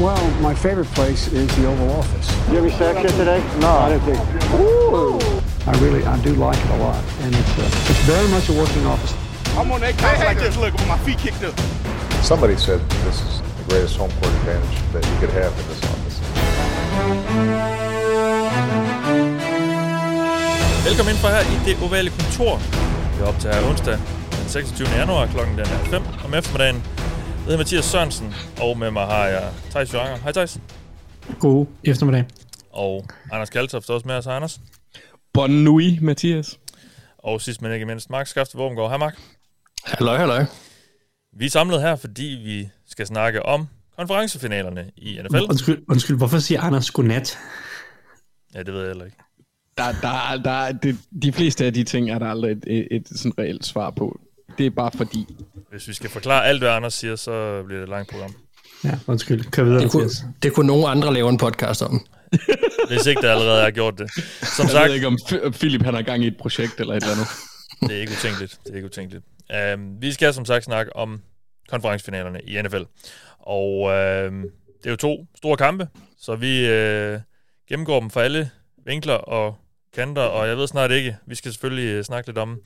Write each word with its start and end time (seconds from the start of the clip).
Well, 0.00 0.30
my 0.40 0.54
favorite 0.54 0.88
place 0.94 1.28
is 1.28 1.46
the 1.56 1.66
Oval 1.66 1.90
Office. 1.90 2.30
You 2.48 2.56
have 2.56 2.64
any 2.64 2.72
sex 2.72 2.98
here 2.98 3.18
today? 3.18 3.40
No, 3.60 3.68
I 3.68 3.90
didn't 3.90 4.04
think. 4.06 4.20
Ooh. 4.54 5.18
I 5.66 5.72
really, 5.84 6.02
I 6.04 6.18
do 6.22 6.32
like 6.34 6.56
it 6.56 6.70
a 6.70 6.76
lot, 6.78 7.04
and 7.20 7.34
it's 7.34 7.58
uh, 7.58 7.90
it's 7.90 8.00
very 8.00 8.26
much 8.28 8.48
a 8.48 8.52
working 8.52 8.84
office. 8.86 9.14
I'm 9.56 9.70
on 9.70 9.80
that 9.82 9.96
couch 9.98 10.18
like 10.24 10.38
this, 10.38 10.56
look, 10.56 10.72
with 10.72 10.88
my 10.88 10.98
feet 10.98 11.18
kicked 11.18 11.44
up. 11.44 11.54
Somebody 12.22 12.56
said 12.56 12.80
this 13.04 13.20
is 13.20 13.42
the 13.58 13.64
greatest 13.68 13.96
home 13.98 14.10
court 14.18 14.32
advantage 14.40 14.76
that 14.92 15.04
you 15.06 15.16
could 15.20 15.30
have 15.30 15.52
in 15.60 15.68
this 15.68 15.82
office. 15.84 16.16
Velkommen 20.84 21.12
ind 21.12 21.18
for 21.20 21.28
her 21.28 21.40
i 21.40 21.58
det 21.64 21.76
ovale 21.82 22.10
kontor. 22.10 22.58
Vi 23.16 23.22
er 23.22 23.28
op 23.28 23.38
til 23.38 23.50
her 23.50 23.68
onsdag 23.70 23.98
den 24.30 24.48
26. 24.48 24.88
januar, 24.96 25.26
klokken 25.26 25.58
den 25.58 25.66
er 25.66 25.84
5 25.90 26.02
om 26.24 26.34
eftermiddagen. 26.34 26.82
Jeg 27.42 27.50
hedder 27.50 27.58
Mathias 27.58 27.84
Sørensen, 27.84 28.34
og 28.60 28.78
med 28.78 28.90
mig 28.90 29.06
har 29.06 29.26
jeg 29.26 29.52
Thijs 29.70 29.94
Joranger. 29.94 30.16
Hej 30.16 30.32
Thijs. 30.32 30.60
God 31.40 31.66
eftermiddag. 31.84 32.24
Og 32.70 33.04
Anders 33.32 33.50
Kaltoft 33.50 33.88
er 33.88 33.94
også 33.94 34.08
med 34.08 34.14
os. 34.14 34.24
Hej 34.24 34.34
Anders. 34.34 34.60
Bon 35.32 35.50
nuit, 35.50 36.02
Mathias. 36.02 36.58
Og 37.18 37.40
sidst 37.40 37.62
men 37.62 37.72
ikke 37.72 37.86
mindst, 37.86 38.10
Mark 38.10 38.26
Skafte 38.26 38.56
Våbengård. 38.56 38.90
Hej 38.90 38.98
Mark. 38.98 39.20
Halløj, 39.84 40.16
halløj. 40.16 40.44
Vi 41.38 41.46
er 41.46 41.50
samlet 41.50 41.80
her, 41.82 41.96
fordi 41.96 42.24
vi 42.44 42.68
skal 42.86 43.06
snakke 43.06 43.42
om 43.46 43.68
konferencefinalerne 43.98 44.90
i 44.96 45.20
NFL. 45.22 45.36
Undskyld, 45.50 45.84
undskyld 45.88 46.16
hvorfor 46.16 46.38
siger 46.38 46.60
Anders 46.60 46.90
godnat? 46.90 47.38
Ja, 48.54 48.62
det 48.62 48.74
ved 48.74 48.80
jeg 48.80 48.88
heller 48.88 49.04
ikke. 49.04 49.16
Der, 49.78 49.92
der, 50.02 50.42
der, 50.44 50.72
det, 50.72 50.98
de 51.22 51.32
fleste 51.32 51.64
af 51.64 51.74
de 51.74 51.84
ting 51.84 52.10
er 52.10 52.18
der 52.18 52.26
aldrig 52.26 52.52
et, 52.52 52.64
et, 52.66 52.88
et 52.90 53.08
sådan 53.08 53.38
reelt 53.38 53.66
svar 53.66 53.90
på. 53.90 54.20
Det 54.58 54.66
er 54.66 54.70
bare 54.70 54.90
fordi... 54.96 55.36
Hvis 55.70 55.88
vi 55.88 55.92
skal 55.92 56.10
forklare 56.10 56.46
alt, 56.46 56.60
hvad 56.60 56.68
Anders 56.68 56.94
siger, 56.94 57.16
så 57.16 57.62
bliver 57.66 57.78
det 57.78 57.82
et 57.82 57.88
langt 57.88 58.10
program. 58.10 58.34
Ja, 58.84 58.98
undskyld. 59.06 59.44
Kør 59.50 59.64
videre, 59.64 59.82
Det 59.82 59.90
kunne, 59.90 60.10
det 60.42 60.52
kunne 60.54 60.66
nogen 60.66 60.84
andre 60.98 61.14
lave 61.14 61.28
en 61.28 61.38
podcast 61.38 61.82
om. 61.82 62.06
Hvis 62.90 63.06
ikke 63.06 63.22
der 63.22 63.30
allerede 63.32 63.62
er 63.62 63.70
gjort 63.70 63.98
det. 63.98 64.10
Som 64.42 64.64
Jeg 64.64 64.70
sagt, 64.70 64.88
ved 64.88 64.94
ikke, 64.94 65.06
om 65.06 65.18
Philip 65.52 65.82
han 65.82 65.94
har 65.94 66.02
gang 66.02 66.24
i 66.24 66.26
et 66.26 66.36
projekt 66.36 66.80
eller 66.80 66.94
et 66.94 67.02
eller 67.02 67.14
andet. 67.14 67.26
Det 67.88 67.96
er 67.96 68.00
ikke 68.00 68.12
utænkeligt. 68.12 68.58
Det 68.64 68.72
er 68.72 68.76
ikke 68.76 68.86
utænkeligt. 68.86 69.24
Um, 69.74 70.02
vi 70.02 70.12
skal 70.12 70.34
som 70.34 70.44
sagt 70.44 70.64
snakke 70.64 70.96
om 70.96 71.20
konferencefinalerne 71.68 72.40
i 72.40 72.62
NFL. 72.62 72.82
Og 73.38 73.80
uh, 73.80 73.90
det 73.90 74.86
er 74.86 74.90
jo 74.90 74.96
to 74.96 75.26
store 75.36 75.56
kampe, 75.56 75.88
så 76.18 76.36
vi 76.36 76.64
uh, 76.64 77.20
gennemgår 77.68 78.00
dem 78.00 78.10
for 78.10 78.20
alle 78.20 78.50
vinkler 78.86 79.14
og 79.14 79.56
kanter, 79.94 80.22
og 80.22 80.48
jeg 80.48 80.56
ved 80.56 80.66
snart 80.66 80.90
ikke, 80.90 81.16
vi 81.26 81.34
skal 81.34 81.52
selvfølgelig 81.52 81.88
øh, 81.88 82.04
snakke 82.04 82.28
lidt 82.28 82.38
om, 82.38 82.60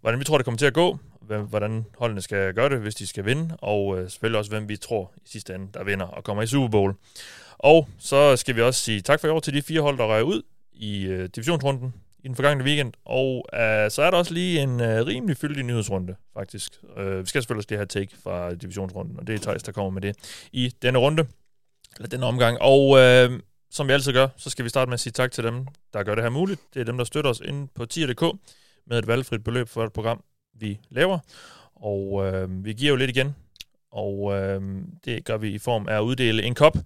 hvordan 0.00 0.20
vi 0.20 0.24
tror, 0.24 0.38
det 0.38 0.44
kommer 0.44 0.58
til 0.58 0.66
at 0.66 0.74
gå, 0.74 0.98
hvordan 1.38 1.86
holdene 1.98 2.22
skal 2.22 2.54
gøre 2.54 2.68
det, 2.68 2.80
hvis 2.80 2.94
de 2.94 3.06
skal 3.06 3.24
vinde, 3.24 3.56
og 3.58 3.98
øh, 3.98 4.10
selvfølgelig 4.10 4.38
også, 4.38 4.50
hvem 4.50 4.68
vi 4.68 4.76
tror 4.76 5.12
i 5.16 5.28
sidste 5.28 5.54
ende, 5.54 5.68
der 5.74 5.84
vinder 5.84 6.06
og 6.06 6.24
kommer 6.24 6.42
i 6.42 6.46
Super 6.46 6.68
Bowl. 6.68 6.94
Og 7.58 7.88
så 7.98 8.36
skal 8.36 8.56
vi 8.56 8.62
også 8.62 8.80
sige 8.80 9.00
tak 9.00 9.20
for 9.20 9.28
i 9.28 9.30
år 9.30 9.40
til 9.40 9.54
de 9.54 9.62
fire 9.62 9.80
hold, 9.80 9.98
der 9.98 10.04
røg 10.04 10.24
ud 10.24 10.42
i 10.72 11.04
øh, 11.04 11.28
divisionsrunden 11.34 11.94
i 12.24 12.28
den 12.28 12.36
forgangne 12.36 12.64
weekend. 12.64 12.92
Og 13.04 13.46
øh, 13.54 13.90
så 13.90 14.02
er 14.02 14.10
der 14.10 14.18
også 14.18 14.34
lige 14.34 14.60
en 14.60 14.80
øh, 14.80 15.06
rimelig 15.06 15.36
fyldig 15.36 15.64
nyhedsrunde, 15.64 16.14
faktisk. 16.34 16.72
Øh, 16.96 17.20
vi 17.20 17.26
skal 17.26 17.42
selvfølgelig 17.42 17.60
også 17.60 17.68
lige 17.70 17.78
have 17.78 17.86
take 17.86 18.16
fra 18.22 18.54
divisionsrunden, 18.54 19.18
og 19.18 19.26
det 19.26 19.34
er 19.34 19.38
Thijs, 19.38 19.62
der 19.62 19.72
kommer 19.72 19.90
med 19.90 20.02
det 20.02 20.16
i 20.52 20.72
denne 20.82 20.98
runde, 20.98 21.26
eller 21.96 22.08
denne 22.08 22.26
omgang. 22.26 22.58
Og 22.60 22.98
øh, 22.98 23.40
som 23.70 23.88
vi 23.88 23.92
altid 23.92 24.12
gør, 24.12 24.28
så 24.36 24.50
skal 24.50 24.64
vi 24.64 24.68
starte 24.68 24.88
med 24.88 24.94
at 24.94 25.00
sige 25.00 25.12
tak 25.12 25.32
til 25.32 25.44
dem, 25.44 25.66
der 25.92 26.02
gør 26.02 26.14
det 26.14 26.24
her 26.24 26.30
muligt. 26.30 26.60
Det 26.74 26.80
er 26.80 26.84
dem, 26.84 26.96
der 26.96 27.04
støtter 27.04 27.30
os 27.30 27.40
inde 27.44 27.68
på 27.74 27.86
tier.dk 27.86 28.38
med 28.86 28.98
et 28.98 29.06
valgfrit 29.06 29.44
beløb 29.44 29.68
for 29.68 29.84
et 29.84 29.92
program, 29.92 30.24
vi 30.60 30.78
laver. 30.90 31.18
Og 31.74 32.26
øh, 32.26 32.64
vi 32.64 32.72
giver 32.72 32.90
jo 32.90 32.96
lidt 32.96 33.10
igen, 33.10 33.34
og 33.92 34.32
øh, 34.34 34.62
det 35.04 35.24
gør 35.24 35.36
vi 35.36 35.48
i 35.48 35.58
form 35.58 35.88
af 35.88 35.96
at 35.96 36.00
uddele 36.00 36.42
en 36.42 36.54
kop, 36.54 36.76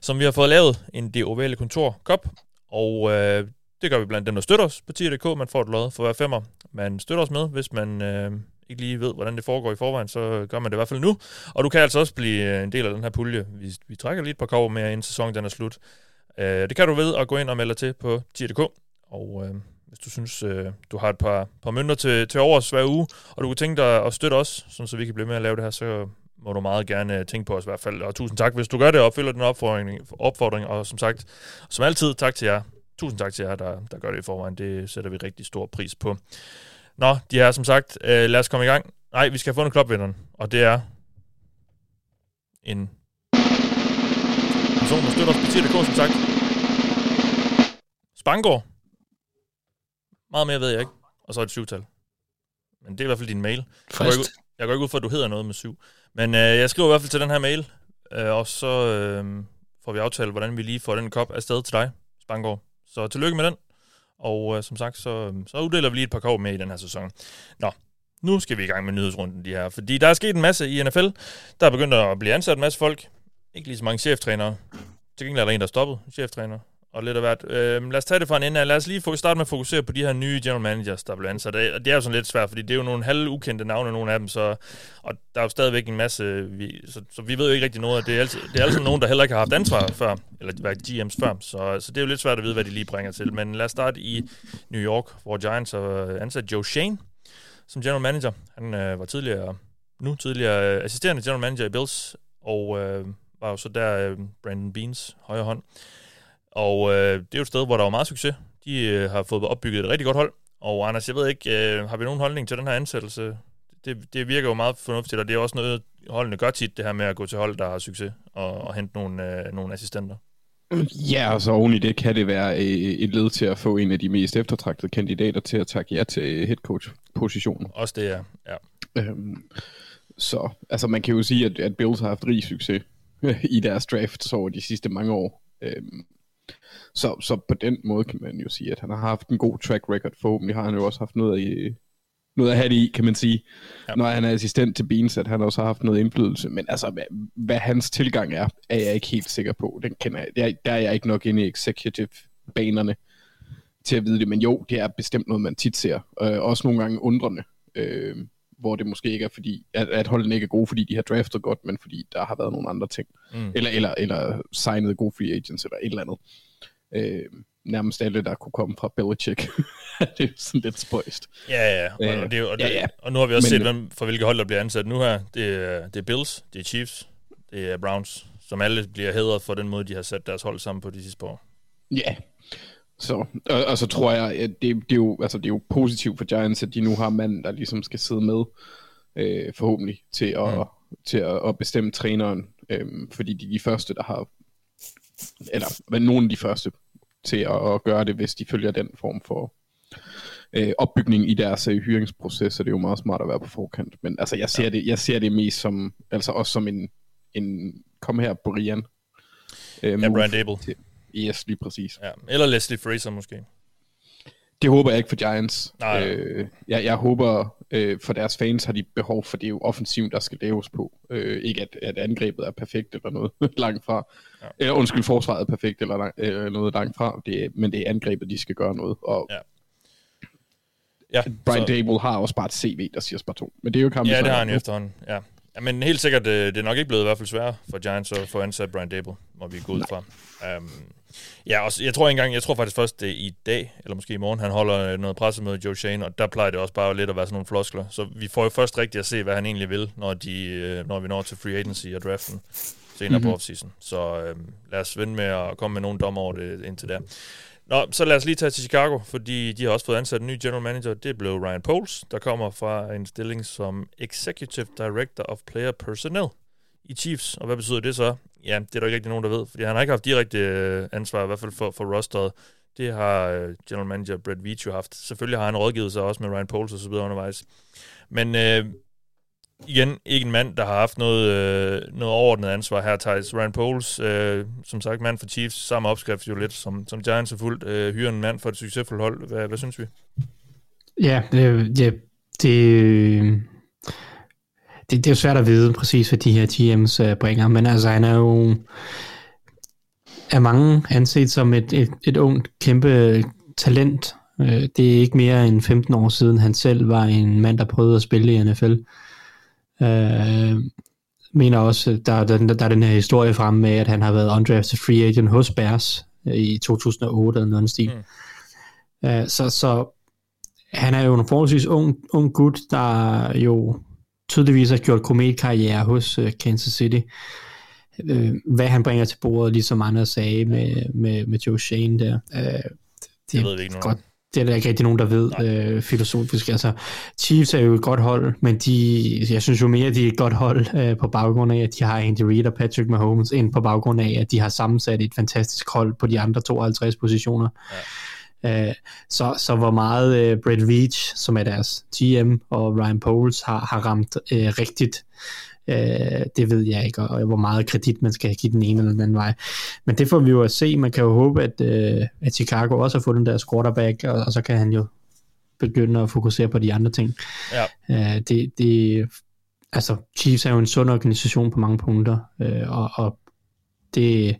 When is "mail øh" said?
57.38-58.30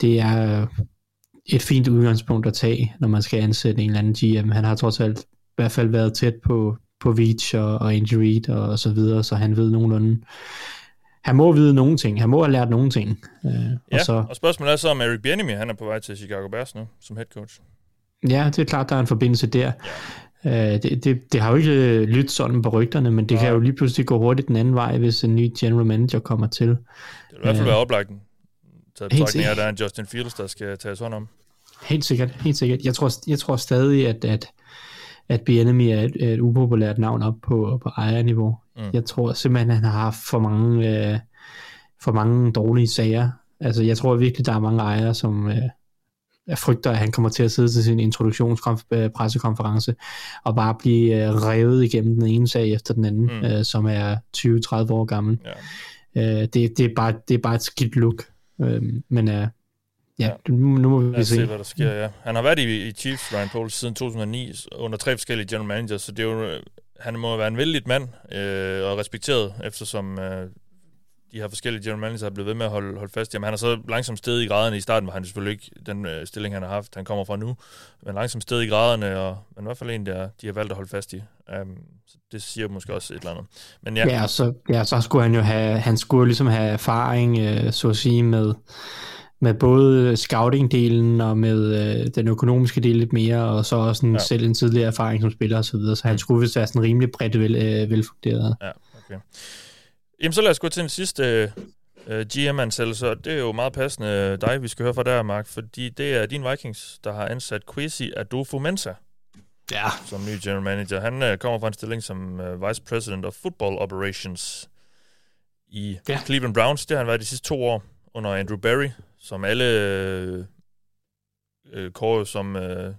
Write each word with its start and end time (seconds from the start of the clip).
det 0.00 0.20
er 0.20 0.66
et 1.48 1.62
fint 1.62 1.88
udgangspunkt 1.88 2.46
at 2.46 2.54
tage, 2.54 2.94
når 3.00 3.08
man 3.08 3.22
skal 3.22 3.40
ansætte 3.40 3.82
en 3.82 3.90
eller 3.90 3.98
anden 3.98 4.42
GM. 4.42 4.50
Han 4.50 4.64
har 4.64 4.74
trods 4.74 5.00
alt 5.00 5.20
i 5.20 5.24
hvert 5.56 5.72
fald 5.72 5.88
været 5.88 6.14
tæt 6.14 6.34
på, 6.44 6.76
på 7.00 7.12
Veach 7.12 7.56
og, 7.56 7.78
og 7.78 7.94
Andy 7.94 8.14
Reid 8.14 8.48
og, 8.48 8.68
og 8.68 8.78
så 8.78 8.92
videre, 8.92 9.24
så 9.24 9.34
han 9.34 9.56
ved 9.56 9.70
nogenlunde. 9.70 10.20
Han 11.24 11.36
må 11.36 11.52
vide 11.52 11.74
nogle 11.74 11.96
ting. 11.96 12.20
Han 12.20 12.28
må 12.28 12.42
have 12.42 12.52
lært 12.52 12.70
nogle 12.70 12.90
ting. 12.90 13.20
Øh, 13.44 13.52
ja, 13.52 13.98
og, 13.98 14.00
så, 14.00 14.24
og 14.28 14.36
spørgsmålet 14.36 14.72
er 14.72 14.76
så, 14.76 14.88
om 14.88 15.00
Eric 15.00 15.22
Bieniemy, 15.22 15.52
han 15.52 15.70
er 15.70 15.74
på 15.74 15.84
vej 15.84 15.98
til 15.98 16.16
Chicago 16.16 16.48
Bears 16.48 16.74
nu, 16.74 16.88
som 17.00 17.16
head 17.16 17.26
coach. 17.34 17.60
Ja, 18.28 18.46
det 18.46 18.58
er 18.58 18.64
klart, 18.64 18.88
der 18.88 18.96
er 18.96 19.00
en 19.00 19.06
forbindelse 19.06 19.46
der. 19.46 19.72
Ja. 20.44 20.74
Øh, 20.74 20.82
det, 20.82 21.04
det, 21.04 21.32
det 21.32 21.40
har 21.40 21.50
jo 21.50 21.56
ikke 21.56 22.04
lyttet 22.04 22.30
sådan 22.30 22.62
på 22.62 22.68
rygterne, 22.68 23.10
men 23.10 23.28
det 23.28 23.34
ja. 23.34 23.40
kan 23.40 23.52
jo 23.52 23.60
lige 23.60 23.72
pludselig 23.72 24.06
gå 24.06 24.18
hurtigt 24.18 24.48
den 24.48 24.56
anden 24.56 24.74
vej, 24.74 24.98
hvis 24.98 25.24
en 25.24 25.36
ny 25.36 25.52
general 25.60 25.86
manager 25.86 26.18
kommer 26.18 26.46
til. 26.46 26.68
Det 26.68 26.78
vil 27.30 27.38
i 27.38 27.40
hvert 27.42 27.56
fald 27.56 27.66
øh, 27.66 27.66
være 27.66 27.76
oplagt. 27.76 28.10
Taget 28.98 29.10
betragtning 29.10 29.46
af, 29.46 29.50
at 29.50 29.56
der 29.56 29.62
er 29.62 29.68
en 29.68 29.76
Justin 29.80 30.06
Fields, 30.06 30.34
der 30.34 30.46
skal 30.46 30.78
tages 30.78 30.98
hånd 30.98 31.14
om. 31.14 31.28
Helt 31.82 32.04
sikkert, 32.04 32.30
helt 32.30 32.56
sikkert. 32.56 32.80
Jeg 32.84 32.94
tror, 32.94 33.10
jeg 33.30 33.38
tror 33.38 33.56
stadig, 33.56 34.08
at, 34.08 34.24
at 34.24 34.52
at 35.28 35.40
Bienemy 35.40 35.88
er 35.88 36.00
et, 36.00 36.32
et 36.32 36.40
upopulært 36.40 36.98
navn 36.98 37.22
op 37.22 37.34
på, 37.42 37.80
på 37.82 37.88
ejerniveau. 37.96 38.56
Mm. 38.76 38.82
Jeg 38.92 39.04
tror 39.04 39.32
simpelthen, 39.32 39.70
at 39.70 39.76
han 39.76 39.84
har 39.84 40.00
haft 40.00 40.18
for 40.30 40.38
mange, 40.38 40.88
øh, 40.88 41.18
for 42.00 42.12
mange 42.12 42.52
dårlige 42.52 42.88
sager. 42.88 43.30
Altså, 43.60 43.82
jeg 43.82 43.96
tror 43.96 44.16
virkelig, 44.16 44.46
der 44.46 44.52
er 44.52 44.60
mange 44.60 44.82
ejere, 44.82 45.14
som 45.14 45.50
øh, 45.50 46.56
frygter, 46.56 46.90
at 46.90 46.98
han 46.98 47.12
kommer 47.12 47.28
til 47.28 47.42
at 47.42 47.50
sidde 47.50 47.68
til 47.68 47.84
sin 47.84 48.00
introduktionspressekonference 48.00 49.94
og 50.44 50.54
bare 50.54 50.74
blive 50.78 51.24
øh, 51.24 51.34
revet 51.34 51.84
igennem 51.84 52.14
den 52.14 52.26
ene 52.26 52.48
sag 52.48 52.72
efter 52.72 52.94
den 52.94 53.04
anden, 53.04 53.24
mm. 53.24 53.46
øh, 53.46 53.64
som 53.64 53.86
er 53.86 54.16
20-30 54.36 54.92
år 54.92 55.04
gammel. 55.04 55.38
Ja. 56.14 56.42
Øh, 56.42 56.48
det, 56.54 56.78
det, 56.78 56.80
er 56.80 56.94
bare, 56.96 57.14
det 57.28 57.34
er 57.34 57.38
bare 57.38 57.54
et 57.54 57.62
skidt 57.62 57.96
look. 57.96 58.24
Øh, 58.60 58.82
men 59.08 59.28
øh, 59.28 59.46
Ja, 60.18 60.30
nu, 60.48 60.66
nu 60.66 60.88
må 60.88 60.98
vi 61.00 61.12
Lad 61.12 61.20
os 61.20 61.28
se. 61.28 61.34
se, 61.34 61.44
hvad 61.46 61.58
der 61.58 61.64
sker, 61.64 61.92
ja. 61.92 62.08
Han 62.22 62.34
har 62.34 62.42
været 62.42 62.58
i, 62.58 62.88
i 62.88 62.92
Chiefs, 62.92 63.34
Ryan 63.34 63.48
Poles, 63.48 63.72
siden 63.72 63.94
2009, 63.94 64.52
under 64.76 64.98
tre 64.98 65.16
forskellige 65.16 65.46
general 65.46 65.68
managers, 65.68 66.02
så 66.02 66.12
det 66.12 66.18
er 66.18 66.28
jo, 66.28 66.60
han 67.00 67.18
må 67.18 67.36
være 67.36 67.48
en 67.48 67.56
vældig 67.56 67.82
mand, 67.86 68.08
øh, 68.32 68.90
og 68.90 68.98
respekteret, 68.98 69.54
eftersom 69.64 70.18
øh, 70.18 70.46
de 71.32 71.38
her 71.38 71.48
forskellige 71.48 71.82
general 71.82 72.00
managers 72.00 72.20
har 72.20 72.30
blevet 72.30 72.46
ved 72.46 72.54
med 72.54 72.66
at 72.66 72.72
holde, 72.72 72.98
holde 72.98 73.12
fast 73.12 73.34
i 73.34 73.36
ham. 73.36 73.42
Han 73.42 73.52
er 73.52 73.56
så 73.56 73.78
langsomt 73.88 74.18
sted 74.18 74.40
i 74.40 74.46
graderne. 74.46 74.76
I 74.76 74.80
starten 74.80 75.06
var 75.06 75.12
han 75.12 75.24
selvfølgelig 75.24 75.52
ikke 75.52 75.70
den 75.86 76.06
øh, 76.06 76.26
stilling, 76.26 76.54
han 76.54 76.62
har 76.62 76.70
haft, 76.70 76.94
han 76.94 77.04
kommer 77.04 77.24
fra 77.24 77.36
nu, 77.36 77.56
men 78.06 78.14
langsomt 78.14 78.42
sted 78.42 78.60
i 78.60 78.66
graderne, 78.66 79.18
og 79.18 79.38
men 79.56 79.64
i 79.64 79.66
hvert 79.66 79.78
fald 79.78 79.90
en, 79.90 80.06
der 80.06 80.28
de 80.40 80.46
har 80.46 80.52
valgt 80.52 80.72
at 80.72 80.76
holde 80.76 80.90
fast 80.90 81.12
i. 81.12 81.22
Um, 81.60 81.76
så 82.06 82.16
det 82.32 82.42
siger 82.42 82.68
måske 82.68 82.94
også 82.94 83.14
et 83.14 83.18
eller 83.18 83.30
andet. 83.30 83.44
Men 83.82 83.96
ja, 83.96 84.06
ja, 84.06 84.26
så, 84.26 84.52
ja, 84.68 84.84
så 84.84 85.00
skulle 85.00 85.22
han 85.22 85.34
jo 85.34 85.40
have, 85.40 85.78
han 85.78 85.96
skulle 85.96 86.28
ligesom 86.28 86.46
have 86.46 86.68
erfaring, 86.68 87.38
øh, 87.38 87.72
så 87.72 87.88
at 87.88 87.96
sige, 87.96 88.22
med 88.22 88.54
med 89.40 89.54
både 89.54 90.12
scouting-delen 90.16 91.22
og 91.22 91.38
med 91.38 91.74
øh, 91.74 92.06
den 92.06 92.28
økonomiske 92.28 92.80
del 92.80 92.96
lidt 92.96 93.12
mere, 93.12 93.44
og 93.44 93.64
så 93.64 93.76
også 93.76 94.06
en, 94.06 94.12
ja. 94.12 94.18
selv 94.18 94.44
en 94.44 94.54
tidligere 94.54 94.86
erfaring 94.86 95.22
som 95.22 95.30
spiller 95.30 95.58
osv., 95.58 95.70
så, 95.70 95.76
videre, 95.76 95.96
så 95.96 96.02
han 96.04 96.14
mm. 96.14 96.18
skulle 96.18 96.40
vist 96.40 96.56
være 96.56 96.66
sådan 96.66 96.82
rimelig 96.82 97.10
bredt 97.10 97.38
vel, 97.38 97.56
øh, 97.56 97.90
velfunderet. 97.90 98.56
Ja, 98.62 98.70
okay. 99.04 99.20
Jamen 100.22 100.32
så 100.32 100.42
lad 100.42 100.50
os 100.50 100.58
gå 100.58 100.68
til 100.68 100.80
den 100.80 100.88
sidste 100.88 101.52
uh, 102.06 102.14
GM-ansættelse, 102.14 103.10
og 103.10 103.24
det 103.24 103.32
er 103.32 103.38
jo 103.38 103.52
meget 103.52 103.72
passende 103.72 104.36
dig, 104.36 104.62
vi 104.62 104.68
skal 104.68 104.82
høre 104.82 104.94
fra 104.94 105.02
der, 105.02 105.22
Mark, 105.22 105.46
fordi 105.46 105.88
det 105.88 106.14
er 106.14 106.26
din 106.26 106.44
Vikings, 106.50 106.98
der 107.04 107.12
har 107.12 107.26
ansat 107.26 107.66
Kwesi 107.66 108.12
Adolfo 108.16 108.58
Mensa 108.58 108.92
Ja, 109.72 109.84
som 110.06 110.20
ny 110.20 110.38
general 110.44 110.62
manager. 110.62 111.00
Han 111.00 111.32
uh, 111.32 111.38
kommer 111.38 111.58
fra 111.58 111.66
en 111.66 111.72
stilling 111.72 112.02
som 112.02 112.40
uh, 112.40 112.68
vice 112.68 112.82
president 112.82 113.24
of 113.24 113.34
football 113.34 113.78
operations 113.78 114.68
i 115.68 115.98
Ja. 116.08 116.18
Cleveland 116.26 116.54
Browns. 116.54 116.86
Det 116.86 116.96
har 116.96 117.04
han 117.04 117.06
været 117.06 117.20
de 117.20 117.26
sidste 117.26 117.48
to 117.48 117.64
år 117.64 117.82
under 118.14 118.34
Andrew 118.34 118.58
Barry, 118.58 118.88
som 119.28 119.44
alle 119.44 119.64
øh, 119.64 120.44
øh 121.72 121.90
kårer 121.92 122.24
som 122.24 122.56
øh, 122.56 122.94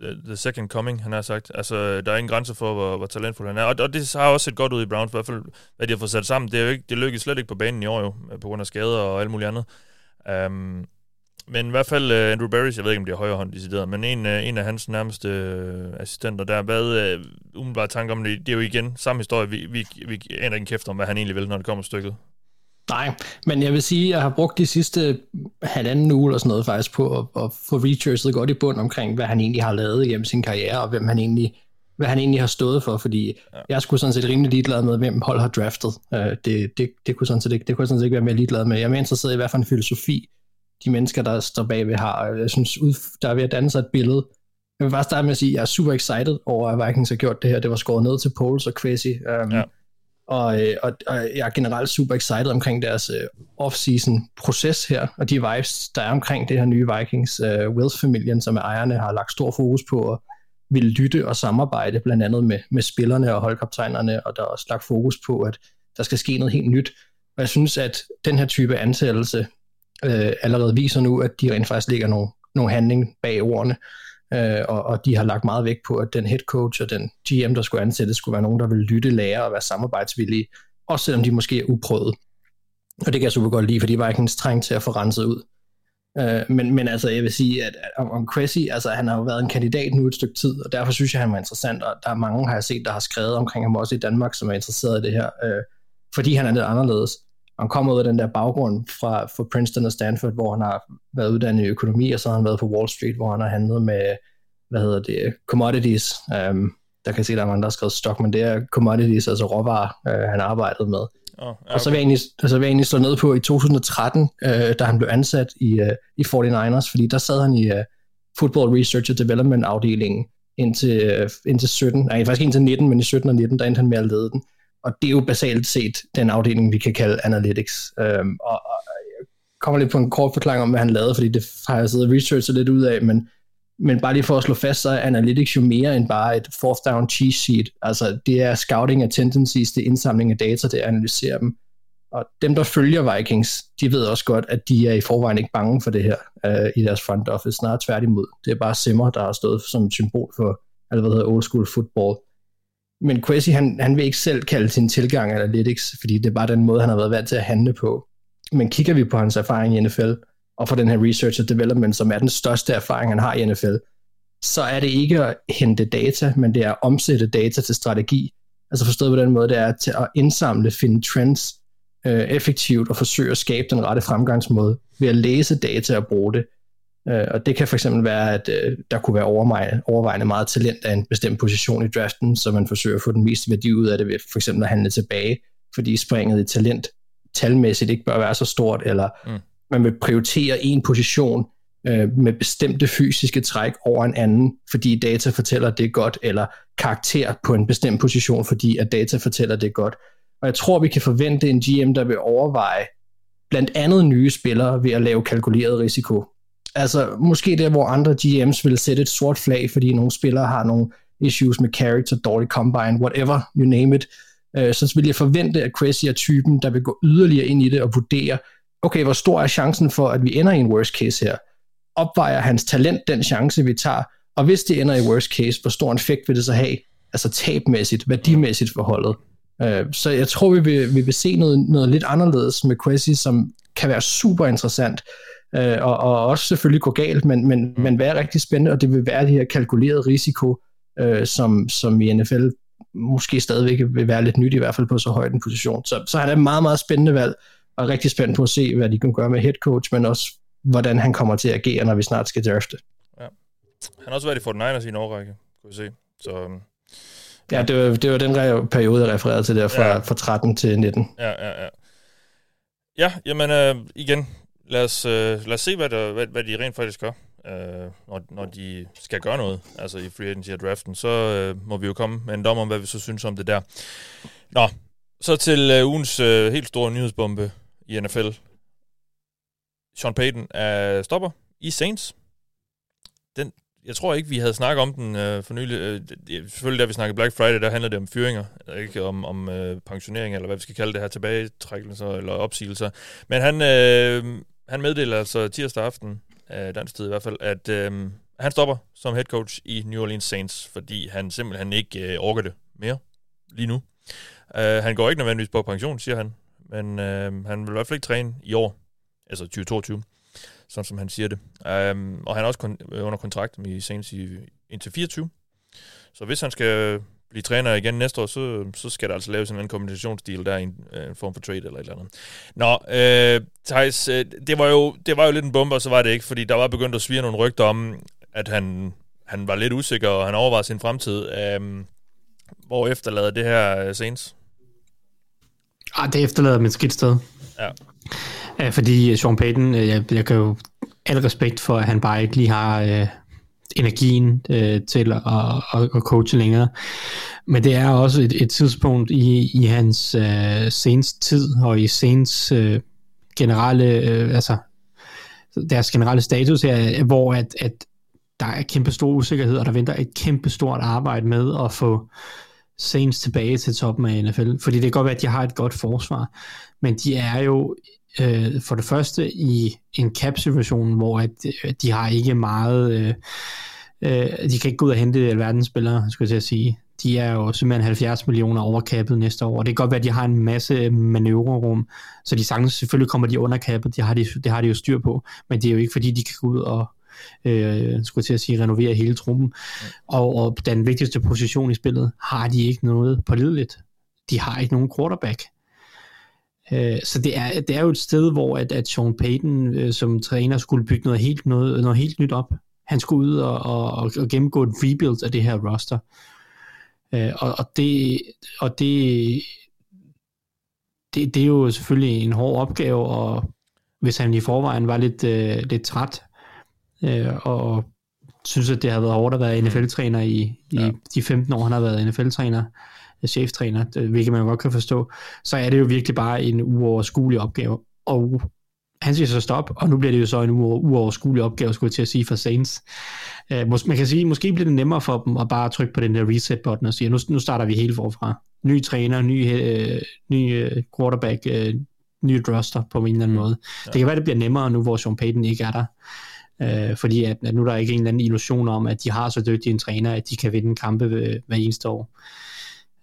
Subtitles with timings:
[0.00, 1.52] the- second coming, han har sagt.
[1.54, 3.62] Altså, der er ingen grænse for, hvor, hvor talentfuld han er.
[3.62, 5.42] Og, og det har også set godt ud i Browns, i hvert fald,
[5.76, 6.50] hvad de har fået sat sammen.
[6.50, 8.60] Det, er jo ikke, det lykkedes slet ikke på banen i år jo, på grund
[8.60, 9.64] af skader og alt muligt andet.
[10.46, 10.86] Um,
[11.46, 13.52] men i hvert fald uh, Andrew Barry, jeg ved ikke, om det er højre hånd
[13.52, 18.12] decideret, men en, uh, en af hans nærmeste uh, assistenter der, hvad uh, umiddelbart tanke
[18.12, 19.48] om det, det er jo igen samme historie.
[19.48, 21.82] Vi, vi, vi aner ikke en kæft om, hvad han egentlig vil, når det kommer
[21.82, 22.14] stykket
[22.88, 23.14] nej.
[23.46, 25.20] Men jeg vil sige, at jeg har brugt de sidste
[25.62, 29.14] halvanden uge eller sådan noget faktisk på at, at få researchet godt i bund omkring,
[29.14, 31.54] hvad han egentlig har lavet gennem sin karriere, og hvem han egentlig,
[31.96, 33.58] hvad han egentlig har stået for, fordi ja.
[33.68, 35.92] jeg skulle sådan set rimelig ligeglad med, hvem hold har draftet.
[36.12, 38.24] Uh, det, det, det, kunne sådan set ikke, det kunne jeg sådan set ikke være
[38.24, 38.76] mere ligeglad med.
[38.76, 40.28] Jeg er mere interesseret i, hvad for en filosofi
[40.84, 42.12] de mennesker, der står bagved har.
[42.12, 42.78] Og Jeg synes,
[43.22, 44.26] der er ved at danne sig et billede.
[44.78, 47.08] Jeg vil bare starte med at sige, at jeg er super excited over, at Vikings
[47.08, 47.60] har gjort det her.
[47.60, 49.08] Det var skåret ned til Poles og Quasi.
[49.10, 49.62] Um, Ja
[50.30, 53.26] og, øh, og, og jeg er generelt super excited omkring deres øh,
[53.66, 57.40] off-season proces her, og de vibes, der er omkring det her nye Vikings.
[57.40, 60.18] Øh, Wills-familien, som er ejerne, har lagt stor fokus på at
[60.70, 64.66] ville lytte og samarbejde, blandt andet med, med spillerne og holdkaptajnerne, og der er også
[64.70, 65.58] lagt fokus på, at
[65.96, 66.92] der skal ske noget helt nyt.
[67.36, 69.46] Og jeg synes, at den her type ansættelse
[70.04, 73.76] øh, allerede viser nu, at de rent faktisk ligger nogle, nogle handling bag ordene,
[74.34, 77.10] øh, og, og de har lagt meget vægt på, at den head coach og den
[77.28, 80.46] GM, der skulle ansættes, skulle være nogen, der ville lytte, lære og være samarbejdsvillige,
[80.88, 82.14] også selvom de måske er uprøvet.
[83.06, 85.42] Og det kan jeg super godt lide, i en trang til at få renset ud.
[86.18, 89.16] Øh, men, men altså, jeg vil sige, at at om, om Cressy, altså han har
[89.16, 91.82] jo været en kandidat nu et stykke tid, og derfor synes jeg, han var interessant,
[91.82, 94.34] og der er mange, har jeg set, der har skrevet omkring ham også i Danmark,
[94.34, 95.62] som er interesseret i det her, øh,
[96.14, 97.10] fordi han er lidt anderledes.
[97.60, 100.82] Han kommer ud af den der baggrund fra, fra Princeton og Stanford, hvor han har
[101.16, 103.48] været uddannet i økonomi, og så har han været på Wall Street, hvor han har
[103.48, 104.16] handlet med,
[104.70, 106.14] hvad hedder det, commodities.
[106.50, 106.72] Um,
[107.04, 109.28] der kan jeg se, der er mange, der har skrevet stock, men det er commodities,
[109.28, 111.06] altså råvarer, uh, han har arbejdet med.
[111.38, 113.40] Oh, ja, Og så vil jeg egentlig, så vil jeg egentlig slå ned på i
[113.40, 117.70] 2013, øh, da han blev ansat i, øh, i 49ers, fordi der sad han i
[117.70, 117.84] øh,
[118.38, 120.26] Football Research and Development afdelingen
[120.58, 123.78] indtil, øh, indtil 17, nej faktisk indtil 19, men i 17 og 19, der endte
[123.78, 124.42] han med at lede den.
[124.84, 127.92] Og det er jo basalt set den afdeling, vi kan kalde Analytics.
[128.00, 128.80] Øhm, og, og
[129.18, 129.26] jeg
[129.60, 132.08] kommer lidt på en kort forklaring om, hvad han lavede, fordi det har jeg siddet
[132.08, 133.28] og researchet lidt ud af, men,
[133.78, 136.48] men bare lige for at slå fast, så er Analytics jo mere end bare et
[136.60, 137.68] fourth down cheese sheet.
[137.82, 141.38] Altså det er scouting af tendencies, det er indsamling af data, det er at analysere
[141.38, 141.56] dem.
[142.12, 145.50] Og dem, der følger Vikings, de ved også godt, at de er i forvejen ikke
[145.52, 147.56] bange for det her øh, i deres front office.
[147.56, 148.26] Snarere tværtimod.
[148.44, 150.60] Det er bare Simmer, der har stået som et symbol for,
[150.90, 152.16] eller hvad hedder old school football.
[153.00, 156.46] Men Quasi, han, han vil ikke selv kalde sin tilgang analytics, fordi det er bare
[156.46, 158.06] den måde, han har været vant til at handle på.
[158.52, 160.12] Men kigger vi på hans erfaring i NFL,
[160.58, 163.44] og for den her research and development, som er den største erfaring, han har i
[163.44, 163.74] NFL,
[164.42, 168.32] så er det ikke at hente data, men det er at omsætte data til strategi.
[168.70, 171.54] Altså forstået på den måde, det er til at indsamle, finde trends
[172.06, 176.32] øh, effektivt og forsøge at skabe den rette fremgangsmåde ved at læse data og bruge
[176.32, 176.46] det.
[177.10, 180.48] Øh, og det kan for eksempel være, at øh, der kunne være overvejende, overvejende meget
[180.48, 183.72] talent af en bestemt position i draften, så man forsøger at få den mest værdi
[183.72, 185.38] ud af det ved for eksempel at handle tilbage,
[185.74, 186.88] fordi springet i talent
[187.34, 189.38] talmæssigt ikke bør være så stort, eller mm.
[189.70, 191.46] man vil prioritere en position
[191.86, 196.46] øh, med bestemte fysiske træk over en anden, fordi data fortæller, det godt, eller
[196.78, 199.94] karakter på en bestemt position, fordi at data fortæller, det godt.
[200.42, 202.86] Og jeg tror, vi kan forvente en GM, der vil overveje
[203.50, 206.24] blandt andet nye spillere ved at lave kalkuleret risiko.
[206.74, 210.64] Altså måske der, hvor andre GM's vil sætte et sort flag, fordi nogle spillere har
[210.64, 210.86] nogle
[211.20, 214.08] issues med character, dårlig combine, whatever, you name it.
[214.56, 217.68] Øh, så vil jeg forvente, at Crazy er typen, der vil gå yderligere ind i
[217.68, 218.38] det og vurdere,
[218.82, 221.36] okay, hvor stor er chancen for, at vi ender i en worst case her?
[221.96, 224.02] Opvejer hans talent den chance, vi tager?
[224.36, 226.76] Og hvis det ender i worst case, hvor stor en effekt vil det så have?
[227.12, 229.16] Altså tabmæssigt, værdimæssigt forholdet.
[229.62, 233.14] Øh, så jeg tror, vi vil, vi vil se noget, noget lidt anderledes med Quasi,
[233.14, 235.00] som kan være super interessant,
[235.56, 238.92] øh, og, og også selvfølgelig gå galt, men, men, men være rigtig spændende, og det
[238.92, 240.56] vil være det her kalkulerede risiko,
[240.98, 242.48] øh, som, som i NFL
[242.94, 245.84] måske stadigvæk vil være lidt nyt, i hvert fald på så højt en position.
[245.84, 247.34] Så, så han er et meget, meget spændende valg,
[247.76, 250.32] og rigtig spændt på at se, hvad de kan gøre med head coach, men også
[250.64, 252.76] hvordan han kommer til at agere, når vi snart skal drafte.
[253.20, 253.24] Ja.
[253.24, 255.90] Han har også været i 49ers i en årrække, kunne vi se.
[256.20, 256.60] Så, øhm,
[257.52, 259.92] Ja, det var, det var den re- periode, jeg refererede til der fra, Ja.
[259.92, 259.98] ja.
[259.98, 261.08] fra 13 til 19.
[261.18, 261.68] ja, ja, ja.
[262.98, 264.26] Ja, jamen øh, igen,
[264.70, 267.12] lad os, øh, lad os se, hvad, der, hvad, hvad de rent faktisk gør,
[267.46, 270.94] øh, når, når de skal gøre noget, altså i free agency og draften.
[270.94, 273.36] Så øh, må vi jo komme med en dom om, hvad vi så synes om
[273.36, 273.60] det der.
[274.50, 274.68] Nå,
[275.20, 277.52] så til øh, ugens øh, helt store nyhedsbombe
[277.88, 278.28] i NFL.
[279.96, 282.14] Sean Payton er stopper i Saints.
[283.36, 283.52] Den,
[283.84, 285.78] jeg tror ikke, vi havde snakket om den øh, for nylig.
[285.78, 286.00] Øh,
[286.50, 288.44] selvfølgelig, da vi snakkede Black Friday, der handlede det om fyringer,
[288.78, 292.90] ikke om, om øh, pensionering, eller hvad vi skal kalde det her, tilbagetrækkelser eller opsigelser.
[293.28, 297.68] Men han, øh, han meddeler altså tirsdag aften, øh, dansk tid i hvert fald, at
[297.68, 298.10] øh,
[298.40, 302.42] han stopper som head coach i New Orleans Saints, fordi han simpelthen ikke øh, orker
[302.42, 302.98] det mere
[303.52, 303.82] lige nu.
[304.56, 307.86] Øh, han går ikke nødvendigvis på pension, siger han, men øh, han vil i hvert
[307.86, 308.76] fald ikke træne i år,
[309.30, 310.02] altså 2022,
[310.68, 311.38] sådan som han siger det.
[311.66, 314.28] Øh, og han er også kon- øh, under kontrakt med Saints i,
[314.70, 315.30] indtil 24.
[316.12, 317.00] Så hvis han skal
[317.30, 320.56] blive træner igen næste år, så, så skal der altså laves en anden kombinationsdeal der,
[320.56, 320.74] en,
[321.08, 322.08] en form for trade eller et eller andet.
[322.54, 325.90] Nå, øh, Thijs, øh, det, var jo, det var jo lidt en bombe, og så
[325.90, 327.94] var det ikke, fordi der var begyndt at svire nogle rygter om,
[328.32, 328.92] at han,
[329.26, 331.28] han var lidt usikker, og han overvejede sin fremtid.
[331.32, 331.84] Øh,
[332.66, 334.34] hvor efterlader det her uh, Saints?
[335.94, 337.16] Ah, det efterlader mit skidt sted.
[337.58, 337.68] Ja.
[338.58, 338.68] ja.
[338.68, 340.56] Fordi Sean Payton, øh, jeg, jeg kan jo
[341.06, 343.06] al respekt for, at han bare ikke lige har øh,
[343.76, 345.22] energien øh, til at,
[345.74, 346.68] at, at coache længere.
[347.46, 351.86] Men det er også et, et tidspunkt i, i hans øh, Saints tid, og i
[351.86, 352.80] Saints øh,
[353.36, 354.56] generelle, øh, altså
[355.70, 357.86] deres generelle status her, hvor at, at
[358.40, 362.08] der er kæmpe stor usikkerhed, og der venter et kæmpe stort arbejde med at få
[362.78, 364.52] Saints tilbage til toppen af NFL.
[364.62, 366.38] Fordi det kan godt være, at de har et godt forsvar,
[366.82, 367.76] men de er jo
[368.20, 371.30] øh, for det første i en cap-situation, hvor at,
[371.64, 372.92] øh, de har ikke meget...
[372.92, 373.14] Øh,
[374.02, 376.78] øh, de kan ikke gå ud og hente alverdensspillere, skulle jeg til at sige.
[377.02, 379.62] De er jo simpelthen 70 millioner overkappet næste år.
[379.62, 381.88] Det kan godt være, at de har en masse manøvrerum,
[382.24, 384.98] så de sagtens, selvfølgelig kommer de underkappet, det har de, det har de jo styr
[384.98, 386.86] på, men det er jo ikke fordi, de kan gå ud og,
[387.44, 389.52] øh, skulle til at sige, renovere hele truppen.
[389.82, 389.86] Ja.
[390.08, 393.78] Og, og den vigtigste position i spillet har de ikke noget pålideligt.
[394.30, 395.42] De har ikke nogen quarterback.
[396.72, 399.92] Øh, så det er, det er jo et sted, hvor at, at Sean Payton øh,
[399.92, 402.52] som træner skulle bygge noget helt, noget, noget helt nyt op.
[402.86, 405.98] Han skulle ud og, og, og gennemgå et rebuild af det her roster.
[407.14, 408.20] Øh, og, og, det,
[408.60, 409.42] og det,
[411.14, 413.44] det, det er jo selvfølgelig en hård opgave, og
[414.00, 416.22] hvis han i forvejen var lidt, øh, lidt træt
[417.02, 417.84] øh, og
[418.44, 420.38] synes, at det har været hårdt at være NFL-træner i,
[420.70, 420.90] i ja.
[421.14, 422.64] de 15 år, han har været NFL-træner,
[423.26, 425.10] cheftræner, hvilket man godt kan forstå,
[425.44, 427.78] så er det jo virkelig bare en uoverskuelig opgave.
[428.06, 428.42] Og
[429.02, 431.92] han siger så stop, og nu bliver det jo så en uoverskuelig opgave, skulle jeg
[431.92, 432.82] til at sige, for Saints.
[433.50, 436.14] Uh, man kan sige, måske bliver det nemmere for dem at bare trykke på den
[436.14, 438.34] der reset-button og sige, nu, nu starter vi helt forfra.
[438.62, 441.46] Ny træner, ny, uh, ny uh, quarterback,
[442.22, 443.42] ny roster på en eller anden mm.
[443.42, 443.56] måde.
[443.86, 443.90] Ja.
[443.90, 445.84] Det kan være, det bliver nemmere nu, hvor Sean Payton ikke er der.
[446.62, 449.10] Øh, fordi at, at nu der er ikke en eller anden illusion om, at de
[449.10, 451.08] har så dygtige en træner, at de kan vinde kampe
[451.46, 452.18] hver eneste år.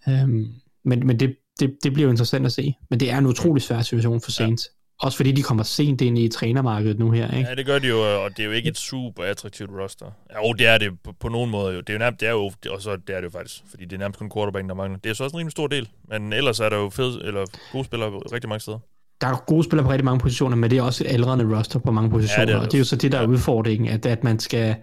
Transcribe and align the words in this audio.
Øhm, 0.10 0.48
men 0.86 1.08
men 1.08 1.20
det, 1.20 1.36
det, 1.60 1.78
det 1.84 1.94
bliver 1.94 2.06
jo 2.06 2.12
interessant 2.12 2.46
at 2.46 2.52
se. 2.52 2.74
Men 2.90 3.00
det 3.00 3.12
er 3.12 3.18
en 3.18 3.26
utrolig 3.26 3.64
svær 3.64 3.82
situation 3.82 4.22
for 4.22 4.32
Saints. 4.32 4.66
Ja. 4.66 5.06
Også 5.06 5.18
fordi 5.18 5.32
de 5.32 5.44
kommer 5.44 5.64
sent 5.64 6.02
ind 6.02 6.18
i 6.18 6.30
trænermarkedet 6.30 7.00
nu 7.00 7.12
her, 7.12 7.38
ikke? 7.38 7.50
Ja, 7.50 7.56
det 7.56 7.66
gør 7.66 7.80
de 7.80 7.88
jo, 7.88 8.24
og 8.24 8.30
det 8.38 8.40
er 8.40 8.46
jo 8.46 8.52
ikke 8.52 8.70
et 8.70 8.78
super 8.78 9.24
attraktivt 9.24 9.70
roster. 9.80 10.06
Ja, 10.30 10.48
og 10.48 10.60
det 10.60 10.68
er 10.68 10.78
det 10.78 10.92
på, 11.04 11.14
på 11.20 11.30
nogen 11.30 11.52
måde 11.52 11.74
jo. 11.74 11.80
Det 11.80 11.90
er 11.90 11.94
jo 11.94 12.00
nærmest, 12.00 12.20
det 12.20 12.28
er 12.28 12.32
jo, 12.32 12.52
og 12.70 12.82
så 12.82 12.96
det 13.08 13.16
er 13.16 13.22
det 13.22 13.26
jo 13.26 13.30
faktisk, 13.30 13.64
fordi 13.70 13.86
det 13.86 13.94
er 13.94 13.98
nærmest 13.98 14.20
kun 14.20 14.32
quarterback, 14.36 14.68
der 14.68 14.74
mangler. 14.74 15.00
Det 15.00 15.10
er 15.10 15.14
så 15.14 15.24
også 15.24 15.36
en 15.36 15.40
rimelig 15.40 15.52
stor 15.52 15.68
del, 15.68 15.90
men 16.10 16.34
ellers 16.34 16.60
er 16.60 16.70
der 16.70 16.78
jo 16.78 16.90
fed, 16.90 17.22
eller 17.22 17.46
gode 17.72 17.86
spillere 17.86 18.10
rigtig 18.10 18.50
mange 18.50 18.60
steder 18.60 18.80
der 19.22 19.28
er 19.28 19.44
gode 19.48 19.64
spillere 19.64 19.86
på 19.86 19.92
rigtig 19.92 20.06
mange 20.06 20.20
positioner, 20.20 20.56
men 20.56 20.70
det 20.70 20.78
er 20.78 20.82
også 20.82 21.04
et 21.04 21.12
aldrende 21.12 21.58
roster 21.58 21.80
på 21.80 21.92
mange 21.92 22.10
positioner, 22.10 22.42
ja, 22.42 22.46
det 22.46 22.54
er 22.54 22.58
det 22.58 22.66
og 22.66 22.72
det 22.72 22.78
er 22.78 22.80
jo 22.80 22.86
så 22.86 22.96
det, 22.96 23.12
der 23.12 23.20
er 23.20 23.28
udfordringen, 23.28 23.90
at, 23.90 24.06
at 24.06 24.24
man 24.24 24.40
skal... 24.40 24.76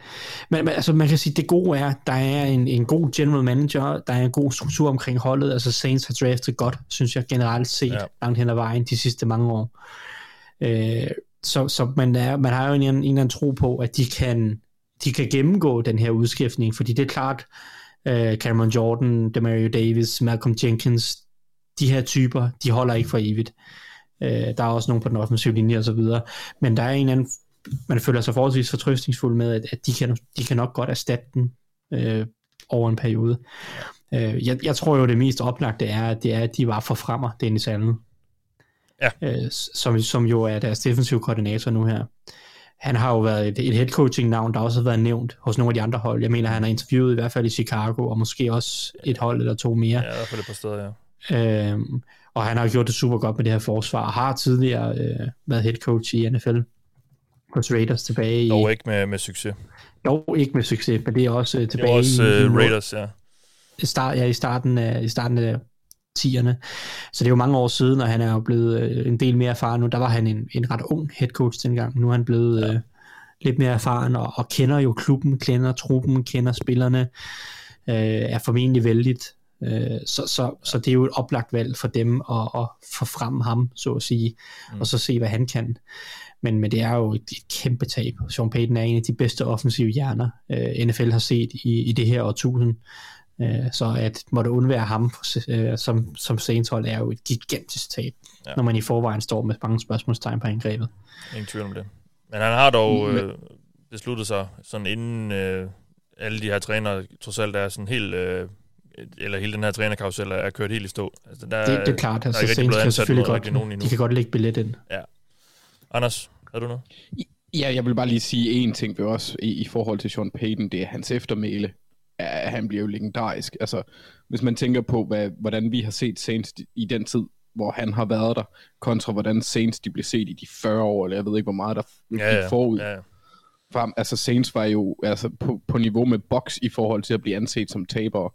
Men, 0.50 0.68
altså, 0.68 0.92
man 0.92 1.08
kan 1.08 1.18
sige, 1.18 1.34
det 1.34 1.46
gode 1.46 1.78
er, 1.78 1.92
der 2.06 2.12
er 2.12 2.44
en, 2.44 2.68
en 2.68 2.84
god 2.84 3.10
general 3.12 3.44
manager, 3.44 4.00
der 4.06 4.12
er 4.12 4.22
en 4.22 4.30
god 4.30 4.52
struktur 4.52 4.88
omkring 4.88 5.18
holdet, 5.18 5.52
altså 5.52 5.72
Saints 5.72 6.06
har 6.06 6.14
draftet 6.14 6.56
godt, 6.56 6.78
synes 6.90 7.16
jeg 7.16 7.24
generelt 7.28 7.68
set, 7.68 7.92
ja. 7.92 7.98
langt 8.22 8.38
hen 8.38 8.50
ad 8.50 8.54
vejen 8.54 8.84
de 8.84 8.98
sidste 8.98 9.26
mange 9.26 9.52
år. 9.52 9.78
Øh, 10.60 11.10
så 11.42 11.68
så 11.68 11.92
man, 11.96 12.16
er, 12.16 12.36
man 12.36 12.52
har 12.52 12.68
jo 12.68 12.74
en, 12.74 12.82
en, 12.82 12.88
en 12.88 12.96
eller 12.96 13.10
anden 13.10 13.28
tro 13.28 13.50
på, 13.50 13.76
at 13.76 13.96
de 13.96 14.06
kan, 14.06 14.60
de 15.04 15.12
kan 15.12 15.28
gennemgå 15.32 15.82
den 15.82 15.98
her 15.98 16.10
udskiftning, 16.10 16.74
fordi 16.74 16.92
det 16.92 17.02
er 17.02 17.08
klart, 17.08 17.46
uh, 18.10 18.34
Cameron 18.34 18.68
Jordan, 18.68 19.30
Demario 19.30 19.68
Davis, 19.68 20.20
Malcolm 20.22 20.56
Jenkins, 20.62 21.18
de 21.80 21.92
her 21.92 22.02
typer, 22.02 22.48
de 22.64 22.70
holder 22.70 22.94
ikke 22.94 23.10
for 23.10 23.18
evigt. 23.20 23.48
Øh, 23.48 23.83
der 24.20 24.64
er 24.64 24.68
også 24.68 24.90
nogen 24.90 25.02
på 25.02 25.08
den 25.08 25.16
offensive 25.16 25.54
linje 25.54 25.78
og 25.78 25.84
så 25.84 25.92
videre. 25.92 26.20
Men 26.60 26.76
der 26.76 26.82
er 26.82 26.90
en 26.90 27.08
anden, 27.08 27.28
man 27.88 28.00
føler 28.00 28.20
sig 28.20 28.34
forholdsvis 28.34 28.70
fortrøstningsfuld 28.70 29.34
med, 29.34 29.52
at, 29.52 29.62
at 29.72 29.86
de, 29.86 29.92
kan, 29.92 30.16
de 30.36 30.44
kan 30.44 30.56
nok 30.56 30.72
godt 30.74 30.90
erstatte 30.90 31.26
den 31.34 31.52
øh, 31.92 32.26
over 32.68 32.90
en 32.90 32.96
periode. 32.96 33.38
Øh, 34.14 34.46
jeg, 34.46 34.64
jeg 34.64 34.76
tror 34.76 34.96
jo, 34.96 35.06
det 35.06 35.18
mest 35.18 35.40
oplagte 35.40 35.86
er, 35.86 36.02
at 36.10 36.22
det 36.22 36.34
er, 36.34 36.40
at 36.40 36.56
de 36.56 36.66
var 36.66 36.80
for 36.80 36.94
fremmer, 36.94 37.30
Dennis 37.40 37.68
Allen. 37.68 37.94
Ja. 39.02 39.10
Øh, 39.22 39.50
som, 39.50 40.00
som 40.00 40.26
jo 40.26 40.42
er 40.42 40.58
deres 40.58 40.80
defensive 40.80 41.20
koordinator 41.20 41.70
nu 41.70 41.84
her. 41.84 42.04
Han 42.78 42.96
har 42.96 43.10
jo 43.10 43.20
været 43.20 43.48
et, 43.48 43.58
et 43.58 43.74
head 43.74 43.88
coaching 43.88 44.28
navn, 44.28 44.54
der 44.54 44.60
også 44.60 44.80
har 44.80 44.84
været 44.84 45.00
nævnt 45.00 45.36
hos 45.40 45.58
nogle 45.58 45.70
af 45.70 45.74
de 45.74 45.82
andre 45.82 45.98
hold. 45.98 46.22
Jeg 46.22 46.30
mener, 46.30 46.48
han 46.48 46.62
har 46.62 46.70
interviewet 46.70 47.12
i 47.12 47.14
hvert 47.14 47.32
fald 47.32 47.46
i 47.46 47.50
Chicago, 47.50 48.08
og 48.08 48.18
måske 48.18 48.52
også 48.52 48.92
et 49.04 49.18
hold 49.18 49.40
eller 49.40 49.54
to 49.54 49.74
mere. 49.74 50.00
Ja, 50.00 50.12
i 50.12 50.16
hvert 50.16 50.28
fald 50.28 50.40
et 50.40 50.46
par 50.46 50.54
steder, 50.54 50.92
ja. 51.30 51.72
Øh, 51.72 51.78
og 52.34 52.44
han 52.44 52.56
har 52.56 52.68
gjort 52.68 52.86
det 52.86 52.94
super 52.94 53.18
godt 53.18 53.36
med 53.36 53.44
det 53.44 53.52
her 53.52 53.58
forsvar, 53.58 54.06
og 54.06 54.12
har 54.12 54.36
tidligere 54.36 54.98
øh, 54.98 55.28
været 55.46 55.62
head 55.62 55.74
coach 55.74 56.14
i 56.14 56.28
NFL 56.28 56.58
hos 57.54 57.72
Raiders 57.72 58.02
tilbage 58.02 58.44
i... 58.44 58.48
Dog 58.48 58.70
ikke 58.70 58.82
med, 58.86 59.06
med 59.06 59.18
succes. 59.18 59.54
Dog 60.04 60.34
ikke 60.38 60.52
med 60.54 60.62
succes, 60.62 61.02
men 61.06 61.14
det 61.14 61.24
er 61.24 61.30
også 61.30 61.60
øh, 61.60 61.68
tilbage 61.68 61.88
det 61.88 61.94
er 61.94 61.98
også, 61.98 62.22
i... 62.22 62.46
Uh, 62.46 62.56
Raiders, 62.56 62.92
ja. 62.92 63.06
I, 63.78 63.86
start, 63.86 64.16
ja, 64.16 64.24
i 64.24 64.32
starten 64.32 64.78
af, 64.78 65.02
i 65.02 65.08
starten 65.08 65.38
af 65.38 65.56
10'erne. 66.18 66.54
Så 67.12 67.24
det 67.24 67.26
er 67.26 67.28
jo 67.28 67.36
mange 67.36 67.58
år 67.58 67.68
siden, 67.68 68.00
og 68.00 68.08
han 68.08 68.20
er 68.20 68.32
jo 68.32 68.40
blevet 68.40 68.80
øh, 68.80 69.06
en 69.06 69.16
del 69.16 69.36
mere 69.36 69.50
erfaren 69.50 69.80
nu. 69.80 69.86
Der 69.86 69.98
var 69.98 70.08
han 70.08 70.26
en, 70.26 70.48
en 70.52 70.70
ret 70.70 70.82
ung 70.82 71.10
head 71.16 71.28
coach 71.28 71.66
dengang. 71.66 72.00
Nu 72.00 72.08
er 72.08 72.12
han 72.12 72.24
blevet 72.24 72.60
ja. 72.60 72.72
øh, 72.72 72.80
lidt 73.40 73.58
mere 73.58 73.72
erfaren, 73.72 74.16
og, 74.16 74.32
og 74.36 74.48
kender 74.48 74.78
jo 74.78 74.92
klubben, 74.92 75.38
kender 75.38 75.72
truppen, 75.72 76.24
kender 76.24 76.52
spillerne, 76.52 77.00
øh, 77.88 77.96
er 77.96 78.38
formentlig 78.38 78.84
vældigt 78.84 79.34
Øh, 79.64 80.00
så, 80.06 80.26
så, 80.26 80.54
så 80.64 80.78
det 80.78 80.88
er 80.88 80.92
jo 80.92 81.04
et 81.04 81.10
oplagt 81.12 81.52
valg 81.52 81.76
for 81.76 81.88
dem 81.88 82.22
at, 82.30 82.48
at 82.54 82.68
få 82.98 83.04
frem 83.04 83.40
ham, 83.40 83.70
så 83.74 83.92
at 83.92 84.02
sige, 84.02 84.36
mm. 84.72 84.80
og 84.80 84.86
så 84.86 84.98
se, 84.98 85.18
hvad 85.18 85.28
han 85.28 85.46
kan. 85.46 85.76
Men, 86.42 86.58
men 86.58 86.70
det 86.70 86.80
er 86.80 86.94
jo 86.94 87.12
et, 87.12 87.22
et 87.32 87.48
kæmpe 87.48 87.86
tab. 87.86 88.14
Sean 88.28 88.50
Payton 88.50 88.76
er 88.76 88.82
en 88.82 88.96
af 88.96 89.02
de 89.02 89.12
bedste 89.12 89.46
offensive 89.46 89.88
hjerner, 89.88 90.30
øh, 90.50 90.86
NFL 90.86 91.10
har 91.10 91.18
set 91.18 91.50
i, 91.52 91.82
i 91.82 91.92
det 91.92 92.06
her 92.06 92.22
årtusind. 92.22 92.76
Øh, 93.40 93.72
så 93.72 93.94
at 93.98 94.24
måtte 94.30 94.50
undvære 94.50 94.84
ham 94.84 95.12
øh, 95.48 95.78
som, 95.78 96.16
som 96.16 96.38
Saints 96.38 96.68
hold 96.68 96.86
er 96.86 96.98
jo 96.98 97.10
et 97.10 97.24
gigantisk 97.24 97.90
tab, 97.90 98.12
ja. 98.46 98.52
når 98.56 98.62
man 98.62 98.76
i 98.76 98.80
forvejen 98.80 99.20
står 99.20 99.42
med 99.42 99.54
mange 99.62 99.80
spørgsmålstegn 99.80 100.40
på 100.40 100.46
angrebet. 100.46 100.88
Ingen 101.32 101.46
tvivl 101.46 101.66
om 101.66 101.74
det. 101.74 101.86
Men 102.30 102.40
han 102.40 102.52
har 102.52 102.70
dog 102.70 103.10
øh, 103.10 103.34
besluttet 103.90 104.26
sig, 104.26 104.48
sådan 104.62 104.86
inden 104.86 105.32
øh, 105.32 105.68
alle 106.18 106.40
de 106.40 106.46
her 106.46 106.58
trænere 106.58 107.06
trods 107.20 107.38
alt 107.38 107.56
er 107.56 107.68
sådan 107.68 107.88
helt... 107.88 108.14
Øh, 108.14 108.48
eller 109.18 109.38
hele 109.38 109.52
den 109.52 109.64
her 109.64 109.70
trænerkarusel 109.70 110.30
er 110.30 110.50
kørt 110.50 110.70
helt 110.70 110.84
i 110.84 110.88
stå. 110.88 111.12
Altså, 111.28 111.46
der, 111.46 111.66
det, 111.66 111.86
det 111.86 111.92
er 111.92 111.96
klart. 111.96 112.26
Altså, 112.26 112.46
Saints 112.54 112.76
kan 112.82 112.92
selvfølgelig 112.92 113.26
godt, 113.26 113.52
nogen 113.52 113.80
de 113.80 113.88
kan 113.88 113.98
godt 113.98 114.12
lægge 114.12 114.30
billet 114.30 114.56
ind. 114.56 114.74
Ja. 114.90 115.00
Anders, 115.90 116.30
har 116.52 116.60
du 116.60 116.66
noget? 116.66 116.80
Ja, 117.54 117.72
jeg 117.74 117.84
vil 117.86 117.94
bare 117.94 118.06
lige 118.06 118.20
sige 118.20 118.50
en 118.50 118.72
ting 118.72 118.98
ved 118.98 119.06
os 119.06 119.36
i, 119.42 119.52
i 119.52 119.64
forhold 119.64 119.98
til 119.98 120.10
Sean 120.10 120.30
Payton, 120.30 120.68
det 120.68 120.82
er 120.82 120.86
hans 120.86 121.10
eftermæle. 121.10 121.72
Ja, 122.20 122.26
han 122.26 122.68
bliver 122.68 122.80
jo 122.80 122.86
legendarisk. 122.86 123.56
Altså, 123.60 123.82
hvis 124.28 124.42
man 124.42 124.56
tænker 124.56 124.80
på, 124.80 125.04
hvad, 125.04 125.30
hvordan 125.40 125.72
vi 125.72 125.80
har 125.80 125.90
set 125.90 126.18
Saints 126.18 126.54
i 126.74 126.84
den 126.84 127.04
tid, 127.04 127.22
hvor 127.54 127.70
han 127.70 127.92
har 127.92 128.04
været 128.04 128.36
der, 128.36 128.42
kontra 128.80 129.12
hvordan 129.12 129.42
Saints 129.42 129.80
de 129.80 129.90
blev 129.90 130.04
set 130.04 130.28
i 130.28 130.32
de 130.32 130.46
40 130.62 130.82
år, 130.82 131.04
eller 131.04 131.16
jeg 131.16 131.26
ved 131.26 131.36
ikke, 131.36 131.46
hvor 131.46 131.52
meget 131.52 131.76
der 131.76 131.82
ja, 132.18 132.36
ja. 132.36 132.48
forud. 132.48 132.78
Ja, 132.78 132.90
ja. 132.90 132.98
For, 133.72 133.92
altså 133.96 134.16
Saints 134.16 134.54
var 134.54 134.64
jo 134.64 134.96
altså, 135.02 135.28
på, 135.40 135.60
på 135.68 135.78
niveau 135.78 136.04
med 136.04 136.18
Box 136.18 136.56
i 136.62 136.68
forhold 136.68 137.02
til 137.02 137.14
at 137.14 137.22
blive 137.22 137.36
anset 137.36 137.70
som 137.70 137.84
tabere. 137.84 138.30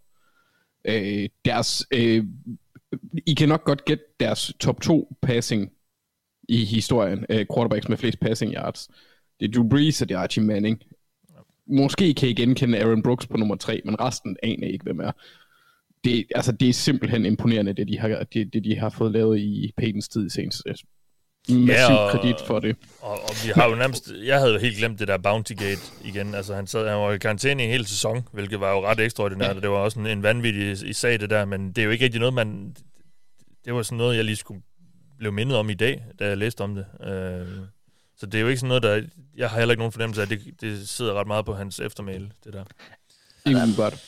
Øh, 0.90 1.30
deres, 1.46 1.86
øh, 1.94 2.24
I 3.26 3.34
kan 3.34 3.50
nok 3.50 3.64
godt 3.64 3.86
gætte 3.86 4.04
deres 4.20 4.54
top 4.60 4.82
2 4.82 5.16
passing 5.22 5.72
i 6.50 6.66
historien, 6.66 7.26
øh, 7.30 7.46
quarterbacks 7.54 7.90
med 7.90 7.98
flest 7.98 8.20
passing 8.20 8.54
yards. 8.54 8.90
Det 9.40 9.48
er 9.48 9.52
Drew 9.52 9.70
Brees 9.70 10.02
og 10.02 10.10
det 10.10 10.16
er 10.16 10.20
Archie 10.20 10.44
Manning. 10.44 10.82
Måske 11.68 12.14
kan 12.14 12.30
I 12.30 12.34
genkende 12.34 12.80
Aaron 12.80 13.04
Brooks 13.04 13.28
på 13.28 13.38
nummer 13.38 13.56
3, 13.56 13.82
men 13.86 14.00
resten 14.00 14.38
aner 14.44 14.68
ikke, 14.68 14.84
hvem 14.84 15.00
er. 15.00 15.12
Det, 16.04 16.26
altså, 16.36 16.52
det 16.52 16.70
er 16.70 16.74
simpelthen 16.74 17.26
imponerende, 17.26 17.74
det 17.74 17.88
de 17.88 18.00
har, 18.00 18.24
det, 18.34 18.54
det, 18.54 18.64
de 18.64 18.76
har 18.76 18.90
fået 18.90 19.12
lavet 19.12 19.40
i 19.40 19.74
Patens 19.78 20.10
tid 20.10 20.26
i 20.26 20.30
seneste 20.30 20.64
Massiv 21.50 21.74
ja, 21.74 21.96
og, 21.96 22.12
kredit 22.12 22.36
for 22.48 22.60
det. 22.60 22.76
Og, 23.02 23.12
og, 23.12 23.36
vi 23.44 23.52
har 23.56 23.70
jo 23.70 23.76
nærmest, 23.76 24.12
jeg 24.24 24.40
havde 24.40 24.54
jo 24.54 24.60
helt 24.60 24.78
glemt 24.78 25.00
det 25.00 25.08
der 25.08 25.18
Bounty 25.18 25.54
Gate 25.54 25.82
igen. 26.04 26.36
Altså 26.36 26.56
han, 26.56 26.68
sad, 26.68 26.88
han 26.88 26.98
var 26.98 27.12
i 27.12 27.18
karantæne 27.18 27.64
i 27.64 27.66
en 27.66 27.72
hel 27.72 27.86
sæson, 27.86 28.28
hvilket 28.32 28.60
var 28.60 28.72
jo 28.72 28.86
ret 28.86 29.00
ekstraordinært, 29.00 29.56
ja. 29.56 29.62
det 29.62 29.70
var 29.70 29.78
også 29.78 30.00
en, 30.00 30.08
en 30.08 30.24
vanvittig 30.24 30.90
i 30.90 30.94
sag 30.94 31.20
det 31.20 31.30
der, 31.30 31.46
men 31.46 31.68
det 31.68 31.78
er 31.78 31.86
jo 31.86 31.92
ikke 31.92 32.06
rigtig 32.06 32.20
noget, 32.20 32.34
man... 32.34 32.76
Det 33.66 33.74
var 33.74 33.84
sådan 33.84 33.98
noget, 33.98 34.18
jeg 34.18 34.26
lige 34.26 34.36
skulle 34.36 34.62
blev 35.18 35.34
mindet 35.34 35.58
om 35.58 35.70
i 35.70 35.74
dag, 35.74 36.04
da 36.20 36.28
jeg 36.28 36.38
læste 36.38 36.62
om 36.62 36.76
det. 36.76 36.86
Øh, 37.04 37.48
så 38.18 38.26
det 38.26 38.36
er 38.36 38.42
jo 38.42 38.48
ikke 38.48 38.60
sådan 38.60 38.68
noget, 38.68 38.84
der... 38.84 39.02
Jeg 39.38 39.50
har 39.50 39.58
heller 39.58 39.72
ikke 39.72 39.82
nogen 39.82 39.92
fornemmelse 39.92 40.22
af, 40.22 40.26
at 40.26 40.30
det, 40.30 40.62
det 40.62 40.90
sidder 40.90 41.14
ret 41.14 41.28
meget 41.28 41.46
på 41.46 41.54
hans 41.54 41.80
eftermæle, 41.80 42.32
det 42.44 42.54
der. 42.54 42.64
Ikke 43.46 43.76
godt. 43.78 44.04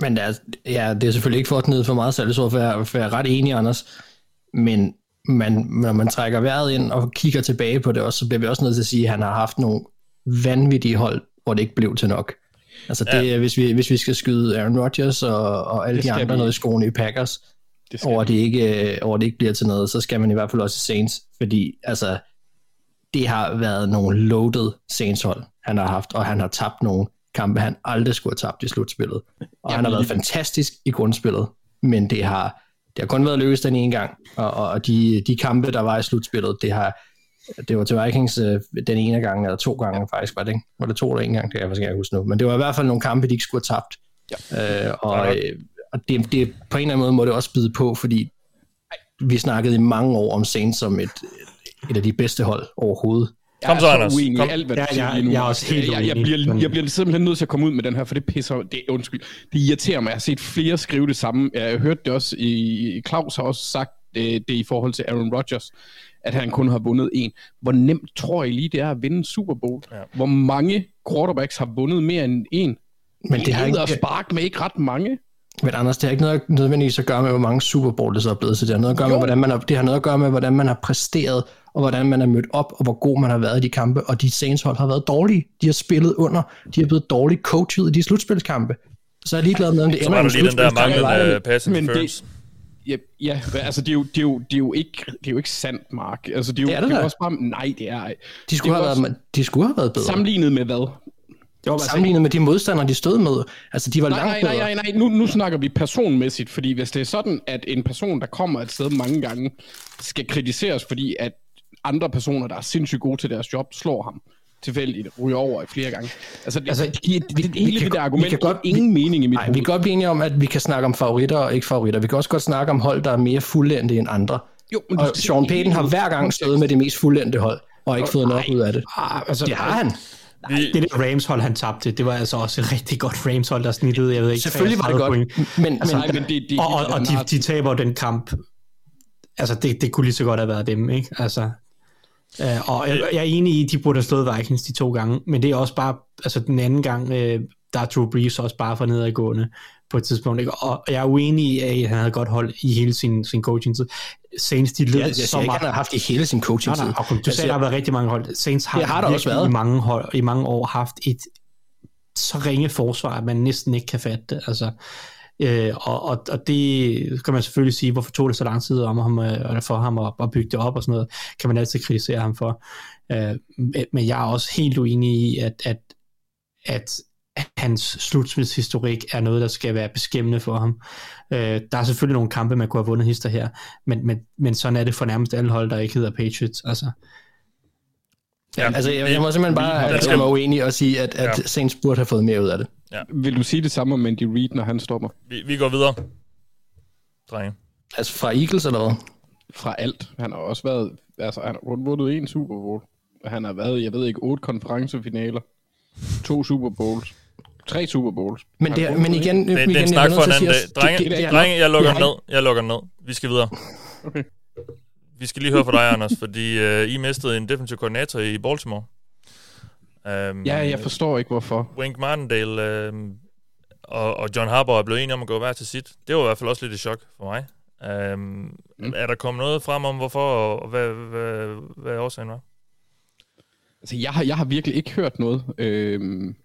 Men 0.00 0.16
det 0.16 0.24
er, 0.24 0.32
ja, 0.66 0.94
det 0.94 1.04
er 1.04 1.10
selvfølgelig 1.10 1.38
ikke 1.38 1.48
for 1.48 1.58
at 1.58 1.68
ned 1.68 1.84
for 1.84 1.94
meget 1.94 2.14
salgsord, 2.14 2.50
for 2.50 2.58
jeg, 2.58 2.86
for 2.86 2.98
jeg 2.98 3.06
er 3.06 3.12
ret 3.12 3.38
enig, 3.38 3.52
Anders. 3.52 4.00
Men 4.54 4.94
man, 5.28 5.52
når 5.70 5.92
man 5.92 6.08
trækker 6.08 6.40
vejret 6.40 6.72
ind 6.72 6.92
og 6.92 7.12
kigger 7.12 7.40
tilbage 7.40 7.80
på 7.80 7.92
det 7.92 8.02
også, 8.02 8.18
så 8.18 8.28
bliver 8.28 8.40
vi 8.40 8.46
også 8.46 8.64
nødt 8.64 8.74
til 8.74 8.82
at 8.82 8.86
sige, 8.86 9.04
at 9.04 9.10
han 9.10 9.22
har 9.22 9.34
haft 9.34 9.58
nogle 9.58 9.80
vanvittige 10.44 10.96
hold, 10.96 11.22
hvor 11.44 11.54
det 11.54 11.62
ikke 11.62 11.74
blev 11.74 11.96
til 11.96 12.08
nok. 12.08 12.34
Altså 12.88 13.04
det, 13.04 13.28
ja. 13.28 13.38
hvis, 13.38 13.56
vi, 13.56 13.72
hvis 13.72 13.90
vi 13.90 13.96
skal 13.96 14.14
skyde 14.14 14.60
Aaron 14.60 14.80
Rodgers 14.80 15.22
og, 15.22 15.64
og 15.64 15.88
alle 15.88 16.02
de 16.02 16.12
andre 16.12 16.26
vi. 16.26 16.36
noget 16.36 16.50
i 16.50 16.52
skoene 16.52 16.86
i 16.86 16.90
Packers, 16.90 17.40
det 17.92 18.04
over, 18.04 18.24
det 18.24 18.34
ikke, 18.34 18.98
over 19.02 19.16
det 19.16 19.26
ikke 19.26 19.38
bliver 19.38 19.52
til 19.52 19.66
noget, 19.66 19.90
så 19.90 20.00
skal 20.00 20.20
man 20.20 20.30
i 20.30 20.34
hvert 20.34 20.50
fald 20.50 20.62
også 20.62 20.78
Saints, 20.78 21.22
fordi 21.36 21.74
altså, 21.84 22.18
det 23.14 23.28
har 23.28 23.54
været 23.54 23.88
nogle 23.88 24.18
loaded 24.20 24.70
Saints 24.90 25.22
hold, 25.22 25.42
han 25.64 25.78
har 25.78 25.86
haft, 25.86 26.14
og 26.14 26.26
han 26.26 26.40
har 26.40 26.48
tabt 26.48 26.82
nogle 26.82 27.06
kampe, 27.34 27.60
han 27.60 27.76
aldrig 27.84 28.14
skulle 28.14 28.32
have 28.32 28.50
tabt 28.50 28.62
i 28.62 28.68
slutspillet. 28.68 29.22
Og 29.40 29.70
Jamen, 29.70 29.74
han 29.74 29.84
har 29.84 29.90
været 29.90 30.06
fantastisk 30.06 30.72
i 30.84 30.90
grundspillet, 30.90 31.48
men 31.82 32.10
det 32.10 32.24
har, 32.24 32.62
det 32.96 33.02
har 33.02 33.06
kun 33.06 33.26
været 33.26 33.38
lykkes 33.38 33.60
den 33.60 33.76
ene 33.76 33.92
gang, 33.92 34.10
og, 34.36 34.50
og 34.50 34.86
de, 34.86 35.22
de 35.26 35.36
kampe, 35.36 35.72
der 35.72 35.80
var 35.80 35.98
i 35.98 36.02
slutspillet, 36.02 36.56
det 36.62 36.72
har 36.72 36.98
det 37.68 37.78
var 37.78 37.84
til 37.84 37.98
Vikings 38.04 38.38
øh, 38.38 38.60
den 38.86 38.98
ene 38.98 39.20
gang, 39.20 39.44
eller 39.44 39.56
to 39.56 39.72
gange 39.72 40.08
faktisk, 40.10 40.36
var 40.36 40.42
det 40.42 40.52
ikke? 40.52 40.66
Var 40.78 40.86
det 40.86 40.96
to 40.96 41.12
eller 41.12 41.22
en 41.22 41.32
gang? 41.32 41.44
Det 41.44 41.52
kan 41.52 41.60
jeg 41.60 41.68
faktisk 41.68 41.82
ikke 41.82 41.96
huske 41.96 42.14
nu. 42.14 42.24
Men 42.24 42.38
det 42.38 42.46
var 42.46 42.54
i 42.54 42.56
hvert 42.56 42.74
fald 42.74 42.86
nogle 42.86 43.00
kampe, 43.00 43.26
de 43.26 43.32
ikke 43.32 43.44
skulle 43.44 43.64
have 43.68 43.76
tabt. 43.76 43.96
Ja. 44.52 44.88
Øh, 44.88 44.94
og, 45.02 45.36
øh, 45.36 45.58
og 45.92 46.00
det, 46.08 46.32
det, 46.32 46.54
på 46.70 46.78
en 46.78 46.82
eller 46.82 46.94
anden 46.94 46.98
måde 46.98 47.12
må 47.12 47.24
det 47.24 47.32
også 47.32 47.52
bide 47.52 47.72
på, 47.72 47.94
fordi 47.94 48.30
vi 49.20 49.38
snakkede 49.38 49.74
i 49.74 49.78
mange 49.78 50.18
år 50.18 50.34
om 50.34 50.44
Saints 50.44 50.78
som 50.78 51.00
et, 51.00 51.10
et 51.90 51.96
af 51.96 52.02
de 52.02 52.12
bedste 52.12 52.44
hold 52.44 52.66
overhovedet. 52.76 53.32
Kom 53.66 53.80
så, 53.80 53.86
Anders. 53.86 54.14
Uenig 54.14 54.38
Kom. 54.38 54.48
alt, 54.50 54.66
hvad 54.66 54.76
ja, 54.76 54.84
jeg, 54.90 55.24
jeg, 55.24 55.32
jeg 55.32 55.38
er 55.38 55.46
også 55.46 55.74
helt 55.74 55.92
jeg, 55.92 56.06
jeg, 56.06 56.16
bliver, 56.16 56.58
jeg 56.60 56.70
bliver 56.70 56.86
simpelthen 56.86 57.24
nødt 57.24 57.38
til 57.38 57.44
at 57.44 57.48
komme 57.48 57.66
ud 57.66 57.70
med 57.70 57.82
den 57.82 57.96
her, 57.96 58.04
for 58.04 58.14
det 58.14 58.24
pisser, 58.24 58.62
det, 58.62 58.82
undskyld, 58.88 59.20
det 59.52 59.58
irriterer 59.58 60.00
mig. 60.00 60.10
Jeg 60.10 60.14
har 60.14 60.20
set 60.20 60.40
flere 60.40 60.78
skrive 60.78 61.06
det 61.06 61.16
samme. 61.16 61.50
Jeg 61.54 61.70
har 61.70 61.78
hørt 61.78 62.04
det 62.04 62.12
også, 62.12 62.36
i, 62.38 63.02
Claus 63.08 63.36
har 63.36 63.42
også 63.42 63.64
sagt 63.64 63.90
det, 64.14 64.48
det 64.48 64.54
i 64.54 64.64
forhold 64.64 64.92
til 64.92 65.04
Aaron 65.08 65.34
Rodgers, 65.34 65.70
at 66.24 66.34
han 66.34 66.50
kun 66.50 66.68
har 66.68 66.78
vundet 66.78 67.10
en. 67.14 67.32
Hvor 67.60 67.72
nemt 67.72 68.10
tror 68.16 68.44
I 68.44 68.50
lige, 68.50 68.68
det 68.68 68.80
er 68.80 68.90
at 68.90 69.02
vinde 69.02 69.24
Super 69.24 69.54
Bowl? 69.54 69.82
Ja. 69.92 69.96
Hvor 70.12 70.26
mange 70.26 70.86
quarterbacks 71.10 71.56
har 71.56 71.68
vundet 71.76 72.02
mere 72.02 72.24
end 72.24 72.46
en? 72.52 72.76
Men 73.30 73.40
det 73.40 73.54
har 73.54 73.66
ikke... 73.66 73.78
spark 73.86 74.32
med 74.32 74.42
ikke 74.42 74.60
ret 74.60 74.78
mange. 74.78 75.18
Men 75.62 75.74
Anders, 75.74 75.98
det 75.98 76.08
har 76.08 76.10
ikke 76.10 76.22
noget 76.22 76.42
nødvendigvis 76.48 76.98
at 76.98 77.06
gøre 77.06 77.22
med, 77.22 77.30
hvor 77.30 77.38
mange 77.38 77.60
Super 77.60 77.90
Bowl 77.90 78.14
det 78.14 78.22
så 78.22 78.30
er 78.30 78.34
blevet 78.34 78.58
til. 78.58 78.68
Det 78.68 78.74
har 78.74 78.80
noget 78.80 78.94
at 78.94 78.98
gøre 78.98 79.08
med, 79.08 79.16
hvordan 79.16 79.38
man 79.38 79.50
har, 79.50 79.58
det 79.58 79.76
har 79.76 79.84
noget 79.84 79.96
at 79.96 80.02
gøre 80.02 80.18
med, 80.18 80.30
hvordan 80.30 80.52
man 80.52 80.66
har 80.66 80.78
præsteret, 80.82 81.44
og 81.74 81.80
hvordan 81.80 82.06
man 82.06 82.22
er 82.22 82.26
mødt 82.26 82.46
op, 82.52 82.72
og 82.76 82.84
hvor 82.84 82.98
god 82.98 83.20
man 83.20 83.30
har 83.30 83.38
været 83.38 83.56
i 83.58 83.60
de 83.60 83.68
kampe. 83.68 84.02
Og 84.02 84.22
de 84.22 84.30
Saints 84.30 84.62
hold 84.62 84.76
har 84.76 84.86
været 84.86 85.06
dårlige. 85.06 85.46
De 85.60 85.66
har 85.66 85.72
spillet 85.72 86.14
under. 86.14 86.42
De 86.74 86.80
har 86.80 86.86
blevet 86.86 87.10
dårligt 87.10 87.42
coachet 87.42 87.88
i 87.88 87.90
de 87.90 88.02
slutspilskampe. 88.02 88.74
Så 89.24 89.36
er 89.36 89.40
jeg 89.40 89.44
ligeglad 89.44 89.72
med, 89.72 89.84
om 89.84 89.90
det 89.90 90.06
ender 90.06 90.22
med 90.22 90.30
lige 90.30 90.48
den 90.48 90.58
der 90.58 90.70
manglende 90.70 91.40
passing 91.40 91.74
men 91.74 91.88
det, 91.88 92.24
Ja, 92.86 92.96
ja, 93.20 93.40
altså 93.54 93.80
det 93.80 93.88
er, 93.88 93.92
jo, 93.92 94.02
det, 94.02 94.18
er 94.18 94.22
jo, 94.22 94.38
det, 94.38 94.54
er 94.54 94.58
jo 94.58 94.72
ikke, 94.72 95.04
det 95.06 95.26
er 95.26 95.30
jo 95.30 95.36
ikke 95.36 95.50
sandt, 95.50 95.92
Mark. 95.92 96.28
Altså 96.34 96.52
det 96.52 96.58
er 96.58 96.62
jo, 96.62 96.68
det 96.68 96.76
er 96.76 96.80
det, 96.80 96.90
det 96.90 96.98
er 96.98 97.02
også 97.02 97.16
bare, 97.20 97.32
nej, 97.32 97.74
det 97.78 97.90
er 97.90 98.12
De 98.50 98.56
skulle, 98.56 98.78
det 98.78 98.86
have, 98.86 99.02
været, 99.02 99.16
de 99.34 99.44
skulle 99.44 99.66
have 99.66 99.76
været 99.76 99.92
bedre. 99.92 100.06
Sammenlignet 100.06 100.52
med 100.52 100.64
hvad? 100.64 100.90
Det 101.64 101.72
var 101.72 101.78
sammenlignet 101.78 102.22
med 102.22 102.30
de 102.30 102.40
modstandere, 102.40 102.86
de 102.88 102.94
stod 102.94 103.18
med. 103.18 103.44
Altså, 103.72 103.90
de 103.90 104.02
var 104.02 104.08
nej, 104.08 104.18
langt 104.18 104.42
nej, 104.42 104.56
nej, 104.56 104.74
nej, 104.74 104.82
nej. 104.84 104.98
Nu, 104.98 105.08
nu 105.08 105.26
snakker 105.26 105.58
vi 105.58 105.68
personmæssigt, 105.68 106.50
fordi 106.50 106.72
hvis 106.72 106.90
det 106.90 107.00
er 107.00 107.04
sådan, 107.04 107.40
at 107.46 107.64
en 107.68 107.82
person, 107.82 108.20
der 108.20 108.26
kommer 108.26 108.60
et 108.60 108.72
sted 108.72 108.90
mange 108.90 109.20
gange, 109.20 109.50
skal 110.00 110.26
kritiseres, 110.26 110.84
fordi 110.84 111.16
at 111.20 111.32
andre 111.84 112.10
personer, 112.10 112.46
der 112.46 112.56
er 112.56 112.60
sindssygt 112.60 113.00
gode 113.00 113.20
til 113.20 113.30
deres 113.30 113.52
job, 113.52 113.66
slår 113.74 114.02
ham 114.02 114.22
tilfældigt, 114.62 115.08
ryger 115.22 115.36
over 115.36 115.62
i 115.62 115.66
flere 115.68 115.90
gange. 115.90 116.10
Altså, 116.44 116.60
det, 116.60 116.68
altså 116.68 116.90
vi, 117.06 117.22
vi, 117.34 117.42
hele 117.42 117.72
vi 117.72 117.78
kan, 117.78 117.84
det 117.84 117.92
der 117.92 118.00
argument 118.00 118.24
vi 118.24 118.30
kan 118.30 118.38
godt, 118.38 118.56
ingen 118.64 118.94
vi, 118.94 119.02
mening 119.02 119.24
i 119.24 119.26
mit 119.26 119.36
nej, 119.36 119.48
vi 119.48 119.54
kan 119.54 119.64
godt 119.64 119.82
blive 119.82 119.92
enige 119.92 120.08
om, 120.08 120.22
at 120.22 120.40
vi 120.40 120.46
kan 120.46 120.60
snakke 120.60 120.86
om 120.86 120.94
favoritter 120.94 121.36
og 121.36 121.54
ikke 121.54 121.66
favoritter. 121.66 122.00
Vi 122.00 122.06
kan 122.06 122.16
også 122.16 122.30
godt 122.30 122.42
snakke 122.42 122.70
om 122.70 122.80
hold, 122.80 123.02
der 123.02 123.10
er 123.10 123.16
mere 123.16 123.40
fuldendte 123.40 123.96
end 123.96 124.06
andre. 124.10 124.38
Jo, 124.72 124.80
men 124.90 124.98
og 124.98 125.10
Sean 125.14 125.46
Payton 125.46 125.72
har 125.72 125.82
hver 125.82 126.08
gang 126.08 126.32
stået 126.32 126.60
med 126.60 126.68
det 126.68 126.78
mest 126.78 126.96
fuldendte 126.96 127.38
hold, 127.38 127.60
og 127.84 127.98
ikke 127.98 128.10
fået 128.10 128.28
noget 128.28 128.48
ud 128.48 128.60
af 128.60 128.72
det. 128.72 128.84
Ah, 128.96 129.22
altså, 129.28 129.46
det 129.46 129.54
har 129.54 129.72
han. 129.72 129.92
Nej, 130.50 130.70
det 130.74 130.82
der 130.82 131.10
Rams 131.10 131.26
hold, 131.26 131.40
han 131.40 131.54
tabte, 131.54 131.90
det 131.90 132.06
var 132.06 132.12
altså 132.12 132.36
også 132.36 132.60
et 132.60 132.72
rigtig 132.72 133.00
godt 133.00 133.26
Rams 133.26 133.48
hold, 133.48 133.64
der 133.64 133.72
snittede, 133.72 134.14
jeg 134.14 134.22
ved 134.22 134.30
ikke, 134.30 134.42
Selvfølgelig 134.42 134.78
var 134.78 134.88
det 134.88 134.96
godt, 134.96 135.10
point. 135.10 135.58
men, 135.58 135.72
altså, 135.80 135.96
men, 135.96 136.14
men 136.14 136.24
de, 136.28 136.46
de, 136.50 136.58
og, 136.60 136.66
og, 136.66 136.86
og 136.86 137.00
de, 137.00 137.18
de 137.30 137.38
taber 137.38 137.74
den 137.74 137.94
kamp. 137.94 138.32
Altså, 139.38 139.54
det, 139.54 139.80
det 139.80 139.92
kunne 139.92 140.04
lige 140.04 140.14
så 140.14 140.24
godt 140.24 140.40
have 140.40 140.48
været 140.48 140.66
dem, 140.66 140.90
ikke? 140.90 141.08
Altså, 141.18 141.50
øh, 142.40 142.70
og 142.70 142.88
jeg, 142.88 143.08
jeg 143.12 143.18
er 143.18 143.22
enig 143.22 143.54
i, 143.54 143.64
at 143.64 143.70
de 143.70 143.78
burde 143.78 143.96
have 143.96 144.04
slået 144.04 144.36
Vikings 144.36 144.62
de 144.62 144.72
to 144.72 144.92
gange, 144.92 145.20
men 145.26 145.42
det 145.42 145.50
er 145.50 145.56
også 145.56 145.74
bare, 145.74 145.96
altså 146.24 146.40
den 146.40 146.58
anden 146.58 146.82
gang, 146.82 147.12
øh, 147.12 147.40
der 147.72 147.80
er 147.80 147.84
Drew 147.84 148.10
Brees 148.10 148.38
også 148.38 148.56
bare 148.56 148.76
for 148.76 148.86
nedadgående 148.86 149.48
på 149.92 149.96
et 149.96 150.04
tidspunkt. 150.04 150.40
Ikke? 150.40 150.54
Og 150.54 150.84
jeg 150.88 151.00
er 151.00 151.04
uenig 151.04 151.44
i, 151.44 151.60
at 151.60 151.88
han 151.88 151.98
havde 151.98 152.10
godt 152.10 152.28
hold 152.28 152.54
i 152.62 152.72
hele 152.74 152.94
sin, 152.94 153.24
sin 153.24 153.42
coaching-tid. 153.42 153.86
Saints, 154.38 154.72
de 154.72 154.98
ja, 154.98 155.12
så 155.12 155.36
meget. 155.36 155.50
Han 155.50 155.66
har 155.66 155.72
haft 155.74 155.92
i 155.92 155.98
hele 156.08 156.26
sin 156.26 156.42
coaching-tid. 156.42 156.84
Nej, 156.84 156.94
nej, 157.10 157.20
du 157.24 157.30
sagde, 157.30 157.48
der 157.48 157.52
har 157.52 157.60
været 157.60 157.72
rigtig 157.72 157.92
mange 157.92 158.10
hold. 158.10 158.34
Saints 158.34 158.64
har, 158.64 158.78
det 158.78 158.88
har 158.88 159.00
der 159.00 159.08
også 159.08 159.28
været. 159.28 159.48
I, 159.48 159.50
mange 159.50 159.80
hold, 159.80 160.14
i 160.14 160.20
mange 160.20 160.46
år 160.46 160.66
haft 160.66 160.96
et 161.06 161.18
så 162.18 162.38
ringe 162.38 162.68
forsvar, 162.68 163.10
at 163.10 163.24
man 163.24 163.36
næsten 163.36 163.74
ikke 163.74 163.86
kan 163.86 164.00
fatte 164.00 164.24
det. 164.28 164.40
Altså, 164.46 164.70
øh, 165.42 165.74
og, 165.76 166.02
og, 166.02 166.24
og 166.28 166.46
det 166.46 167.24
kan 167.24 167.34
man 167.34 167.42
selvfølgelig 167.42 167.74
sige, 167.74 167.92
hvorfor 167.92 168.10
tog 168.10 168.28
det 168.28 168.36
så 168.36 168.44
lang 168.44 168.62
tid 168.62 168.80
om 168.82 168.98
ham, 168.98 169.18
øh, 169.18 169.62
for 169.62 169.76
ham 169.76 169.98
at, 169.98 170.12
at 170.20 170.30
bygge 170.30 170.50
det 170.50 170.58
op 170.58 170.76
og 170.76 170.82
sådan 170.82 170.92
noget, 170.92 171.08
kan 171.40 171.48
man 171.48 171.56
altid 171.56 171.80
kritisere 171.80 172.20
ham 172.20 172.36
for. 172.36 172.64
Øh, 173.12 173.36
men 173.92 174.06
jeg 174.06 174.20
er 174.20 174.26
også 174.26 174.48
helt 174.56 174.78
uenig 174.78 175.10
i, 175.20 175.38
at, 175.38 175.62
at, 175.64 175.78
at 176.66 177.00
hans 177.56 177.80
slutspilshistorik 177.82 179.04
er 179.12 179.20
noget, 179.20 179.42
der 179.42 179.48
skal 179.48 179.74
være 179.74 179.88
beskæmmende 179.88 180.40
for 180.40 180.58
ham. 180.58 180.80
Øh, 181.32 181.60
der 181.72 181.78
er 181.78 181.84
selvfølgelig 181.84 182.14
nogle 182.14 182.30
kampe, 182.30 182.56
man 182.56 182.68
kunne 182.68 182.78
have 182.78 182.86
vundet 182.86 183.06
hister 183.06 183.28
her, 183.28 183.48
men, 183.86 184.06
men, 184.06 184.20
men 184.38 184.54
sådan 184.54 184.76
er 184.76 184.84
det 184.84 184.94
for 184.94 185.04
nærmest 185.04 185.34
alle 185.34 185.50
hold, 185.50 185.70
der 185.70 185.78
ikke 185.78 185.94
hedder 185.94 186.10
Patriots. 186.10 186.62
Altså, 186.64 186.90
Ja, 188.58 188.72
altså, 188.74 188.90
jeg, 188.90 189.12
jeg 189.12 189.20
må 189.20 189.30
simpelthen 189.30 189.54
bare 189.54 189.74
jeg 190.10 190.18
mig 190.18 190.26
uenig 190.26 190.64
og 190.64 190.72
sige, 190.72 191.00
at, 191.00 191.14
at 191.14 191.38
ja. 191.38 191.42
Saints 191.42 191.78
burde 191.82 191.96
have 191.98 192.06
fået 192.06 192.24
mere 192.24 192.42
ud 192.42 192.48
af 192.48 192.58
det. 192.58 192.66
Ja. 192.92 193.02
Vil 193.14 193.36
du 193.36 193.42
sige 193.42 193.62
det 193.62 193.70
samme 193.70 193.94
om 193.94 194.06
Andy 194.06 194.22
Reid, 194.22 194.48
når 194.48 194.64
han 194.64 194.80
stopper? 194.80 195.08
Vi, 195.28 195.42
vi 195.46 195.56
går 195.56 195.68
videre. 195.68 195.94
Drenge. 197.30 197.52
Altså 197.98 198.12
fra 198.12 198.28
Eagles 198.28 198.66
eller 198.66 198.78
hvad? 198.78 198.96
Fra 199.54 199.74
alt. 199.78 200.10
Han 200.18 200.32
har 200.32 200.38
også 200.38 200.62
været, 200.62 200.92
altså 201.18 201.40
han 201.40 201.54
har 201.54 201.84
vundet 201.84 202.16
en 202.16 202.26
Super 202.26 202.54
Bowl. 202.54 202.82
Han 203.24 203.44
har 203.44 203.52
været, 203.52 203.82
jeg 203.82 203.92
ved 203.92 204.06
ikke, 204.06 204.20
otte 204.22 204.40
konferencefinaler. 204.40 205.40
To 206.24 206.44
Super 206.44 206.70
Bowls. 206.70 207.14
Tre 207.66 207.86
Super 207.86 208.10
Bowls. 208.10 208.42
Men, 208.60 208.72
det, 208.72 208.98
men 209.00 209.14
igen, 209.14 209.48
Det, 209.48 209.58
igen, 209.58 209.68
det 209.68 209.76
er 209.76 209.80
en 209.82 209.88
snak 209.88 210.10
for 210.10 210.22
en 210.24 210.32
anden 210.32 210.46
dag. 210.46 210.82
Drenge, 210.82 210.98
det- 210.98 211.10
det- 211.10 211.18
det 211.18 211.30
drenge 211.32 211.56
jeg 211.58 211.70
lukker 211.70 211.90
er 211.90 211.98
ned. 211.98 212.22
Jeg 212.28 212.42
lukker 212.42 212.62
ned. 212.62 212.78
Vi 213.06 213.14
skal 213.14 213.28
videre. 213.30 213.48
Okay. 214.04 214.22
Vi 215.18 215.26
skal 215.26 215.42
lige 215.42 215.52
høre 215.52 215.64
fra 215.64 215.72
dig, 215.72 215.92
Anders, 215.92 216.12
fordi 216.18 216.58
uh, 216.84 216.94
I 216.94 216.96
mistede 216.96 217.36
en 217.36 217.48
defensive 217.48 217.76
koordinator 217.76 218.20
i 218.20 218.38
Baltimore. 218.38 218.84
Um, 220.04 220.42
Ja, 220.46 220.56
jeg 220.56 220.80
forstår 220.80 221.18
ikke, 221.18 221.28
hvorfor. 221.28 221.70
Wink 221.78 221.98
Martindale 221.98 222.88
uh, 222.92 223.08
og, 223.82 224.16
og 224.16 224.28
John 224.36 224.48
Harbaugh 224.48 224.78
er 224.78 224.82
blevet 224.82 225.02
enige 225.02 225.14
om 225.14 225.22
at 225.22 225.28
gå 225.28 225.38
hver 225.38 225.52
til 225.52 225.66
sit. 225.66 225.92
Det 226.08 226.16
var 226.16 226.22
i 226.22 226.24
hvert 226.26 226.38
fald 226.38 226.50
også 226.50 226.64
lidt 226.64 226.74
et 226.74 226.80
chok 226.80 227.00
for 227.16 227.24
mig. 227.24 227.44
Um, 228.12 228.18
mm. 228.78 228.92
Er 228.96 229.06
der 229.06 229.14
kommet 229.14 229.42
noget 229.42 229.62
frem 229.62 229.84
om, 229.84 229.96
hvorfor, 229.96 230.20
og, 230.34 230.62
og 230.62 230.68
hvad, 230.68 230.88
hvad, 230.88 231.56
hvad 231.76 231.98
årsagen 231.98 232.28
var? 232.28 232.40
Altså, 233.82 233.96
jeg 233.96 234.10
har, 234.12 234.24
jeg 234.24 234.36
har 234.36 234.44
virkelig 234.44 234.76
ikke 234.76 234.90
hørt 234.90 235.18
noget. 235.18 235.44
Øhm, 235.58 236.36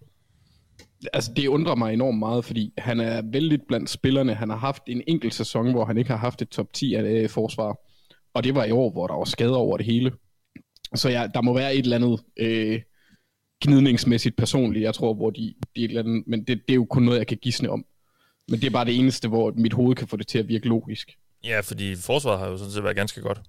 altså, 1.12 1.32
det 1.36 1.46
undrer 1.46 1.74
mig 1.74 1.92
enormt 1.92 2.18
meget, 2.18 2.44
fordi 2.44 2.72
han 2.78 3.00
er 3.00 3.22
vældig 3.24 3.60
blandt 3.68 3.90
spillerne. 3.90 4.34
Han 4.34 4.50
har 4.50 4.56
haft 4.56 4.82
en 4.86 5.02
enkelt 5.06 5.34
sæson, 5.34 5.70
hvor 5.70 5.84
han 5.84 5.98
ikke 5.98 6.10
har 6.10 6.16
haft 6.16 6.42
et 6.42 6.48
top 6.48 6.72
10 6.72 6.94
af 6.94 7.02
det 7.02 7.30
forsvar. 7.30 7.78
Og 8.34 8.44
det 8.44 8.54
var 8.54 8.64
i 8.64 8.70
år, 8.70 8.90
hvor 8.90 9.06
der 9.06 9.14
var 9.14 9.24
skader 9.24 9.56
over 9.56 9.76
det 9.76 9.86
hele. 9.86 10.12
Så 10.94 11.08
ja, 11.08 11.26
der 11.34 11.40
må 11.40 11.54
være 11.54 11.74
et 11.74 11.82
eller 11.82 11.96
andet 11.96 12.20
øh, 12.36 12.80
gnidningsmæssigt 13.64 14.36
personligt, 14.36 14.82
jeg 14.82 14.94
tror, 14.94 15.14
hvor 15.14 15.30
de, 15.30 15.54
de 15.76 15.84
et 15.84 15.88
eller 15.88 16.02
andet, 16.02 16.24
men 16.26 16.40
det, 16.40 16.48
det 16.48 16.70
er 16.70 16.74
jo 16.74 16.84
kun 16.84 17.02
noget, 17.02 17.18
jeg 17.18 17.26
kan 17.26 17.38
gisne 17.42 17.70
om. 17.70 17.84
Men 18.48 18.60
det 18.60 18.66
er 18.66 18.70
bare 18.70 18.84
det 18.84 18.98
eneste, 18.98 19.28
hvor 19.28 19.52
mit 19.56 19.72
hoved 19.72 19.96
kan 19.96 20.08
få 20.08 20.16
det 20.16 20.26
til 20.26 20.38
at 20.38 20.48
virke 20.48 20.68
logisk. 20.68 21.16
Ja, 21.44 21.60
fordi 21.60 21.96
forsvaret 21.96 22.38
har 22.38 22.48
jo 22.48 22.56
sådan 22.56 22.72
set 22.72 22.84
været 22.84 22.96
ganske 22.96 23.20
godt. 23.20 23.40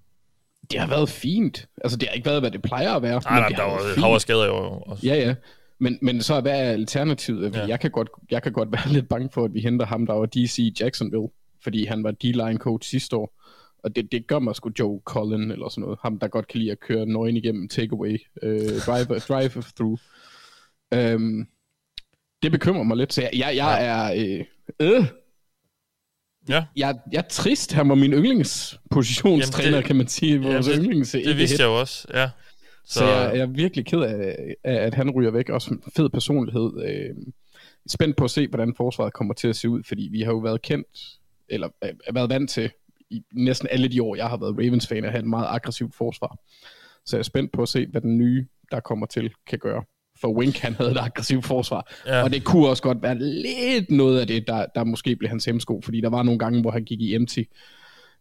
Det 0.71 0.79
har 0.79 0.87
været 0.87 1.09
fint. 1.09 1.67
Altså, 1.83 1.97
det 1.97 2.07
har 2.07 2.15
ikke 2.15 2.25
været, 2.25 2.41
hvad 2.41 2.51
det 2.51 2.61
plejer 2.61 2.93
at 2.93 3.01
være. 3.01 3.21
Nej, 3.25 3.39
nej, 3.39 3.47
det 3.47 3.57
der 3.57 3.63
har 3.99 4.07
var 4.07 4.15
af 4.15 4.21
skader 4.21 4.51
år 4.51 4.83
også. 4.87 5.07
Ja, 5.07 5.15
ja. 5.15 5.35
Men, 5.79 5.99
men 6.01 6.21
så 6.21 6.41
hvad 6.41 6.51
er 6.59 6.71
alternativet? 6.71 7.53
Ja. 7.55 7.59
Ja. 7.59 7.67
Jeg, 7.67 7.79
kan 7.79 7.91
godt, 7.91 8.09
jeg 8.31 8.43
kan 8.43 8.51
godt 8.51 8.71
være 8.77 8.93
lidt 8.93 9.09
bange 9.09 9.29
for, 9.33 9.45
at 9.45 9.53
vi 9.53 9.59
henter 9.59 9.85
ham, 9.85 10.05
der 10.05 10.13
var 10.13 10.25
DC 10.25 10.73
Jacksonville, 10.79 11.27
fordi 11.63 11.85
han 11.85 12.03
var 12.03 12.11
D-line 12.11 12.57
coach 12.57 12.89
sidste 12.89 13.15
år. 13.15 13.35
Og 13.83 13.95
det, 13.95 14.11
det 14.11 14.27
gør 14.27 14.39
mig 14.39 14.55
sgu 14.55 14.71
Joe 14.79 14.99
Cullen 15.05 15.51
eller 15.51 15.69
sådan 15.69 15.81
noget. 15.81 15.99
Ham, 16.01 16.19
der 16.19 16.27
godt 16.27 16.47
kan 16.47 16.59
lide 16.59 16.71
at 16.71 16.79
køre 16.79 17.05
nøgen 17.05 17.37
igennem 17.37 17.67
takeaway, 17.67 18.17
øh, 18.43 18.59
drive, 18.85 19.19
drive 19.29 19.63
through. 19.77 19.99
Øhm, 20.93 21.47
det 22.43 22.51
bekymrer 22.51 22.83
mig 22.83 22.97
lidt, 22.97 23.13
så 23.13 23.21
jeg, 23.21 23.29
jeg, 23.33 23.55
jeg 23.55 23.85
er... 23.85 24.13
Øh, 24.17 24.45
øh, 24.79 25.05
Ja. 26.49 26.65
jeg, 26.75 26.95
jeg 27.11 27.17
er 27.17 27.27
trist. 27.29 27.73
Han 27.73 27.89
var 27.89 27.95
min 27.95 28.11
yndlingspositionstræner, 28.13 29.67
Jamen, 29.69 29.77
det- 29.77 29.85
kan 29.85 29.95
man 29.95 30.07
sige. 30.07 30.41
Vores 30.41 30.67
Jamen, 30.67 30.79
det- 30.79 30.85
yndlings 30.85 31.11
Det 31.11 31.37
vidste 31.37 31.61
jeg 31.63 31.67
jo 31.67 31.79
også, 31.79 32.07
ja. 32.13 32.29
Så, 32.89 32.99
så 32.99 33.05
jeg, 33.05 33.31
jeg 33.33 33.41
er 33.41 33.45
virkelig 33.45 33.85
ked 33.85 33.99
af, 33.99 34.55
at 34.63 34.93
han 34.93 35.09
ryger 35.09 35.31
væk. 35.31 35.49
Også 35.49 35.73
en 35.73 35.83
fed 35.95 36.09
personlighed. 36.09 36.71
Øh, 36.85 37.15
spændt 37.87 38.17
på 38.17 38.23
at 38.23 38.31
se, 38.31 38.47
hvordan 38.47 38.73
forsvaret 38.77 39.13
kommer 39.13 39.33
til 39.33 39.47
at 39.47 39.55
se 39.55 39.69
ud, 39.69 39.83
fordi 39.83 40.09
vi 40.11 40.21
har 40.21 40.31
jo 40.31 40.37
været 40.37 40.61
kendt, 40.61 40.87
eller 41.49 41.69
øh, 41.83 42.15
været 42.15 42.29
vant 42.29 42.49
til, 42.49 42.69
i 43.09 43.21
næsten 43.33 43.67
alle 43.71 43.87
de 43.87 44.03
år, 44.03 44.15
jeg 44.15 44.27
har 44.27 44.37
været 44.37 44.57
Ravens-fan, 44.57 45.05
at 45.05 45.11
have 45.11 45.19
et 45.19 45.27
meget 45.27 45.47
aggressivt 45.49 45.95
forsvar. 45.95 46.37
Så 47.05 47.15
jeg 47.15 47.19
er 47.19 47.23
spændt 47.23 47.51
på 47.51 47.61
at 47.61 47.69
se, 47.69 47.87
hvad 47.87 48.01
den 48.01 48.17
nye, 48.17 48.47
der 48.71 48.79
kommer 48.79 49.05
til, 49.05 49.31
kan 49.47 49.59
gøre. 49.59 49.83
For 50.21 50.33
Wink, 50.33 50.57
han 50.57 50.73
havde 50.73 50.91
et 50.91 50.97
aggressivt 50.97 51.45
forsvar. 51.45 51.93
Ja. 52.05 52.23
Og 52.23 52.33
det 52.33 52.43
kunne 52.43 52.67
også 52.67 52.83
godt 52.83 53.01
være 53.01 53.19
lidt 53.19 53.91
noget 53.91 54.19
af 54.19 54.27
det, 54.27 54.47
der, 54.47 54.65
der 54.75 54.83
måske 54.83 55.15
blev 55.15 55.29
hans 55.29 55.45
hemsko, 55.45 55.81
fordi 55.83 56.01
der 56.01 56.09
var 56.09 56.23
nogle 56.23 56.39
gange, 56.39 56.61
hvor 56.61 56.71
han 56.71 56.83
gik 56.83 57.01
i 57.01 57.15
empty, 57.15 57.43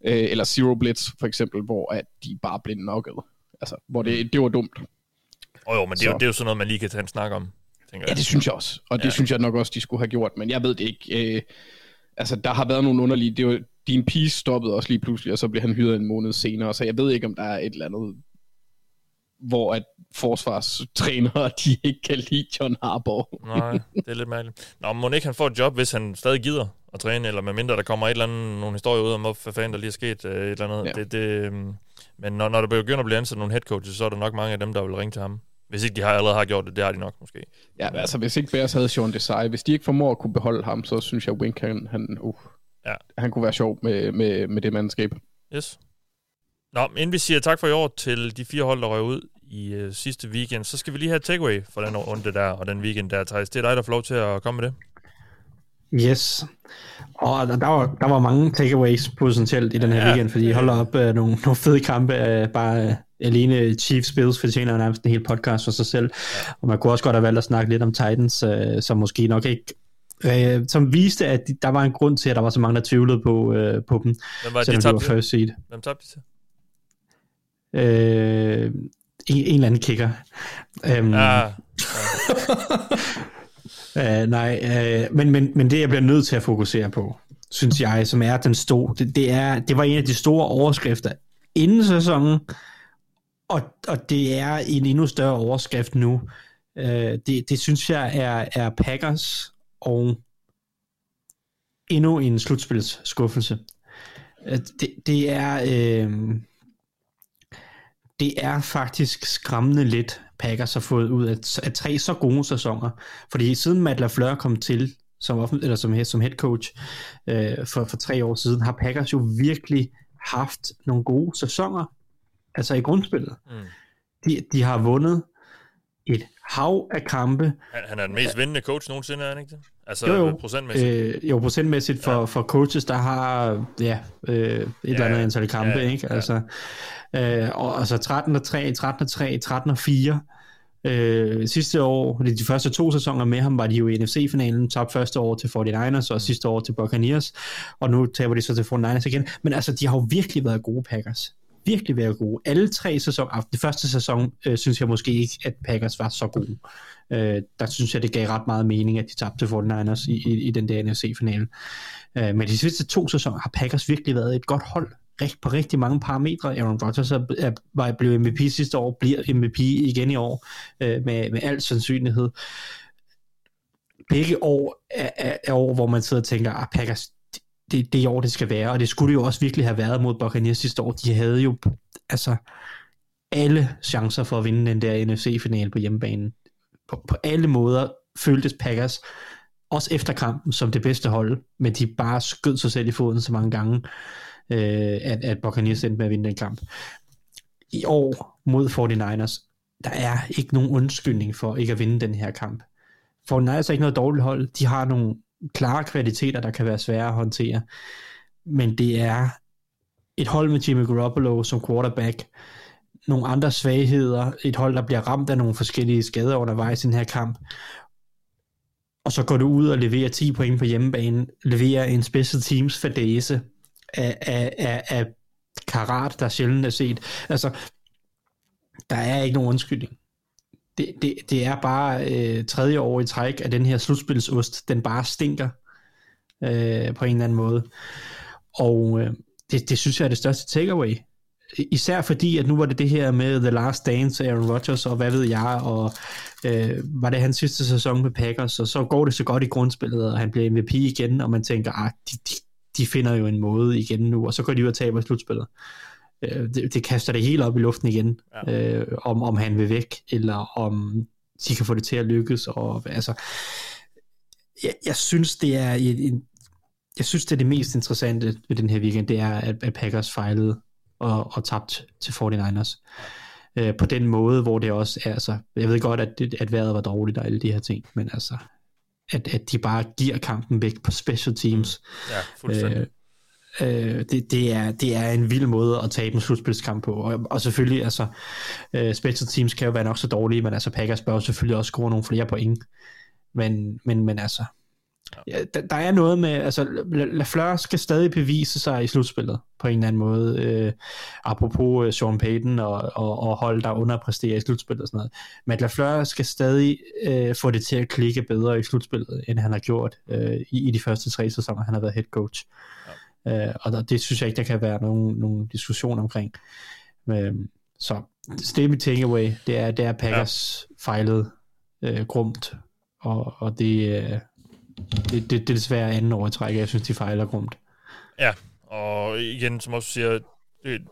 øh, 0.04 0.30
eller 0.30 0.44
zero 0.44 0.74
blitz 0.74 1.08
for 1.18 1.26
eksempel, 1.26 1.62
hvor 1.62 1.92
at 1.92 2.04
de 2.24 2.38
bare 2.42 2.60
blev 2.64 2.76
knocket. 2.76 3.14
Altså, 3.60 3.76
hvor 3.88 4.02
det, 4.02 4.32
det 4.32 4.40
var 4.40 4.48
dumt. 4.48 4.78
Oh, 5.66 5.74
jo, 5.76 5.86
men 5.86 5.92
det 5.98 6.06
er, 6.06 6.10
jo, 6.10 6.14
det 6.14 6.22
er 6.22 6.26
jo 6.26 6.32
sådan 6.32 6.44
noget, 6.44 6.56
man 6.58 6.66
lige 6.68 6.78
kan 6.78 6.90
tage 6.90 7.00
en 7.02 7.08
snak 7.08 7.32
om, 7.32 7.48
tænker 7.90 8.06
Ja, 8.06 8.10
jeg. 8.10 8.16
det 8.16 8.24
synes 8.26 8.46
jeg 8.46 8.54
også. 8.54 8.80
Og 8.90 8.98
det 8.98 9.04
Ja. 9.04 9.06
ja. 9.06 9.12
synes 9.12 9.30
jeg 9.30 9.38
nok 9.38 9.54
også, 9.54 9.72
de 9.74 9.80
skulle 9.80 10.00
have 10.00 10.08
gjort, 10.08 10.32
men 10.36 10.50
jeg 10.50 10.62
ved 10.62 10.74
det 10.74 10.84
ikke. 10.88 11.34
Øh, 11.36 11.42
altså, 12.16 12.36
der 12.36 12.52
har 12.52 12.68
været 12.68 12.84
nogle 12.84 13.02
underlige... 13.02 13.30
Det 13.30 13.46
var, 13.46 13.60
din 13.86 14.04
pige 14.04 14.30
stoppede 14.30 14.74
også 14.74 14.88
lige 14.88 14.98
pludselig, 15.00 15.32
og 15.32 15.38
så 15.38 15.48
blev 15.48 15.60
han 15.60 15.72
hyret 15.72 15.96
en 15.96 16.06
måned 16.06 16.32
senere, 16.32 16.74
så 16.74 16.84
jeg 16.84 16.96
ved 16.96 17.10
ikke, 17.12 17.26
om 17.26 17.34
der 17.34 17.42
er 17.42 17.58
et 17.58 17.72
eller 17.72 17.84
andet, 17.86 18.16
hvor 19.48 19.74
at 19.74 19.84
forsvarstrænere, 20.14 21.50
de 21.64 21.76
ikke 21.84 22.00
kan 22.04 22.16
lide 22.18 22.46
John 22.60 22.76
Harbaugh. 22.82 23.24
Nej, 23.46 23.70
det 23.94 24.02
er 24.06 24.14
lidt 24.14 24.28
mærkeligt. 24.28 24.76
Nå, 24.80 24.92
må 24.92 25.10
ikke 25.10 25.26
han 25.26 25.34
får 25.34 25.46
et 25.46 25.58
job, 25.58 25.74
hvis 25.74 25.92
han 25.92 26.14
stadig 26.14 26.42
gider 26.42 26.66
at 26.94 27.00
træne, 27.00 27.28
eller 27.28 27.40
medmindre 27.40 27.76
der 27.76 27.82
kommer 27.82 28.06
et 28.06 28.10
eller 28.10 28.24
andet, 28.24 28.60
nogle 28.60 28.74
historier 28.74 29.02
ud 29.02 29.12
om, 29.12 29.20
hvad 29.20 29.52
fanden 29.52 29.72
der 29.72 29.78
lige 29.78 29.88
er 29.88 29.92
sket, 29.92 30.24
øh, 30.24 30.32
et 30.46 30.50
eller 30.50 30.64
andet. 30.64 30.84
Ja. 30.84 30.92
Ja. 30.96 31.04
Det, 31.04 31.12
det, 31.12 31.18
øhm, 31.46 31.72
men 32.18 32.32
når, 32.32 32.48
når 32.48 32.60
der 32.60 32.68
begynder 32.68 32.98
at 32.98 33.04
blive 33.04 33.18
ansat 33.18 33.38
nogle 33.38 33.52
head 33.52 33.60
coaches, 33.60 33.96
så 33.96 34.04
er 34.04 34.08
der 34.08 34.16
nok 34.16 34.34
mange 34.34 34.52
af 34.52 34.58
dem, 34.58 34.72
der 34.72 34.82
vil 34.82 34.94
ringe 34.94 35.12
til 35.12 35.22
ham. 35.22 35.40
Hvis 35.68 35.84
ikke 35.84 35.96
de 35.96 36.00
har 36.00 36.10
allerede 36.10 36.36
har 36.36 36.44
gjort 36.44 36.64
det, 36.66 36.76
det 36.76 36.84
har 36.84 36.92
de 36.92 36.98
nok 36.98 37.14
måske. 37.20 37.42
Ja, 37.78 37.96
altså, 37.96 38.18
hvis 38.18 38.36
ikke 38.36 38.50
Bears 38.52 38.72
havde 38.72 38.88
Sean 38.88 39.12
Desai, 39.12 39.48
hvis 39.48 39.62
de 39.62 39.72
ikke 39.72 39.84
formår 39.84 40.10
at 40.10 40.18
kunne 40.18 40.32
beholde 40.32 40.64
ham, 40.64 40.84
så 40.84 41.00
synes 41.00 41.26
jeg, 41.26 41.34
Wink, 41.34 41.60
han, 41.60 41.88
han, 41.90 42.18
uh, 42.20 42.34
Ja. 42.86 42.94
han 43.18 43.30
kunne 43.30 43.42
være 43.42 43.52
sjov 43.52 43.78
med, 43.82 44.12
med, 44.12 44.46
med 44.46 44.62
det 44.62 44.72
mandskab. 44.72 45.10
Yes. 45.54 45.78
Nå, 46.72 46.88
inden 46.96 47.12
vi 47.12 47.18
siger 47.18 47.40
tak 47.40 47.58
for 47.58 47.66
i 47.66 47.72
år 47.72 47.94
til 47.96 48.36
de 48.36 48.44
fire 48.44 48.64
hold, 48.64 48.80
der 48.80 48.86
røg 48.88 49.02
ud 49.02 49.28
i 49.50 49.74
øh, 49.74 49.92
sidste 49.92 50.28
weekend, 50.28 50.64
så 50.64 50.76
skal 50.76 50.92
vi 50.92 50.98
lige 50.98 51.08
have 51.08 51.18
takeaway 51.18 51.62
for 51.70 51.80
den 51.80 51.96
runde 51.96 52.32
der, 52.32 52.50
og 52.50 52.66
den 52.66 52.80
weekend 52.80 53.10
der, 53.10 53.24
Thijs. 53.24 53.50
Det 53.50 53.58
er 53.64 53.68
dig, 53.68 53.76
der 53.76 53.82
får 53.82 53.90
lov 53.92 54.02
til 54.02 54.14
at 54.14 54.42
komme 54.42 54.60
med 54.60 54.68
det. 54.68 54.74
Yes. 55.94 56.44
Og 57.14 57.48
der, 57.48 57.66
var, 57.66 57.96
der 58.00 58.08
var 58.08 58.18
mange 58.18 58.52
takeaways 58.52 59.08
potentielt 59.18 59.74
i 59.74 59.78
den 59.78 59.92
her 59.92 60.00
Ja. 60.00 60.06
weekend, 60.08 60.30
fordi 60.30 60.48
I 60.48 60.52
holder 60.52 60.72
op 60.74 60.94
uh, 60.94 61.00
nogle, 61.00 61.14
nogle 61.44 61.56
fede 61.56 61.80
kampe. 61.80 62.12
Uh, 62.14 62.48
bare 62.52 62.86
uh, 62.86 62.92
alene 63.20 63.74
Chiefs 63.74 64.12
Bills 64.12 64.40
fortjener 64.40 64.76
nærmest 64.78 65.02
en 65.04 65.10
hel 65.10 65.24
podcast 65.24 65.64
for 65.64 65.70
sig 65.70 65.86
selv. 65.86 66.10
Og 66.60 66.68
man 66.68 66.78
kunne 66.78 66.92
også 66.92 67.04
godt 67.04 67.16
have 67.16 67.22
valgt 67.22 67.38
at 67.38 67.44
snakke 67.44 67.70
lidt 67.70 67.82
om 67.82 67.92
Titans, 67.92 68.42
uh, 68.42 68.50
som 68.80 68.96
måske 68.96 69.26
nok 69.26 69.44
ikke 69.44 69.64
uh, 70.24 70.64
som 70.68 70.92
viste, 70.92 71.26
at 71.26 71.40
de, 71.48 71.56
der 71.62 71.68
var 71.68 71.82
en 71.84 71.92
grund 71.92 72.16
til, 72.18 72.30
at 72.30 72.36
der 72.36 72.42
var 72.42 72.50
så 72.50 72.60
mange, 72.60 72.74
der 72.74 72.82
tvivlede 72.88 73.20
på, 73.22 73.34
uh, 73.46 73.54
på 73.88 74.00
dem, 74.04 74.14
Hvem 74.42 74.54
var 74.54 74.60
det, 74.62 74.66
de 74.76 74.82
selvom 74.82 75.00
de 75.00 75.08
var 75.08 75.14
first 75.14 75.28
seed. 75.30 75.48
Hvem 75.68 75.80
tabte 75.80 76.06
de 76.06 76.12
til? 76.12 76.20
Uh, 77.72 78.74
en, 79.26 79.36
en 79.36 79.54
eller 79.54 79.66
anden 79.66 79.80
kicker. 79.80 80.08
Um, 81.00 81.14
Ah, 81.14 81.50
Uh, 83.98 84.30
nej, 84.30 84.60
uh, 84.62 85.16
men, 85.16 85.30
men, 85.30 85.52
men 85.54 85.70
det 85.70 85.80
jeg 85.80 85.88
bliver 85.88 86.02
nødt 86.02 86.26
til 86.26 86.36
at 86.36 86.42
fokusere 86.42 86.90
på, 86.90 87.16
synes 87.50 87.80
jeg, 87.80 88.06
som 88.06 88.22
er 88.22 88.36
den 88.36 88.54
store, 88.54 88.94
det, 88.98 89.16
det, 89.16 89.30
er, 89.30 89.58
det 89.58 89.76
var 89.76 89.82
en 89.82 89.98
af 89.98 90.04
de 90.04 90.14
store 90.14 90.46
overskrifter 90.46 91.12
inden 91.54 91.84
sæsonen, 91.84 92.38
og, 93.48 93.60
og 93.88 94.10
det 94.10 94.38
er 94.38 94.56
en 94.56 94.86
endnu 94.86 95.06
større 95.06 95.36
overskrift 95.36 95.94
nu. 95.94 96.20
Uh, 96.76 96.84
det, 97.26 97.44
det 97.48 97.60
synes 97.60 97.90
jeg 97.90 98.16
er, 98.16 98.48
er 98.52 98.70
Packers 98.70 99.52
og 99.80 100.16
endnu 101.90 102.18
en 102.18 102.38
slutspilsskuffelse. 102.38 103.58
Uh, 104.46 104.56
det, 104.80 104.94
det 105.06 105.30
er 105.30 105.62
Uh, 106.04 106.36
det 108.20 108.34
er 108.44 108.60
faktisk 108.60 109.26
skræmmende 109.26 109.84
lidt, 109.84 110.20
Packers 110.38 110.74
har 110.74 110.80
fået 110.80 111.10
ud 111.10 111.26
af, 111.26 111.36
af 111.62 111.72
tre 111.72 111.98
så 111.98 112.14
gode 112.14 112.44
sæsoner. 112.44 112.90
Fordi 113.30 113.54
siden 113.54 113.82
Matt 113.82 114.00
LaFleur 114.00 114.34
kom 114.34 114.56
til 114.56 114.94
som, 115.20 115.38
offen, 115.38 115.62
eller 115.62 115.76
som, 115.76 116.04
som 116.04 116.20
head 116.20 116.36
coach 116.36 116.74
øh, 117.26 117.66
for, 117.66 117.84
for 117.84 117.96
tre 117.96 118.24
år 118.24 118.34
siden, 118.34 118.62
har 118.62 118.72
Packers 118.72 119.12
jo 119.12 119.28
virkelig 119.40 119.90
haft 120.26 120.72
nogle 120.86 121.04
gode 121.04 121.38
sæsoner, 121.38 121.84
altså 122.54 122.74
i 122.74 122.80
grundspillet. 122.80 123.36
Mm. 123.46 123.52
De, 124.24 124.44
de 124.52 124.62
har 124.62 124.78
vundet 124.78 125.22
et 126.06 126.26
hav 126.48 126.88
af 126.90 127.04
kampe, 127.04 127.52
han, 127.72 127.82
han 127.88 127.98
er 127.98 128.06
den 128.06 128.14
mest 128.14 128.36
vindende 128.36 128.60
coach 128.60 128.88
nogensinde, 128.88 129.24
er 129.24 129.28
han 129.28 129.38
ikke 129.38 129.50
det? 129.50 129.64
Altså 129.88 130.06
Jo, 130.06 130.14
jo. 130.14 130.36
procentmæssigt. 130.40 130.90
Øh, 130.92 131.30
jo, 131.30 131.38
procentmæssigt 131.38 132.04
for, 132.04 132.12
ja. 132.12 132.24
for 132.24 132.42
coaches, 132.42 132.84
der 132.84 132.94
har 132.94 133.48
ja, 133.80 133.98
øh, 134.28 134.36
et 134.36 134.68
ja, 134.84 134.92
eller 134.92 135.04
andet 135.04 135.18
antal 135.18 135.48
kampe, 135.48 135.78
ja, 135.78 135.90
ikke? 135.90 136.12
Altså, 136.12 136.40
øh, 137.16 137.48
og, 137.54 137.78
altså 137.78 137.96
13 137.96 138.36
og 138.36 138.42
3, 138.42 138.72
13 138.72 139.02
og 139.02 139.10
3, 139.10 139.38
13 139.38 139.70
og 139.70 139.78
4. 139.78 140.20
Øh, 140.84 141.48
sidste 141.48 141.82
år, 141.82 142.18
de 142.18 142.44
første 142.46 142.70
to 142.70 142.92
sæsoner 142.92 143.24
med 143.24 143.40
ham, 143.40 143.58
var 143.58 143.66
de 143.66 143.74
jo 143.74 143.88
i 143.88 143.96
NFC-finalen, 143.96 144.70
tabte 144.70 144.92
første 144.92 145.20
år 145.20 145.34
til 145.34 145.48
49ers, 145.48 146.10
og 146.10 146.20
sidste 146.20 146.48
år 146.48 146.60
til 146.60 146.72
Buccaneers, 146.72 147.32
og 147.80 147.90
nu 147.90 148.06
taber 148.06 148.34
de 148.34 148.42
så 148.42 148.54
til 148.54 148.62
49ers 148.62 149.06
igen. 149.06 149.26
Men 149.42 149.52
altså, 149.52 149.72
de 149.72 149.86
har 149.86 149.96
jo 149.96 150.06
virkelig 150.10 150.44
været 150.44 150.62
gode 150.62 150.82
Packers. 150.82 151.34
Virkelig 151.64 151.96
været 151.96 152.18
gode. 152.18 152.42
Alle 152.44 152.68
tre 152.68 152.98
sæsoner, 152.98 153.46
det 153.52 153.60
første 153.60 153.88
sæson, 153.88 154.32
øh, 154.46 154.58
synes 154.58 154.80
jeg 154.80 154.88
måske 154.88 155.12
ikke, 155.12 155.38
at 155.44 155.54
Packers 155.64 155.98
var 155.98 156.08
så 156.08 156.26
gode. 156.26 156.58
Øh, 157.10 157.42
der 157.58 157.66
synes 157.66 157.94
jeg, 157.94 158.02
det 158.02 158.12
gav 158.12 158.28
ret 158.28 158.46
meget 158.46 158.66
mening, 158.66 158.98
at 158.98 159.06
de 159.10 159.16
tabte 159.16 159.46
til 159.46 159.54
49ers 159.54 160.10
i, 160.10 160.22
i, 160.26 160.48
i 160.48 160.50
den 160.50 160.68
der 160.68 160.82
NFC-finale. 160.82 161.46
Øh, 162.18 162.34
men 162.36 162.48
de 162.48 162.58
sidste 162.58 162.86
to 162.86 163.08
sæsoner 163.08 163.38
har 163.38 163.50
Packers 163.54 163.88
virkelig 163.88 164.14
været 164.14 164.36
et 164.36 164.46
godt 164.46 164.62
hold 164.62 164.92
rigt, 165.22 165.40
på 165.42 165.48
rigtig 165.48 165.78
mange 165.78 166.00
parametre. 166.00 166.58
Aaron 166.58 166.78
Rodgers 166.82 167.10
er, 167.10 167.26
er, 167.38 167.52
var 167.74 167.92
blevet 167.92 168.20
MVP 168.20 168.52
sidste 168.52 168.78
år, 168.78 168.96
bliver 169.00 169.34
MVP 169.34 169.58
igen 169.58 170.10
i 170.10 170.16
år, 170.16 170.46
øh, 170.80 171.04
med, 171.04 171.30
med 171.30 171.40
al 171.42 171.60
sandsynlighed. 171.60 172.28
Begge 174.08 174.42
år 174.42 174.84
er, 174.90 175.10
er, 175.16 175.36
er 175.44 175.52
år, 175.52 175.74
hvor 175.74 175.86
man 175.86 176.02
sidder 176.02 176.20
og 176.20 176.26
tænker, 176.26 176.52
at 176.52 176.68
Packers, 176.74 177.12
det, 177.70 177.92
det 177.92 178.04
er 178.04 178.08
år, 178.10 178.20
det 178.20 178.32
skal 178.32 178.50
være, 178.50 178.70
og 178.70 178.80
det 178.80 178.88
skulle 178.88 179.08
det 179.08 179.14
jo 179.14 179.24
også 179.24 179.40
virkelig 179.40 179.66
have 179.66 179.78
været 179.78 180.02
mod 180.02 180.14
Buccaneers 180.20 180.58
sidste 180.58 180.82
år. 180.82 180.92
De 180.92 181.14
havde 181.14 181.40
jo 181.40 181.56
altså 182.10 182.36
alle 183.32 183.76
chancer 183.82 184.24
for 184.24 184.38
at 184.38 184.44
vinde 184.44 184.70
den 184.70 184.82
der 184.82 185.06
NFC-finale 185.06 185.70
på 185.70 185.78
hjemmebanen. 185.78 186.32
På, 186.88 187.04
på 187.08 187.16
alle 187.24 187.48
måder 187.48 187.88
føltes 188.18 188.54
Packers 188.60 189.00
også 189.70 189.94
efter 189.94 190.12
kampen, 190.12 190.52
som 190.52 190.70
det 190.70 190.82
bedste 190.82 191.08
hold, 191.08 191.42
men 191.58 191.72
de 191.72 191.86
bare 191.86 192.20
skød 192.20 192.56
sig 192.56 192.72
selv 192.72 192.88
i 192.88 192.92
foden 192.92 193.20
så 193.20 193.32
mange 193.32 193.50
gange, 193.50 193.76
øh, 194.50 194.98
at, 195.02 195.24
at 195.24 195.38
Buccaneers 195.42 195.84
endte 195.84 195.98
med 195.98 196.06
at 196.06 196.10
vinde 196.10 196.24
den 196.24 196.36
kamp. 196.36 196.60
I 197.72 197.84
år 197.84 198.40
mod 198.46 198.68
49ers, 198.68 199.48
der 199.84 199.90
er 199.90 200.18
ikke 200.38 200.54
nogen 200.54 200.70
undskyldning 200.70 201.36
for 201.36 201.56
ikke 201.56 201.72
at 201.72 201.78
vinde 201.78 202.00
den 202.00 202.14
her 202.14 202.30
kamp. 202.30 202.62
49ers 203.32 203.50
er 203.50 203.70
ikke 203.70 203.80
noget 203.80 203.96
dårligt 203.96 204.22
hold. 204.22 204.48
De 204.58 204.66
har 204.66 204.84
nogle 204.84 205.16
klare 205.54 205.84
kvaliteter, 205.84 206.40
der 206.40 206.50
kan 206.50 206.66
være 206.66 206.78
svære 206.78 207.06
at 207.06 207.14
håndtere. 207.14 207.62
Men 208.46 208.78
det 208.78 209.00
er 209.00 209.28
et 210.16 210.28
hold 210.28 210.50
med 210.50 210.60
Jimmy 210.60 210.86
Garoppolo 210.86 211.42
som 211.42 211.66
quarterback, 211.66 212.26
nogle 213.08 213.26
andre 213.26 213.52
svagheder, 213.52 214.32
et 214.44 214.56
hold, 214.56 214.74
der 214.74 214.82
bliver 214.82 215.00
ramt 215.00 215.30
af 215.30 215.38
nogle 215.38 215.54
forskellige 215.54 216.02
skader 216.02 216.36
undervejs 216.36 216.84
i 216.84 216.86
den 216.86 216.94
her 216.94 217.04
kamp, 217.04 217.38
og 219.04 219.12
så 219.12 219.22
går 219.22 219.36
du 219.36 219.48
ud 219.48 219.68
og 219.68 219.78
leverer 219.78 220.08
10 220.08 220.32
point 220.32 220.58
på 220.58 220.64
hjemmebane, 220.64 221.26
leverer 221.44 221.84
en 221.84 222.02
special 222.02 222.42
teams 222.42 222.78
fadese 222.78 223.40
af, 223.94 224.18
af, 224.20 224.54
af, 224.58 224.82
af 224.88 225.06
karat, 225.68 226.20
der 226.20 226.28
sjældent 226.28 226.66
er 226.66 226.70
set. 226.70 227.00
Altså, 227.28 227.50
der 228.90 228.96
er 228.96 229.22
ikke 229.22 229.34
nogen 229.34 229.48
undskyldning. 229.48 229.98
Det, 230.78 230.94
det, 231.02 231.14
det 231.30 231.46
er 231.46 231.60
bare 231.60 232.12
øh, 232.12 232.44
tredje 232.44 232.80
år 232.80 233.00
i 233.00 233.06
træk, 233.06 233.40
at 233.40 233.52
den 233.52 233.66
her 233.66 233.78
slutspilsost, 233.78 234.68
den 234.68 234.82
bare 234.82 235.04
stinker 235.04 235.48
øh, 236.44 236.94
på 236.94 237.04
en 237.04 237.10
eller 237.10 237.24
anden 237.24 237.36
måde. 237.36 237.64
Og 238.58 239.00
øh, 239.00 239.10
det, 239.50 239.68
det 239.68 239.78
synes 239.78 240.00
jeg 240.00 240.04
er 240.04 240.08
det 240.08 240.18
største 240.18 240.52
takeaway. 240.52 240.96
Især 241.56 242.02
fordi, 242.02 242.38
at 242.38 242.46
nu 242.46 242.56
var 242.56 242.66
det 242.66 242.78
det 242.78 242.90
her 242.90 243.10
med 243.10 243.40
The 243.40 243.50
Last 243.50 243.86
Dance, 243.86 244.28
Aaron 244.28 244.50
Rodgers, 244.50 244.86
og 244.86 244.96
hvad 244.96 245.10
ved 245.10 245.22
jeg, 245.22 245.60
og 245.64 245.92
øh, 246.44 246.78
var 246.84 247.10
det 247.10 247.20
hans 247.20 247.36
sidste 247.36 247.64
sæson 247.64 248.02
med 248.02 248.10
Packers, 248.10 248.60
og 248.60 248.68
så 248.68 248.84
går 248.84 249.04
det 249.04 249.14
så 249.14 249.24
godt 249.24 249.42
i 249.42 249.46
grundspillet, 249.46 250.12
og 250.12 250.18
han 250.18 250.30
bliver 250.30 250.50
MVP 250.50 250.74
igen, 250.74 251.20
og 251.20 251.30
man 251.30 251.44
tænker, 251.44 251.72
ah, 251.72 251.90
de, 252.10 252.16
de, 252.28 252.34
de 252.76 252.86
finder 252.86 253.14
jo 253.14 253.26
en 253.26 253.40
måde 253.40 253.78
igen 253.78 254.00
nu, 254.00 254.26
og 254.26 254.34
så 254.34 254.42
går 254.42 254.54
de 254.54 254.62
ud 254.62 254.68
og 254.68 254.74
taber 254.74 255.00
slutspillet. 255.00 255.46
Øh, 256.22 256.48
det, 256.54 256.74
det 256.74 256.84
kaster 256.84 257.12
det 257.12 257.22
helt 257.22 257.42
op 257.42 257.56
i 257.56 257.60
luften 257.60 257.88
igen, 257.88 258.20
ja. 258.46 258.72
øh, 258.72 258.98
om, 259.04 259.22
om 259.22 259.36
han 259.36 259.58
vil 259.58 259.68
væk, 259.68 259.94
eller 260.10 260.58
om 260.58 261.06
de 261.48 261.54
kan 261.54 261.66
få 261.66 261.74
det 261.74 261.84
til 261.84 261.96
at 261.96 262.06
lykkes, 262.06 262.46
og 262.46 262.82
altså, 262.86 263.14
jeg, 264.62 264.74
jeg 264.86 264.96
synes, 264.96 265.36
det 265.36 265.56
er 265.56 265.72
en 265.74 266.22
jeg 266.98 267.06
synes, 267.06 267.24
det 267.24 267.32
er 267.32 267.36
det 267.36 267.46
mest 267.46 267.74
interessante 267.74 268.36
ved 268.48 268.56
den 268.56 268.70
her 268.70 268.80
weekend, 268.80 269.06
det 269.06 269.20
er, 269.20 269.34
at, 269.34 269.62
at 269.62 269.72
Packers 269.72 270.12
fejlede 270.12 270.60
og, 271.00 271.36
og 271.36 271.44
tabt 271.44 271.84
til 272.00 272.12
49ers. 272.12 272.82
Øh, 273.56 273.76
på 273.76 273.86
den 273.86 274.06
måde, 274.06 274.42
hvor 274.42 274.58
det 274.58 274.72
også 274.72 275.00
er, 275.04 275.12
altså, 275.12 275.38
jeg 275.56 275.68
ved 275.68 275.80
godt, 275.80 276.00
at, 276.00 276.34
at 276.40 276.52
vejret 276.52 276.74
var 276.74 276.80
dårligt 276.80 277.18
og 277.18 277.26
alle 277.26 277.38
de 277.38 277.52
her 277.52 277.58
ting, 277.58 277.84
men 277.94 278.10
altså, 278.12 278.36
at, 279.12 279.34
at 279.34 279.52
de 279.52 279.58
bare 279.58 279.84
giver 279.96 280.18
kampen 280.18 280.62
væk 280.62 280.82
på 280.82 280.90
special 280.90 281.36
teams. 281.36 281.82
Ja, 282.10 282.20
fuldstændig. 282.36 282.86
Øh, 283.60 283.96
øh, 283.96 284.04
det, 284.10 284.30
det, 284.30 284.52
er, 284.52 284.72
det 284.72 284.96
er 284.96 285.10
en 285.10 285.30
vild 285.30 285.46
måde 285.46 285.80
at 285.84 285.90
tabe 285.90 286.14
en 286.14 286.20
slutspilskamp 286.20 286.84
på. 286.84 286.92
Og, 286.92 287.20
og 287.30 287.40
selvfølgelig, 287.40 287.84
altså, 287.84 288.06
øh, 288.72 288.94
special 288.94 289.28
teams 289.28 289.54
kan 289.54 289.66
jo 289.66 289.72
være 289.72 289.84
nok 289.84 289.98
så 289.98 290.06
dårlige, 290.06 290.42
men 290.42 290.54
altså 290.54 290.70
Packers 290.70 291.02
bør 291.02 291.18
selvfølgelig 291.18 291.56
også 291.56 291.68
score 291.68 291.90
nogle 291.90 292.04
flere 292.04 292.26
point. 292.26 292.64
Men, 293.34 293.80
men, 293.84 294.04
men 294.04 294.18
altså, 294.18 294.44
Ja, 295.26 295.44
der, 295.54 295.60
der 295.60 295.76
er 295.76 295.92
noget 295.92 296.18
med, 296.18 296.30
altså 296.30 296.84
Lafleur 296.92 297.56
skal 297.56 297.78
stadig 297.78 298.10
bevise 298.10 298.60
sig 298.60 298.84
i 298.84 298.86
slutspillet 298.86 299.40
på 299.58 299.68
en 299.68 299.78
eller 299.78 299.88
anden 299.88 299.98
måde, 299.98 300.42
øh, 300.42 300.72
apropos 301.24 301.86
uh, 301.86 301.92
Sean 301.92 302.18
Payton 302.18 302.58
og, 302.58 302.90
og, 302.94 303.18
og 303.18 303.36
hold, 303.36 303.62
der 303.62 303.72
underpresterer 303.72 304.36
i 304.36 304.40
slutspillet 304.40 304.82
og 304.82 304.88
sådan 304.88 304.98
noget. 304.98 305.12
Men 305.46 305.58
Lafleur 305.58 306.04
skal 306.04 306.24
stadig 306.24 306.78
øh, 307.06 307.34
få 307.34 307.50
det 307.50 307.64
til 307.64 307.76
at 307.76 307.88
klikke 307.88 308.22
bedre 308.22 308.58
i 308.58 308.62
slutspillet, 308.62 309.24
end 309.28 309.38
han 309.38 309.52
har 309.52 309.58
gjort 309.58 309.98
øh, 310.10 310.40
i, 310.50 310.68
i 310.68 310.70
de 310.70 310.80
første 310.80 311.10
tre 311.10 311.30
sæsoner, 311.30 311.64
han 311.64 311.74
har 311.74 311.80
været 311.80 311.94
head 311.94 312.04
coach. 312.10 312.46
Ja. 313.26 313.48
Øh, 313.48 313.54
og 313.60 313.72
der, 313.72 313.82
det 313.82 314.00
synes 314.00 314.20
jeg 314.20 314.28
ikke, 314.28 314.36
der 314.36 314.44
kan 314.44 314.60
være 314.60 314.82
nogen, 314.82 315.16
nogen 315.16 315.46
diskussion 315.46 315.98
omkring. 315.98 316.32
Øh, 317.10 317.34
så 317.78 318.02
det 318.56 318.64
er 318.64 318.68
mit 318.68 318.80
takeaway, 318.80 319.32
det 319.46 319.58
er, 319.58 319.70
det 319.70 319.84
er 319.84 319.92
Packers 319.92 320.66
ja. 320.70 320.74
fejlet 320.78 321.30
øh, 321.82 322.06
grumt, 322.06 322.54
og, 323.00 323.34
og 323.38 323.58
det, 323.58 324.02
øh, 324.02 324.18
det, 324.92 325.12
det, 325.12 325.30
det 325.30 325.50
er 325.50 325.54
desværre 325.54 325.92
anden 325.92 326.12
år 326.12 326.26
i 326.26 326.30
træk, 326.30 326.56
jeg 326.56 326.68
synes, 326.68 326.86
de 326.86 326.94
fejler 326.94 327.26
grumt. 327.26 327.58
Ja, 328.18 328.32
og 328.66 329.22
igen, 329.22 329.60
som 329.60 329.72
også 329.72 329.92
siger, 329.92 330.18
det, 330.64 330.82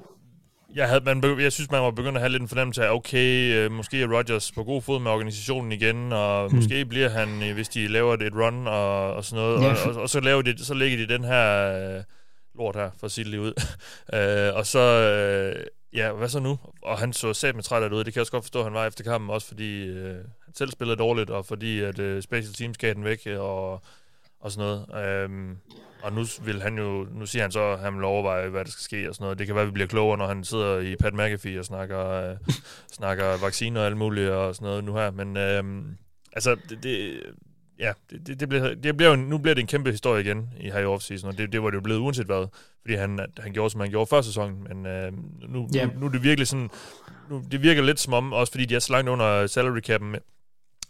jeg, 0.75 0.89
havde, 0.89 1.01
man, 1.05 1.41
jeg 1.41 1.53
synes, 1.53 1.71
man 1.71 1.83
var 1.83 1.91
begyndt 1.91 2.17
at 2.17 2.21
have 2.21 2.33
lidt 2.33 2.43
en 2.43 2.49
fornemmelse 2.49 2.85
af, 2.85 2.95
okay, 2.95 3.55
øh, 3.55 3.73
måske 3.73 4.03
er 4.03 4.17
Rodgers 4.17 4.53
på 4.53 4.65
god 4.65 4.83
fod 4.83 5.01
med 5.01 5.11
organisationen 5.11 5.73
igen, 5.73 6.13
og 6.13 6.49
hmm. 6.49 6.57
måske 6.57 6.85
bliver 6.85 7.09
han, 7.09 7.43
øh, 7.43 7.55
hvis 7.55 7.69
de 7.69 7.89
laver 7.89 8.15
et 8.15 8.35
run 8.35 8.67
og, 8.67 9.15
og 9.15 9.25
sådan 9.25 9.45
noget, 9.45 9.63
ja. 9.63 9.69
og, 9.69 9.95
og, 9.95 10.03
og, 10.03 10.11
så, 10.11 10.21
laver 10.21 10.43
de, 10.43 10.65
så 10.65 10.75
lægger 10.75 11.07
de 11.07 11.15
den 11.15 11.25
her 11.25 11.73
øh, 11.97 12.03
lort 12.55 12.77
her, 12.77 12.91
for 12.99 13.07
at 13.07 13.11
sige 13.11 13.25
det 13.25 13.31
lige 13.31 13.41
ud. 13.41 13.53
øh, 14.17 14.55
og 14.55 14.67
så, 14.67 14.79
øh, 14.79 15.67
ja, 15.93 16.13
hvad 16.13 16.29
så 16.29 16.41
nu? 16.41 16.59
Og 16.83 16.99
han 16.99 17.13
så 17.13 17.35
sat 17.35 17.55
med 17.55 17.63
træt 17.63 17.93
ud, 17.93 18.05
det 18.05 18.13
kan 18.13 18.15
jeg 18.15 18.23
også 18.23 18.33
godt 18.33 18.45
forstå, 18.45 18.59
at 18.59 18.65
han 18.65 18.75
var 18.75 18.87
efter 18.87 19.05
kampen, 19.05 19.31
også 19.31 19.49
fordi 19.49 19.85
øh, 19.85 20.17
selv 20.57 20.71
spillede 20.71 20.99
dårligt, 20.99 21.31
og 21.31 21.47
fordi 21.47 21.81
at 21.81 21.99
uh, 21.99 22.21
Special 22.21 22.55
Teams 22.55 22.79
gav 22.79 22.95
den 22.95 23.05
væk, 23.05 23.27
og, 23.27 23.73
og 24.41 24.53
sådan 24.53 24.87
noget. 24.91 25.25
Um, 25.25 25.57
og 26.03 26.13
nu 26.13 26.25
vil 26.45 26.63
han 26.63 26.79
jo, 26.79 27.07
nu 27.15 27.27
siger 27.27 27.43
han 27.43 27.53
så, 27.53 27.61
at 27.61 27.79
han 27.79 27.97
vil 27.97 28.05
overveje, 28.05 28.49
hvad 28.49 28.65
der 28.65 28.71
skal 28.71 28.83
ske 28.83 29.09
og 29.09 29.15
sådan 29.15 29.25
noget. 29.25 29.39
Det 29.39 29.47
kan 29.47 29.55
være, 29.55 29.63
at 29.63 29.69
vi 29.69 29.73
bliver 29.73 29.87
klogere, 29.87 30.19
når 30.19 30.27
han 30.27 30.45
sidder 30.45 30.79
i 30.79 30.97
Pat 30.97 31.15
McAfee 31.15 31.59
og 31.59 31.65
snakker, 31.65 32.31
uh, 32.31 32.55
snakker 32.93 33.41
vacciner 33.41 33.81
og 33.81 33.87
alt 33.87 33.97
muligt 33.97 34.31
og 34.31 34.55
sådan 34.55 34.67
noget 34.67 34.85
nu 34.85 34.95
her. 34.95 35.11
Men 35.11 35.59
um, 35.59 35.97
altså, 36.33 36.57
det, 36.69 36.83
det, 36.83 37.23
ja, 37.79 37.93
det, 38.11 38.27
det, 38.27 38.41
det, 38.41 38.49
bliver, 38.49 38.75
det 38.75 38.97
bliver 38.97 39.11
jo, 39.11 39.17
nu 39.17 39.39
bliver 39.39 39.55
det 39.55 39.61
en 39.61 39.67
kæmpe 39.67 39.91
historie 39.91 40.25
igen 40.25 40.51
i 40.61 40.71
her 40.71 40.81
i 40.81 40.85
offseason, 40.85 41.31
og 41.31 41.39
det, 41.39 41.53
det 41.53 41.63
var 41.63 41.71
det 41.71 41.77
jo 41.77 41.81
blevet 41.81 42.01
uanset 42.01 42.27
hvad, 42.27 42.47
fordi 42.81 42.95
han, 42.95 43.21
han 43.39 43.53
gjorde, 43.53 43.71
som 43.71 43.81
han 43.81 43.91
gjorde 43.91 44.07
før 44.07 44.21
sæsonen, 44.21 44.63
men 44.69 44.87
øh, 44.87 45.13
nu, 45.49 45.69
yeah. 45.77 45.95
nu, 45.95 46.01
nu, 46.01 46.07
er 46.07 46.11
det 46.11 46.23
virkelig 46.23 46.49
sådan, 46.49 46.71
nu, 47.31 47.43
det 47.51 47.63
virker 47.63 47.83
lidt 47.83 48.01
som 48.01 48.13
om, 48.13 48.33
også 48.33 48.51
fordi 48.53 48.65
de 48.65 48.75
er 48.75 48.79
så 48.79 48.93
langt 48.93 49.09
under 49.09 49.47
salary 49.47 49.81
cap'en, 49.91 50.36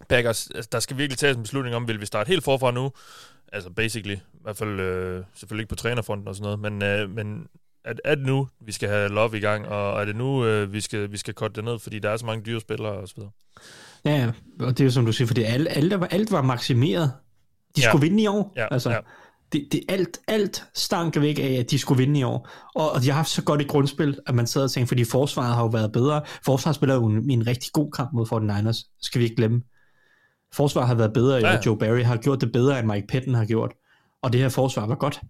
Packers, 0.08 0.50
altså, 0.54 0.68
der 0.72 0.80
skal 0.80 0.96
virkelig 0.96 1.18
tages 1.18 1.36
en 1.36 1.42
beslutning 1.42 1.76
om, 1.76 1.88
vil 1.88 2.00
vi 2.00 2.06
starte 2.06 2.28
helt 2.28 2.44
forfra 2.44 2.70
nu? 2.70 2.92
Altså 3.52 3.70
basically, 3.70 4.14
i 4.14 4.42
hvert 4.42 4.56
fald 4.56 4.80
øh, 4.80 5.24
selvfølgelig 5.34 5.62
ikke 5.62 5.68
på 5.68 5.76
trænerfronten 5.76 6.28
og 6.28 6.34
sådan 6.34 6.58
noget, 6.58 6.58
men, 6.58 6.82
øh, 6.82 7.10
men 7.10 7.46
er, 7.84 7.92
er 8.04 8.14
det 8.14 8.26
nu, 8.26 8.48
vi 8.60 8.72
skal 8.72 8.88
have 8.88 9.08
Love 9.08 9.36
i 9.36 9.40
gang, 9.40 9.68
og 9.68 10.00
er 10.00 10.04
det 10.04 10.16
nu, 10.16 10.44
øh, 10.44 10.72
vi 10.72 10.80
skal, 10.80 11.12
vi 11.12 11.16
skal 11.16 11.34
korte 11.34 11.54
det 11.54 11.64
ned, 11.64 11.78
fordi 11.78 11.98
der 11.98 12.10
er 12.10 12.16
så 12.16 12.26
mange 12.26 12.44
dyre 12.44 12.60
spillere 12.60 12.92
og 12.92 13.08
så 13.08 13.14
videre? 13.16 13.30
Ja, 14.04 14.32
og 14.60 14.78
det 14.78 14.80
er 14.80 14.84
jo 14.84 14.90
som 14.90 15.06
du 15.06 15.12
siger, 15.12 15.26
fordi 15.26 15.42
alt, 15.42 15.68
alt, 15.70 16.00
var, 16.00 16.06
alt 16.06 16.32
var 16.32 16.42
maksimeret. 16.42 17.12
De 17.76 17.82
ja. 17.82 17.88
skulle 17.88 18.02
vinde 18.08 18.22
i 18.22 18.26
år. 18.26 18.52
Ja, 18.56 18.66
altså, 18.70 18.90
ja. 18.90 18.98
Det, 19.52 19.68
det, 19.72 19.80
alt, 19.88 20.18
alt 20.28 20.64
stank 20.74 21.20
væk 21.20 21.38
af, 21.38 21.56
at 21.60 21.70
de 21.70 21.78
skulle 21.78 21.98
vinde 21.98 22.20
i 22.20 22.22
år. 22.22 22.48
Og, 22.74 22.92
og 22.92 23.02
de 23.02 23.06
har 23.06 23.14
haft 23.14 23.28
så 23.28 23.42
godt 23.42 23.62
et 23.62 23.68
grundspil, 23.68 24.18
at 24.26 24.34
man 24.34 24.46
sad 24.46 24.62
og 24.62 24.70
tænkte, 24.70 24.88
fordi 24.88 25.04
forsvaret 25.04 25.54
har 25.54 25.62
jo 25.62 25.68
været 25.68 25.92
bedre. 25.92 26.22
Forsvaret 26.44 26.74
spiller 26.74 26.94
jo 26.94 27.06
en, 27.06 27.30
en 27.30 27.46
rigtig 27.46 27.72
god 27.72 27.90
kamp 27.90 28.12
mod 28.12 28.26
49ers, 28.26 28.96
skal 29.00 29.18
vi 29.18 29.24
ikke 29.24 29.36
glemme. 29.36 29.62
Forsvar 30.56 30.84
har 30.84 30.94
været 30.94 31.12
bedre, 31.12 31.36
ja. 31.36 31.60
Joe 31.66 31.78
Barry 31.78 32.02
har 32.02 32.16
gjort 32.16 32.40
det 32.40 32.52
bedre, 32.52 32.78
end 32.78 32.86
Mike 32.86 33.06
Patton 33.06 33.34
har 33.34 33.44
gjort. 33.44 33.72
Og 34.22 34.32
det 34.32 34.40
her 34.40 34.48
forsvar 34.48 34.86
var 34.86 34.94
godt. 34.94 35.20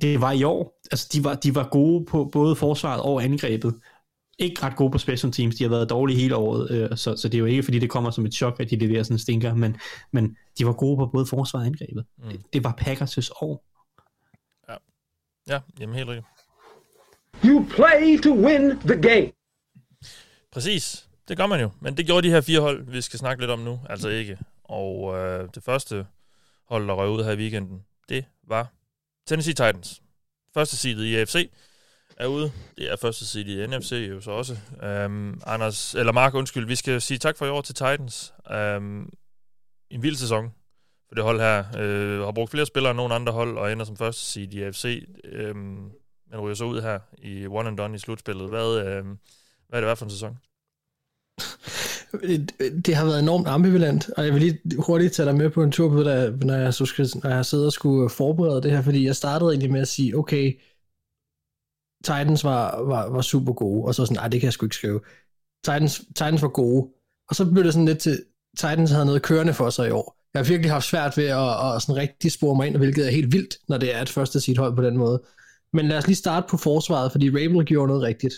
Det 0.00 0.20
var 0.20 0.32
i 0.32 0.44
år. 0.44 0.80
Altså, 0.90 1.08
de 1.12 1.24
var, 1.24 1.34
de 1.34 1.54
var 1.54 1.68
gode 1.68 2.04
på 2.04 2.24
både 2.32 2.56
forsvaret 2.56 3.02
og 3.02 3.24
angrebet. 3.24 3.74
Ikke 4.38 4.62
ret 4.62 4.76
gode 4.76 4.90
på 4.90 4.98
special 4.98 5.32
teams. 5.32 5.56
De 5.56 5.64
har 5.64 5.70
været 5.70 5.90
dårlige 5.90 6.18
hele 6.20 6.36
året. 6.36 6.70
Øh, 6.70 6.96
så, 6.96 7.16
så 7.16 7.28
det 7.28 7.34
er 7.34 7.38
jo 7.38 7.44
ikke, 7.44 7.62
fordi 7.62 7.78
det 7.78 7.90
kommer 7.90 8.10
som 8.10 8.26
et 8.26 8.34
chok, 8.34 8.60
at 8.60 8.70
de 8.70 8.76
leverer 8.76 9.02
sådan 9.02 9.14
en 9.14 9.18
stinker. 9.18 9.54
Men, 9.54 9.76
men 10.10 10.36
de 10.58 10.66
var 10.66 10.72
gode 10.72 10.96
på 10.96 11.06
både 11.06 11.26
forsvaret 11.26 11.62
og 11.62 11.66
angrebet. 11.66 12.04
Mm. 12.18 12.28
Det, 12.28 12.40
det 12.52 12.64
var 12.64 12.78
Packers' 12.80 13.30
år. 13.40 13.64
Ja, 14.68 14.76
ja 15.48 15.60
jamen 15.80 15.96
helt 15.96 16.08
rigtigt. 16.08 16.26
You 17.44 17.64
play 17.70 18.20
to 18.22 18.34
win 18.34 18.78
the 18.78 19.02
game. 19.02 19.32
Præcis. 20.52 21.08
Det 21.28 21.36
gør 21.36 21.46
man 21.46 21.60
jo, 21.60 21.70
men 21.80 21.96
det 21.96 22.06
gjorde 22.06 22.28
de 22.28 22.32
her 22.32 22.40
fire 22.40 22.60
hold, 22.60 22.84
vi 22.86 23.00
skal 23.00 23.18
snakke 23.18 23.42
lidt 23.42 23.50
om 23.50 23.58
nu, 23.58 23.80
altså 23.88 24.08
ikke. 24.08 24.38
Og 24.64 25.18
øh, 25.18 25.48
det 25.54 25.62
første 25.62 26.06
hold, 26.68 26.88
der 26.88 26.94
røg 26.94 27.08
ud 27.08 27.24
her 27.24 27.32
i 27.32 27.36
weekenden, 27.36 27.84
det 28.08 28.24
var 28.48 28.72
Tennessee 29.26 29.54
Titans. 29.54 30.02
Første 30.54 30.76
seedet 30.76 31.04
i 31.04 31.16
AFC 31.16 31.50
er 32.16 32.26
ude. 32.26 32.52
Det 32.78 32.92
er 32.92 32.96
første 32.96 33.26
seed 33.26 33.46
i 33.46 33.66
NFC 33.66 33.92
jo 33.92 34.20
så 34.20 34.30
også. 34.30 34.56
Øhm, 34.82 35.40
Anders, 35.46 35.94
eller 35.94 36.12
Mark, 36.12 36.34
undskyld, 36.34 36.66
vi 36.66 36.76
skal 36.76 37.00
sige 37.00 37.18
tak 37.18 37.36
for 37.36 37.46
i 37.46 37.48
år 37.48 37.60
til 37.60 37.74
Titans. 37.74 38.34
Øhm, 38.50 39.10
en 39.90 40.02
vild 40.02 40.16
sæson 40.16 40.54
for 41.08 41.14
det 41.14 41.24
hold 41.24 41.40
her. 41.40 41.64
Øh, 41.78 42.20
har 42.20 42.32
brugt 42.32 42.50
flere 42.50 42.66
spillere 42.66 42.90
end 42.90 42.96
nogen 42.96 43.12
andre 43.12 43.32
hold, 43.32 43.58
og 43.58 43.72
ender 43.72 43.84
som 43.84 43.96
første 43.96 44.22
seed 44.22 44.52
i 44.52 44.62
AFC. 44.62 45.08
Øhm, 45.24 45.90
men 46.30 46.40
ryger 46.40 46.54
så 46.54 46.64
ud 46.64 46.80
her 46.82 46.98
i 47.18 47.46
one 47.46 47.68
and 47.68 47.76
done 47.76 47.94
i 47.94 47.98
slutspillet. 47.98 48.48
Hvad, 48.48 48.78
øh, 48.78 49.04
hvad 49.68 49.78
er 49.78 49.80
det 49.80 49.86
været 49.86 49.98
for 49.98 50.04
en 50.04 50.10
sæson? 50.10 50.38
Det 52.86 52.94
har 52.94 53.04
været 53.04 53.20
enormt 53.20 53.48
ambivalent, 53.48 54.10
og 54.16 54.24
jeg 54.24 54.32
vil 54.34 54.42
lige 54.42 54.60
hurtigt 54.78 55.12
tage 55.12 55.26
dig 55.26 55.36
med 55.36 55.50
på 55.50 55.62
en 55.62 55.72
tur 55.72 55.88
på 55.88 56.02
da, 56.02 56.30
når 56.30 56.54
jeg, 56.54 56.74
så 56.74 56.86
skal, 56.86 57.08
når 57.22 57.30
jeg 57.30 57.46
sidder 57.46 57.66
og 57.66 57.72
skulle 57.72 58.10
forberede 58.10 58.62
det 58.62 58.70
her, 58.70 58.82
fordi 58.82 59.06
jeg 59.06 59.16
startede 59.16 59.50
egentlig 59.50 59.72
med 59.72 59.80
at 59.80 59.88
sige, 59.88 60.18
okay, 60.18 60.60
Titans 62.04 62.44
var, 62.44 62.82
var, 62.82 63.08
var 63.08 63.20
super 63.20 63.52
gode, 63.52 63.84
og 63.84 63.94
så 63.94 64.04
sådan, 64.04 64.16
nej, 64.16 64.28
det 64.28 64.40
kan 64.40 64.46
jeg 64.46 64.52
sgu 64.52 64.66
ikke 64.66 64.76
skrive. 64.76 65.00
Titans, 65.64 65.98
Titans 65.98 66.42
var 66.42 66.48
gode, 66.48 66.88
og 67.28 67.34
så 67.34 67.50
blev 67.50 67.64
det 67.64 67.72
sådan 67.72 67.86
lidt 67.86 67.98
til, 67.98 68.24
Titans 68.58 68.90
havde 68.90 69.06
noget 69.06 69.22
kørende 69.22 69.54
for 69.54 69.70
sig 69.70 69.88
i 69.88 69.90
år. 69.90 70.18
Jeg 70.34 70.40
har 70.40 70.48
virkelig 70.48 70.70
haft 70.70 70.86
svært 70.86 71.16
ved 71.16 71.24
at, 71.24 71.74
at 71.76 71.82
sådan 71.82 71.96
rigtig 71.96 72.32
spore 72.32 72.56
mig 72.56 72.66
ind, 72.66 72.76
hvilket 72.76 73.06
er 73.06 73.10
helt 73.10 73.32
vildt, 73.32 73.56
når 73.68 73.78
det 73.78 73.94
er 73.94 74.02
et 74.02 74.08
første 74.08 74.40
sit 74.40 74.58
hold 74.58 74.76
på 74.76 74.82
den 74.82 74.96
måde. 74.96 75.22
Men 75.72 75.88
lad 75.88 75.98
os 75.98 76.06
lige 76.06 76.16
starte 76.16 76.46
på 76.50 76.56
forsvaret, 76.56 77.12
fordi 77.12 77.30
Rabel 77.30 77.64
gjorde 77.64 77.88
noget 77.88 78.02
rigtigt, 78.02 78.34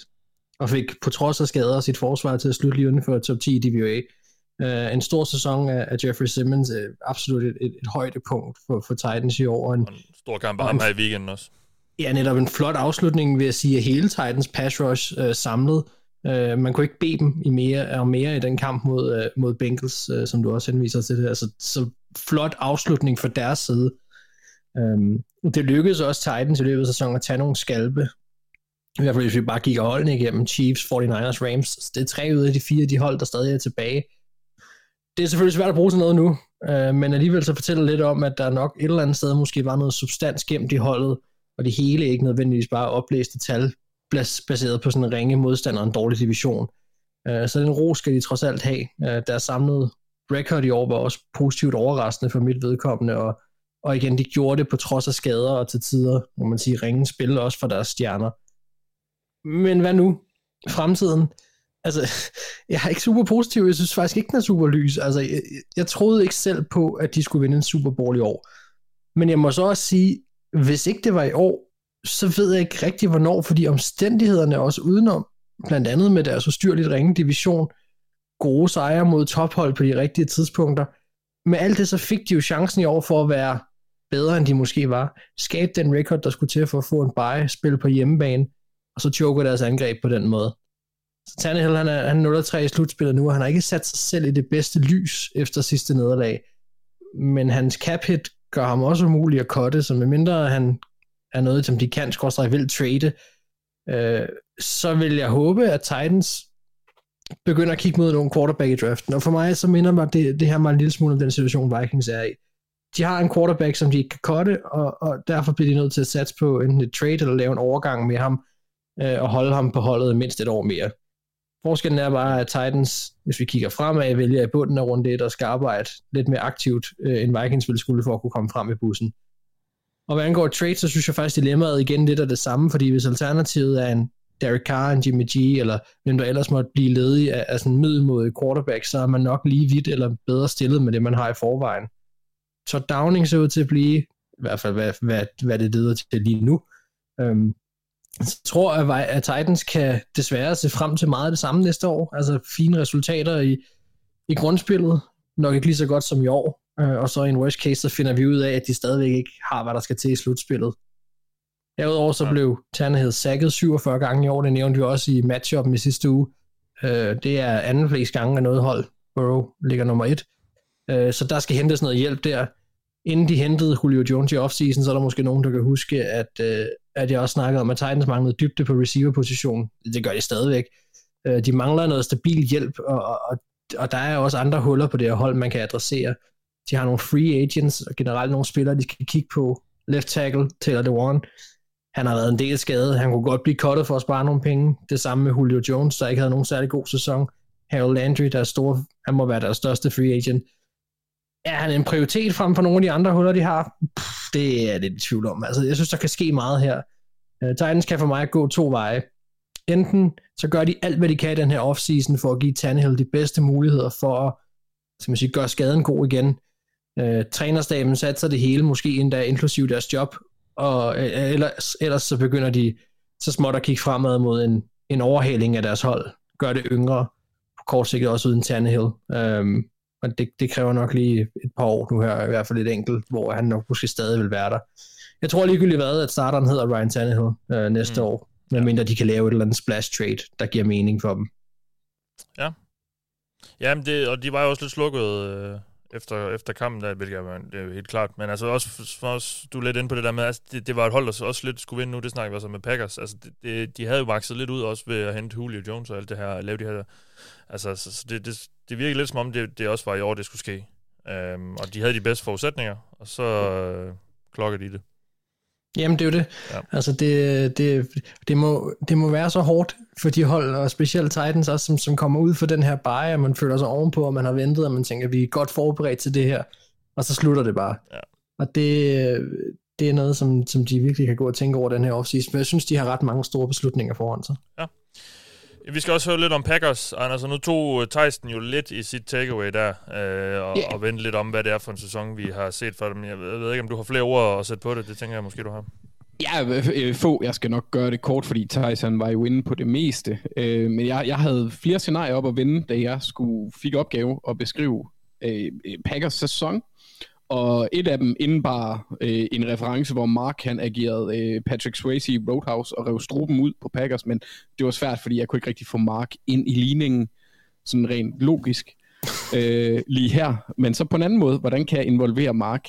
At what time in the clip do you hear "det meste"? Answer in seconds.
299.54-300.18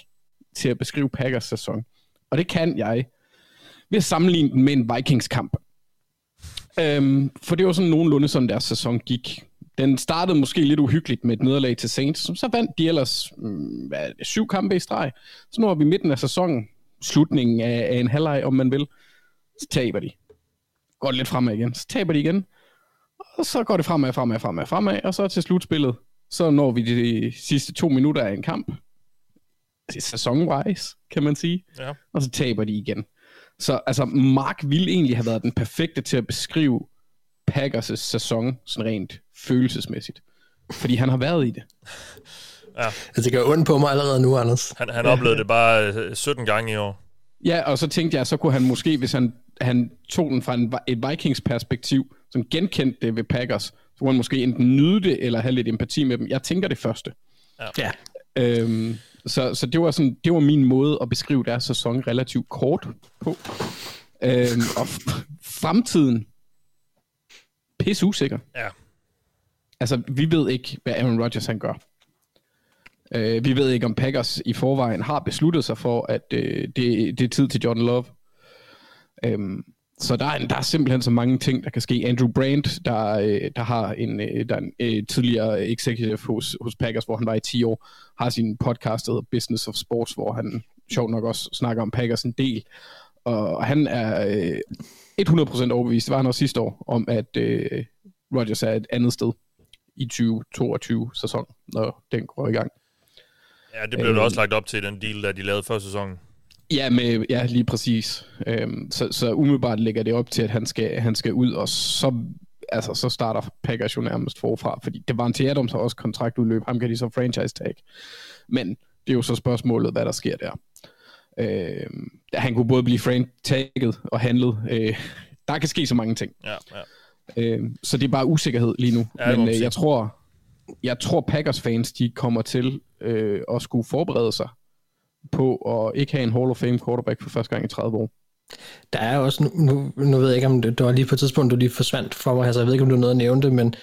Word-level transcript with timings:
til 0.55 0.69
at 0.69 0.77
beskrive 0.77 1.09
Packers 1.09 1.43
sæson? 1.43 1.85
Og 2.31 2.37
det 2.37 2.47
kan 2.47 2.77
jeg 2.77 3.05
ved 3.89 3.97
at 3.97 4.03
sammenligne 4.03 4.49
den 4.49 4.63
med 4.63 4.73
en 4.73 4.89
Vikings-kamp. 4.95 5.57
Øhm, 6.79 7.31
for 7.43 7.55
det 7.55 7.65
var 7.65 7.71
sådan 7.71 7.91
nogenlunde 7.91 8.27
sådan 8.27 8.49
deres 8.49 8.63
sæson 8.63 8.99
gik. 8.99 9.43
Den 9.77 9.97
startede 9.97 10.39
måske 10.39 10.61
lidt 10.61 10.79
uhyggeligt 10.79 11.23
med 11.23 11.37
et 11.37 11.43
nederlag 11.43 11.77
til 11.77 11.89
Saints, 11.89 12.21
som 12.21 12.35
så 12.35 12.49
vandt 12.51 12.71
de 12.77 12.87
ellers 12.87 13.31
mm, 13.37 13.87
hvad 13.87 14.11
syv 14.21 14.47
kampe 14.47 14.75
i 14.75 14.79
streg. 14.79 15.11
Så 15.51 15.61
nu 15.61 15.69
er 15.69 15.75
vi 15.75 15.83
midten 15.83 16.11
af 16.11 16.19
sæsonen, 16.19 16.67
slutningen 17.01 17.61
af, 17.61 17.87
af 17.91 17.99
en 17.99 18.07
halvleg, 18.07 18.43
om 18.45 18.53
man 18.53 18.71
vil. 18.71 18.87
Så 19.61 19.67
taber 19.71 19.99
de. 19.99 20.09
Går 20.99 21.07
det 21.07 21.17
lidt 21.17 21.27
fremad 21.27 21.53
igen. 21.53 21.73
Så 21.73 21.87
taber 21.87 22.13
de 22.13 22.19
igen. 22.19 22.45
Og 23.37 23.45
så 23.45 23.63
går 23.63 23.77
det 23.77 23.85
fremad, 23.85 24.13
fremad, 24.13 24.39
fremad, 24.39 24.65
fremad. 24.65 24.99
Og 25.03 25.13
så 25.13 25.27
til 25.27 25.43
slutspillet, 25.43 25.95
så 26.29 26.49
når 26.49 26.71
vi 26.71 26.81
de 26.81 27.31
sidste 27.31 27.73
to 27.73 27.89
minutter 27.89 28.21
af 28.21 28.33
en 28.33 28.41
kamp. 28.41 28.71
Sæsonwise, 29.99 30.95
kan 31.11 31.23
man 31.23 31.35
sige. 31.35 31.65
Ja. 31.79 31.93
Og 32.13 32.21
så 32.21 32.29
taber 32.29 32.63
de 32.63 32.71
igen. 32.71 33.05
Så 33.59 33.79
altså, 33.87 34.05
Mark 34.05 34.59
ville 34.65 34.91
egentlig 34.91 35.17
have 35.17 35.25
været 35.25 35.43
den 35.43 35.51
perfekte 35.51 36.01
til 36.01 36.17
at 36.17 36.27
beskrive 36.27 36.87
Packers' 37.51 37.95
sæson 37.95 38.57
sådan 38.65 38.91
rent 38.91 39.21
følelsesmæssigt. 39.37 40.21
Fordi 40.71 40.95
han 40.95 41.09
har 41.09 41.17
været 41.17 41.47
i 41.47 41.51
det. 41.51 41.63
Altså, 43.07 43.21
det 43.21 43.31
gør 43.31 43.43
ondt 43.43 43.67
på 43.67 43.77
mig 43.77 43.89
allerede 43.91 44.21
nu, 44.21 44.37
Anders. 44.37 44.73
Han, 44.77 44.89
han 44.89 45.05
oplevede 45.05 45.37
det 45.39 45.47
bare 45.47 45.93
øh, 45.93 46.15
17 46.15 46.45
gange 46.45 46.73
i 46.73 46.75
år. 46.75 47.01
Ja, 47.45 47.61
og 47.71 47.77
så 47.77 47.87
tænkte 47.87 48.17
jeg, 48.17 48.27
så 48.27 48.37
kunne 48.37 48.53
han 48.53 48.61
måske, 48.61 48.97
hvis 48.97 49.11
han, 49.11 49.33
han 49.61 49.91
tog 50.09 50.29
den 50.31 50.41
fra 50.41 50.53
en, 50.53 50.73
et 50.87 51.09
Vikings 51.09 51.41
perspektiv, 51.41 52.15
som 52.31 52.43
genkendte 52.51 52.97
det 53.01 53.15
ved 53.15 53.23
Packers, 53.23 53.63
så 53.63 53.73
kunne 53.99 54.09
han 54.09 54.17
måske 54.17 54.43
enten 54.43 54.75
nyde 54.75 55.03
det, 55.03 55.25
eller 55.25 55.39
have 55.41 55.51
lidt 55.51 55.67
empati 55.67 56.03
med 56.03 56.17
dem. 56.17 56.27
Jeg 56.27 56.43
tænker 56.43 56.67
det 56.67 56.77
første. 56.77 57.11
Ja. 57.77 57.91
Øhm, 58.35 58.97
så, 59.25 59.53
så 59.53 59.65
det 59.65 59.81
var 59.81 59.91
sådan, 59.91 60.17
det 60.23 60.33
var 60.33 60.39
min 60.39 60.65
måde 60.65 60.97
at 61.01 61.09
beskrive 61.09 61.43
deres 61.43 61.63
sæson 61.63 62.03
relativt 62.07 62.49
kort 62.49 62.87
på. 63.21 63.37
Øhm, 64.23 64.61
og 64.77 64.83
f- 64.83 65.21
fremtiden, 65.43 66.25
pisse 67.79 68.05
usikker. 68.05 68.37
Ja. 68.55 68.67
Altså, 69.79 70.01
vi 70.07 70.31
ved 70.31 70.49
ikke, 70.49 70.77
hvad 70.83 70.93
Aaron 70.93 71.21
Rodgers 71.21 71.45
han 71.45 71.59
gør. 71.59 71.73
Øh, 73.15 73.45
vi 73.45 73.55
ved 73.55 73.71
ikke, 73.71 73.85
om 73.85 73.95
Packers 73.95 74.41
i 74.45 74.53
forvejen 74.53 75.01
har 75.01 75.19
besluttet 75.19 75.63
sig 75.63 75.77
for, 75.77 76.05
at 76.11 76.33
øh, 76.33 76.67
det, 76.75 77.19
det 77.19 77.21
er 77.21 77.27
tid 77.27 77.47
til 77.47 77.61
Jordan 77.61 77.85
Love. 77.85 78.05
Øhm, 79.25 79.63
så 79.99 80.15
der 80.15 80.25
er, 80.25 80.47
der 80.47 80.55
er 80.55 80.61
simpelthen 80.61 81.01
så 81.01 81.11
mange 81.11 81.37
ting, 81.37 81.63
der 81.63 81.69
kan 81.69 81.81
ske. 81.81 82.03
Andrew 82.05 82.31
Brandt, 82.31 82.85
der, 82.85 83.05
øh, 83.05 83.51
der 83.55 83.63
har 83.63 83.93
en, 83.93 84.19
øh, 84.19 84.49
der 84.49 84.55
er 84.55 84.59
en 84.59 84.71
øh, 84.79 85.03
tidligere 85.07 85.67
executive 85.67 86.17
hos, 86.27 86.57
hos 86.61 86.75
Packers, 86.75 87.05
hvor 87.05 87.17
han 87.17 87.25
var 87.25 87.33
i 87.33 87.39
10 87.39 87.63
år, 87.63 87.87
har 88.23 88.29
sin 88.29 88.57
podcast, 88.57 89.05
der 89.05 89.11
hedder 89.11 89.27
Business 89.31 89.67
of 89.67 89.75
Sports, 89.75 90.13
hvor 90.13 90.33
han 90.33 90.63
sjovt 90.93 91.11
nok 91.11 91.23
også 91.23 91.49
snakker 91.53 91.83
om 91.83 91.91
Packers 91.91 92.23
en 92.23 92.31
del. 92.31 92.65
Og 93.23 93.65
han 93.65 93.87
er 93.87 94.27
øh, 94.27 94.59
100% 95.21 95.71
overbevist, 95.71 96.07
det 96.07 96.11
var 96.11 96.17
han 96.17 96.27
også 96.27 96.37
sidste 96.37 96.61
år, 96.61 96.83
om 96.87 97.05
at 97.07 97.37
øh, 97.37 97.85
Rodgers 98.35 98.63
er 98.63 98.71
et 98.71 98.87
andet 98.89 99.13
sted 99.13 99.31
i 99.95 100.05
2022 100.05 101.11
sæson, 101.13 101.45
når 101.67 102.03
den 102.11 102.27
går 102.27 102.47
i 102.47 102.51
gang. 102.51 102.71
Ja, 103.73 103.85
det 103.85 103.99
blev 103.99 104.11
øh, 104.11 104.23
også 104.23 104.37
lagt 104.37 104.53
op 104.53 104.65
til 104.65 104.83
den 104.83 105.01
deal, 105.01 105.23
der 105.23 105.31
de 105.31 105.41
lavede 105.41 105.63
før 105.63 105.79
sæsonen. 105.79 106.19
Ja, 106.71 106.89
med, 106.89 107.25
ja 107.29 107.45
lige 107.45 107.65
præcis. 107.65 108.25
Øhm, 108.47 108.91
så, 108.91 109.07
så 109.11 109.33
umiddelbart 109.33 109.79
lægger 109.79 110.03
det 110.03 110.13
op 110.13 110.31
til, 110.31 110.41
at 110.41 110.49
han 110.49 110.65
skal, 110.65 110.99
han 110.99 111.15
skal 111.15 111.33
ud, 111.33 111.51
og 111.51 111.69
så, 111.69 112.23
altså, 112.69 112.93
så 112.93 113.09
starter 113.09 113.41
Packers 113.63 113.97
jo 113.97 114.01
nærmest 114.01 114.39
forfra, 114.39 114.79
fordi 114.83 115.03
det 115.07 115.17
var 115.17 115.25
en 115.25 115.33
til 115.33 115.47
Adams 115.47 115.71
har 115.71 115.79
også 115.79 115.95
kontraktudløb, 115.95 116.61
ham 116.65 116.79
kan 116.79 116.89
de 116.89 116.97
så 116.97 117.09
franchise 117.15 117.53
tag. 117.53 117.75
Men 118.49 118.69
det 118.69 119.09
er 119.09 119.13
jo 119.13 119.21
så 119.21 119.35
spørgsmålet, 119.35 119.91
hvad 119.91 120.05
der 120.05 120.11
sker 120.11 120.37
der. 120.37 120.59
Øhm, 121.39 122.19
han 122.33 122.53
kunne 122.53 122.67
både 122.67 122.83
blive 122.83 122.99
franchise 122.99 123.99
og 124.03 124.19
handlet. 124.19 124.57
Øh, 124.69 124.99
der 125.47 125.59
kan 125.59 125.69
ske 125.69 125.87
så 125.87 125.95
mange 125.95 126.15
ting. 126.15 126.31
Ja, 126.43 126.51
ja. 126.51 126.81
Øh, 127.37 127.59
så 127.83 127.97
det 127.97 128.03
er 128.03 128.11
bare 128.11 128.25
usikkerhed 128.25 128.75
lige 128.79 128.97
nu. 128.97 129.07
Ja, 129.19 129.37
Men 129.37 129.47
øh, 129.47 129.61
jeg 129.61 129.71
tror, 129.71 130.15
jeg 130.83 130.99
tror 130.99 131.21
Packers 131.21 131.61
fans, 131.61 131.93
de 131.93 132.11
kommer 132.15 132.41
til 132.41 132.81
øh, 133.01 133.41
at 133.55 133.61
skulle 133.61 133.87
forberede 133.87 134.31
sig 134.31 134.47
på 135.31 135.55
at 135.55 135.91
ikke 135.95 136.11
have 136.11 136.23
en 136.23 136.31
Hall 136.31 136.49
of 136.49 136.57
Fame 136.57 136.79
quarterback 136.85 137.21
for 137.21 137.29
første 137.29 137.55
gang 137.55 137.65
i 137.65 137.67
30 137.67 137.97
år. 137.97 138.09
Der 138.93 138.99
er 138.99 139.17
også, 139.17 139.43
nu, 139.43 139.49
nu, 139.55 139.91
nu 139.97 140.17
ved 140.17 140.27
jeg 140.27 140.35
ikke, 140.35 140.47
om 140.47 140.61
det, 140.61 140.77
det 140.77 140.85
var 140.85 140.91
lige 140.91 141.05
på 141.05 141.15
et 141.15 141.19
tidspunkt, 141.19 141.51
du 141.51 141.55
lige 141.55 141.69
forsvandt 141.69 142.15
fra 142.15 142.33
mig, 142.33 142.45
altså 142.45 142.59
jeg 142.59 142.65
ved 142.67 142.73
ikke, 142.73 142.83
om 142.83 142.89
du 142.89 142.95
nåede 142.95 143.11
at 143.11 143.17
nævne 143.17 143.41
det, 143.41 143.53
men 143.53 143.75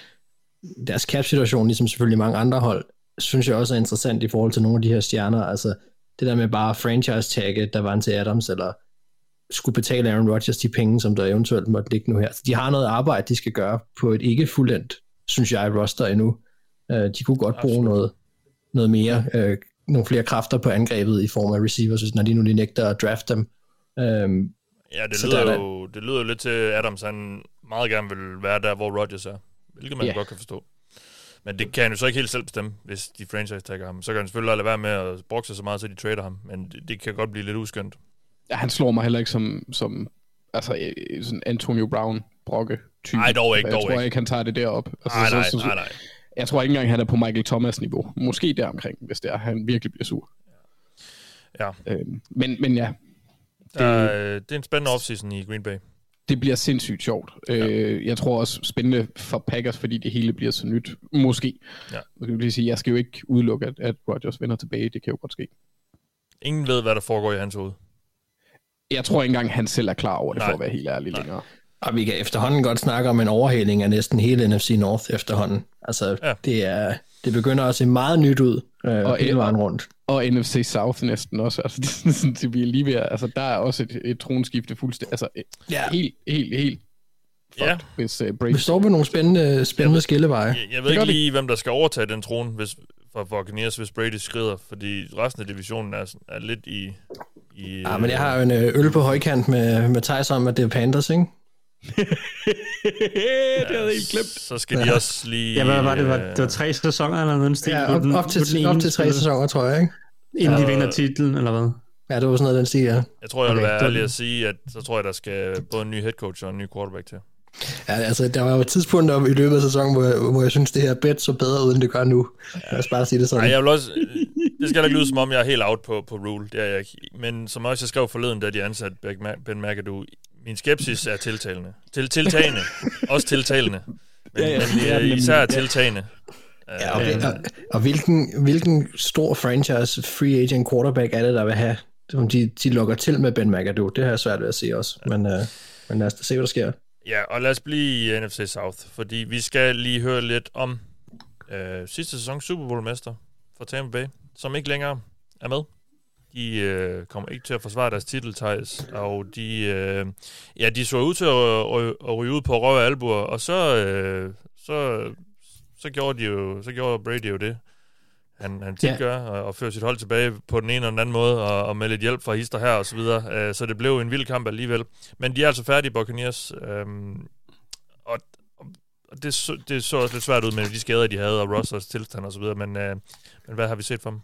deres 0.87 1.01
cap-situation, 1.01 1.67
ligesom 1.67 1.87
selvfølgelig 1.87 2.17
mange 2.17 2.37
andre 2.37 2.59
hold, 2.59 2.85
synes 3.17 3.47
jeg 3.47 3.55
også 3.55 3.73
er 3.73 3.77
interessant 3.77 4.23
i 4.23 4.27
forhold 4.27 4.51
til 4.51 4.61
nogle 4.61 4.77
af 4.77 4.81
de 4.81 4.93
her 4.93 4.99
stjerner, 4.99 5.43
altså 5.43 5.75
det 6.19 6.27
der 6.27 6.35
med 6.35 6.47
bare 6.47 6.75
franchise-tagge, 6.75 7.69
der 7.73 7.79
var 7.79 7.93
en 7.93 8.01
til 8.01 8.11
Adams, 8.11 8.49
eller 8.49 8.73
skulle 9.55 9.73
betale 9.73 10.11
Aaron 10.11 10.29
Rodgers 10.29 10.57
de 10.57 10.69
penge, 10.69 11.01
som 11.01 11.15
der 11.15 11.25
eventuelt 11.25 11.67
måtte 11.67 11.91
ligge 11.91 12.11
nu 12.11 12.19
her. 12.19 12.31
Så 12.31 12.41
de 12.45 12.55
har 12.55 12.69
noget 12.69 12.85
arbejde, 12.85 13.27
de 13.27 13.35
skal 13.35 13.51
gøre 13.51 13.79
på 14.01 14.11
et 14.11 14.21
ikke 14.21 14.47
fuldendt, 14.47 14.95
synes 15.27 15.51
jeg, 15.51 15.75
roster 15.75 16.05
endnu. 16.05 16.37
Uh, 16.93 16.95
de 16.95 17.23
kunne 17.23 17.37
godt 17.37 17.55
bruge 17.61 17.85
noget, 17.85 18.11
noget 18.73 18.89
mere, 18.89 19.25
uh, 19.33 19.57
nogle 19.87 20.05
flere 20.05 20.23
kræfter 20.23 20.57
på 20.57 20.69
angrebet 20.69 21.23
i 21.23 21.27
form 21.27 21.53
af 21.53 21.59
receivers, 21.65 22.01
hvis- 22.01 22.15
når 22.15 22.23
de 22.23 22.33
nu 22.33 22.41
lige 22.41 22.53
nægter 22.53 22.89
at 22.89 23.01
draft 23.01 23.29
dem. 23.29 23.39
Um, 23.97 24.49
Ja, 24.95 25.03
det 25.07 25.23
lyder, 25.23 25.45
der 25.45 25.51
er 25.53 25.59
jo, 25.59 25.85
det 25.85 26.03
lyder 26.03 26.17
jo 26.17 26.23
lidt 26.23 26.39
til, 26.39 26.49
at 26.49 26.73
Adams 26.73 27.01
han 27.01 27.41
meget 27.69 27.89
gerne 27.91 28.09
vil 28.09 28.43
være 28.43 28.59
der, 28.61 28.75
hvor 28.75 28.99
Rodgers 29.01 29.25
er. 29.25 29.37
Hvilket 29.73 29.97
man 29.97 30.05
yeah. 30.05 30.15
godt 30.15 30.27
kan 30.27 30.37
forstå. 30.37 30.63
Men 31.45 31.59
det 31.59 31.71
kan 31.71 31.83
han 31.83 31.91
jo 31.91 31.97
så 31.97 32.05
ikke 32.05 32.17
helt 32.17 32.29
selv 32.29 32.43
bestemme, 32.43 32.71
hvis 32.83 33.07
de 33.07 33.25
franchise 33.31 33.59
tagger 33.59 33.85
ham. 33.85 34.01
Så 34.01 34.11
kan 34.11 34.17
han 34.19 34.27
selvfølgelig 34.27 34.57
lade 34.57 34.65
være 34.65 34.77
med 34.77 34.89
at 34.89 35.19
brokse 35.29 35.55
så 35.55 35.63
meget, 35.63 35.81
så 35.81 35.87
de 35.87 35.95
trader 35.95 36.23
ham. 36.23 36.37
Men 36.45 36.65
det, 36.71 36.87
det 36.87 37.01
kan 37.01 37.15
godt 37.15 37.31
blive 37.31 37.45
lidt 37.45 37.57
uskyndt. 37.57 37.95
Han 38.57 38.69
slår 38.69 38.91
mig 38.91 39.03
heller 39.03 39.19
ikke 39.19 39.31
som, 39.31 39.63
som 39.71 40.07
altså, 40.53 40.91
øh, 41.09 41.23
sådan 41.23 41.43
Antonio 41.45 41.87
Brown 41.87 42.21
brokke 42.45 42.77
type. 43.03 43.17
Nej, 43.17 43.31
dog 43.31 43.57
ikke, 43.57 43.67
Jeg 43.67 43.73
dog 43.73 43.81
tror 43.83 43.91
ikke. 43.91 44.05
ikke, 44.05 44.15
han 44.17 44.25
tager 44.25 44.43
det 44.43 44.55
derop. 44.55 44.89
Altså, 45.05 45.19
Nej, 45.19 45.29
nej, 45.29 45.43
så- 45.43 45.59
så- 45.59 45.65
nej, 45.65 45.75
nej. 45.75 45.89
Jeg 46.37 46.47
tror 46.47 46.61
ikke 46.61 46.71
engang, 46.73 46.89
han 46.89 46.99
er 46.99 47.03
på 47.05 47.15
Michael 47.15 47.43
Thomas-niveau. 47.43 48.13
Måske 48.17 48.53
deromkring, 48.53 48.97
hvis 49.01 49.19
det 49.19 49.31
er, 49.31 49.37
han 49.37 49.67
virkelig 49.67 49.91
bliver 49.91 50.05
sur. 50.05 50.29
Ja. 51.59 51.69
Øhm, 51.87 52.21
men, 52.29 52.57
men 52.59 52.75
ja, 52.75 52.93
Der, 53.73 53.85
er- 53.85 54.39
det 54.39 54.51
er 54.51 54.55
en 54.55 54.63
spændende 54.63 54.91
offseason 54.91 55.31
i 55.31 55.43
Green 55.43 55.63
Bay. 55.63 55.77
det 56.29 56.39
bliver 56.39 56.55
sindssygt 56.55 57.03
sjovt. 57.03 57.31
Ja. 57.49 57.67
Øh, 57.67 58.05
jeg 58.05 58.17
tror 58.17 58.39
også 58.39 58.59
spændende 58.63 59.07
for 59.15 59.37
Packers, 59.47 59.77
fordi 59.77 59.97
det 59.97 60.11
hele 60.11 60.33
bliver 60.33 60.51
så 60.51 60.67
nyt. 60.67 60.95
Måske. 61.13 61.59
Ja. 61.91 61.95
Jeg 61.95 62.03
skal 62.23 62.37
lige 62.37 62.51
sige, 62.51 62.67
jeg 62.67 62.77
skal 62.77 62.91
jo 62.91 62.97
ikke 62.97 63.21
udelukke, 63.27 63.65
at, 63.65 63.79
at 63.79 63.95
Rodgers 64.07 64.41
vender 64.41 64.55
tilbage. 64.55 64.89
Det 64.89 65.03
kan 65.03 65.11
jo 65.11 65.17
godt 65.21 65.31
ske. 65.31 65.47
Ingen 66.41 66.67
ved, 66.67 66.81
hvad 66.81 66.95
der 66.95 67.01
foregår 67.01 67.33
i 67.33 67.37
hans 67.37 67.55
hoved. 67.55 67.71
Jeg 68.93 69.05
tror 69.05 69.23
ikke 69.23 69.31
engang, 69.31 69.53
han 69.53 69.67
selv 69.67 69.87
er 69.89 69.93
klar 69.93 70.15
over 70.15 70.33
det, 70.33 70.39
Nej. 70.39 70.47
for 70.47 70.53
at 70.53 70.59
være 70.59 70.69
helt 70.69 70.87
ærlig 70.87 71.11
Nej. 71.11 71.21
længere. 71.21 71.41
Og 71.81 71.95
vi 71.95 72.05
kan 72.05 72.13
efterhånden 72.21 72.63
godt 72.63 72.79
snakke 72.79 73.09
om 73.09 73.19
en 73.19 73.27
overhaling 73.27 73.83
af 73.83 73.89
næsten 73.89 74.19
hele 74.19 74.47
NFC 74.47 74.69
North 74.79 75.03
efterhånden. 75.09 75.65
Altså, 75.81 76.17
Ja. 76.23 76.33
det, 76.45 76.65
er, 76.65 76.93
det 77.25 77.33
begynder 77.33 77.63
at 77.63 77.75
se 77.75 77.85
meget 77.85 78.19
nyt 78.19 78.39
ud 78.39 78.61
øh, 78.85 79.05
Og 79.05 79.17
hele 79.17 79.29
et- 79.31 79.37
vejen 79.37 79.57
rundt. 79.57 79.87
Og 80.07 80.23
NFC 80.25 80.61
South 80.65 81.03
næsten 81.03 81.39
også. 81.39 81.61
Altså, 81.61 81.77
det, 81.81 82.05
er 82.09 82.11
sådan, 82.13 82.33
det 82.33 82.51
bliver 82.51 82.67
lige 82.67 82.85
ved, 82.85 82.93
at- 82.93 83.07
altså, 83.11 83.27
der 83.35 83.41
er 83.41 83.57
også 83.57 83.83
et, 83.83 84.01
et 84.05 84.19
tronskifte 84.19 84.75
fuldstændig. 84.75 85.13
Altså, 85.13 85.27
Ja. 85.71 85.81
helt, 85.91 86.15
helt, 86.27 86.57
helt 86.57 86.79
fucked, 87.53 87.67
Ja. 87.67 87.77
hvis 87.95 88.21
uh, 88.21 88.27
Brady... 88.39 88.51
Vi 88.53 88.57
står 88.59 88.79
ved 88.79 88.89
nogle 88.89 89.05
spændende, 89.05 89.65
spændende 89.65 90.01
skilleveje. 90.01 90.45
Jeg, 90.47 90.55
jeg 90.71 90.83
ved 90.83 90.89
ikke 90.91 90.99
det. 90.99 91.07
lige, 91.07 91.31
hvem 91.31 91.47
der 91.47 91.55
skal 91.55 91.69
overtage 91.71 92.05
den 92.07 92.21
trone 92.21 92.49
hvis, 92.49 92.75
for 93.13 93.23
Buccaneers, 93.23 93.75
hvis 93.75 93.91
Brady 93.91 94.15
skrider, 94.15 94.57
fordi 94.69 95.05
resten 95.17 95.41
af 95.41 95.47
divisionen 95.47 95.93
er, 95.93 96.13
er 96.29 96.39
lidt 96.39 96.59
i... 96.67 96.93
i 97.55 97.81
Ja, 97.81 97.97
men 97.97 98.09
jeg 98.09 98.19
har 98.19 98.35
jo 98.35 98.41
en 98.41 98.51
øh, 98.51 98.63
øl 98.79 98.91
på 98.91 98.99
højkant 99.01 99.47
med, 99.47 99.87
med 99.89 100.01
Thijs 100.01 100.31
om, 100.31 100.47
at 100.47 100.57
det 100.57 100.63
er 100.65 100.69
Panthers, 100.69 101.09
ikke? 101.09 101.25
det 101.97 103.67
havde 103.67 103.85
jeg 103.85 103.93
helt 103.93 104.09
glemt. 104.11 104.27
Så 104.27 104.57
skal 104.57 104.87
de 104.87 104.93
også 104.93 105.27
lige... 105.29 105.55
Ja, 105.55 105.63
hvad 105.65 105.81
var 105.81 105.95
det? 105.95 106.07
Var, 106.07 106.15
øh, 106.17 106.21
det 106.21 106.37
var 106.39 106.47
tre 106.47 106.73
sæsoner 106.73 107.21
eller 107.21 107.37
noget 107.37 107.57
stil? 107.57 107.71
Ja, 107.71 107.95
op, 107.95 108.01
den- 108.01 108.15
op, 108.15 108.27
til, 108.27 108.53
den 108.53 108.65
op 108.65 108.79
til 108.79 108.91
tre 108.91 109.13
sæsoner, 109.13 109.47
tror 109.47 109.65
jeg, 109.65 109.81
ikke? 109.81 109.93
Inden 110.39 110.57
de 110.57 110.61
Ja. 110.63 110.67
vinder 110.69 110.91
titlen, 110.91 111.35
eller 111.37 111.51
hvad? 111.51 111.69
Ja, 112.09 112.19
det 112.19 112.27
var 112.29 112.35
sådan 112.37 112.53
noget, 112.53 112.73
den 112.73 112.83
ja. 112.83 113.03
Jeg 113.21 113.29
tror, 113.29 113.45
jeg 113.45 113.55
vil 113.55 113.59
Okay, 113.63 113.69
være 113.69 113.73
det 113.79 113.81
var 113.83 113.87
ærlig 113.89 114.03
at 114.03 114.11
sige, 114.11 114.47
at 114.47 114.55
så 114.69 114.81
tror 114.81 114.97
jeg, 114.97 115.03
der 115.03 115.11
skal 115.11 115.61
både 115.71 115.81
en 115.83 115.91
ny 115.91 116.01
head 116.01 116.11
coach 116.11 116.43
og 116.43 116.49
en 116.49 116.57
ny 116.57 116.65
quarterback 116.73 117.05
til. 117.07 117.17
Ja, 117.87 117.93
altså, 117.93 118.27
der 118.27 118.41
var 118.41 118.55
jo 118.55 118.61
et 118.61 118.67
tidspunkt 118.67 119.11
om, 119.11 119.25
i 119.25 119.29
løbet 119.29 119.55
af 119.55 119.61
sæsonen, 119.61 119.93
hvor 119.93 120.03
jeg, 120.03 120.15
hvor 120.17 120.41
jeg 120.41 120.51
synes, 120.51 120.71
det 120.71 120.81
her 120.81 120.93
bet 120.93 121.21
så 121.21 121.33
bedre 121.33 121.65
ud, 121.65 121.73
end 121.73 121.81
det 121.81 121.91
gør 121.91 122.03
nu. 122.03 122.27
Lad 122.71 122.79
os 122.79 122.87
bare 122.87 123.05
sige 123.05 123.19
det 123.19 123.29
sådan. 123.29 123.43
Nej, 123.43 123.51
jeg 123.51 123.59
vil 123.59 123.67
også, 123.67 123.91
det 124.59 124.69
skal 124.69 124.81
da 124.81 124.87
ikke 124.87 124.97
lyde 124.97 125.07
som 125.07 125.17
om, 125.17 125.31
jeg 125.31 125.39
er 125.39 125.43
helt 125.43 125.61
out 125.65 125.81
på, 125.81 126.03
på 126.07 126.15
rule. 126.15 126.47
Det 126.51 126.61
er 126.61 126.65
jeg 126.65 126.79
ikke. 126.79 126.97
Men 127.19 127.47
som 127.47 127.65
også 127.65 127.83
jeg 127.83 127.89
skrev 127.89 128.07
forleden, 128.07 128.39
da 128.39 128.49
de 128.49 128.63
ansatte 128.63 128.97
Ben 129.45 129.61
McAdoo, 129.61 130.03
min 130.45 130.57
skepsis 130.57 131.07
er 131.07 131.17
tiltalende. 131.17 131.73
Til, 131.93 132.09
tiltagende. 132.09 132.59
også 133.09 133.27
tiltalende. 133.27 133.79
Men, 134.33 134.43
ja, 134.43 134.49
ja, 134.49 134.59
men, 134.75 134.85
ja, 134.85 134.99
men 134.99 135.17
især 135.17 135.45
tiltagende. 135.45 136.03
Ja, 136.69 136.95
okay. 136.95 137.21
og, 137.21 137.33
og 137.73 137.79
hvilken, 137.79 138.43
hvilken 138.43 138.87
stor 138.95 139.33
franchise 139.33 140.03
free 140.03 140.41
agent 140.41 140.69
quarterback 140.71 141.13
er 141.13 141.23
det, 141.23 141.33
der 141.33 141.45
vil 141.45 141.53
have, 141.53 141.77
som 142.09 142.27
de, 142.27 142.51
de 142.63 142.69
lukker 142.69 142.95
til 142.95 143.19
med 143.19 143.31
Ben 143.31 143.51
McAdoo? 143.51 143.89
Det 143.89 144.03
har 144.03 144.11
jeg 144.11 144.19
svært 144.19 144.39
ved 144.39 144.47
at 144.47 144.55
se 144.55 144.77
også. 144.77 144.99
Ja. 145.05 145.17
Men, 145.17 145.25
uh, 145.25 145.41
men 145.89 145.99
lad 145.99 146.07
os 146.07 146.13
se, 146.21 146.33
hvad 146.35 146.41
der 146.41 146.47
sker. 146.47 146.71
Ja, 147.05 147.23
og 147.23 147.41
lad 147.41 147.51
os 147.51 147.59
blive 147.59 148.17
i 148.17 148.19
NFC 148.19 148.43
South, 148.45 148.77
fordi 148.87 149.15
vi 149.15 149.41
skal 149.41 149.75
lige 149.75 150.01
høre 150.01 150.21
lidt 150.21 150.49
om 150.53 150.79
øh, 151.49 151.87
sidste 151.87 152.17
sæson 152.17 152.41
Super 152.41 152.67
Bowl-mester 152.67 153.13
for 153.57 153.65
Tampa 153.65 153.99
Bay, 153.99 154.07
som 154.35 154.55
ikke 154.55 154.69
længere 154.69 155.01
er 155.41 155.47
med. 155.47 155.63
De 156.33 156.57
øh, 156.57 157.05
kommer 157.05 157.29
ikke 157.29 157.45
til 157.45 157.53
at 157.53 157.61
forsvare 157.61 157.89
deres 157.89 158.05
titel, 158.05 158.33
Thijs, 158.33 158.87
og 158.93 159.25
de, 159.35 159.63
øh, 159.63 160.05
ja, 160.59 160.69
de 160.69 160.85
så 160.85 160.97
ud 160.97 161.13
til 161.13 161.25
at, 161.25 161.89
at, 161.89 161.95
at 162.09 162.17
ryge 162.17 162.33
ud 162.33 162.41
på 162.41 162.59
røve 162.59 162.81
albuer, 162.81 163.15
og 163.15 163.41
så, 163.41 163.75
øh, 163.75 164.33
så, 164.57 165.09
så, 165.79 165.89
gjorde 165.89 166.19
de 166.19 166.25
jo, 166.25 166.61
så 166.61 166.71
gjorde 166.71 167.03
Brady 167.03 167.29
jo 167.29 167.37
det, 167.37 167.57
han, 168.39 168.61
han 168.63 168.75
tit 168.75 168.89
ja. 168.89 168.97
gør, 168.97 169.17
og, 169.17 169.43
og 169.43 169.55
fører 169.55 169.71
sit 169.71 169.83
hold 169.83 169.97
tilbage 169.97 170.33
på 170.47 170.59
den 170.59 170.69
ene 170.69 170.75
eller 170.75 170.89
den 170.89 170.99
anden 170.99 171.13
måde, 171.13 171.43
og, 171.43 171.65
og 171.65 171.77
med 171.77 171.89
lidt 171.89 172.01
hjælp 172.01 172.23
fra 172.23 172.33
hister 172.33 172.59
her 172.59 172.71
og 172.71 172.85
så 172.85 172.95
videre. 172.95 173.49
Uh, 173.49 173.55
så 173.55 173.65
det 173.65 173.77
blev 173.77 173.99
en 173.99 174.11
vild 174.11 174.25
kamp 174.25 174.47
alligevel. 174.47 174.83
Men 175.17 175.35
de 175.35 175.43
er 175.43 175.47
altså 175.47 175.63
færdige, 175.63 175.91
Buccaneers. 175.91 176.51
Um, 176.85 177.27
og, 178.05 178.17
og 179.11 179.23
det, 179.23 179.33
så, 179.33 179.57
det 179.67 179.83
så 179.83 179.97
også 179.97 180.15
lidt 180.15 180.23
svært 180.23 180.43
ud 180.43 180.51
med 180.51 180.65
de 180.65 180.79
skader, 180.79 181.07
de 181.07 181.17
havde, 181.17 181.41
og 181.41 181.49
Rossers 181.49 181.85
tilstand 181.85 182.25
og 182.25 182.33
så 182.33 182.39
videre. 182.39 182.55
Men, 182.55 182.69
uh, 182.69 182.97
men 183.47 183.55
hvad 183.55 183.67
har 183.67 183.75
vi 183.75 183.83
set 183.83 184.01
for 184.01 184.09
dem? 184.09 184.19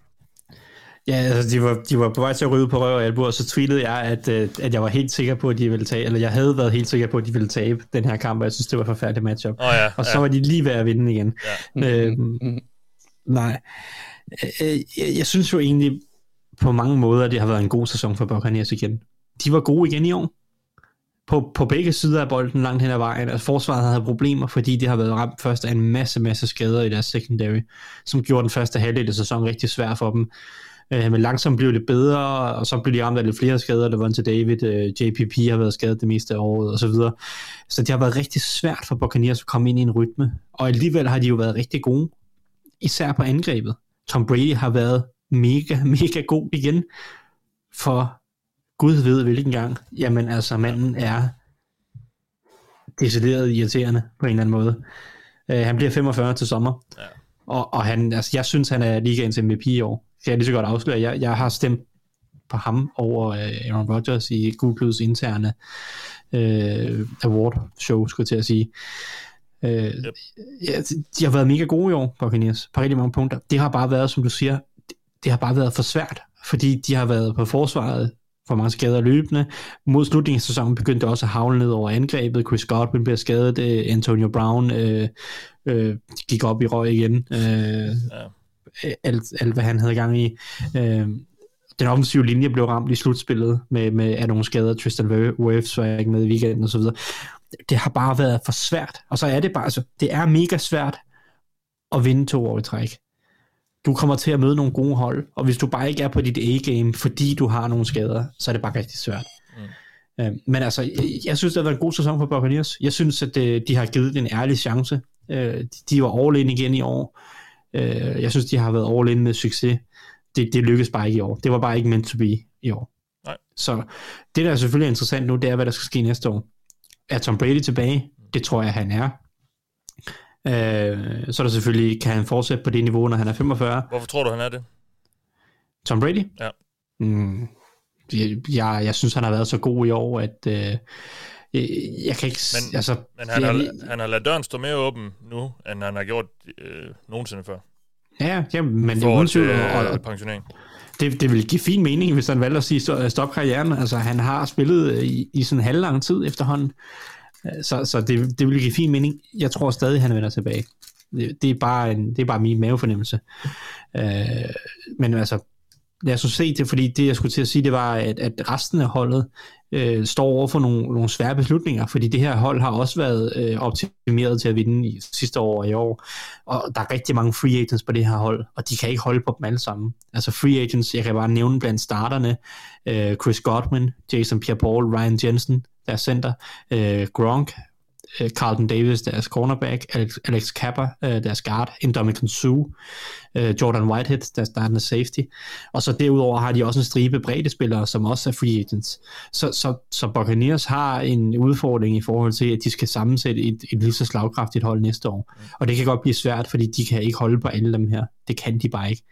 Ja, 1.07 1.15
altså 1.15 1.49
de 1.49 1.63
var, 1.63 1.81
de 1.89 1.99
var 1.99 2.09
på 2.09 2.21
vej 2.21 2.33
til 2.33 2.45
at 2.45 2.51
ryge 2.51 2.67
på 2.67 2.79
røv 2.79 2.95
og 2.95 3.03
albu, 3.03 3.25
og 3.25 3.33
så 3.33 3.47
tweetede 3.47 3.89
jeg, 3.89 4.01
at, 4.01 4.27
øh, 4.27 4.49
at 4.61 4.73
jeg 4.73 4.81
var 4.81 4.87
helt 4.87 5.11
sikker 5.11 5.35
på, 5.35 5.49
at 5.49 5.57
de 5.57 5.69
ville 5.69 5.85
tage, 5.85 6.05
eller 6.05 6.19
jeg 6.19 6.31
havde 6.31 6.57
været 6.57 6.71
helt 6.71 6.87
sikker 6.87 7.07
på, 7.07 7.17
at 7.17 7.25
de 7.25 7.33
ville 7.33 7.47
tabe 7.47 7.83
den 7.93 8.05
her 8.05 8.17
kamp, 8.17 8.41
og 8.41 8.43
jeg 8.43 8.53
synes, 8.53 8.67
det 8.67 8.77
var 8.77 8.83
et 8.83 8.87
forfærdeligt 8.87 9.23
matchup. 9.23 9.55
Oh, 9.59 9.65
ja, 9.73 9.91
og 9.97 10.05
så 10.05 10.11
ja. 10.13 10.19
var 10.19 10.27
de 10.27 10.41
lige 10.41 10.65
ved 10.65 10.71
at 10.71 10.85
vinde 10.85 11.13
igen. 11.13 11.33
Ja. 11.75 11.89
Øhm, 11.89 12.59
Nej. 13.29 13.59
Øh, 14.43 14.49
øh, 14.61 14.79
jeg, 14.97 15.17
jeg 15.17 15.27
synes 15.27 15.53
jo 15.53 15.59
egentlig, 15.59 15.99
på 16.61 16.71
mange 16.71 16.97
måder, 16.97 17.25
at 17.25 17.31
det 17.31 17.39
har 17.39 17.47
været 17.47 17.63
en 17.63 17.69
god 17.69 17.87
sæson 17.87 18.15
for 18.15 18.25
Buccaneers 18.25 18.71
igen. 18.71 19.01
De 19.43 19.51
var 19.51 19.59
gode 19.59 19.89
igen 19.89 20.05
i 20.05 20.11
år. 20.11 20.33
På, 21.27 21.51
på 21.55 21.65
begge 21.65 21.93
sider 21.93 22.21
af 22.21 22.29
bolden 22.29 22.61
langt 22.61 22.81
hen 22.81 22.91
ad 22.91 22.97
vejen. 22.97 23.29
Altså 23.29 23.45
forsvaret 23.45 23.87
havde 23.87 24.03
problemer, 24.03 24.47
fordi 24.47 24.75
de 24.75 24.87
har 24.87 24.95
været 24.95 25.11
ramt 25.11 25.41
først 25.41 25.65
af 25.65 25.71
en 25.71 25.81
masse, 25.81 26.19
masse 26.19 26.47
skader 26.47 26.81
i 26.81 26.89
deres 26.89 27.05
secondary, 27.05 27.59
som 28.05 28.23
gjorde 28.23 28.41
den 28.41 28.49
første 28.49 28.79
halvdel 28.79 29.07
af 29.07 29.13
sæsonen 29.13 29.47
rigtig 29.47 29.69
svær 29.69 29.95
for 29.95 30.11
dem. 30.11 30.31
Øh, 30.93 31.11
men 31.11 31.21
langsomt 31.21 31.57
blev 31.57 31.73
det 31.73 31.85
bedre, 31.87 32.19
og 32.55 32.65
så 32.65 32.79
blev 32.79 32.95
de 32.95 33.03
ramt 33.03 33.17
af 33.17 33.25
lidt 33.25 33.39
flere 33.39 33.59
skader. 33.59 33.89
Der 33.89 33.97
var 33.97 34.09
til 34.09 34.25
David, 34.25 34.63
øh, 34.63 35.01
JPP 35.01 35.49
har 35.49 35.57
været 35.57 35.73
skadet 35.73 35.99
det 35.99 36.07
meste 36.07 36.33
af 36.33 36.37
året, 36.39 36.71
og 36.71 36.79
så 36.79 36.87
videre. 36.87 37.11
Så 37.69 37.81
det 37.81 37.89
har 37.89 37.97
været 37.97 38.15
rigtig 38.15 38.41
svært 38.41 38.83
for 38.87 38.95
Buccaneers 38.95 39.39
at 39.39 39.45
komme 39.45 39.69
ind 39.69 39.79
i 39.79 39.81
en 39.81 39.91
rytme. 39.91 40.31
Og 40.53 40.67
alligevel 40.67 41.07
har 41.07 41.19
de 41.19 41.27
jo 41.27 41.35
været 41.35 41.55
rigtig 41.55 41.81
gode 41.81 42.09
især 42.81 43.11
på 43.11 43.23
angrebet. 43.23 43.75
Tom 44.07 44.25
Brady 44.25 44.55
har 44.55 44.69
været 44.69 45.03
mega, 45.31 45.83
mega 46.01 46.21
god 46.27 46.49
igen, 46.53 46.83
for 47.75 48.21
Gud 48.77 48.93
ved 48.93 49.23
hvilken 49.23 49.51
gang. 49.51 49.77
Jamen 49.97 50.29
altså, 50.29 50.57
manden 50.57 50.95
er 50.95 51.27
decideret 52.99 53.51
irriterende 53.51 54.01
på 54.19 54.25
en 54.25 54.29
eller 54.29 54.41
anden 54.41 54.51
måde. 54.51 54.83
Uh, 55.53 55.55
han 55.59 55.75
bliver 55.75 55.91
45 55.91 56.33
til 56.33 56.47
sommer, 56.47 56.83
ja. 56.97 57.03
og, 57.47 57.73
og 57.73 57.85
han, 57.85 58.13
altså, 58.13 58.31
jeg 58.33 58.45
synes, 58.45 58.69
han 58.69 58.81
er 58.81 58.99
ligaens 58.99 59.41
MVP 59.41 59.67
i 59.67 59.81
år. 59.81 60.05
Kan 60.23 60.31
jeg 60.31 60.37
lige 60.37 60.45
så 60.45 60.51
godt 60.51 60.65
afsløre. 60.65 61.01
Jeg, 61.01 61.21
jeg 61.21 61.37
har 61.37 61.49
stemt 61.49 61.81
på 62.49 62.57
ham 62.57 62.91
over 62.95 63.27
uh, 63.27 63.35
Aaron 63.35 63.89
Rodgers 63.89 64.31
i 64.31 64.51
Googles 64.57 64.99
interne 64.99 65.53
uh, 66.33 67.07
award 67.23 67.69
show, 67.79 68.07
skulle 68.07 68.23
jeg 68.23 68.27
til 68.27 68.35
at 68.35 68.45
sige. 68.45 68.71
Øh, 69.63 69.71
yep. 69.71 70.13
ja, 70.67 70.81
de 71.19 71.25
har 71.25 71.31
været 71.31 71.47
mega 71.47 71.63
gode 71.63 71.91
i 71.91 71.93
år, 71.93 72.15
Buccaneers, 72.19 72.69
på 72.73 72.81
rigtig 72.81 72.97
mange 72.97 73.11
punkter. 73.11 73.39
Det 73.49 73.59
har 73.59 73.69
bare 73.69 73.91
været, 73.91 74.09
som 74.09 74.23
du 74.23 74.29
siger, 74.29 74.59
det 75.23 75.31
har 75.31 75.37
bare 75.37 75.55
været 75.55 75.73
for 75.73 75.83
svært, 75.83 76.21
fordi 76.45 76.81
de 76.87 76.95
har 76.95 77.05
været 77.05 77.35
på 77.35 77.45
forsvaret 77.45 78.11
for 78.47 78.55
mange 78.55 78.69
skader 78.69 79.01
løbende. 79.01 79.45
Mod 79.85 80.05
slutningen 80.05 80.37
af 80.37 80.41
sæsonen 80.41 80.75
begyndte 80.75 81.07
også 81.07 81.25
at 81.25 81.29
havle 81.29 81.59
ned 81.59 81.69
over 81.69 81.89
angrebet. 81.89 82.45
Chris 82.47 82.65
Godwin 82.65 83.03
blev 83.03 83.17
skadet, 83.17 83.59
øh, 83.59 83.85
Antonio 83.87 84.27
Brown 84.27 84.71
øh, 84.71 85.07
øh, 85.65 85.95
gik 86.29 86.43
op 86.43 86.61
i 86.61 86.67
røg 86.67 86.93
igen. 86.93 87.27
Øh, 87.31 87.39
ja. 88.83 88.93
alt, 89.03 89.23
alt, 89.41 89.53
hvad 89.53 89.63
han 89.63 89.79
havde 89.79 89.95
gang 89.95 90.19
i. 90.19 90.37
Øh, 90.77 91.07
den 91.79 91.87
offensive 91.87 92.25
linje 92.25 92.49
blev 92.49 92.65
ramt 92.65 92.91
i 92.91 92.95
slutspillet 92.95 93.61
med, 93.69 93.91
med 93.91 94.15
af 94.15 94.27
nogle 94.27 94.43
skader. 94.43 94.73
Tristan 94.73 95.33
Wirfs 95.39 95.77
var 95.77 95.85
ikke 95.85 96.11
med 96.11 96.23
i 96.23 96.29
weekenden 96.29 96.63
og 96.63 96.69
så 96.69 96.77
videre 96.77 96.95
det 97.69 97.77
har 97.77 97.89
bare 97.89 98.17
været 98.17 98.41
for 98.45 98.51
svært. 98.51 98.99
Og 99.09 99.17
så 99.17 99.27
er 99.27 99.39
det 99.39 99.53
bare, 99.53 99.63
altså, 99.63 99.83
det 99.99 100.13
er 100.13 100.25
mega 100.25 100.57
svært 100.57 100.97
at 101.91 102.05
vinde 102.05 102.25
to 102.25 102.47
år 102.47 102.59
i 102.59 102.61
træk. 102.61 102.97
Du 103.85 103.93
kommer 103.93 104.15
til 104.15 104.31
at 104.31 104.39
møde 104.39 104.55
nogle 104.55 104.71
gode 104.71 104.95
hold, 104.95 105.27
og 105.35 105.43
hvis 105.43 105.57
du 105.57 105.67
bare 105.67 105.89
ikke 105.89 106.03
er 106.03 106.07
på 106.07 106.21
dit 106.21 106.37
A-game, 106.37 106.93
fordi 106.93 107.35
du 107.35 107.47
har 107.47 107.67
nogle 107.67 107.85
skader, 107.85 108.25
så 108.39 108.51
er 108.51 108.53
det 108.53 108.61
bare 108.61 108.75
rigtig 108.75 108.97
svært. 108.97 109.25
Mm. 109.57 110.23
Øh, 110.23 110.31
men 110.47 110.63
altså, 110.63 110.81
jeg, 110.81 110.91
jeg 111.25 111.37
synes, 111.37 111.53
det 111.53 111.61
har 111.61 111.63
været 111.63 111.75
en 111.75 111.81
god 111.81 111.91
sæson 111.91 112.19
for 112.19 112.25
Buccaneers. 112.25 112.77
Jeg 112.81 112.93
synes, 112.93 113.23
at 113.23 113.35
de, 113.35 113.63
de 113.67 113.75
har 113.75 113.85
givet 113.85 114.17
en 114.17 114.27
ærlig 114.31 114.57
chance. 114.57 115.01
Øh, 115.29 115.65
de 115.89 116.03
var 116.03 116.27
all 116.27 116.37
in 116.37 116.49
igen 116.49 116.73
i 116.73 116.81
år. 116.81 117.19
Øh, 117.73 118.21
jeg 118.21 118.31
synes, 118.31 118.45
de 118.45 118.57
har 118.57 118.71
været 118.71 118.99
all 118.99 119.09
in 119.09 119.23
med 119.23 119.33
succes. 119.33 119.79
Det, 120.35 120.49
det 120.53 120.63
lykkedes 120.63 120.89
bare 120.89 121.07
ikke 121.07 121.17
i 121.17 121.21
år. 121.21 121.35
Det 121.35 121.51
var 121.51 121.59
bare 121.59 121.77
ikke 121.77 121.89
meant 121.89 122.07
to 122.07 122.17
be 122.17 122.37
i 122.61 122.71
år. 122.71 122.91
Nej. 123.25 123.37
Så 123.55 123.83
det, 124.35 124.45
der 124.45 124.51
er 124.51 124.55
selvfølgelig 124.55 124.89
interessant 124.89 125.27
nu, 125.27 125.35
det 125.35 125.49
er, 125.49 125.55
hvad 125.55 125.65
der 125.65 125.71
skal 125.71 125.85
ske 125.85 126.01
næste 126.01 126.29
år. 126.29 126.47
Er 127.09 127.19
Tom 127.19 127.37
Brady 127.37 127.59
tilbage? 127.59 128.11
Det 128.33 128.43
tror 128.43 128.63
jeg, 128.63 128.73
han 128.73 128.91
er. 128.91 129.09
Øh, 130.47 131.33
så 131.33 131.43
er 131.43 131.45
der 131.47 131.51
selvfølgelig, 131.51 132.01
kan 132.01 132.11
han 132.11 132.25
fortsætte 132.25 132.63
på 132.63 132.69
det 132.69 132.83
niveau, 132.83 133.07
når 133.07 133.17
han 133.17 133.27
er 133.27 133.33
45. 133.33 133.83
Hvorfor 133.89 134.07
tror 134.07 134.23
du, 134.23 134.29
han 134.29 134.39
er 134.39 134.49
det? 134.49 134.63
Tom 135.85 135.99
Brady? 135.99 136.23
Ja. 136.39 136.49
Mm, 136.99 137.47
jeg, 138.13 138.85
jeg 138.85 138.95
synes, 138.95 139.13
han 139.13 139.23
har 139.23 139.31
været 139.31 139.47
så 139.47 139.57
god 139.57 139.87
i 139.87 139.89
år, 139.89 140.19
at 140.19 140.47
øh, 140.47 140.77
jeg 142.05 142.15
kan 142.19 142.27
ikke... 142.27 142.39
Men, 142.53 142.75
altså, 142.75 142.95
men 143.17 143.29
han, 143.29 143.43
har, 143.43 143.87
han 143.89 143.99
har 143.99 144.07
ladet 144.07 144.25
døren 144.25 144.43
stå 144.43 144.57
mere 144.57 144.75
åben 144.75 145.09
nu, 145.31 145.51
end 145.71 145.83
han 145.83 145.95
har 145.95 146.03
gjort 146.03 146.25
øh, 146.57 146.89
nogensinde 147.07 147.43
før. 147.43 147.59
Ja, 148.19 148.43
ja 148.53 148.61
men 148.61 148.97
det 148.97 149.03
er 149.03 149.15
uden 149.15 149.27
tvivl. 149.27 149.49
Og, 149.49 149.87
og, 149.87 150.01
pensionering. 150.01 150.45
Det, 150.99 151.21
det 151.21 151.31
vil 151.31 151.47
give 151.47 151.59
fin 151.59 151.83
mening, 151.83 152.13
hvis 152.13 152.27
han 152.27 152.39
valgte 152.39 152.57
at 152.57 152.63
sige 152.63 152.93
øh, 152.93 153.09
stop 153.09 153.31
karrieren. 153.31 153.73
Altså, 153.73 153.97
han 153.97 154.19
har 154.19 154.45
spillet 154.45 154.91
øh, 154.91 155.03
i, 155.03 155.29
i 155.33 155.43
sådan 155.43 155.59
en 155.59 155.65
halvlang 155.65 156.03
tid 156.03 156.25
efterhånden. 156.25 156.71
Øh, 157.45 157.63
så, 157.63 157.85
så 157.85 158.01
det, 158.01 158.39
det 158.39 158.47
vil 158.47 158.59
give 158.59 158.73
fin 158.73 158.91
mening. 158.91 159.15
Jeg 159.37 159.51
tror 159.51 159.71
stadig, 159.71 160.01
han 160.01 160.15
vender 160.15 160.29
tilbage. 160.29 160.65
Det, 161.11 161.37
det, 161.41 161.49
er, 161.49 161.55
bare 161.59 161.91
en, 161.91 162.09
det 162.09 162.19
er 162.19 162.25
bare 162.25 162.39
min 162.39 162.59
mavefornemmelse. 162.59 163.19
Øh, 163.97 164.53
men 164.99 165.13
altså, 165.13 165.39
lad 166.03 166.13
os 166.13 166.21
se 166.21 166.53
det, 166.53 166.67
fordi 166.67 166.87
det 166.87 167.07
jeg 167.07 167.15
skulle 167.15 167.31
til 167.31 167.41
at 167.41 167.47
sige, 167.47 167.63
det 167.63 167.71
var, 167.71 167.95
at, 167.95 168.19
at 168.19 168.33
resten 168.51 168.81
af 168.81 168.87
holdet 168.87 169.27
øh, 169.71 170.05
står 170.05 170.25
over 170.25 170.47
for 170.47 170.59
nogle, 170.59 170.81
nogle 170.81 171.09
svære 171.09 171.35
beslutninger, 171.35 171.85
fordi 171.85 172.07
det 172.07 172.19
her 172.19 172.35
hold 172.35 172.61
har 172.61 172.71
også 172.71 172.99
været 172.99 173.33
øh, 173.35 173.59
optimeret 173.59 174.41
til 174.41 174.49
at 174.49 174.55
vinde 174.55 174.87
i 174.87 175.01
sidste 175.13 175.39
år 175.39 175.57
og 175.57 175.67
i 175.67 175.73
år, 175.73 176.03
og 176.45 176.63
der 176.75 176.81
er 176.81 176.91
rigtig 176.91 177.15
mange 177.15 177.33
free 177.33 177.61
agents 177.61 177.83
på 177.83 177.91
det 177.91 178.05
her 178.05 178.17
hold, 178.17 178.45
og 178.55 178.69
de 178.69 178.77
kan 178.77 178.89
ikke 178.89 179.01
holde 179.01 179.21
på 179.25 179.35
dem 179.39 179.45
alle 179.45 179.59
sammen. 179.59 179.93
Altså 180.13 180.31
free 180.31 180.61
agents, 180.61 180.95
jeg 180.95 181.03
kan 181.03 181.15
bare 181.15 181.27
nævne 181.27 181.59
blandt 181.59 181.81
starterne, 181.81 182.37
øh, 182.85 183.15
Chris 183.15 183.41
Godwin, 183.41 183.91
Jason 184.13 184.41
Pierre-Paul, 184.45 184.95
Ryan 184.95 185.19
Jensen, 185.23 185.65
der 185.85 185.93
er 185.93 185.97
center, 185.97 186.33
øh, 186.71 187.07
Gronk, 187.13 187.53
øh, 188.21 188.29
Carlton 188.29 188.67
Davis, 188.67 189.01
deres 189.01 189.25
cornerback, 189.25 189.85
Alex, 189.93 190.17
Alex 190.25 190.53
Kappa, 190.53 190.87
øh, 191.03 191.23
deres 191.23 191.41
guard, 191.41 191.73
Indomitian 191.81 192.27
Sue, 192.27 192.65
øh, 193.37 193.55
Jordan 193.61 193.83
Whitehead, 193.83 194.35
der 194.35 194.43
startende 194.43 194.79
safety, 194.79 195.19
og 195.73 195.83
så 195.83 195.91
derudover 195.91 196.39
har 196.39 196.51
de 196.51 196.65
også 196.65 196.79
en 196.79 196.83
stribe 196.83 197.19
brede 197.19 197.49
spillere, 197.49 197.87
som 197.87 198.05
også 198.05 198.29
er 198.29 198.33
free 198.33 198.59
agents. 198.59 198.99
Så, 199.33 199.51
så, 199.51 199.75
så 199.91 200.07
Buccaneers 200.07 200.65
har 200.65 201.01
en 201.01 201.37
udfordring 201.37 201.97
i 201.97 202.01
forhold 202.01 202.33
til, 202.33 202.51
at 202.51 202.59
de 202.63 202.69
skal 202.69 202.87
sammensætte 202.87 203.41
et, 203.41 203.63
et 203.73 203.79
lige 203.79 203.93
så 203.93 204.05
slagkraftigt 204.05 204.63
hold 204.63 204.81
næste 204.81 205.09
år. 205.09 205.33
Og 205.59 205.67
det 205.67 205.75
kan 205.75 205.85
godt 205.85 206.01
blive 206.01 206.13
svært, 206.13 206.47
fordi 206.47 206.65
de 206.65 206.85
kan 206.85 207.03
ikke 207.03 207.17
holde 207.17 207.39
på 207.39 207.47
alle 207.47 207.73
dem 207.73 207.91
her. 207.91 208.05
Det 208.27 208.37
kan 208.37 208.57
de 208.57 208.69
bare 208.69 208.89
ikke. 208.89 209.03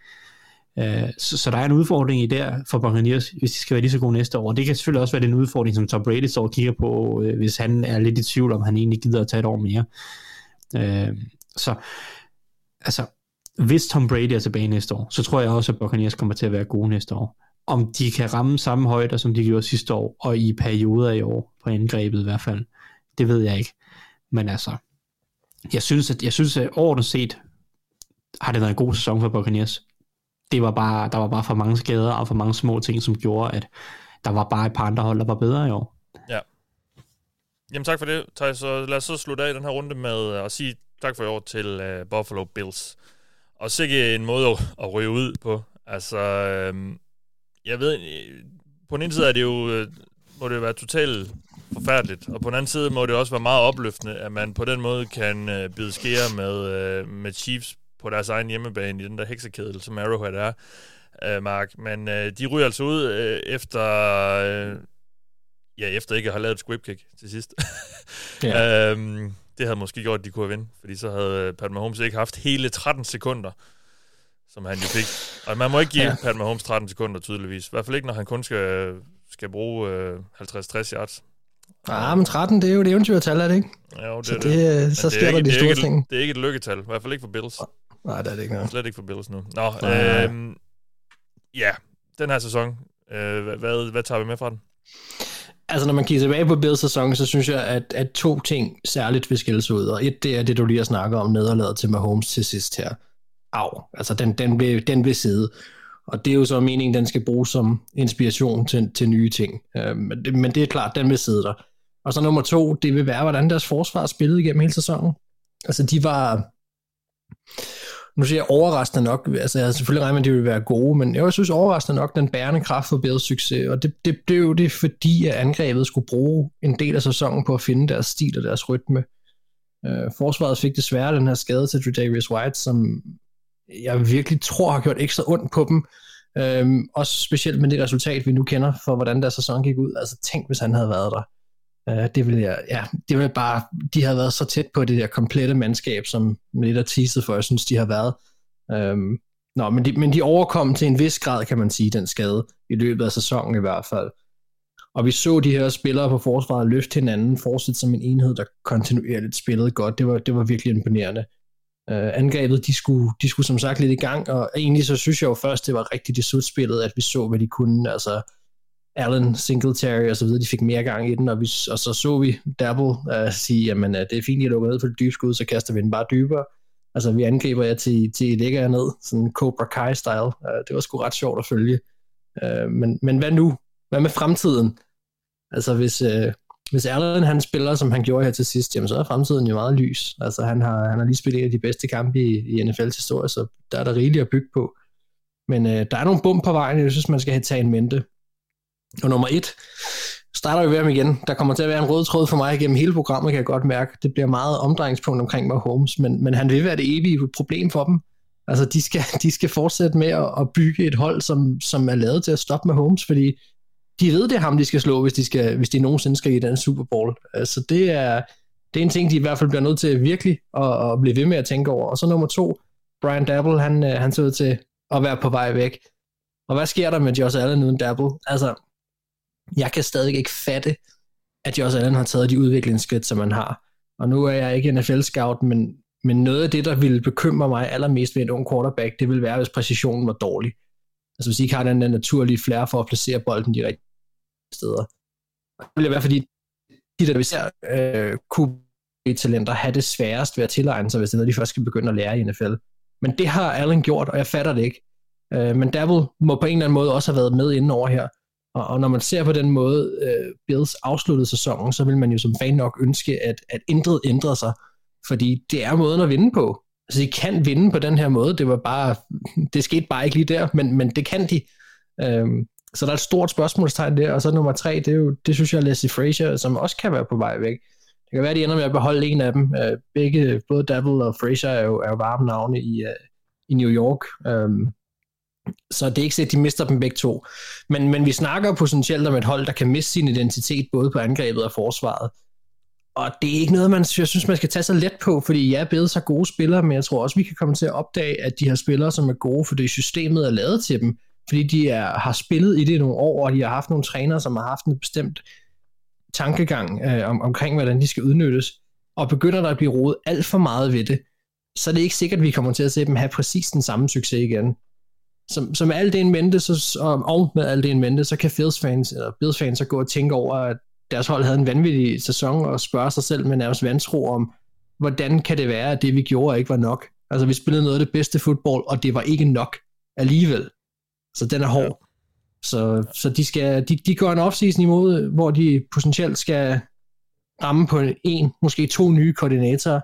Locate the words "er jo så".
106.32-106.60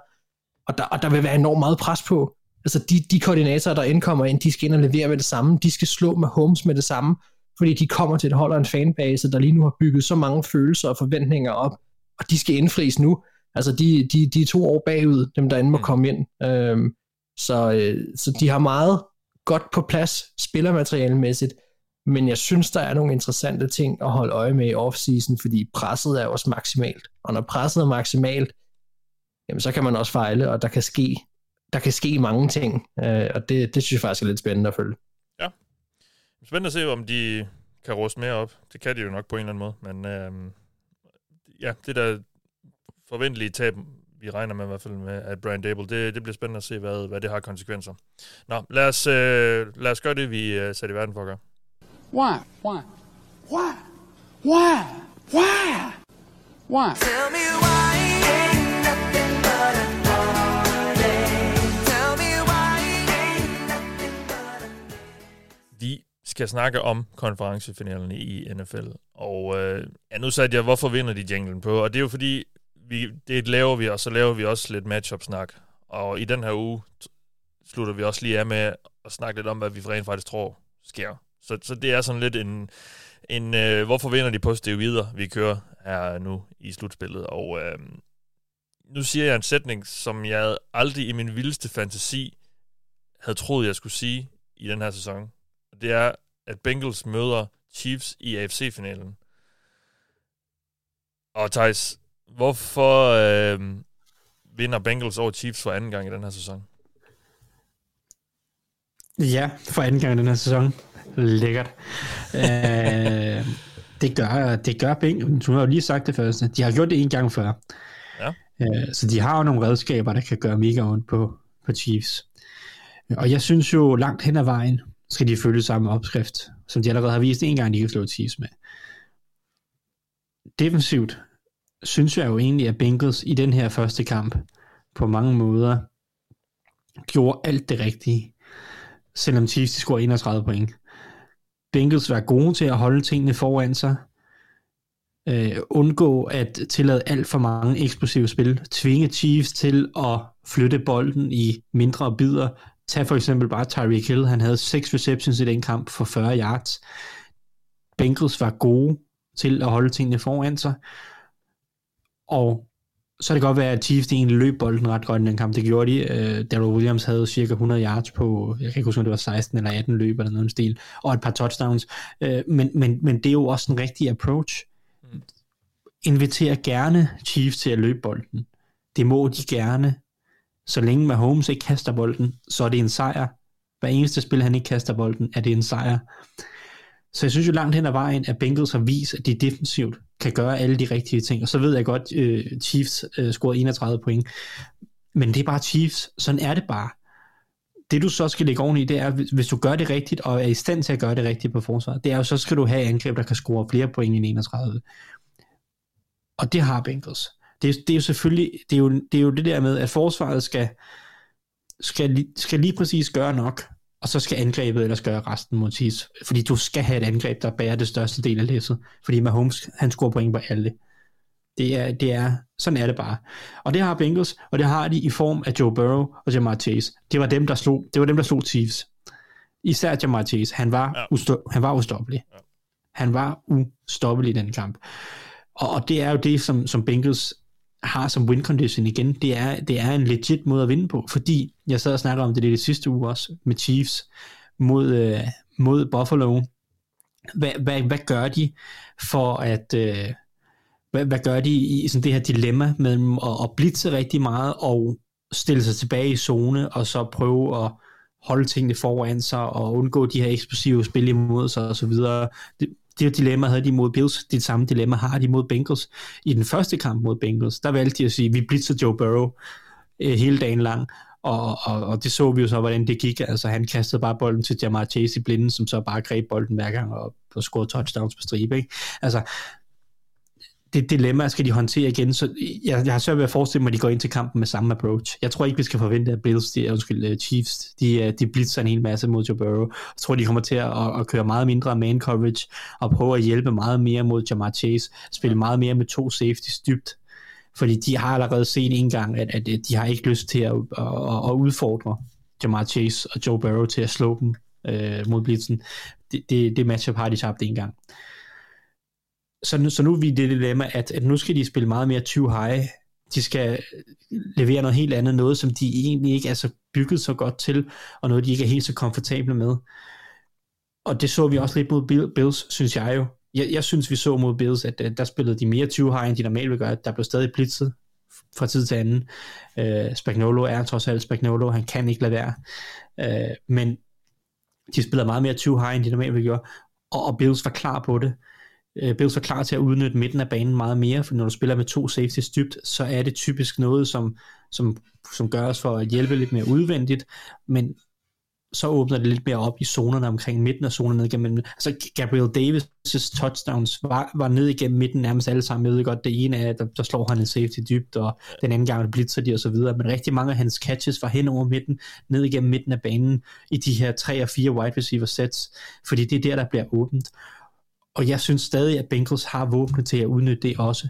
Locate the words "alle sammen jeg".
355.28-355.74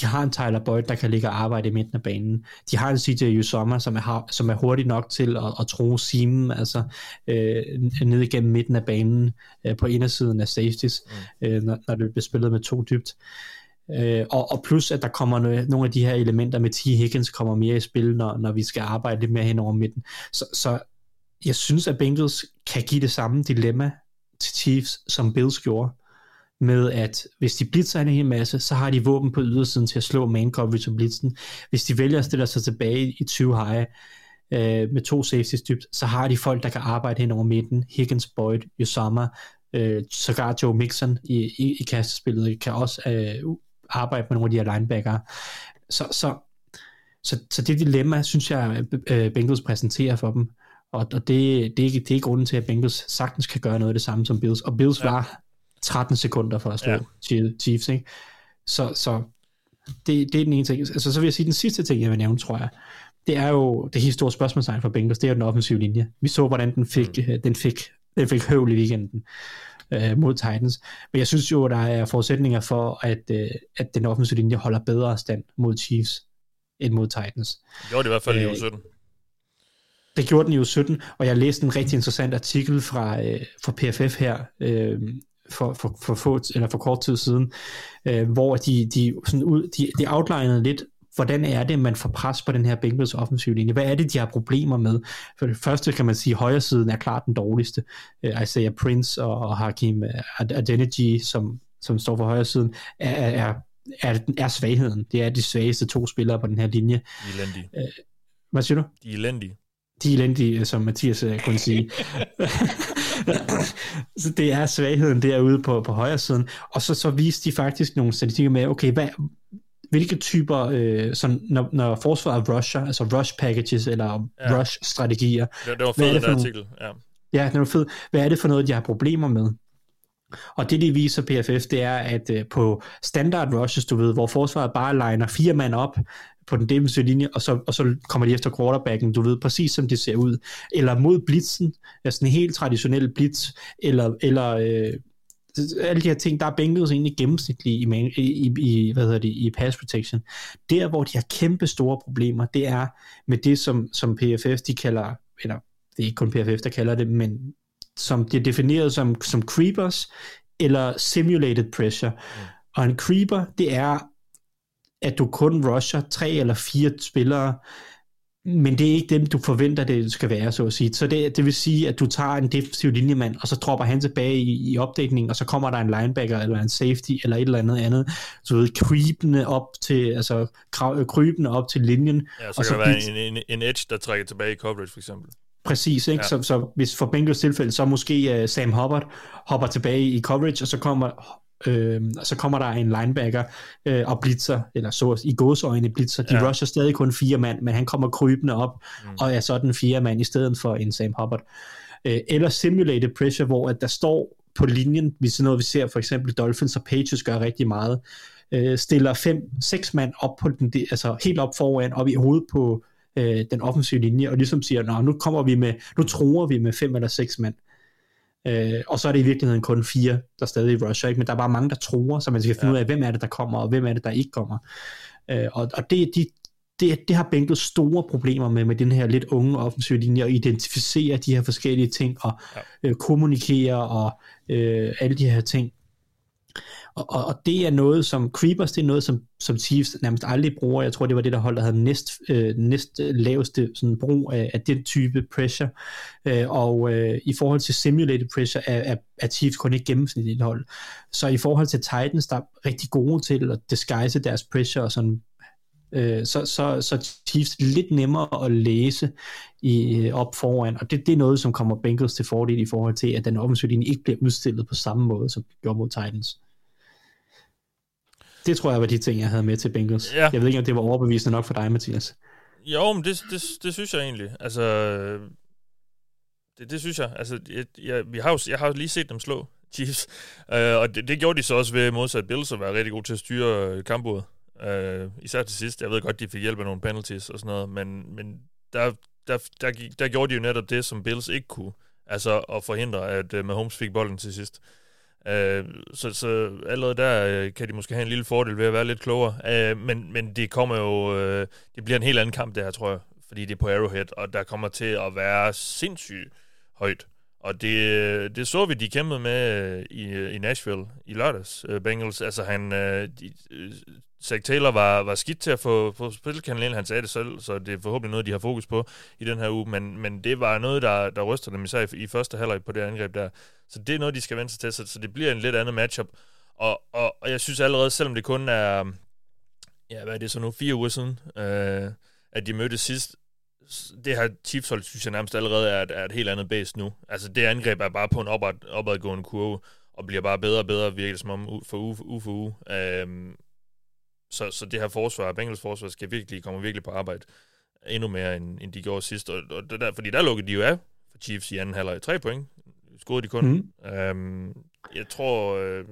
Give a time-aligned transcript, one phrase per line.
[0.00, 2.44] De har en Tyler Boyd, der kan ligge og arbejde i midten af banen.
[2.70, 5.98] De har en CJ Usoma, som er, som er hurtig nok til at, at tro
[5.98, 6.82] seamen, altså
[7.26, 7.62] øh,
[8.02, 9.30] ned igennem midten af banen
[9.66, 11.02] øh, på indersiden af safeties,
[11.40, 11.46] mm.
[11.46, 13.16] øh, når, når det bliver spillet med to dybt.
[13.90, 16.84] Øh, og, og plus, at der kommer nogle, nogle af de her elementer med T.
[16.84, 20.04] Higgins kommer mere i spil, når, når vi skal arbejde lidt mere hen over midten.
[20.32, 20.78] Så, så
[21.44, 23.90] jeg synes, at Bengals kan give det samme dilemma
[24.40, 25.90] til Chiefs, som Bills gjorde
[26.60, 29.98] med at hvis de blitzer en hel masse, så har de våben på ydersiden til
[29.98, 31.36] at slå man coverage og blitzen.
[31.70, 33.86] Hvis de vælger at stille sig tilbage i 20 high
[34.52, 37.84] øh, med to safeties dybt, så har de folk, der kan arbejde hen over midten.
[37.90, 39.26] Higgins, Boyd, Yosama,
[39.72, 43.56] øh, sågar Joe Mixon i, i, i kastespillet kan også øh,
[43.90, 45.18] arbejde med nogle af de her linebacker.
[45.90, 46.36] Så, så,
[47.24, 50.50] så, så det dilemma, synes jeg, øh, Bengals præsenterer for dem.
[50.92, 53.90] Og, og det, det, er, det er grunden til, at Bengals sagtens kan gøre noget
[53.90, 54.60] af det samme som Bills.
[54.60, 55.10] Og Bills ja.
[55.10, 55.42] var
[55.82, 56.98] 13 sekunder for at slå ja.
[57.60, 58.04] Chiefs, ikke?
[58.66, 59.22] Så, så
[60.06, 60.80] det, det er den ene ting.
[60.80, 62.68] Altså, så vil jeg sige, den sidste ting, jeg vil nævne, tror jeg,
[63.26, 66.12] det er jo det helt store spørgsmålstegn for Bengals, det er jo den offensive linje.
[66.20, 67.42] Vi så, hvordan den fik, mm.
[67.44, 67.80] den fik,
[68.16, 69.22] den fik høvl i weekenden
[69.90, 70.80] øh, mod Titans.
[71.12, 74.78] Men jeg synes jo, der er forudsætninger for, at, øh, at den offensive linje holder
[74.78, 76.26] bedre stand mod Chiefs
[76.80, 77.58] end mod Titans.
[77.82, 78.80] Det gjorde det i hvert fald i uge 17.
[80.16, 83.40] Det gjorde den i uge 17, og jeg læste en rigtig interessant artikel fra, øh,
[83.64, 85.00] fra PFF her, øh,
[85.52, 87.52] for, for, for, få, eller for kort tid siden,
[88.04, 90.82] øh, hvor de, de, sådan ud, de, de outlinede lidt,
[91.18, 93.72] hvordan er det, man får pres på den her Bengals offensiv linje?
[93.72, 95.00] Hvad er det, de har problemer med?
[95.38, 97.84] For det første kan man sige, at højre siden er klart den dårligste.
[98.22, 100.02] Uh, Isaiah Prince og, og Hakim
[100.38, 103.54] Adeniji, som, som står for højre siden, er, er,
[104.02, 105.06] er, er svagheden.
[105.12, 106.96] Det er de svageste to spillere på den her linje.
[106.96, 107.70] De elendige.
[107.76, 108.04] Uh,
[108.52, 108.88] hvad siger du?
[109.02, 109.56] De er elendige.
[110.02, 111.90] De er elendige, som Mathias kunne sige.
[114.22, 116.48] så det er svagheden derude på, på højre siden.
[116.74, 119.08] Og så, så viste de faktisk nogle statistikker med, okay, hvad,
[119.90, 124.60] hvilke typer, øh, sådan, når, når forsvaret rusher, altså rush packages eller ja.
[124.60, 125.46] rush strategier.
[125.46, 126.64] Det, det var fedt, den artikel.
[126.80, 126.90] Ja.
[127.32, 127.88] ja, det var fedt.
[128.10, 129.50] Hvad er det for noget, de har problemer med?
[130.56, 134.26] Og det, de viser PFF, det er, at øh, på standard rushes, du ved, hvor
[134.26, 135.96] forsvaret bare liner fire mand op
[136.48, 139.72] på den defensive linje, og så, og så kommer de efter quarterbacken, du ved, præcis
[139.72, 140.38] som det ser ud.
[140.74, 141.74] Eller mod blitzen,
[142.04, 143.48] altså en helt traditionel blitz,
[143.82, 144.92] eller, eller øh,
[145.80, 149.28] alle de her ting, der er Bengals egentlig gennemsnitlige i, i, i, hvad hedder det,
[149.28, 150.20] i pass protection.
[150.70, 152.86] Der, hvor de har kæmpe store problemer, det er
[153.26, 155.54] med det, som, som PFF, de kalder, eller
[155.96, 157.54] det er ikke kun PFF, der kalder det, men
[157.96, 160.08] som de er defineret som, som creepers,
[160.60, 162.10] eller simulated pressure.
[162.10, 162.44] Mm.
[162.76, 164.07] Og en creeper, det er,
[165.02, 167.54] at du kun rusher tre eller fire spillere,
[168.44, 170.94] men det er ikke dem, du forventer, det skal være, så at sige.
[170.94, 174.00] Så det, det vil sige, at du tager en defensiv linjemand, og så dropper han
[174.00, 177.42] tilbage i, i opdækningen, og så kommer der en linebacker, eller en safety, eller et
[177.42, 178.08] eller andet andet,
[178.44, 180.46] så ved, krybende op til, altså
[181.08, 182.28] krybende op til linjen.
[182.40, 184.56] Ja, så og kan så der være en, en, en edge, der trækker tilbage i
[184.56, 185.30] coverage, for eksempel.
[185.64, 186.22] Præcis, ikke?
[186.22, 186.28] Ja.
[186.28, 189.12] Så, så hvis for Bengals tilfælde, så måske uh, Sam Hubbard
[189.46, 193.44] hopper tilbage i coverage, og så kommer øh, så kommer der en linebacker
[193.86, 196.22] øh, og blitzer, eller så i gåsøjne blitzer.
[196.22, 196.48] De ja.
[196.48, 199.10] rusher stadig kun fire mand, men han kommer krybende op, mm.
[199.20, 201.42] og er så den fire mand i stedet for en Sam Hubbard.
[202.04, 205.98] Øh, eller simulated pressure, hvor at der står på linjen, hvis noget, vi ser for
[205.98, 208.00] eksempel Dolphins og Patriots gør rigtig meget,
[208.52, 212.14] øh, stiller fem, seks mand op på den, de- altså helt op foran, op i
[212.14, 212.84] hovedet på
[213.16, 216.58] øh, den offensive linje, og ligesom siger, Nå, nu kommer vi med, nu tror vi
[216.58, 217.54] med fem eller seks mand.
[218.48, 221.18] Øh, og så er det i virkeligheden kun fire, der stadig rusher, ikke?
[221.18, 222.72] men der er bare mange, der tror, så man skal finde ja.
[222.72, 224.58] ud af, hvem er det, der kommer, og hvem er det, der ikke kommer.
[225.30, 226.26] Øh, og, og det, de,
[226.80, 230.30] det, det har Bengals store problemer med, med den her lidt unge offensive linje, at
[230.30, 232.60] identificere de her forskellige ting, og ja.
[232.82, 235.72] øh, kommunikere, og øh, alle de her ting.
[236.98, 240.24] Og, og, og det er noget, som Creepers, det er noget, som, som Chiefs nærmest
[240.26, 240.82] aldrig bruger.
[240.82, 243.98] Jeg tror, det var det, der hold, der havde næst, øh, næst øh, laveste sådan,
[243.98, 245.68] brug af, af den type pressure.
[246.24, 250.42] Øh, og øh, i forhold til simulated pressure er, er, er Chiefs kun ikke gennemsnitligt
[250.42, 250.64] hold.
[251.12, 254.92] Så i forhold til Titans, der er rigtig gode til at disguise deres pressure og
[254.92, 255.20] sådan
[255.92, 259.10] øh, så, så, så Chiefs lidt nemmere at læse
[259.62, 262.66] i, øh, op foran, og det, det er noget, som kommer Bengals til fordel i
[262.66, 265.78] forhold til, at den offensiv linje ikke bliver udstillet på samme måde, som den gjorde
[265.78, 266.40] mod Titans.
[268.48, 270.14] Det tror jeg var de ting, jeg havde med til Bengals.
[270.14, 270.30] Ja.
[270.32, 272.16] Jeg ved ikke, om det var overbevisende nok for dig, Mathias.
[272.64, 274.30] Jo, men det, det, det synes jeg egentlig.
[274.40, 274.62] Altså,
[276.58, 277.12] det, det synes jeg.
[277.16, 280.06] Altså, jeg, jeg, vi har jo, jeg har jo lige set dem slå Chiefs,
[280.48, 283.06] uh, og det, det gjorde de så også ved modsat Bills at være rigtig gode
[283.06, 284.24] til at styre øh, kampbordet.
[284.54, 285.82] Uh, især til sidst.
[285.82, 288.40] Jeg ved godt, de fik hjælp af nogle penalties og sådan noget, men, men
[288.72, 288.92] der,
[289.26, 291.72] der, der, der gjorde de jo netop det, som Bills ikke kunne.
[292.06, 294.60] Altså at forhindre, at uh, Mahomes fik bolden til sidst.
[295.28, 295.64] Øh,
[295.94, 298.84] så, så allerede der øh, kan de måske have en lille fordel ved at være
[298.84, 299.34] lidt klogere.
[299.46, 301.18] Øh, men, men det kommer jo...
[301.18, 302.98] øh, det bliver en helt anden kamp, det her, tror jeg.
[303.28, 306.32] Fordi det er på Arrowhead, og der kommer til at være sindssygt
[306.76, 307.06] højt.
[307.40, 311.66] Og det, øh, det så vi, de kæmpede med øh, i, i Nashville i lørdags,
[311.84, 312.20] Bengals.
[312.20, 313.32] Altså han, de,
[314.24, 317.58] Zach Taylor var, var skidt til at få, få spilkanalen, han sagde det selv, så
[317.58, 318.86] det er forhåbentlig noget, de har fokus på
[319.18, 321.96] i den her uge, men, men det var noget, der, der ryster dem især i,
[321.96, 323.28] i første halvleg på det angreb der.
[323.68, 325.56] Så det er noget, de skal vende sig til, så, så det bliver en lidt
[325.56, 326.08] andet matchup.
[326.56, 328.92] Og, og, og jeg synes allerede, selvom det kun er,
[329.90, 331.92] ja, hvad er det så nu, fire uger siden, øh,
[332.32, 333.16] at de mødtes sidst,
[334.04, 336.78] det her Chiefs hold, synes jeg nærmest allerede er et, er et helt andet base
[336.78, 336.92] nu.
[337.08, 339.60] Altså det angreb er bare på en opad, opadgående kurve,
[339.92, 342.54] og bliver bare bedre og bedre, virker som om, for uge, uge for uge.
[342.70, 343.36] Øhm,
[344.30, 347.26] så, så det her forsvar, Bengals forsvar, skal virkelig, komme virkelig på arbejde
[347.86, 349.30] endnu mere, end, end de gjorde sidst.
[349.30, 350.78] Og, og det der, fordi der lukkede de jo af
[351.10, 352.02] for Chiefs i anden halvleg.
[352.02, 352.48] Tre point
[353.00, 353.46] scorede de kun.
[353.46, 353.90] Mm.
[353.90, 354.52] Øhm,
[354.94, 355.56] jeg tror...
[355.56, 355.84] Øh,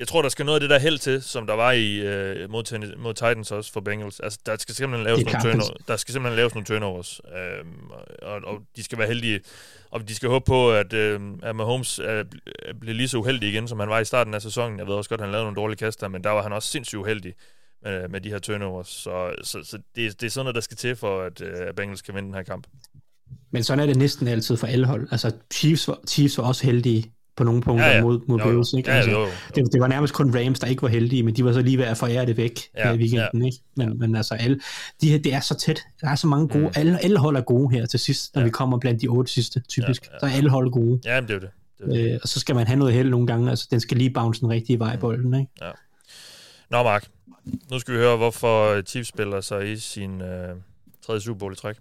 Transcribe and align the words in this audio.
jeg 0.00 0.08
tror, 0.08 0.22
der 0.22 0.28
skal 0.28 0.46
noget 0.46 0.56
af 0.56 0.60
det 0.60 0.70
der 0.70 0.78
held 0.78 0.98
til, 0.98 1.22
som 1.22 1.46
der 1.46 1.54
var 1.54 1.72
i 1.72 1.96
øh, 1.96 2.50
mod, 2.50 2.96
mod 2.96 3.14
Titans 3.14 3.50
også 3.50 3.72
for 3.72 3.80
Bengals. 3.80 4.20
Altså, 4.20 4.38
der 4.46 4.56
skal 4.56 4.74
simpelthen 4.74 5.04
laves 5.04 5.24
nogle 5.24 5.40
turnovers. 5.40 5.86
Der 5.88 5.96
skal 5.96 6.12
simpelthen 6.12 6.36
laves 6.36 6.54
nogle 6.54 6.66
turnovers. 6.66 7.20
Øhm, 7.38 7.90
og, 8.22 8.40
og, 8.44 8.62
de 8.76 8.82
skal 8.82 8.98
være 8.98 9.06
heldige. 9.06 9.40
Og 9.90 10.08
de 10.08 10.14
skal 10.14 10.28
håbe 10.28 10.44
på, 10.44 10.72
at, 10.72 10.92
øh, 10.92 11.20
at 11.42 11.56
Mahomes 11.56 11.98
er, 11.98 12.24
bliver 12.80 12.94
lige 12.94 13.08
så 13.08 13.18
uheldig 13.18 13.48
igen, 13.48 13.68
som 13.68 13.80
han 13.80 13.88
var 13.88 13.98
i 13.98 14.04
starten 14.04 14.34
af 14.34 14.42
sæsonen. 14.42 14.78
Jeg 14.78 14.86
ved 14.86 14.94
også 14.94 15.10
godt, 15.10 15.20
at 15.20 15.24
han 15.24 15.32
lavede 15.32 15.44
nogle 15.44 15.56
dårlige 15.56 15.78
kaster, 15.78 16.08
men 16.08 16.24
der 16.24 16.30
var 16.30 16.42
han 16.42 16.52
også 16.52 16.68
sindssygt 16.68 16.98
uheldig 16.98 17.34
med, 17.82 18.08
med 18.08 18.20
de 18.20 18.28
her 18.28 18.38
turnovers. 18.38 18.88
Så, 18.88 19.34
så, 19.42 19.64
så 19.64 19.78
det, 19.96 20.20
det 20.20 20.26
er 20.26 20.30
sådan 20.30 20.44
noget, 20.44 20.54
der 20.54 20.60
skal 20.60 20.76
til 20.76 20.96
for, 20.96 21.22
at, 21.22 21.40
øh, 21.40 21.68
at 21.68 21.76
Bengals 21.76 22.02
kan 22.02 22.14
vinde 22.14 22.26
den 22.26 22.34
her 22.34 22.42
kamp. 22.42 22.66
Men 23.50 23.62
sådan 23.64 23.80
er 23.82 23.86
det 23.86 23.96
næsten 23.96 24.28
altid 24.28 24.56
for 24.56 24.66
alle 24.66 24.86
hold. 24.86 25.08
Altså, 25.10 25.32
Chiefs 25.52 25.88
var, 25.88 25.98
Chiefs 26.08 26.38
var 26.38 26.44
også 26.44 26.66
heldige 26.66 27.12
på 27.36 27.44
nogle 27.44 27.62
punkter 27.62 27.84
Ja, 27.86 27.90
ja, 27.90 27.96
ja. 27.96 27.98
ja. 27.98 28.04
mod, 28.06 28.20
mod 28.28 28.38
Jo. 28.40 28.50
Bills. 28.50 28.72
Ikke? 28.72 28.90
Ja, 28.90 28.96
altså, 28.96 29.10
jo, 29.10 29.20
jo. 29.20 29.26
Det, 29.54 29.72
det, 29.72 29.80
var 29.80 29.86
nærmest 29.86 30.14
kun 30.14 30.38
Rams, 30.38 30.60
der 30.60 30.66
ikke 30.66 30.82
var 30.82 30.88
heldige, 30.88 31.22
men 31.22 31.36
de 31.36 31.44
var 31.44 31.52
så 31.52 31.60
lige 31.62 31.78
ved 31.78 31.84
at 31.84 31.96
forære 31.96 32.26
det 32.26 32.36
væk 32.36 32.60
Ja, 32.76 32.88
ja, 32.88 32.94
i 32.94 32.98
weekenden. 32.98 33.40
ja. 33.42 33.46
Ikke? 33.46 33.58
Men, 33.76 33.98
men 33.98 34.16
altså, 34.16 34.34
alle, 34.34 34.60
de 35.00 35.10
her, 35.10 35.18
det 35.18 35.34
er 35.34 35.40
så 35.40 35.54
tæt. 35.54 35.80
Der 36.00 36.08
er 36.08 36.14
så 36.14 36.26
mange 36.26 36.48
gode. 36.48 36.64
Mm. 36.64 36.72
Alle, 36.76 37.04
alle 37.04 37.18
hold 37.18 37.36
er 37.36 37.40
gode 37.40 37.74
her 37.76 37.86
til 37.86 38.00
sidst, 38.00 38.34
når 38.34 38.40
Ja. 38.40 38.44
ja. 38.44 38.46
vi 38.46 38.50
kommer 38.50 38.78
blandt 38.78 39.02
de 39.02 39.06
otte 39.08 39.32
sidste, 39.32 39.60
typisk. 39.68 40.02
Ja, 40.06 40.08
Ja, 40.12 40.16
ja. 40.16 40.26
ja. 40.26 40.30
Så 40.30 40.34
er 40.34 40.38
alle 40.38 40.50
hold 40.50 40.70
gode. 40.70 41.00
Ja, 41.04 41.20
det 41.20 41.30
er 41.30 41.38
det. 41.38 41.48
det, 41.78 41.86
er 41.86 41.92
det. 41.92 42.12
Øh, 42.12 42.18
og 42.22 42.28
så 42.28 42.40
skal 42.40 42.54
man 42.54 42.66
have 42.66 42.78
noget 42.78 42.94
held 42.94 43.10
nogle 43.10 43.26
gange. 43.26 43.50
Altså, 43.50 43.68
den 43.70 43.80
skal 43.80 43.96
lige 43.96 44.10
bounce 44.10 44.40
den 44.40 44.48
rigtige 44.50 44.78
vej, 44.78 44.96
bolden. 44.96 45.34
Ikke? 45.34 45.52
Nå, 46.70 46.82
Mark. 46.82 47.06
Nu 47.70 47.78
skal 47.78 47.94
vi 47.94 47.98
høre, 47.98 48.16
hvorfor 48.16 48.82
Chiefs 48.82 49.08
spiller 49.08 49.40
sig 49.40 49.72
i 49.72 49.76
sin 49.76 50.20
øh, 50.20 50.48
tredje 51.06 51.20
Super 51.20 51.38
Bowl 51.38 51.52
i 51.52 51.56
træk. 51.56 51.76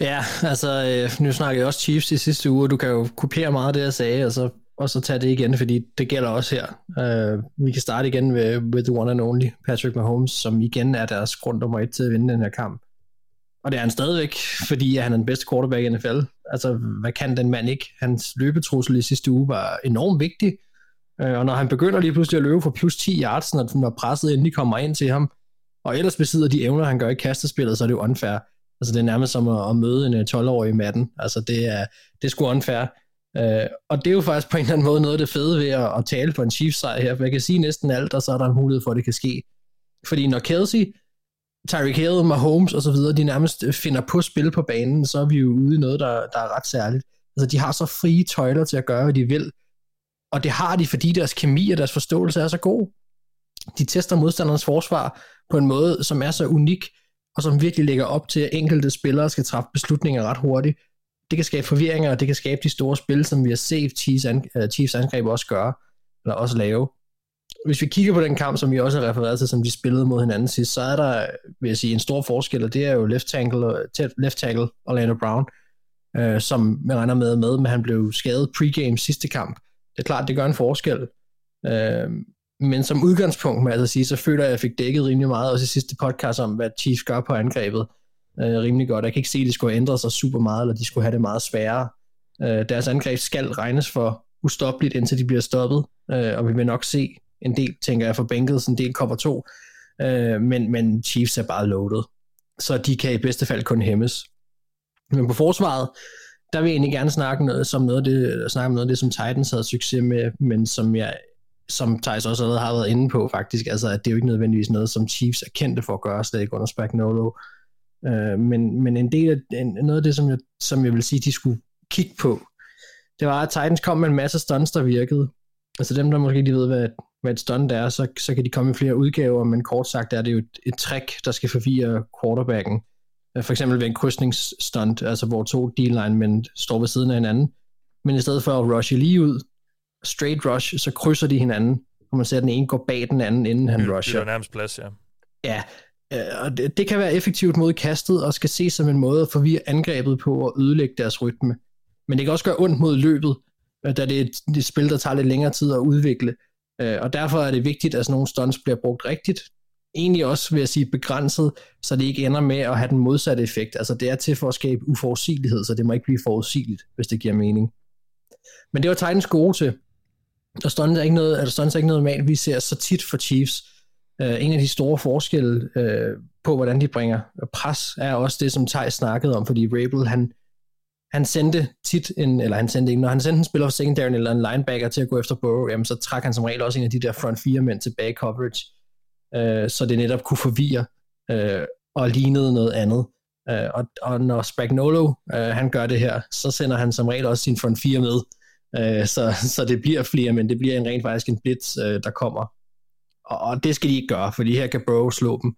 Ja, 0.00 0.24
altså, 0.42 0.84
øh, 0.84 1.24
nu 1.24 1.32
snakkede 1.32 1.58
jeg 1.58 1.66
også 1.66 1.80
Chiefs 1.80 2.12
i 2.12 2.16
sidste 2.16 2.50
uge, 2.50 2.62
og 2.62 2.70
du 2.70 2.76
kan 2.76 2.88
jo 2.88 3.08
kopiere 3.16 3.52
meget 3.52 3.66
af 3.66 3.72
det, 3.72 3.80
jeg 3.80 3.94
sagde, 3.94 4.26
og 4.26 4.32
så, 4.32 4.48
og 4.76 4.90
så 4.90 5.00
tage 5.00 5.18
det 5.18 5.28
igen, 5.28 5.58
fordi 5.58 5.86
det 5.98 6.08
gælder 6.08 6.28
også 6.28 6.54
her. 6.54 6.66
Uh, 6.88 7.66
vi 7.66 7.72
kan 7.72 7.82
starte 7.82 8.08
igen 8.08 8.30
med, 8.30 8.60
med 8.60 8.84
the 8.84 8.92
one 8.92 9.10
and 9.10 9.20
only 9.20 9.46
Patrick 9.66 9.96
Mahomes, 9.96 10.30
som 10.30 10.60
igen 10.60 10.94
er 10.94 11.06
deres 11.06 11.36
grund 11.36 11.58
nummer 11.58 11.80
et 11.80 11.90
til 11.90 12.02
at 12.02 12.10
vinde 12.10 12.32
den 12.32 12.42
her 12.42 12.48
kamp. 12.48 12.82
Og 13.64 13.72
det 13.72 13.76
er 13.76 13.80
han 13.80 13.90
stadigvæk, 13.90 14.34
fordi 14.68 14.96
han 14.96 15.12
er 15.12 15.16
den 15.16 15.26
bedste 15.26 15.46
quarterback 15.50 15.84
i 15.84 15.88
NFL. 15.88 16.20
Altså, 16.50 16.72
hvad 16.74 17.12
kan 17.12 17.36
den 17.36 17.50
mand 17.50 17.68
ikke? 17.68 17.86
Hans 18.00 18.32
løbetrussel 18.36 18.96
i 18.96 19.02
sidste 19.02 19.30
uge 19.30 19.48
var 19.48 19.78
enormt 19.84 20.20
vigtig, 20.20 20.56
uh, 21.22 21.38
og 21.38 21.46
når 21.46 21.54
han 21.54 21.68
begynder 21.68 22.00
lige 22.00 22.12
pludselig 22.12 22.36
at 22.36 22.42
løbe 22.42 22.60
for 22.60 22.70
plus 22.70 22.96
10 22.96 23.22
yards, 23.22 23.54
når, 23.54 23.78
når 23.78 23.90
presset 23.90 24.32
endelig 24.32 24.54
kommer 24.54 24.78
ind 24.78 24.94
til 24.94 25.08
ham, 25.08 25.30
og 25.84 25.98
ellers 25.98 26.16
besidder 26.16 26.48
de 26.48 26.64
evner, 26.64 26.84
han 26.84 26.98
gør 26.98 27.08
i 27.08 27.14
kastespillet, 27.14 27.78
så 27.78 27.84
er 27.84 27.86
det 27.88 27.92
jo 27.92 28.00
unfair. 28.00 28.38
Altså, 28.80 28.92
det 28.92 28.98
er 28.98 29.04
nærmest 29.04 29.32
som 29.32 29.48
at, 29.48 29.70
at 29.70 29.76
møde 29.76 30.06
en 30.06 30.14
øh, 30.14 30.26
12-årig 30.30 30.70
i 30.70 30.72
matten. 30.72 31.10
Altså, 31.18 31.40
det 31.40 31.66
er, 31.66 31.84
det 32.22 32.24
er 32.24 32.28
sgu 32.28 32.46
unfair. 32.46 32.86
Uh, 33.38 33.66
og 33.90 34.04
det 34.04 34.06
er 34.06 34.14
jo 34.14 34.20
faktisk 34.20 34.50
på 34.50 34.56
en 34.56 34.60
eller 34.60 34.72
anden 34.72 34.84
måde 34.84 35.00
noget 35.00 35.14
af 35.14 35.18
det 35.18 35.28
fede 35.28 35.58
ved 35.58 35.68
at, 35.68 35.98
at 35.98 36.04
tale 36.06 36.32
for 36.32 36.42
en 36.42 36.50
Chiefs-sejr 36.50 37.00
her, 37.00 37.16
for 37.16 37.24
jeg 37.24 37.32
kan 37.32 37.40
sige 37.40 37.58
næsten 37.58 37.90
alt, 37.90 38.14
og 38.14 38.22
så 38.22 38.32
er 38.32 38.38
der 38.38 38.44
en 38.46 38.54
mulighed 38.54 38.82
for, 38.84 38.90
at 38.90 38.96
det 38.96 39.04
kan 39.04 39.12
ske. 39.12 39.42
Fordi 40.06 40.26
når 40.26 40.38
Kelsey, 40.38 40.94
Tyreek 41.68 41.96
Hill, 41.96 42.24
Mahomes 42.24 42.74
og 42.74 42.82
så 42.82 42.92
videre, 42.92 43.12
de 43.12 43.24
nærmest 43.24 43.64
øh, 43.64 43.72
finder 43.72 44.00
på 44.00 44.22
spil 44.22 44.50
på 44.50 44.62
banen, 44.62 45.06
så 45.06 45.18
er 45.18 45.26
vi 45.26 45.38
jo 45.38 45.52
ude 45.52 45.74
i 45.74 45.78
noget, 45.78 46.00
der, 46.00 46.12
der 46.12 46.38
er 46.38 46.56
ret 46.56 46.66
særligt. 46.66 47.04
Altså, 47.36 47.46
de 47.46 47.58
har 47.58 47.72
så 47.72 47.86
frie 47.86 48.24
tøjler 48.24 48.64
til 48.64 48.76
at 48.76 48.86
gøre, 48.86 49.04
hvad 49.04 49.14
de 49.14 49.24
vil. 49.24 49.52
Og 50.32 50.42
det 50.42 50.50
har 50.50 50.76
de, 50.76 50.86
fordi 50.86 51.12
deres 51.12 51.34
kemi 51.34 51.70
og 51.70 51.78
deres 51.78 51.92
forståelse 51.92 52.40
er 52.40 52.48
så 52.48 52.58
god. 52.58 52.86
De 53.78 53.84
tester 53.84 54.16
modstandernes 54.16 54.64
forsvar 54.64 55.22
på 55.50 55.58
en 55.58 55.66
måde, 55.66 56.04
som 56.04 56.22
er 56.22 56.30
så 56.30 56.46
unik, 56.46 56.84
og 57.36 57.42
som 57.42 57.62
virkelig 57.62 57.86
lægger 57.86 58.04
op 58.04 58.28
til, 58.28 58.40
at 58.40 58.50
enkelte 58.52 58.90
spillere 58.90 59.30
skal 59.30 59.44
træffe 59.44 59.68
beslutninger 59.72 60.22
ret 60.22 60.38
hurtigt. 60.38 60.78
Det 61.30 61.36
kan 61.36 61.44
skabe 61.44 61.66
forvirringer, 61.66 62.10
og 62.10 62.20
det 62.20 62.26
kan 62.26 62.34
skabe 62.34 62.60
de 62.62 62.68
store 62.68 62.96
spil, 62.96 63.24
som 63.24 63.44
vi 63.44 63.48
har 63.48 63.56
set 63.56 63.98
Chiefs, 63.98 64.24
an, 64.24 64.44
uh, 64.54 64.68
Chiefs 64.68 64.94
angreb 64.94 65.26
også 65.26 65.46
gøre, 65.46 65.72
eller 66.24 66.34
også 66.34 66.58
lave. 66.58 66.88
Hvis 67.66 67.82
vi 67.82 67.86
kigger 67.86 68.12
på 68.12 68.20
den 68.20 68.34
kamp, 68.34 68.58
som 68.58 68.70
vi 68.70 68.80
også 68.80 69.00
har 69.00 69.08
refereret 69.08 69.38
til, 69.38 69.48
som 69.48 69.62
de 69.62 69.70
spillede 69.70 70.06
mod 70.06 70.20
hinanden 70.20 70.48
sidst, 70.48 70.72
så 70.72 70.80
er 70.80 70.96
der, 70.96 71.26
vil 71.60 71.68
jeg 71.68 71.76
sige, 71.76 71.92
en 71.92 71.98
stor 71.98 72.22
forskel, 72.22 72.64
og 72.64 72.74
det 72.74 72.86
er 72.86 72.92
jo 72.92 73.06
left 73.06 73.26
tackle, 73.26 73.86
left 74.18 74.38
tackle 74.38 74.68
Orlando 74.86 75.14
Brown, 75.14 75.44
uh, 76.18 76.40
som 76.40 76.80
man 76.84 76.96
regner 76.96 77.14
med 77.14 77.36
med, 77.36 77.56
men 77.56 77.66
han 77.66 77.82
blev 77.82 78.12
skadet 78.12 78.50
pregame 78.58 78.98
sidste 78.98 79.28
kamp. 79.28 79.60
Det 79.96 80.02
er 80.02 80.06
klart, 80.06 80.28
det 80.28 80.36
gør 80.36 80.46
en 80.46 80.54
forskel. 80.54 81.08
Uh, 81.68 82.12
men 82.60 82.84
som 82.84 83.02
udgangspunkt, 83.02 83.62
må 83.62 83.68
jeg 83.68 83.78
altså 83.78 83.92
sige, 83.92 84.04
så 84.04 84.16
føler 84.16 84.44
jeg, 84.44 84.48
at 84.48 84.52
jeg 84.52 84.60
fik 84.60 84.78
dækket 84.78 85.04
rimelig 85.04 85.28
meget, 85.28 85.52
også 85.52 85.62
i 85.62 85.66
sidste 85.66 85.96
podcast 86.00 86.40
om, 86.40 86.54
hvad 86.54 86.70
Chiefs 86.78 87.02
gør 87.02 87.20
på 87.20 87.32
angrebet. 87.32 87.86
Øh, 88.40 88.58
rimelig 88.58 88.88
godt. 88.88 89.04
Jeg 89.04 89.12
kan 89.12 89.20
ikke 89.20 89.28
se, 89.28 89.38
at 89.38 89.46
de 89.46 89.52
skulle 89.52 89.72
have 89.72 89.76
ændret 89.76 90.00
sig 90.00 90.12
super 90.12 90.38
meget, 90.38 90.62
eller 90.62 90.74
de 90.74 90.84
skulle 90.84 91.04
have 91.04 91.12
det 91.12 91.20
meget 91.20 91.42
sværere. 91.42 91.88
Øh, 92.42 92.68
deres 92.68 92.88
angreb 92.88 93.18
skal 93.18 93.48
regnes 93.48 93.90
for 93.90 94.24
ustoppeligt, 94.42 94.94
indtil 94.94 95.18
de 95.18 95.24
bliver 95.24 95.40
stoppet, 95.40 95.84
øh, 96.10 96.38
og 96.38 96.48
vi 96.48 96.52
vil 96.52 96.66
nok 96.66 96.84
se 96.84 97.16
en 97.40 97.56
del, 97.56 97.76
tænker 97.82 98.06
jeg, 98.06 98.16
for 98.16 98.24
Bengals, 98.24 98.66
en 98.66 98.78
del 98.78 98.92
cover 98.92 99.16
2, 99.16 99.44
øh, 100.00 100.40
men, 100.40 100.72
men 100.72 101.02
Chiefs 101.02 101.38
er 101.38 101.42
bare 101.42 101.66
loaded, 101.66 102.02
så 102.58 102.78
de 102.78 102.96
kan 102.96 103.12
i 103.12 103.18
bedste 103.18 103.46
fald 103.46 103.62
kun 103.62 103.82
hæmmes. 103.82 104.24
Men 105.12 105.28
på 105.28 105.34
forsvaret, 105.34 105.88
der 106.52 106.60
vil 106.60 106.68
jeg 106.68 106.74
egentlig 106.74 106.92
gerne 106.92 107.10
snakke 107.10 107.46
noget, 107.46 107.66
som 107.66 107.82
noget 107.82 107.98
af 107.98 108.04
det, 108.04 108.52
snakke 108.52 108.66
om 108.66 108.72
noget 108.72 108.86
af 108.86 108.88
det, 108.88 108.98
som 108.98 109.10
Titans 109.10 109.50
havde 109.50 109.64
succes 109.64 110.02
med, 110.02 110.30
men 110.40 110.66
som 110.66 110.96
jeg 110.96 111.16
som 111.70 111.98
Thijs 111.98 112.26
også 112.26 112.42
allerede 112.42 112.60
har 112.60 112.72
været 112.72 112.88
inde 112.88 113.08
på 113.08 113.28
faktisk, 113.28 113.66
altså 113.66 113.88
at 113.88 114.04
det 114.04 114.10
er 114.10 114.12
jo 114.12 114.16
ikke 114.16 114.26
nødvendigvis 114.26 114.70
noget, 114.70 114.90
som 114.90 115.08
Chiefs 115.08 115.42
er 115.42 115.50
kendte 115.54 115.82
for 115.82 115.94
at 115.94 116.00
gøre, 116.00 116.24
slet 116.24 116.40
ikke 116.40 116.54
under 116.54 116.66
Spagnolo. 116.66 117.30
Øh, 118.06 118.38
men, 118.38 118.82
men 118.82 118.96
en 118.96 119.12
del 119.12 119.30
af 119.30 119.60
en, 119.60 119.78
noget 119.82 119.96
af 119.96 120.02
det, 120.02 120.16
som 120.16 120.28
jeg, 120.28 120.38
som 120.60 120.84
jeg 120.84 120.92
vil 120.92 121.02
sige, 121.02 121.20
de 121.20 121.32
skulle 121.32 121.60
kigge 121.90 122.14
på, 122.20 122.40
det 123.20 123.28
var, 123.28 123.42
at 123.42 123.48
Titans 123.48 123.80
kom 123.80 123.98
med 123.98 124.08
en 124.08 124.14
masse 124.14 124.38
stunts, 124.38 124.70
der 124.70 124.82
virkede. 124.82 125.28
Altså 125.78 125.94
dem, 125.94 126.10
der 126.10 126.18
måske 126.18 126.42
lige 126.42 126.54
ved, 126.54 126.66
hvad, 126.66 126.88
hvad 127.22 127.32
et 127.32 127.40
stunt 127.40 127.72
er, 127.72 127.88
så, 127.88 128.06
så 128.18 128.34
kan 128.34 128.44
de 128.44 128.50
komme 128.50 128.70
i 128.70 128.74
flere 128.74 128.96
udgaver, 128.96 129.44
men 129.44 129.64
kort 129.64 129.88
sagt 129.88 130.12
er 130.12 130.22
det 130.22 130.32
jo 130.32 130.38
et, 130.38 130.58
et 130.66 130.74
trick, 130.78 131.24
der 131.24 131.30
skal 131.30 131.48
forvirre 131.48 132.04
quarterbacken. 132.22 132.80
Øh, 133.36 133.42
for 133.44 133.52
eksempel 133.52 133.80
ved 133.80 133.86
en 133.86 133.94
krydsningsstunt, 133.94 135.02
altså 135.02 135.26
hvor 135.26 135.42
to 135.42 135.68
d 135.68 135.80
men 136.10 136.44
står 136.56 136.78
ved 136.78 136.88
siden 136.88 137.10
af 137.10 137.16
hinanden, 137.16 137.52
men 138.04 138.16
i 138.16 138.20
stedet 138.20 138.42
for 138.42 138.52
at 138.52 138.76
rushe 138.76 138.96
lige 138.96 139.22
ud, 139.22 139.40
straight 140.04 140.46
rush, 140.46 140.78
så 140.78 140.90
krydser 140.90 141.26
de 141.26 141.38
hinanden, 141.38 141.80
og 142.12 142.16
man 142.16 142.24
ser, 142.26 142.36
at 142.36 142.42
den 142.42 142.50
ene 142.50 142.66
går 142.66 142.84
bag 142.88 143.06
den 143.10 143.20
anden, 143.20 143.46
inden 143.46 143.68
han 143.68 143.80
Det 143.80 143.90
rusher. 143.96 144.20
er 144.20 144.24
nærmest 144.24 144.52
plads, 144.52 144.78
ja. 144.78 144.88
Ja, 145.44 145.62
øh, 146.12 146.44
og 146.44 146.56
det, 146.56 146.76
det 146.76 146.86
kan 146.88 146.98
være 146.98 147.14
effektivt 147.14 147.56
mod 147.56 147.72
kastet, 147.72 148.24
og 148.24 148.34
skal 148.34 148.50
ses 148.50 148.72
som 148.72 148.88
en 148.88 148.98
måde 148.98 149.22
at 149.22 149.28
forvirre 149.32 149.60
angrebet 149.66 150.18
på 150.18 150.34
og 150.40 150.54
ødelægge 150.60 150.94
deres 150.98 151.22
rytme. 151.22 151.56
Men 152.08 152.18
det 152.18 152.26
kan 152.26 152.32
også 152.32 152.44
gøre 152.44 152.56
ondt 152.58 152.80
mod 152.80 152.96
løbet, 152.96 153.36
øh, 153.86 153.96
da 153.96 154.06
det 154.06 154.16
er 154.16 154.20
et, 154.20 154.30
det 154.48 154.56
et 154.56 154.64
spil, 154.64 154.88
der 154.88 154.96
tager 154.96 155.14
lidt 155.14 155.26
længere 155.28 155.52
tid 155.52 155.72
at 155.72 155.78
udvikle. 155.78 156.34
Øh, 156.80 156.98
Og 157.00 157.12
derfor 157.12 157.38
er 157.38 157.50
det 157.50 157.64
vigtigt, 157.64 157.94
at 157.94 158.04
sådan 158.06 158.12
nogle 158.12 158.28
stunts 158.28 158.58
bliver 158.64 158.76
brugt 158.82 159.04
rigtigt. 159.04 159.40
Egentlig 159.94 160.26
også, 160.26 160.50
vil 160.54 160.58
jeg 160.58 160.68
sige, 160.68 160.86
begrænset, 160.86 161.52
så 161.82 161.96
det 161.96 162.04
ikke 162.04 162.26
ender 162.26 162.40
med 162.40 162.58
at 162.58 162.78
have 162.78 162.88
den 162.90 162.98
modsatte 162.98 163.42
effekt. 163.42 163.76
Altså 163.76 163.94
det 163.94 164.10
er 164.10 164.14
til 164.16 164.36
for 164.36 164.48
at 164.48 164.54
skabe 164.54 164.88
uforudsigelighed, 164.88 165.64
så 165.64 165.74
det 165.74 165.86
må 165.86 165.92
ikke 165.92 166.04
blive 166.04 166.18
forudsigeligt, 166.26 166.82
hvis 166.94 167.06
det 167.06 167.20
giver 167.20 167.34
mening. 167.34 167.70
Men 168.72 168.82
det 168.82 168.88
var 168.88 168.94
Titans 168.94 169.26
gode 169.26 169.56
til. 169.56 169.76
Og 170.64 170.70
stunts 170.70 170.98
er 170.98 171.02
ikke 171.02 171.14
noget, 171.14 171.40
er 171.40 171.44
stunts 171.44 171.74
er 171.74 171.78
ikke 171.78 171.86
noget 171.86 172.02
normalt, 172.02 172.28
vi 172.28 172.34
ser 172.34 172.58
så 172.58 172.76
tit 172.76 173.04
for 173.04 173.16
Chiefs. 173.16 173.62
Uh, 174.22 174.44
en 174.44 174.52
af 174.52 174.58
de 174.58 174.68
store 174.68 174.98
forskelle 174.98 175.70
uh, 175.76 176.22
på, 176.44 176.56
hvordan 176.56 176.80
de 176.80 176.88
bringer 176.88 177.20
pres, 177.52 177.94
er 177.98 178.14
også 178.14 178.38
det, 178.40 178.52
som 178.52 178.66
Thijs 178.66 178.94
snakkede 178.94 179.36
om, 179.36 179.46
fordi 179.46 179.66
Rabel, 179.66 180.08
han, 180.08 180.32
han 181.12 181.24
sendte 181.24 181.68
tit 181.84 182.12
en, 182.16 182.40
eller 182.40 182.56
han 182.56 182.68
sendte 182.68 182.90
ikke, 182.90 183.02
når 183.02 183.08
han 183.08 183.20
sendte 183.20 183.38
en 183.38 183.44
spiller 183.44 183.66
for 183.66 183.72
secondary 183.72 184.10
eller 184.10 184.30
en 184.30 184.42
linebacker 184.42 184.88
til 184.88 185.00
at 185.00 185.08
gå 185.08 185.20
efter 185.20 185.34
Burrow, 185.34 185.68
jamen, 185.70 185.84
så 185.84 185.94
trak 185.94 186.22
han 186.22 186.34
som 186.34 186.44
regel 186.44 186.62
også 186.62 186.78
en 186.78 186.84
af 186.84 186.90
de 186.90 187.00
der 187.00 187.12
front 187.12 187.38
fire 187.38 187.60
mænd 187.60 187.80
tilbage 187.80 188.14
coverage, 188.14 188.66
uh, 189.36 189.70
så 189.70 189.86
det 189.88 189.98
netop 189.98 190.24
kunne 190.24 190.36
forvirre 190.36 190.84
uh, 191.32 191.66
og 191.94 192.10
lignede 192.10 192.54
noget 192.54 192.72
andet. 192.72 193.06
Uh, 193.50 193.68
og, 193.74 193.84
og 194.02 194.20
når 194.20 194.42
Spagnolo, 194.42 195.04
uh, 195.34 195.40
han 195.40 195.70
gør 195.70 195.86
det 195.86 196.00
her, 196.00 196.20
så 196.30 196.50
sender 196.50 196.76
han 196.76 196.92
som 196.92 197.08
regel 197.08 197.26
også 197.26 197.44
sin 197.44 197.56
front 197.56 197.80
fire 197.80 198.00
med, 198.00 198.20
Øh, 198.78 199.06
så, 199.06 199.34
så 199.56 199.64
det 199.64 199.80
bliver 199.80 200.02
flere, 200.02 200.32
men 200.32 200.48
det 200.48 200.58
bliver 200.58 200.76
en 200.76 200.86
rent 200.86 201.02
faktisk 201.02 201.28
en 201.28 201.38
blitz, 201.38 201.76
øh, 201.78 202.00
der 202.04 202.10
kommer. 202.10 202.52
Og, 203.24 203.38
og 203.38 203.64
det 203.64 203.74
skal 203.74 203.90
de 203.90 203.94
ikke 203.94 204.08
gøre, 204.08 204.32
for 204.32 204.42
her 204.42 204.66
kan 204.66 204.82
Burrow 204.86 205.10
slå 205.10 205.40
dem. 205.42 205.56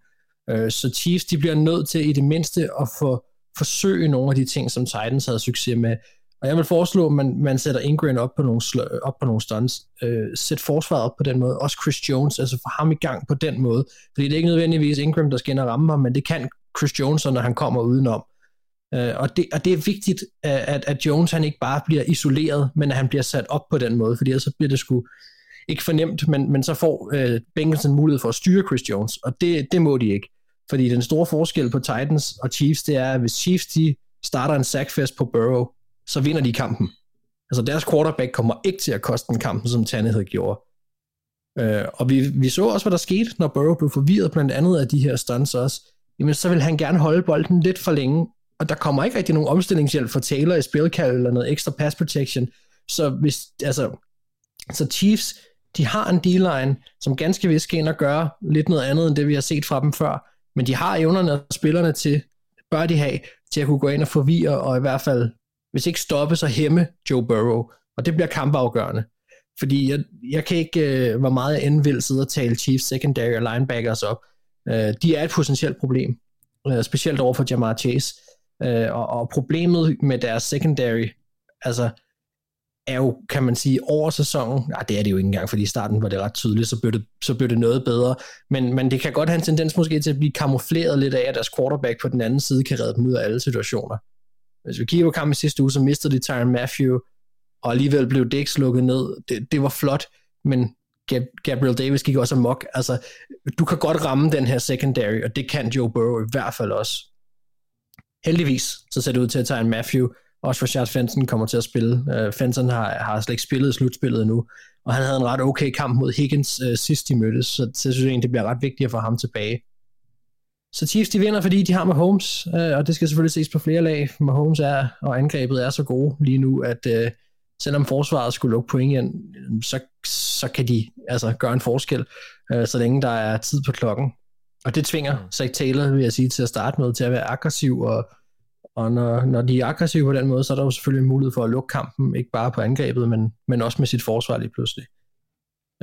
Uh, 0.51 0.69
så 0.69 0.91
Chiefs, 0.95 1.25
de 1.25 1.37
bliver 1.37 1.55
nødt 1.55 1.89
til 1.89 2.09
i 2.09 2.13
det 2.13 2.23
mindste 2.23 2.69
at 2.81 2.89
få 2.99 3.25
forsøge 3.57 4.07
nogle 4.07 4.29
af 4.29 4.35
de 4.35 4.45
ting, 4.45 4.71
som 4.71 4.85
Titans 4.85 5.25
havde 5.25 5.39
succes 5.39 5.77
med. 5.77 5.97
Og 6.41 6.47
jeg 6.47 6.57
vil 6.57 6.63
foreslå, 6.63 7.05
at 7.05 7.11
man, 7.11 7.43
man 7.43 7.59
sætter 7.59 7.81
Ingram 7.81 8.17
op 8.17 8.35
på 8.35 8.43
nogle, 8.43 8.61
slø, 8.61 8.83
op 9.03 9.13
på 9.19 9.25
nogle 9.25 9.41
stunts. 9.41 9.81
Øh, 10.01 10.27
sæt 10.35 10.59
forsvaret 10.59 11.03
op 11.03 11.15
på 11.17 11.23
den 11.23 11.39
måde. 11.39 11.57
Også 11.57 11.77
Chris 11.83 12.09
Jones, 12.09 12.39
altså 12.39 12.57
få 12.57 12.69
ham 12.77 12.91
i 12.91 12.95
gang 12.95 13.27
på 13.27 13.33
den 13.33 13.61
måde. 13.61 13.85
Fordi 14.15 14.27
det 14.27 14.33
er 14.33 14.37
ikke 14.37 14.49
nødvendigvis 14.49 14.97
Ingram, 14.97 15.29
der 15.29 15.37
skal 15.37 15.51
ind 15.51 15.59
og 15.59 15.67
ramme 15.67 15.91
ham, 15.91 15.99
men 15.99 16.15
det 16.15 16.25
kan 16.25 16.49
Chris 16.77 16.99
Jones, 16.99 17.25
når 17.25 17.41
han 17.41 17.53
kommer 17.53 17.81
udenom. 17.81 18.23
Øh, 18.93 19.13
og, 19.15 19.37
det, 19.37 19.45
og 19.53 19.65
det 19.65 19.73
er 19.73 19.77
vigtigt, 19.77 20.23
at, 20.43 20.83
at 20.87 21.05
Jones 21.05 21.31
han 21.31 21.43
ikke 21.43 21.57
bare 21.61 21.81
bliver 21.85 22.03
isoleret, 22.03 22.69
men 22.75 22.91
at 22.91 22.97
han 22.97 23.07
bliver 23.07 23.21
sat 23.21 23.47
op 23.49 23.69
på 23.69 23.77
den 23.77 23.95
måde, 23.95 24.17
fordi 24.17 24.31
ellers 24.31 24.43
så 24.43 24.51
bliver 24.57 24.69
det 24.69 24.79
sgu 24.79 25.03
ikke 25.67 25.83
fornemt, 25.83 26.27
men, 26.27 26.51
men 26.51 26.63
så 26.63 26.73
får 26.73 27.11
øh, 27.13 27.41
Bengals 27.55 27.85
en 27.85 27.93
mulighed 27.93 28.19
for 28.19 28.29
at 28.29 28.35
styre 28.35 28.63
Chris 28.67 28.89
Jones, 28.89 29.17
og 29.17 29.41
det, 29.41 29.67
det 29.71 29.81
må 29.81 29.97
de 29.97 30.09
ikke. 30.09 30.29
Fordi 30.69 30.89
den 30.89 31.01
store 31.01 31.25
forskel 31.25 31.69
på 31.69 31.79
Titans 31.79 32.37
og 32.43 32.49
Chiefs, 32.49 32.83
det 32.83 32.95
er, 32.95 33.13
at 33.13 33.19
hvis 33.19 33.31
Chiefs 33.31 33.67
de 33.67 33.95
starter 34.25 34.55
en 34.55 34.63
sackfest 34.63 35.17
på 35.17 35.25
Burrow, 35.25 35.65
så 36.07 36.21
vinder 36.21 36.41
de 36.41 36.53
kampen. 36.53 36.89
Altså 37.51 37.61
deres 37.61 37.85
quarterback 37.85 38.31
kommer 38.31 38.53
ikke 38.65 38.79
til 38.79 38.91
at 38.91 39.01
koste 39.01 39.27
den 39.33 39.39
kampen, 39.39 39.69
som 39.69 39.85
Tannehill 39.85 40.25
gjorde. 40.25 40.59
Øh, 41.59 41.85
og 41.93 42.09
vi, 42.09 42.29
vi 42.35 42.49
så 42.49 42.65
også, 42.65 42.83
hvad 42.83 42.91
der 42.91 42.97
skete, 42.97 43.29
når 43.39 43.47
Burrow 43.47 43.75
blev 43.75 43.89
forvirret 43.89 44.31
blandt 44.31 44.51
andet 44.51 44.79
af 44.79 44.87
de 44.87 45.03
her 45.03 45.15
stunts 45.15 45.53
også. 45.53 45.81
Jamen, 46.19 46.33
så 46.33 46.49
vil 46.49 46.61
han 46.61 46.77
gerne 46.77 46.99
holde 46.99 47.23
bolden 47.23 47.59
lidt 47.59 47.79
for 47.79 47.91
længe, 47.91 48.27
og 48.59 48.69
der 48.69 48.75
kommer 48.75 49.03
ikke 49.03 49.17
rigtig 49.17 49.35
nogen 49.35 49.49
omstillingshjælp 49.49 50.09
for 50.09 50.19
Taylor 50.19 50.55
i 50.55 50.61
spilkald 50.61 51.15
eller 51.15 51.31
noget 51.31 51.51
ekstra 51.51 51.71
pass 51.71 51.95
protection. 51.95 52.47
Så 52.89 53.09
hvis, 53.09 53.41
altså, 53.63 53.97
så 54.71 54.87
Chiefs, 54.91 55.35
de 55.77 55.85
har 55.85 56.09
en 56.09 56.19
D-line, 56.19 56.75
som 57.01 57.15
ganske 57.15 57.47
vist 57.47 57.69
kan 57.69 57.79
ind 57.79 57.87
og 57.87 57.97
gøre 57.97 58.29
lidt 58.41 58.69
noget 58.69 58.83
andet, 58.83 59.07
end 59.07 59.15
det 59.15 59.27
vi 59.27 59.33
har 59.33 59.41
set 59.41 59.65
fra 59.65 59.79
dem 59.79 59.93
før. 59.93 60.29
Men 60.55 60.67
de 60.67 60.75
har 60.75 60.95
evnerne 60.95 61.31
og 61.31 61.45
spillerne 61.51 61.91
til, 61.91 62.21
bør 62.71 62.85
de 62.85 62.97
have, 62.97 63.19
til 63.53 63.61
at 63.61 63.67
kunne 63.67 63.79
gå 63.79 63.87
ind 63.87 64.01
og 64.01 64.07
forvirre, 64.07 64.61
og 64.61 64.77
i 64.77 64.79
hvert 64.79 65.01
fald, 65.01 65.31
hvis 65.71 65.87
ikke 65.87 65.99
stoppe, 65.99 66.35
så 66.35 66.47
hæmme 66.47 66.87
Joe 67.09 67.27
Burrow. 67.27 67.63
Og 67.97 68.05
det 68.05 68.13
bliver 68.13 68.27
kampafgørende. 68.27 69.03
Fordi 69.59 69.91
jeg, 69.91 69.99
jeg 70.31 70.45
kan 70.45 70.57
ikke, 70.57 71.09
øh, 71.09 71.19
hvor 71.19 71.29
meget 71.29 71.53
jeg 71.53 71.63
end 71.63 71.83
vil 71.83 72.01
sidde 72.01 72.21
og 72.21 72.29
tale 72.29 72.55
Chiefs 72.55 72.85
secondary 72.85 73.35
og 73.35 73.41
linebackers 73.41 74.03
op. 74.03 74.17
Øh, 74.69 74.93
de 75.01 75.15
er 75.15 75.23
et 75.23 75.29
potentielt 75.29 75.77
problem, 75.79 76.17
øh, 76.67 76.83
specielt 76.83 77.19
over 77.19 77.33
for 77.33 77.45
Jamar 77.49 77.75
Chase. 77.77 78.15
Øh, 78.63 78.95
og, 78.95 79.07
og 79.07 79.29
problemet 79.29 79.97
med 80.03 80.19
deres 80.19 80.43
secondary, 80.43 81.07
altså, 81.61 81.89
er 82.87 82.95
jo, 82.95 83.17
kan 83.29 83.43
man 83.43 83.55
sige, 83.55 83.79
over 83.83 84.09
sæsonen, 84.09 84.63
nej, 84.69 84.83
det 84.87 84.99
er 84.99 85.03
det 85.03 85.11
jo 85.11 85.17
ikke 85.17 85.27
engang, 85.27 85.49
fordi 85.49 85.61
i 85.61 85.65
starten 85.65 86.01
var 86.01 86.09
det 86.09 86.19
ret 86.19 86.33
tydeligt, 86.33 86.67
så 86.67 86.81
blev 86.81 86.91
det, 86.91 87.05
så 87.23 87.35
blev 87.35 87.49
det 87.49 87.57
noget 87.57 87.83
bedre, 87.85 88.15
men, 88.49 88.73
men 88.75 88.91
det 88.91 89.01
kan 89.01 89.13
godt 89.13 89.29
have 89.29 89.37
en 89.37 89.43
tendens 89.43 89.77
måske 89.77 89.99
til 89.99 90.09
at 90.09 90.17
blive 90.17 90.31
kamufleret 90.31 90.99
lidt 90.99 91.13
af, 91.13 91.29
at 91.29 91.35
deres 91.35 91.49
quarterback 91.57 92.01
på 92.01 92.09
den 92.09 92.21
anden 92.21 92.39
side 92.39 92.63
kan 92.63 92.79
redde 92.79 92.95
dem 92.95 93.05
ud 93.05 93.13
af 93.13 93.23
alle 93.23 93.39
situationer. 93.39 93.97
Hvis 94.67 94.79
vi 94.79 94.85
kigger 94.85 95.07
på 95.07 95.11
kampen 95.11 95.31
i 95.31 95.35
sidste 95.35 95.63
uge, 95.63 95.71
så 95.71 95.79
mistede 95.79 96.15
de 96.15 96.19
Tyron 96.19 96.51
Matthew, 96.51 96.97
og 97.63 97.71
alligevel 97.71 98.07
blev 98.07 98.29
Dix 98.29 98.57
lukket 98.57 98.83
ned. 98.83 99.15
Det, 99.29 99.47
det 99.51 99.61
var 99.61 99.69
flot, 99.69 100.05
men 100.45 100.75
Gabriel 101.43 101.77
Davis 101.77 102.03
gik 102.03 102.17
også 102.17 102.35
amok. 102.35 102.65
Altså, 102.73 103.05
du 103.59 103.65
kan 103.65 103.77
godt 103.77 104.05
ramme 104.05 104.31
den 104.31 104.45
her 104.45 104.57
secondary, 104.57 105.23
og 105.23 105.35
det 105.35 105.49
kan 105.49 105.69
Joe 105.69 105.91
Burrow 105.91 106.21
i 106.21 106.27
hvert 106.31 106.53
fald 106.53 106.71
også. 106.71 107.12
Heldigvis, 108.25 108.77
så 108.91 109.01
ser 109.01 109.11
det 109.11 109.19
ud 109.19 109.27
til 109.27 109.39
at 109.39 109.45
Tyron 109.45 109.69
Matthew 109.69 110.07
også 110.43 110.59
for 110.59 110.67
Charles 110.67 110.89
Fenton 110.89 111.25
kommer 111.25 111.45
til 111.45 111.57
at 111.57 111.63
spille. 111.63 112.05
Øh, 112.13 112.27
uh, 112.27 112.33
Fenton 112.33 112.69
har, 112.69 112.89
har 112.89 113.21
slet 113.21 113.33
ikke 113.33 113.43
spillet 113.43 113.75
slutspillet 113.75 114.21
endnu, 114.21 114.45
og 114.85 114.93
han 114.93 115.03
havde 115.03 115.17
en 115.17 115.25
ret 115.25 115.41
okay 115.41 115.71
kamp 115.71 115.99
mod 115.99 116.13
Higgins 116.17 116.61
uh, 116.61 116.75
sidst 116.75 117.07
de 117.07 117.15
mødtes, 117.15 117.47
så, 117.47 117.71
så 117.73 117.89
jeg 117.89 117.93
synes 117.93 118.07
egentlig, 118.07 118.23
det 118.23 118.31
bliver 118.31 118.43
ret 118.43 118.61
vigtigt 118.61 118.85
at 118.85 118.91
få 118.91 118.99
ham 118.99 119.17
tilbage. 119.17 119.61
Så 120.73 120.87
Chiefs 120.87 121.09
de 121.09 121.19
vinder, 121.19 121.41
fordi 121.41 121.63
de 121.63 121.73
har 121.73 121.83
Mahomes, 121.83 122.47
uh, 122.47 122.53
og 122.53 122.87
det 122.87 122.95
skal 122.95 123.07
selvfølgelig 123.07 123.31
ses 123.31 123.49
på 123.49 123.59
flere 123.59 123.81
lag. 123.81 124.09
Mahomes 124.19 124.59
er, 124.59 124.87
og 125.01 125.17
angrebet 125.17 125.65
er 125.65 125.69
så 125.69 125.83
gode 125.83 126.15
lige 126.19 126.37
nu, 126.37 126.59
at 126.59 126.85
uh, 126.85 127.11
selvom 127.63 127.85
forsvaret 127.85 128.33
skulle 128.33 128.51
lukke 128.51 128.67
point 128.67 128.93
ind, 128.93 129.13
så, 129.63 129.79
så 130.05 130.47
kan 130.47 130.67
de 130.67 130.89
altså 131.09 131.33
gøre 131.39 131.53
en 131.53 131.61
forskel, 131.61 132.05
uh, 132.55 132.65
så 132.65 132.77
længe 132.77 133.01
der 133.01 133.09
er 133.09 133.37
tid 133.37 133.61
på 133.65 133.71
klokken. 133.71 134.11
Og 134.65 134.75
det 134.75 134.85
tvinger 134.85 135.17
Zach 135.31 135.53
Taylor, 135.53 135.91
vil 135.91 136.03
jeg 136.03 136.13
sige, 136.13 136.29
til 136.29 136.43
at 136.43 136.49
starte 136.49 136.81
med, 136.81 136.93
til 136.93 137.03
at 137.03 137.11
være 137.11 137.23
aggressiv 137.23 137.79
og 137.79 138.09
og 138.75 138.91
når, 138.91 139.25
når 139.25 139.41
de 139.41 139.59
er 139.59 139.65
aggressive 139.65 140.05
på 140.05 140.13
den 140.13 140.27
måde, 140.27 140.43
så 140.43 140.53
er 140.53 140.55
der 140.55 140.63
jo 140.63 140.71
selvfølgelig 140.71 141.01
en 141.01 141.09
mulighed 141.09 141.31
for 141.31 141.43
at 141.43 141.49
lukke 141.49 141.67
kampen, 141.67 142.15
ikke 142.15 142.29
bare 142.33 142.51
på 142.51 142.61
angrebet, 142.61 143.09
men, 143.09 143.33
men 143.47 143.61
også 143.61 143.75
med 143.79 143.87
sit 143.87 144.01
forsvar 144.01 144.37
lige 144.37 144.49
pludselig. 144.49 144.85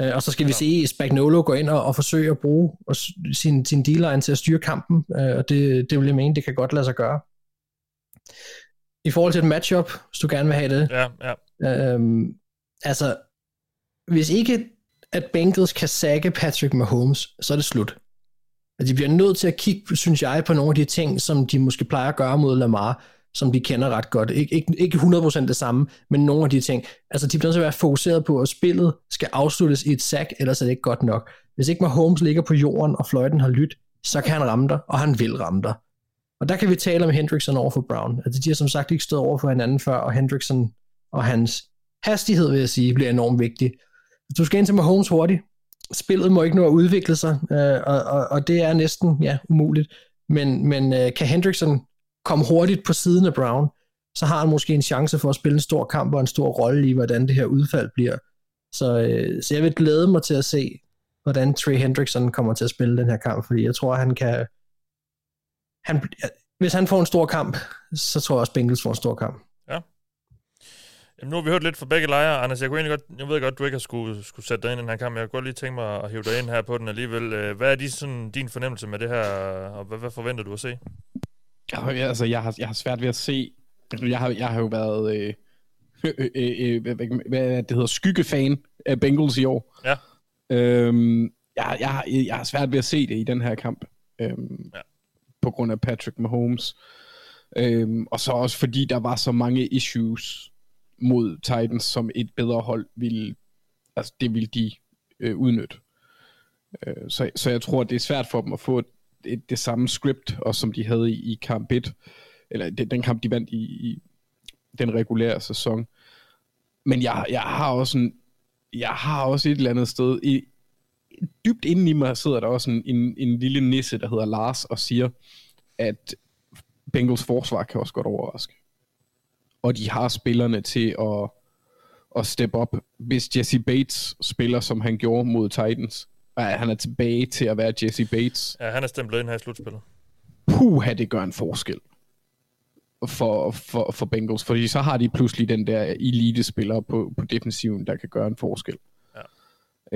Øh, 0.01 0.15
og 0.15 0.23
så 0.23 0.33
skal 0.33 0.47
vi 0.47 0.53
se 0.53 0.87
Spagnolo 0.87 1.43
gå 1.47 1.53
ind 1.53 1.69
og, 1.69 1.85
og 1.85 1.95
forsøge 1.95 2.31
at 2.31 2.39
bruge 2.39 2.73
og, 2.87 2.97
sin, 3.33 3.65
sin 3.65 3.83
D-line 3.83 4.21
til 4.21 4.33
at 4.33 4.39
styre 4.39 4.59
kampen, 4.59 5.05
øh, 5.17 5.37
og 5.37 5.49
det, 5.49 5.91
det 5.91 5.99
vil 5.99 6.07
jeg 6.07 6.15
mene, 6.15 6.35
det 6.35 6.45
kan 6.45 6.55
godt 6.55 6.73
lade 6.73 6.85
sig 6.85 6.95
gøre. 6.95 7.21
I 9.05 9.11
forhold 9.11 9.33
til 9.33 9.39
et 9.39 9.49
matchup, 9.49 9.91
hvis 9.91 10.19
du 10.19 10.29
gerne 10.31 10.49
vil 10.49 10.55
have 10.55 10.81
det, 10.81 10.91
Ja, 10.91 11.09
ja. 11.61 11.95
Øhm, 11.95 12.35
altså, 12.83 13.17
hvis 14.07 14.31
ikke 14.31 14.67
at 15.13 15.25
Bengals 15.33 15.73
kan 15.73 15.89
sække 15.89 16.31
Patrick 16.31 16.75
Mahomes, 16.75 17.29
så 17.41 17.55
er 17.55 17.57
det 17.57 17.65
slut. 17.65 17.99
At 18.81 18.87
de 18.87 18.95
bliver 18.95 19.11
nødt 19.11 19.37
til 19.37 19.49
at 19.49 19.57
kigge, 19.57 19.97
synes 19.97 20.23
jeg, 20.23 20.45
på 20.47 20.53
nogle 20.53 20.71
af 20.71 20.75
de 20.75 20.85
ting, 20.85 21.21
som 21.21 21.47
de 21.47 21.59
måske 21.59 21.85
plejer 21.85 22.09
at 22.09 22.17
gøre 22.17 22.39
mod 22.39 22.59
Lamar, 22.59 23.05
som 23.35 23.53
de 23.53 23.61
kender 23.61 23.89
ret 23.91 24.11
godt. 24.11 24.31
Ik- 24.31 24.35
ikke, 24.53 24.75
ikke 24.79 24.99
100% 24.99 25.47
det 25.47 25.57
samme, 25.57 25.87
men 26.11 26.27
nogle 26.27 26.45
af 26.45 26.51
de 26.51 26.61
ting. 26.61 26.85
Altså, 27.11 27.27
de 27.27 27.39
bliver 27.39 27.49
nødt 27.49 27.55
til 27.55 27.61
at 27.61 27.65
være 27.65 27.73
fokuseret 27.73 28.25
på, 28.25 28.41
at 28.41 28.49
spillet 28.49 28.95
skal 29.11 29.29
afsluttes 29.33 29.83
i 29.83 29.93
et 29.93 30.03
sack, 30.03 30.33
ellers 30.41 30.61
er 30.61 30.67
det 30.67 30.71
ikke 30.71 30.83
godt 30.83 31.03
nok. 31.03 31.31
Hvis 31.55 31.69
ikke 31.69 31.83
Mahomes 31.83 32.21
ligger 32.21 32.43
på 32.43 32.55
jorden, 32.55 32.97
og 32.99 33.07
fløjten 33.07 33.41
har 33.41 33.49
lyttet, 33.49 33.79
så 34.07 34.21
kan 34.21 34.33
han 34.33 34.45
ramme 34.45 34.69
dig, 34.69 34.79
og 34.89 34.99
han 34.99 35.19
vil 35.19 35.37
ramme 35.37 35.63
dig. 35.63 35.75
Og 36.41 36.49
der 36.49 36.57
kan 36.57 36.71
vi 36.71 36.77
tale 36.77 37.05
om 37.05 37.11
Hendrickson 37.11 37.57
over 37.57 37.71
for 37.71 37.85
Brown. 37.89 38.23
Altså, 38.27 38.41
de 38.45 38.51
har 38.51 38.55
som 38.55 38.69
sagt 38.69 38.91
ikke 38.91 39.05
stået 39.05 39.23
over 39.23 39.39
for 39.39 39.49
hinanden 39.49 39.81
før, 39.81 39.97
og 39.97 40.13
Hendrickson 40.13 40.71
og 41.13 41.25
hans 41.25 41.63
hastighed, 42.05 42.51
vil 42.51 42.59
jeg 42.59 42.69
sige, 42.69 42.95
bliver 42.95 43.11
enormt 43.11 43.39
vigtig. 43.41 43.73
Hvis 44.29 44.37
du 44.39 44.45
skal 44.45 44.59
ind 44.59 44.67
til 44.67 44.75
Mahomes 44.75 45.09
hurtigt, 45.09 45.41
spillet 45.93 46.33
må 46.33 46.43
ikke 46.43 46.57
nå 46.57 46.67
at 46.67 46.71
udvikle 46.71 47.17
sig, 47.17 47.39
øh, 47.51 47.81
og, 47.87 48.03
og, 48.03 48.29
og 48.31 48.47
det 48.47 48.63
er 48.63 48.73
næsten 48.73 49.23
ja, 49.23 49.39
umuligt. 49.49 49.93
Men, 50.29 50.69
men 50.69 50.93
øh, 50.93 51.11
kan 51.17 51.27
Hendrickson 51.27 51.81
komme 52.25 52.45
hurtigt 52.49 52.81
på 52.87 52.93
siden 52.93 53.27
af 53.27 53.35
Brown, 53.35 53.69
så 54.15 54.27
har 54.27 54.41
han 54.41 54.49
måske 54.49 54.75
en 54.75 54.83
chance 54.83 55.19
for 55.19 55.29
at 55.29 55.35
spille 55.35 55.57
en 55.57 55.61
stor 55.61 55.85
kamp 55.85 56.15
og 56.15 56.21
en 56.21 56.27
stor 56.27 56.49
rolle 56.49 56.89
i, 56.89 56.93
hvordan 56.93 57.27
det 57.27 57.35
her 57.35 57.45
udfald 57.45 57.91
bliver. 57.95 58.17
Så, 58.75 58.99
øh, 58.99 59.43
så 59.43 59.55
jeg 59.55 59.63
vil 59.63 59.75
glæde 59.75 60.09
mig 60.09 60.23
til 60.23 60.35
at 60.35 60.45
se, 60.45 60.81
hvordan 61.23 61.55
Trey 61.55 61.77
Hendrickson 61.77 62.33
kommer 62.33 62.55
til 62.55 62.65
at 62.65 62.71
spille 62.71 62.97
den 62.97 63.11
her 63.11 63.17
kamp, 63.17 63.47
fordi 63.47 63.65
jeg 63.65 63.75
tror, 63.75 63.95
han 63.95 64.15
kan... 64.15 64.47
Han, 65.85 66.03
hvis 66.59 66.73
han 66.73 66.87
får 66.87 67.01
en 67.01 67.07
stor 67.07 67.27
kamp, 67.27 67.57
så 67.95 68.21
tror 68.21 68.37
jeg 68.37 68.41
også, 68.41 68.53
Bengals 68.53 68.83
får 68.83 68.91
en 68.91 68.97
stor 68.97 69.15
kamp. 69.15 69.43
Ja. 69.69 69.81
Jamen, 71.21 71.31
nu 71.31 71.37
har 71.37 71.43
vi 71.43 71.51
hørt 71.51 71.63
lidt 71.63 71.77
fra 71.77 71.87
begge 71.87 72.07
lejre. 72.07 72.39
Anders, 72.39 72.61
jeg, 72.63 72.69
kunne 72.71 72.89
godt, 72.89 73.01
jeg 73.19 73.29
ved 73.29 73.41
godt, 73.41 73.59
du 73.59 73.65
ikke 73.65 73.75
har 73.75 73.79
skulle, 73.81 74.25
skulle 74.25 74.47
sætte 74.47 74.63
dig 74.63 74.73
ind 74.73 74.79
i 74.79 74.83
den 74.83 74.89
her 74.91 74.97
kamp, 74.97 75.17
jeg 75.17 75.23
kunne 75.23 75.39
godt 75.39 75.45
lige 75.45 75.55
tænke 75.55 75.75
mig 75.75 76.05
at 76.05 76.11
hive 76.11 76.23
dig 76.23 76.39
ind 76.39 76.49
her 76.51 76.63
på 76.63 76.79
den 76.79 76.89
alligevel. 76.89 77.33
Øh, 77.33 77.57
Hvad 77.57 77.73
er 77.73 77.77
de, 77.77 77.91
sådan, 77.91 78.31
din 78.31 78.49
fornemmelse 78.49 78.87
med 78.87 78.99
det 78.99 79.09
her, 79.09 79.23
og 79.69 79.85
hvad, 79.85 79.99
hvad 79.99 80.11
forventer 80.11 80.45
du 80.45 80.53
at 80.53 80.61
se? 80.61 80.79
Ja, 81.73 81.91
altså, 81.91 82.25
jeg 82.25 82.43
har, 82.43 82.55
jeg 82.59 82.67
har 82.69 82.75
svært 82.75 83.01
ved 83.01 83.09
at 83.09 83.17
se... 83.17 83.53
Jeg 84.03 84.19
har, 84.19 84.29
jeg 84.31 84.49
har 84.49 84.61
jo 84.61 84.67
været... 84.67 85.17
Øh, 85.17 85.35
øh, 86.05 86.29
øh, 86.35 86.77
øh, 86.77 86.83
hvad, 87.29 87.57
det 87.63 87.71
hedder? 87.71 87.87
Skyggefan 87.87 88.59
af 88.87 89.01
Bengals 89.01 89.37
i 89.39 89.45
år. 89.45 89.79
Ja. 89.85 89.97
Øhm, 90.53 91.23
jeg, 91.57 91.77
jeg, 91.81 91.89
har- 91.91 92.05
jeg 92.27 92.37
har 92.37 92.45
svært 92.45 92.73
ved 92.73 92.79
at 92.79 92.85
se 92.85 93.07
det 93.07 93.17
i 93.19 93.25
den 93.25 93.41
her 93.43 93.55
kamp. 93.55 93.85
Øhm, 94.21 94.71
Ja. 94.75 94.81
På 95.43 95.51
grund 95.51 95.73
af 95.73 95.81
Patrick 95.81 96.19
Mahomes. 96.19 96.77
Øhm, 97.57 98.07
og 98.11 98.21
så 98.21 98.33
også 98.33 98.59
fordi 98.59 98.85
der 98.85 98.97
var 99.01 99.17
så 99.17 99.33
mange 99.33 99.67
issues 99.67 100.50
mod 101.01 101.37
Titans, 101.37 101.85
som 101.85 102.11
et 102.15 102.31
bedre 102.37 102.61
hold 102.61 102.87
ville... 102.97 103.35
Altså, 103.97 104.15
det 104.21 104.35
ville 104.35 104.47
de 104.47 104.71
øh, 105.21 105.37
udnytte. 105.37 105.77
Øh, 106.87 106.95
så, 107.09 107.31
så 107.37 107.51
jeg 107.51 107.63
tror, 107.63 107.85
det 107.85 107.97
er 107.97 108.01
svært 108.01 108.27
for 108.31 108.41
dem 108.41 108.53
at 108.53 108.61
få 108.61 108.79
et, 108.79 108.87
et, 109.25 109.51
det 109.51 109.59
samme 109.59 109.89
script, 109.89 110.37
og 110.43 110.55
som 110.55 110.73
de 110.73 110.87
havde 110.87 111.11
i, 111.11 111.33
i 111.33 111.39
kamp 111.43 111.73
1, 111.73 111.95
eller 112.51 112.71
det, 112.71 112.91
den 112.91 113.03
kamp, 113.03 113.23
de 113.23 113.31
vandt 113.31 113.51
i, 113.51 113.57
i 113.57 114.03
den 114.79 114.95
regulære 114.95 115.41
sæson. 115.41 115.87
Men 116.87 117.03
jeg, 117.03 117.27
jeg 117.31 117.41
har 117.41 117.73
også 117.73 117.99
en, 117.99 118.15
jeg 118.73 118.89
har 118.89 119.25
også 119.25 119.49
et 119.49 119.57
eller 119.57 119.71
andet 119.71 119.89
sted, 119.89 120.21
i, 120.23 120.43
dybt 121.45 121.65
inden 121.65 121.89
i 121.89 121.93
mig 121.93 122.17
sidder 122.17 122.41
der 122.41 122.47
også 122.47 122.71
en, 122.71 122.83
en, 122.87 123.15
en 123.19 123.39
lille 123.39 123.71
nisse, 123.71 123.99
der 123.99 124.09
hedder 124.09 124.25
Lars, 124.25 124.65
og 124.65 124.79
siger, 124.79 125.09
at 125.79 126.15
Bengals 126.93 127.25
forsvar 127.25 127.63
kan 127.63 127.81
også 127.81 127.93
godt 127.93 128.07
overraske. 128.07 128.55
Og 129.63 129.77
de 129.77 129.91
har 129.91 130.09
spillerne 130.09 130.61
til 130.61 130.95
at, 131.01 131.31
at 132.19 132.27
steppe 132.27 132.59
op. 132.59 132.75
Hvis 132.99 133.37
Jesse 133.37 133.59
Bates 133.59 134.17
spiller, 134.21 134.61
som 134.61 134.81
han 134.81 134.99
gjorde 134.99 135.29
mod 135.29 135.49
Titans, 135.49 136.09
og 136.37 136.45
han 136.45 136.71
er 136.71 136.75
tilbage 136.75 137.27
til 137.27 137.45
at 137.45 137.57
være 137.57 137.73
Jesse 137.83 138.05
Bates, 138.05 138.57
Ja, 138.61 138.71
han 138.71 138.83
er 138.83 138.87
stemplet 138.87 139.21
ind 139.21 139.29
her 139.29 139.37
i 139.37 139.39
slutspillet. 139.39 139.81
puha, 140.47 140.93
det 140.93 141.09
gør 141.11 141.23
en 141.23 141.33
forskel 141.33 141.79
for, 143.09 143.51
for, 143.51 143.91
for 143.93 144.07
Bengals, 144.07 144.45
fordi 144.45 144.69
så 144.69 144.81
har 144.81 144.97
de 144.97 145.09
pludselig 145.09 145.49
den 145.49 145.67
der 145.67 145.83
elite-spiller 145.83 146.81
på, 146.81 147.13
på 147.19 147.25
defensiven, 147.25 147.87
der 147.87 147.97
kan 147.97 148.09
gøre 148.09 148.27
en 148.27 148.37
forskel. 148.37 148.77
Ja. 149.17 149.21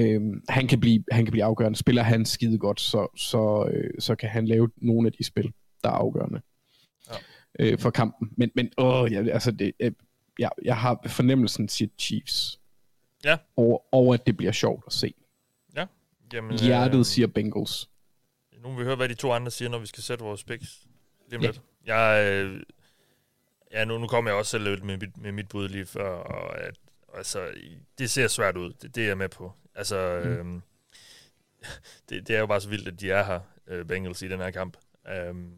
Øhm, 0.02 0.42
han, 0.48 0.68
kan 0.68 0.80
blive, 0.80 1.04
han 1.12 1.24
kan 1.24 1.32
blive 1.32 1.44
afgørende. 1.44 1.78
Spiller 1.78 2.02
han 2.02 2.24
skide 2.24 2.58
godt, 2.58 2.80
så, 2.80 3.06
så, 3.16 3.68
øh, 3.72 3.90
så 3.98 4.14
kan 4.14 4.28
han 4.28 4.46
lave 4.46 4.70
nogle 4.76 5.06
af 5.08 5.12
de 5.12 5.24
spil, 5.24 5.52
der 5.84 5.88
er 5.88 5.94
afgørende 5.94 6.40
Ja. 7.10 7.16
Øh, 7.58 7.78
for 7.78 7.90
kampen. 7.90 8.30
Men, 8.36 8.50
men 8.54 8.72
åh, 8.78 9.12
jeg, 9.12 9.28
altså 9.28 9.50
det, 9.50 9.72
øh, 9.80 9.92
jeg, 10.38 10.50
jeg 10.64 10.76
har 10.76 11.00
fornemmelsen 11.06 11.68
til 11.68 11.90
Chiefs, 11.98 12.60
Ja. 13.24 13.36
over, 13.56 13.78
over 13.92 14.14
at 14.14 14.26
det 14.26 14.36
bliver 14.36 14.52
sjovt 14.52 14.84
at 14.86 14.92
se. 14.92 15.14
Ja. 15.76 15.86
Jamen, 16.32 16.58
Hjertet 16.58 16.98
øh, 16.98 17.04
siger 17.04 17.26
Bengals. 17.26 17.90
Nu 18.62 18.68
vil 18.70 18.78
vi 18.78 18.84
høre, 18.84 18.96
hvad 18.96 19.08
de 19.08 19.14
to 19.14 19.32
andre 19.32 19.50
siger, 19.50 19.68
når 19.68 19.78
vi 19.78 19.86
skal 19.86 20.02
sætte 20.02 20.24
vores 20.24 20.44
picks. 20.44 20.86
Lige 21.28 21.36
om 21.36 21.42
Ja. 21.42 21.48
lidt. 21.48 21.60
Jeg, 21.86 22.32
øh, 22.32 22.62
ja, 23.72 23.84
nu, 23.84 23.98
nu 23.98 24.06
kommer 24.06 24.30
jeg 24.30 24.38
også 24.38 24.50
selv 24.50 24.64
lidt 24.64 24.84
med 24.84 24.96
mit, 24.96 25.16
med 25.16 25.32
mit 25.32 25.48
bud 25.48 25.68
lige 25.68 25.86
før, 25.86 26.08
og 26.10 26.58
at, 26.60 26.74
altså, 27.14 27.48
det 27.98 28.10
ser 28.10 28.28
svært 28.28 28.56
ud. 28.56 28.72
Det, 28.82 28.94
det 28.94 29.02
er 29.02 29.06
jeg 29.06 29.18
med 29.18 29.28
på. 29.28 29.52
Altså, 29.74 30.20
mm. 30.24 30.30
øhm, 30.30 30.62
det, 32.08 32.28
det 32.28 32.36
er 32.36 32.40
jo 32.40 32.46
bare 32.46 32.60
så 32.60 32.68
vildt, 32.68 32.88
at 32.88 33.00
de 33.00 33.10
er 33.10 33.24
her, 33.24 33.40
øh, 33.66 33.86
Bengals, 33.86 34.22
i 34.22 34.28
den 34.28 34.38
her 34.40 34.50
kamp. 34.50 34.76
Øhm, 35.08 35.52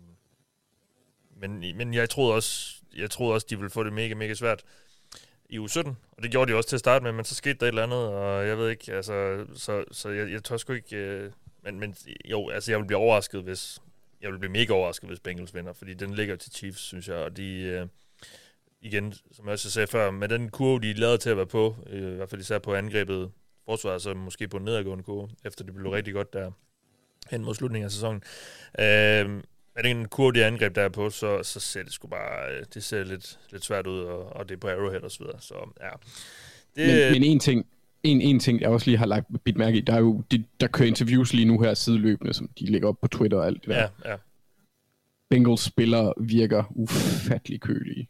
men, 1.40 1.76
men 1.76 1.94
jeg 1.94 2.10
troede 2.10 2.34
også, 2.34 2.74
jeg 2.96 3.10
troede 3.10 3.34
også, 3.34 3.46
de 3.50 3.56
ville 3.56 3.70
få 3.70 3.84
det 3.84 3.92
mega, 3.92 4.14
mega 4.14 4.34
svært 4.34 4.64
i 5.48 5.58
u 5.58 5.68
17, 5.68 5.96
og 6.10 6.22
det 6.22 6.30
gjorde 6.30 6.52
de 6.52 6.56
også 6.56 6.68
til 6.68 6.76
at 6.76 6.80
starte 6.80 7.02
med, 7.02 7.12
men 7.12 7.24
så 7.24 7.34
skete 7.34 7.54
der 7.54 7.66
et 7.66 7.68
eller 7.68 7.82
andet, 7.82 7.98
og 7.98 8.46
jeg 8.46 8.58
ved 8.58 8.70
ikke, 8.70 8.92
altså, 8.92 9.46
så, 9.54 9.84
så 9.92 10.08
jeg, 10.08 10.30
jeg 10.30 10.44
tør 10.44 10.56
sgu 10.56 10.72
ikke, 10.72 10.96
øh, 10.96 11.30
men, 11.62 11.80
men 11.80 11.96
jo, 12.24 12.48
altså 12.48 12.72
jeg 12.72 12.78
vil 12.78 12.86
blive 12.86 12.98
overrasket, 12.98 13.42
hvis, 13.42 13.78
jeg 14.20 14.32
vil 14.32 14.38
blive 14.38 14.52
mega 14.52 14.72
overrasket, 14.72 15.08
hvis 15.08 15.20
Bengals 15.20 15.54
vinder, 15.54 15.72
fordi 15.72 15.94
den 15.94 16.14
ligger 16.14 16.36
til 16.36 16.52
Chiefs, 16.52 16.80
synes 16.80 17.08
jeg, 17.08 17.16
og 17.16 17.36
de, 17.36 17.52
øh, 17.60 17.86
igen, 18.80 19.14
som 19.32 19.44
jeg 19.44 19.52
også 19.52 19.70
sagde 19.70 19.86
før, 19.86 20.10
med 20.10 20.28
den 20.28 20.50
kurve, 20.50 20.80
de 20.80 20.92
lavede 20.92 21.18
til 21.18 21.30
at 21.30 21.36
være 21.36 21.46
på, 21.46 21.76
øh, 21.86 22.12
i 22.12 22.16
hvert 22.16 22.30
fald 22.30 22.40
især 22.40 22.58
på 22.58 22.74
angrebet 22.74 23.30
forsvar, 23.64 23.98
så 23.98 24.14
måske 24.14 24.48
på 24.48 24.56
en 24.56 24.64
nedadgående 24.64 25.04
kurve, 25.04 25.30
efter 25.44 25.64
det 25.64 25.74
blev 25.74 25.90
rigtig 25.90 26.14
godt 26.14 26.32
der 26.32 26.50
hen 27.30 27.44
mod 27.44 27.54
slutningen 27.54 27.84
af 27.84 27.90
sæsonen. 27.90 28.22
Øh, 28.80 29.42
med 29.76 29.84
den 29.84 30.08
kurve, 30.08 30.32
de 30.32 30.44
angreb 30.44 30.74
der 30.74 30.82
er 30.82 30.88
på, 30.88 31.10
så, 31.10 31.42
så 31.42 31.60
ser 31.60 31.82
det 31.82 31.92
sgu 31.92 32.08
bare, 32.08 32.54
øh, 32.58 32.64
det 32.74 32.84
ser 32.84 33.04
lidt, 33.04 33.38
lidt 33.52 33.64
svært 33.64 33.86
ud, 33.86 33.98
og, 34.00 34.36
og 34.36 34.48
det 34.48 34.54
er 34.54 34.58
på 34.58 34.68
Arrowhead 34.68 35.00
og 35.02 35.10
så 35.10 35.18
videre, 35.24 35.40
så 35.40 35.54
ja. 35.80 35.88
Det, 36.76 37.10
Men, 37.12 37.12
men 37.12 37.22
en 37.30 37.38
ting, 37.40 37.66
en, 38.02 38.20
en 38.20 38.40
ting, 38.40 38.60
jeg 38.60 38.68
også 38.68 38.86
lige 38.86 38.98
har 38.98 39.06
lagt 39.06 39.26
bidt 39.44 39.56
mærke 39.56 39.78
i, 39.78 39.80
der 39.80 39.92
er 39.92 39.98
jo, 39.98 40.22
de, 40.30 40.44
der 40.60 40.66
kører 40.66 40.88
interviews 40.88 41.32
lige 41.32 41.44
nu 41.46 41.60
her 41.60 41.74
sideløbende, 41.74 42.32
som 42.34 42.48
de 42.58 42.66
lægger 42.66 42.88
op 42.88 43.00
på 43.02 43.08
Twitter 43.08 43.38
og 43.38 43.46
alt 43.46 43.60
det 43.60 43.68
der. 43.68 43.88
ja, 44.04 44.10
ja, 44.10 44.16
Bengals 45.30 45.60
spillere 45.60 46.12
virker 46.20 46.64
ufattelig 46.70 47.60
kølige 47.60 48.08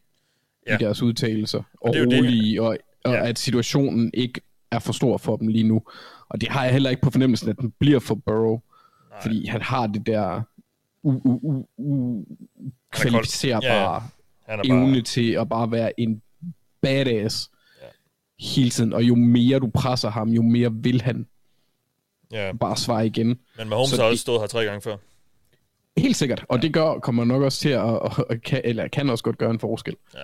ja. 0.67 0.75
I 0.75 0.77
deres 0.77 1.01
udtalelser, 1.01 1.63
og 1.81 1.93
det 1.93 1.99
jo 1.99 2.05
det. 2.05 2.17
rolige, 2.17 2.61
og, 2.61 2.77
og 3.03 3.13
Ja. 3.13 3.27
at 3.29 3.39
situationen 3.39 4.11
ikke 4.13 4.41
er 4.71 4.79
for 4.79 4.93
stor 4.93 5.17
for 5.17 5.35
dem 5.37 5.47
lige 5.47 5.63
nu. 5.63 5.81
Og 6.29 6.41
det 6.41 6.49
har 6.49 6.63
jeg 6.63 6.73
heller 6.73 6.89
ikke 6.89 7.01
på 7.01 7.09
fornemmelsen, 7.11 7.49
at 7.49 7.57
den 7.57 7.73
bliver 7.79 7.99
for 7.99 8.15
Burrow, 8.15 8.59
Nej. 9.09 9.21
fordi 9.21 9.45
han 9.45 9.61
har 9.61 9.87
det 9.87 10.05
der 10.05 10.41
u- 11.07 11.21
u- 11.25 11.39
u- 11.51 11.67
u- 11.77 12.25
kold. 12.93 13.11
kvalificerbare 13.11 14.03
han 14.45 14.59
er 14.59 14.63
evne 14.65 14.93
bare, 14.93 15.01
til 15.01 15.31
at 15.31 15.49
bare 15.49 15.71
være 15.71 15.99
en 15.99 16.21
badass 16.81 17.49
Ja. 17.81 17.87
hele 18.45 18.69
tiden, 18.69 18.93
og 18.93 19.03
jo 19.03 19.15
mere 19.15 19.59
du 19.59 19.67
presser 19.73 20.09
ham, 20.09 20.29
jo 20.29 20.41
mere 20.41 20.73
vil 20.73 21.01
han 21.01 21.27
ja. 22.31 22.51
bare 22.59 22.77
svare 22.77 23.05
igen. 23.05 23.39
Men 23.57 23.69
Mahomes 23.69 23.89
Så 23.89 24.01
har 24.01 24.09
også 24.09 24.21
stået 24.21 24.39
her 24.39 24.47
tre 24.47 24.65
gange 24.65 24.81
før. 24.81 24.97
Helt 25.97 26.15
sikkert, 26.15 26.45
og 26.49 26.61
det 26.61 26.73
gør, 26.73 26.99
kommer 26.99 27.25
nok 27.25 27.41
også 27.41 27.59
til 27.59 27.69
at, 27.69 27.83
at, 28.05 28.23
at 28.29 28.41
kan, 28.43 28.61
eller 28.63 28.87
kan 28.87 29.09
også 29.09 29.23
godt 29.23 29.37
gøre 29.37 29.51
en 29.51 29.59
forskel. 29.59 29.95
Ja. 30.15 30.19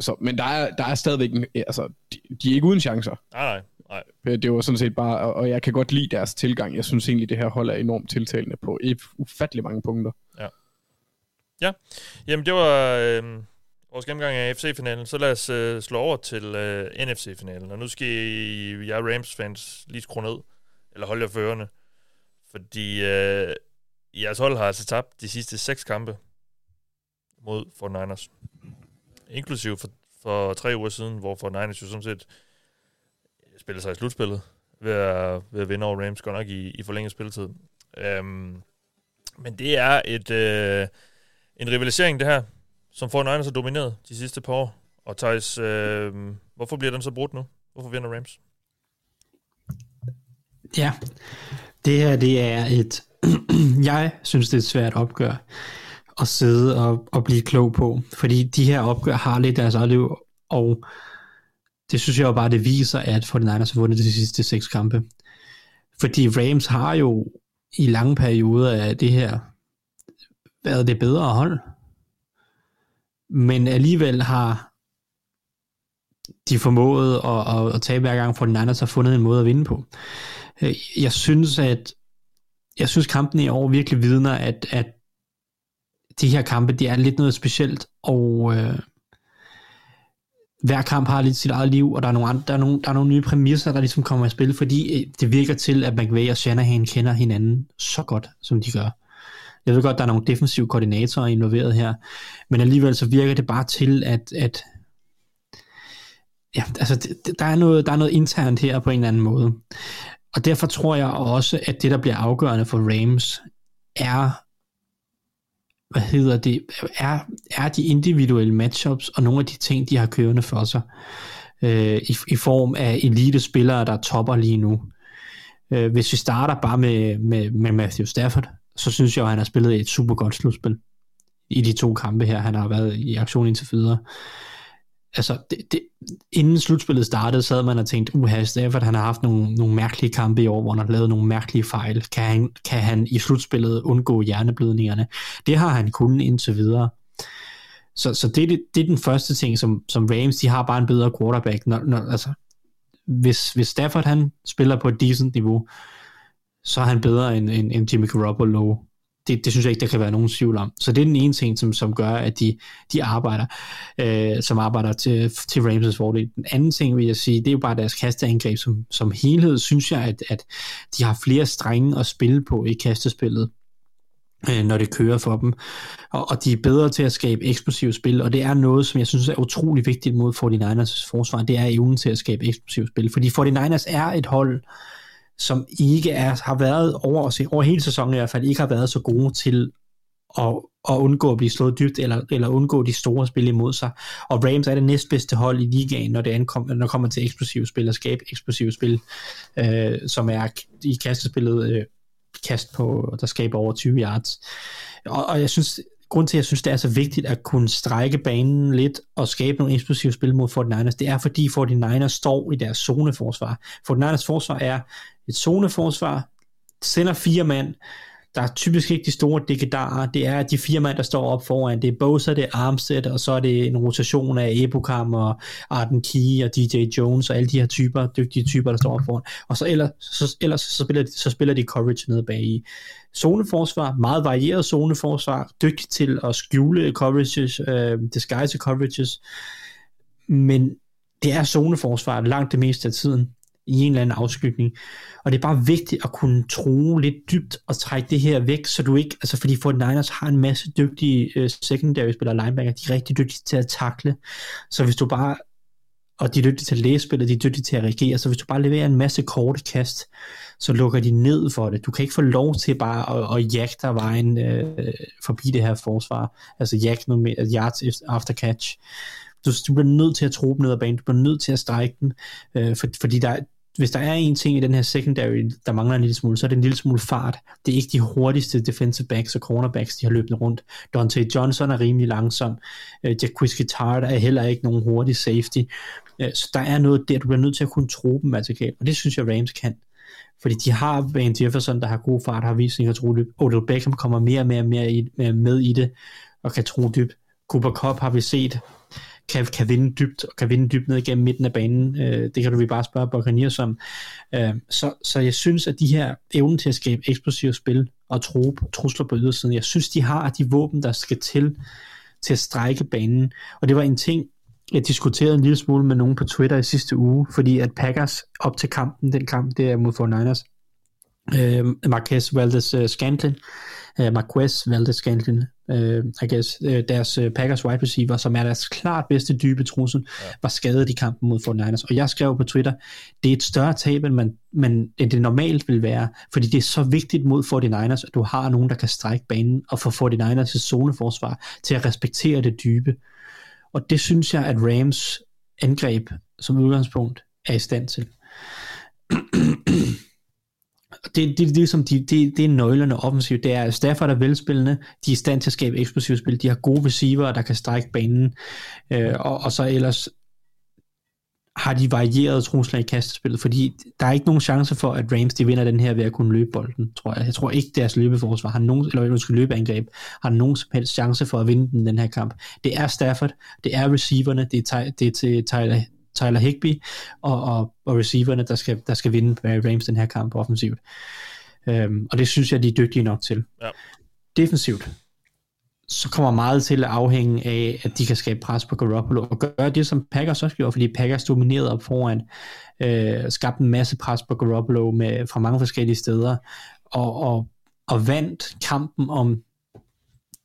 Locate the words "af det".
68.70-69.12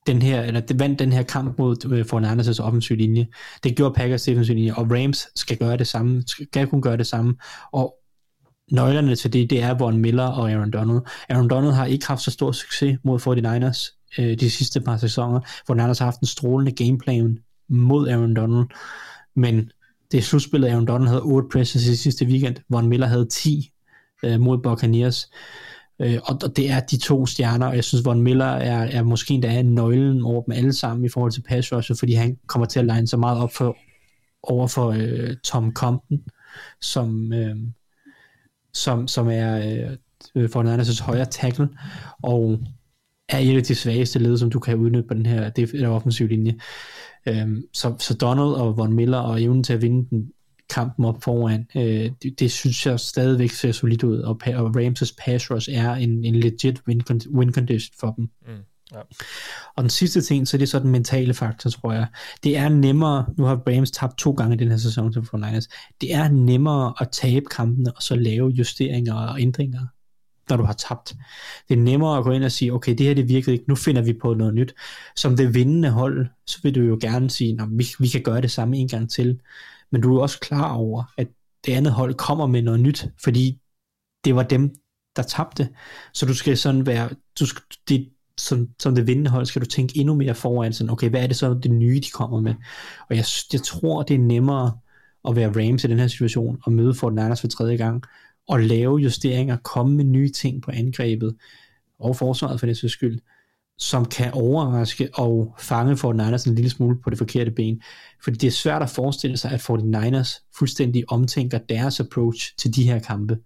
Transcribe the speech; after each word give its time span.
den 0.08 0.22
her, 0.22 0.42
eller 0.42 0.60
det 0.60 0.80
vandt 0.80 1.00
den 1.00 1.12
her 1.12 1.24
kamp 1.24 1.60
mod 1.60 1.86
øh, 1.92 2.06
Fernandes' 2.06 2.62
offensiv 2.64 2.98
linje. 2.98 3.28
Det 3.64 3.76
gjorde 3.76 3.94
Packers 3.94 4.24
defensiv 4.24 4.56
linje, 4.56 4.74
og 4.74 4.92
Rams 4.92 5.28
skal 5.36 5.58
gøre 5.58 5.78
det 5.78 5.88
samme, 5.88 6.24
skal 6.28 6.68
kunne 6.68 6.82
gøre 6.82 6.98
det 6.98 7.08
samme, 7.08 7.36
og 7.72 7.96
nøglerne 8.72 9.16
til 9.16 9.34
det, 9.34 9.50
det 9.50 9.62
er 9.62 9.78
Von 9.78 9.98
Miller 9.98 10.24
og 10.24 10.52
Aaron 10.52 10.72
Donald. 10.72 11.02
Aaron 11.30 11.50
Donald 11.50 11.74
har 11.74 11.86
ikke 11.86 12.08
haft 12.08 12.22
så 12.22 12.32
stor 12.32 12.52
succes 12.52 12.98
mod 13.04 13.20
49ers 13.20 14.10
øh, 14.22 14.40
de 14.40 14.50
sidste 14.50 14.82
par 14.82 14.98
sæsoner. 14.98 15.40
Fernandes 15.68 16.00
har 16.00 16.06
haft 16.06 16.20
en 16.20 16.28
strålende 16.28 16.72
gameplan 16.72 17.38
mod 17.70 18.10
Aaron 18.10 18.34
Donald, 18.34 18.66
men 19.36 19.72
det 20.12 20.18
er 20.18 20.22
slutspillet, 20.22 20.70
Aaron 20.70 20.86
Donald 20.86 21.08
havde 21.08 21.22
8 21.22 21.50
presses 21.52 21.88
i 21.88 21.96
sidste 21.96 22.26
weekend, 22.26 22.56
Von 22.70 22.88
Miller 22.88 23.08
havde 23.08 23.28
10 23.32 23.72
øh, 24.24 24.40
mod 24.40 24.58
Buccaneers. 24.58 25.30
Øh, 25.32 25.75
Øh, 26.00 26.20
og, 26.24 26.40
og 26.44 26.56
det 26.56 26.72
er 26.72 26.80
de 26.80 26.98
to 26.98 27.26
stjerner, 27.26 27.68
og 27.68 27.76
jeg 27.76 27.84
synes, 27.84 28.06
Von 28.06 28.22
Miller 28.22 28.46
er, 28.46 28.80
er 28.84 29.04
måske 29.04 29.34
endda 29.34 29.58
er 29.58 29.64
nøglen 29.64 30.22
over 30.22 30.44
dem 30.44 30.52
alle 30.52 30.74
sammen 30.74 31.06
i 31.06 31.10
forhold 31.10 31.32
til 31.32 31.42
pass 31.42 31.74
rusher, 31.74 31.96
fordi 31.96 32.14
han 32.14 32.38
kommer 32.48 32.66
til 32.66 32.80
at 32.80 32.86
line 32.86 33.08
så 33.08 33.18
meget 33.18 33.42
op 33.42 33.54
for, 33.54 33.78
over 34.44 34.68
for 34.68 34.90
øh, 34.90 35.36
Tom 35.44 35.74
Compton, 35.74 36.22
som, 36.82 37.34
øh, 37.34 37.56
som, 38.74 39.08
som 39.08 39.28
er 39.28 39.56
øh, 40.36 40.50
Fernandes' 40.56 41.04
højre 41.04 41.26
tackle, 41.26 41.70
og 42.24 42.60
er 43.30 43.40
et 43.40 43.58
af 43.58 43.64
de 43.64 43.76
svageste 43.76 44.20
led, 44.20 44.38
som 44.38 44.50
du 44.50 44.60
kan 44.60 44.78
udnytte 44.78 45.08
på 45.08 45.14
den 45.14 45.26
her, 45.26 45.46
offensive 45.48 45.88
offensiv 45.88 46.28
linje. 46.28 46.56
Øh, 47.26 47.48
så, 47.74 47.96
så 48.00 48.14
Donald 48.14 48.48
og 48.48 48.78
Von 48.78 48.94
Miller 48.94 49.18
og 49.18 49.42
evnen 49.42 49.64
til 49.64 49.74
at 49.74 49.82
vinde 49.82 50.10
den 50.10 50.32
kampen 50.70 51.06
op 51.06 51.24
foran, 51.24 51.68
øh, 51.76 52.12
det, 52.24 52.40
det 52.40 52.52
synes 52.52 52.86
jeg 52.86 53.00
stadigvæk 53.00 53.52
ser 53.52 53.72
solidt 53.72 54.04
ud, 54.04 54.20
og, 54.20 54.42
og 54.56 54.76
Rams' 54.78 55.16
pass 55.26 55.52
rush 55.52 55.70
er 55.72 55.94
en, 55.94 56.24
en 56.24 56.36
legit 56.36 56.82
win, 56.88 57.02
win 57.36 57.54
condition 57.54 57.96
for 58.00 58.12
dem. 58.12 58.30
Mm. 58.48 58.54
Ja. 58.94 59.00
Og 59.76 59.84
den 59.84 59.90
sidste 59.90 60.22
ting, 60.22 60.48
så 60.48 60.58
er 60.58 60.60
det 60.60 60.70
så 60.70 60.80
den 60.80 60.92
mentale 60.92 61.34
faktor, 61.34 61.70
tror 61.70 61.94
jeg. 61.94 62.08
Det 62.44 62.58
er 62.58 62.70
nemmere, 62.70 63.26
nu 63.38 63.44
har 63.44 63.56
Rams 63.68 63.92
tabt 63.92 64.18
to 64.18 64.32
gange 64.32 64.56
i 64.56 64.58
den 64.58 64.70
her 64.70 64.78
sæson 64.78 65.14
til 65.14 65.20
49ers, 65.20 65.96
det 66.02 66.14
er 66.14 66.30
nemmere 66.30 66.94
at 67.02 67.10
tabe 67.12 67.46
kampene, 67.46 67.92
og 67.96 68.02
så 68.02 68.16
lave 68.16 68.50
justeringer 68.50 69.14
og 69.14 69.42
ændringer, 69.42 69.86
når 70.50 70.58
du 70.58 70.64
har 70.64 70.74
tabt. 70.74 71.16
Det 71.70 71.78
er 71.78 71.82
nemmere 71.82 72.18
at 72.18 72.24
gå 72.24 72.32
ind 72.32 72.44
og 72.44 72.52
sige, 72.52 72.74
okay, 72.74 72.96
det 72.98 73.06
her 73.06 73.14
det 73.14 73.30
virkede 73.30 73.54
ikke, 73.54 73.66
nu 73.68 73.76
finder 73.76 74.02
vi 74.02 74.14
på 74.14 74.34
noget 74.34 74.54
nyt. 74.54 74.76
Som 75.16 75.38
det 75.38 75.54
vindende 75.54 75.90
hold, 75.90 76.28
så 76.48 76.60
vil 76.64 76.76
du 76.76 76.82
jo 76.82 76.98
gerne 77.02 77.30
sige, 77.30 77.60
vi, 77.72 77.86
vi 78.00 78.08
kan 78.08 78.22
gøre 78.22 78.42
det 78.42 78.52
samme 78.52 78.78
en 78.78 78.88
gang 78.88 79.12
til. 79.12 79.40
Men 79.96 80.02
du 80.02 80.18
er 80.18 80.22
også 80.22 80.40
klar 80.40 80.74
over, 80.74 81.04
at 81.18 81.28
det 81.66 81.74
andet 81.74 81.94
hold 81.94 82.14
kommer 82.14 82.48
med 82.48 82.62
noget 82.62 82.80
nyt, 82.80 83.08
fordi 83.24 83.62
det 84.26 84.36
var 84.36 84.44
dem, 84.44 84.76
der 85.16 85.22
tabte. 85.24 85.70
Så 86.14 86.26
du 86.26 86.34
skal 86.34 86.58
sådan 86.58 86.86
være, 86.86 87.10
du 87.40 87.46
skal, 87.46 87.62
det, 87.90 88.10
som, 88.38 88.70
som 88.80 88.96
det 88.96 89.08
vindende 89.08 89.32
hold, 89.32 89.46
skal 89.46 89.62
du 89.62 89.66
tænke 89.66 89.98
endnu 89.98 90.14
mere 90.14 90.36
foran, 90.36 90.74
sådan, 90.74 90.90
okay, 90.90 91.10
hvad 91.10 91.24
er 91.24 91.28
det 91.28 91.36
så 91.36 91.54
det 91.64 91.72
nye, 91.72 92.00
de 92.00 92.10
kommer 92.14 92.40
med? 92.40 92.54
Og 93.10 93.16
jeg, 93.16 93.26
jeg 93.54 93.62
tror, 93.62 94.04
det 94.04 94.14
er 94.14 94.20
nemmere 94.20 94.78
at 95.28 95.36
være 95.36 95.48
Rams 95.48 95.84
i 95.84 95.88
den 95.88 96.00
her 96.00 96.08
situation, 96.08 96.60
og 96.64 96.72
møde 96.72 96.94
Fort 96.94 97.14
Niners 97.14 97.42
for 97.42 97.48
tredje 97.48 97.78
gang, 97.78 98.04
og 98.48 98.60
lave 98.60 98.98
justeringer, 98.98 99.58
komme 99.58 99.96
med 99.96 100.06
nye 100.06 100.30
ting 100.30 100.62
på 100.62 100.72
angrebet, 100.72 101.36
og 102.00 102.16
forsvaret 102.16 102.60
for 102.60 102.68
det 102.68 102.78
sags 102.78 102.94
skyld, 102.94 103.20
som 103.78 104.06
kan 104.06 104.34
overraske 104.34 105.10
og 105.14 105.56
fange 105.60 105.94
49ers 105.94 106.50
en 106.50 106.56
lille 106.56 106.70
smule 106.70 107.02
på 107.04 107.10
det 107.10 107.18
forkerte 107.18 107.52
ben. 107.52 107.82
Fordi 108.24 108.38
det 108.38 108.48
er 108.48 108.52
svært 108.52 108.82
at 108.82 108.90
forestille 108.90 109.38
sig, 109.38 109.52
at 109.52 109.70
49ers 109.70 110.50
fuldstændig 110.58 111.04
omtænker 111.08 111.58
deres 111.58 112.00
approach 112.00 112.58
til 112.58 112.76
de 112.76 112.84
her 112.84 113.00
kampe. 113.00 113.38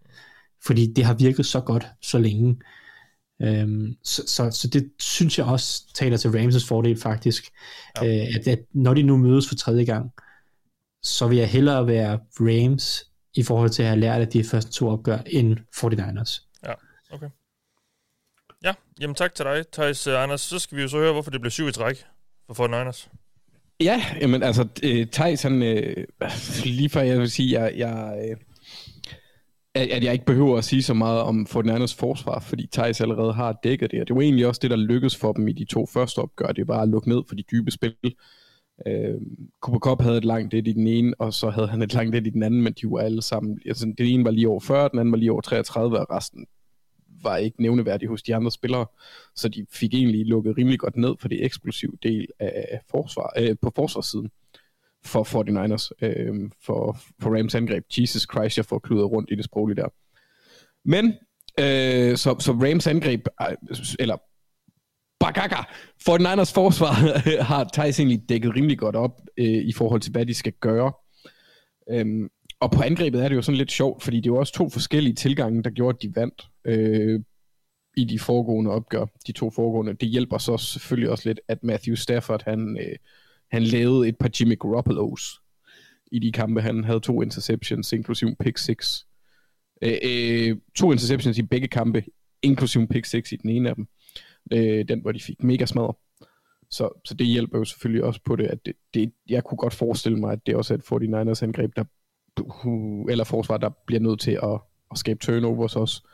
Fordi 0.65 0.93
det 0.93 1.06
har 1.06 1.14
virket 1.14 1.45
så 1.45 1.60
godt 1.60 1.88
så 2.01 2.19
længe. 2.19 2.57
Øhm, 3.41 3.95
så, 4.03 4.23
så, 4.27 4.51
så 4.51 4.68
det 4.68 4.91
synes 4.99 5.38
jeg 5.38 5.45
også 5.45 5.93
taler 5.93 6.18
til 6.18 6.30
Rams' 6.30 6.68
fordel 6.68 7.01
faktisk. 7.01 7.49
Ja. 8.01 8.07
Øh, 8.07 8.35
at, 8.35 8.47
at 8.47 8.60
når 8.73 8.93
de 8.93 9.03
nu 9.03 9.18
mødes 9.18 9.47
for 9.47 9.56
tredje 9.56 9.84
gang, 9.85 10.11
så 11.03 11.27
vil 11.27 11.38
jeg 11.38 11.49
hellere 11.49 11.88
være 11.88 12.19
Rams 12.39 13.03
i 13.34 13.43
forhold 13.43 13.69
til 13.69 13.84
at 13.84 13.89
have 13.89 13.99
lært 13.99 14.22
af 14.22 14.27
de 14.27 14.43
første 14.43 14.72
to 14.72 14.89
opgør, 14.89 15.18
end 15.26 15.57
49ers. 15.76 16.60
Ja, 16.64 16.73
okay. 17.11 17.30
Ja, 18.64 18.73
jamen 19.02 19.15
tak 19.15 19.36
til 19.36 19.45
dig, 19.45 19.65
Thijs 19.73 20.07
uh, 20.07 20.23
Anders. 20.23 20.41
Så 20.41 20.60
skal 20.60 20.77
vi 20.77 20.81
jo 20.81 20.88
så 20.88 20.98
høre, 20.98 21.11
hvorfor 21.11 21.31
det 21.31 21.41
blev 21.41 21.52
syv 21.52 21.68
i 21.68 21.72
træk 21.72 22.06
for 22.48 22.53
Fort 22.53 22.69
Niners. 22.69 23.10
Ja, 23.80 24.02
jamen 24.22 24.44
altså, 24.44 24.68
øh, 24.84 25.07
Thijs, 25.07 25.41
han, 25.41 25.64
øh, 25.64 26.06
lige 26.65 26.90
før 26.90 27.02
jeg 27.02 27.19
vil 27.19 27.31
sige, 27.31 27.61
jeg, 27.61 27.73
jeg, 27.77 28.30
øh, 28.30 28.38
at 29.76 30.03
jeg 30.03 30.14
ikke 30.14 30.26
behøver 30.26 30.57
at 30.57 30.64
sige 30.64 30.84
så 30.84 30.94
meget 30.94 31.22
om 31.22 31.45
Fort 31.45 31.65
Niners 31.65 31.95
forsvar, 31.95 32.40
fordi 32.40 32.69
Thijs 32.72 33.02
allerede 33.02 33.34
har 33.34 33.60
dækket 33.64 33.91
det, 33.91 34.02
og 34.02 34.07
det 34.07 34.15
var 34.15 34.22
egentlig 34.22 34.48
også 34.48 34.60
det, 34.61 34.72
der 34.72 34.77
lykkedes 34.77 35.15
for 35.15 35.34
dem 35.34 35.48
i 35.48 35.53
de 35.53 35.65
to 35.65 35.86
første 35.86 36.19
opgør, 36.19 36.52
det 36.52 36.68
var 36.68 36.81
at 36.81 36.90
lukke 36.90 37.10
ned 37.10 37.23
for 37.27 37.36
de 37.36 37.44
dybe 37.52 37.72
spil. 37.72 37.95
Øh, 38.88 39.15
Cooper 39.61 39.80
Cup 39.80 40.02
havde 40.02 40.18
et 40.18 40.26
langt 40.26 40.53
et 40.53 40.68
i 40.68 40.73
den 40.73 40.88
ene, 40.88 41.14
og 41.19 41.34
så 41.34 41.49
havde 41.49 41.68
han 41.68 41.81
et 41.81 41.94
langt 41.94 42.15
et 42.15 42.27
i 42.27 42.30
den 42.30 42.44
anden, 42.44 42.61
men 42.61 42.73
de 42.73 42.88
var 42.91 42.99
alle 42.99 43.22
sammen, 43.22 43.60
altså 43.65 43.86
den 43.98 44.06
ene 44.06 44.26
var 44.26 44.31
lige 44.31 44.48
over 44.48 44.60
40, 44.60 44.90
den 44.90 44.99
anden 44.99 45.11
var 45.11 45.18
lige 45.18 45.31
over 45.31 45.41
33, 45.41 45.99
og 45.99 46.15
resten 46.15 46.45
var 47.24 47.38
ikke 47.38 47.62
nævneværdig 47.62 48.08
hos 48.08 48.24
de 48.24 48.36
andre 48.36 48.52
spillere, 48.52 48.86
så 49.36 49.50
de 49.50 49.66
fik 49.72 49.94
egentlig 49.94 50.26
lukket 50.26 50.58
rimelig 50.58 50.80
godt 50.80 50.98
ned 50.98 51.16
for 51.20 51.28
det 51.28 51.46
eksplosive 51.46 51.94
del 52.04 52.28
af 52.40 52.80
forsvar, 52.91 53.34
øh, 53.38 53.56
på 53.62 53.72
forsvarssiden 53.76 54.30
for 55.06 55.24
49ers, 55.24 55.90
øh, 56.02 56.50
for, 56.66 56.98
for 57.22 57.38
Rams 57.38 57.56
angreb. 57.56 57.86
Jesus 57.98 58.28
Christ, 58.32 58.58
jeg 58.58 58.66
får 58.66 58.80
kludret 58.80 59.12
rundt 59.12 59.32
i 59.32 59.36
det 59.36 59.46
sproglige 59.46 59.76
der. 59.76 59.88
Men, 60.86 61.14
øh, 61.60 62.18
så, 62.18 62.36
så 62.40 62.52
Rams 62.52 62.88
angreb, 62.88 63.28
øh, 63.41 63.56
eller 64.00 64.18
Bagaka, 65.20 65.56
49ers 66.10 66.54
forsvar 66.54 66.94
har 67.52 67.70
Thijs 67.74 68.00
egentlig 68.00 68.30
dækket 68.30 68.56
rimelig 68.56 68.78
godt 68.78 68.96
op 68.96 69.22
øh, 69.38 69.46
i 69.46 69.74
forhold 69.74 70.02
til, 70.02 70.12
hvad 70.12 70.26
de 70.26 70.34
skal 70.34 70.54
gøre. 70.54 70.94
Øhm, 71.91 72.30
og 72.60 72.72
på 72.72 72.81
angrebet 72.81 73.23
er 73.23 73.30
det 73.30 73.36
jo 73.36 73.41
sådan 73.41 73.57
lidt 73.57 73.72
sjovt, 73.72 74.03
fordi 74.03 74.18
det 74.18 74.26
er 74.26 74.34
jo 74.34 74.40
også 74.40 74.53
to 74.53 74.69
forskellige 74.69 75.15
tilgange, 75.15 75.64
der 75.64 75.69
gjorde, 75.69 75.95
at 75.95 76.02
de 76.02 76.15
vandt 76.15 76.48
øh, 76.65 77.19
i 77.98 78.06
de 78.06 78.19
foregående 78.19 78.72
opgør. 78.72 79.06
De 79.27 79.31
to 79.31 79.49
foregående. 79.49 79.94
Det 79.94 80.10
hjælper 80.10 80.38
så 80.38 80.57
selvfølgelig 80.57 81.10
også 81.10 81.30
lidt, 81.30 81.40
at 81.48 81.64
Matthew 81.64 81.95
Stafford, 81.95 82.44
han, 82.45 82.77
øh, 82.81 82.95
han 83.52 83.64
lavede 83.64 84.07
et 84.07 84.18
par 84.18 84.30
Jimmy 84.40 84.60
Garoppolo's 84.64 85.45
i 86.11 86.19
de 86.19 86.31
kampe. 86.31 86.61
Han 86.61 86.84
havde 86.84 86.99
to 86.99 87.22
interceptions, 87.22 87.94
inklusive 87.94 88.36
pick 88.40 88.57
6. 88.57 89.06
Øh, 89.81 89.98
øh, 90.03 90.57
to 90.76 90.91
interceptions 90.91 91.38
i 91.38 91.41
begge 91.41 91.68
kampe, 91.68 92.03
inklusive 92.41 92.88
pick 92.88 93.06
6 93.06 93.31
i 93.31 93.36
den 93.36 93.49
ene 93.49 93.69
af 93.69 93.76
dem. 93.76 93.88
Øh, 94.53 94.88
den, 94.88 94.99
hvor 95.02 95.11
de 95.11 95.19
fik 95.19 95.44
mega 95.44 95.65
smadret. 95.65 95.95
Så, 96.72 97.02
så 97.06 97.14
det 97.14 97.27
hjælper 97.27 97.57
jo 97.57 97.65
selvfølgelig 97.65 98.03
også 98.03 98.19
på 98.26 98.36
det, 98.36 98.48
at 98.48 98.65
det, 98.65 98.73
det, 98.94 99.11
jeg 99.30 99.44
kunne 99.44 99.57
godt 99.57 99.73
forestille 99.73 100.19
mig, 100.19 100.31
at 100.31 100.40
det 100.45 100.56
også 100.56 100.73
er 100.73 100.77
et 100.77 101.06
49ers 101.06 101.44
angreb, 101.44 101.76
der, 101.76 101.84
eller 103.10 103.24
forsvar, 103.24 103.57
der 103.57 103.70
bliver 103.86 103.99
nødt 103.99 104.20
til 104.20 104.40
at, 104.44 104.60
at 104.91 104.98
skabe 104.98 105.20
turnovers 105.20 105.76
også. 105.76 106.07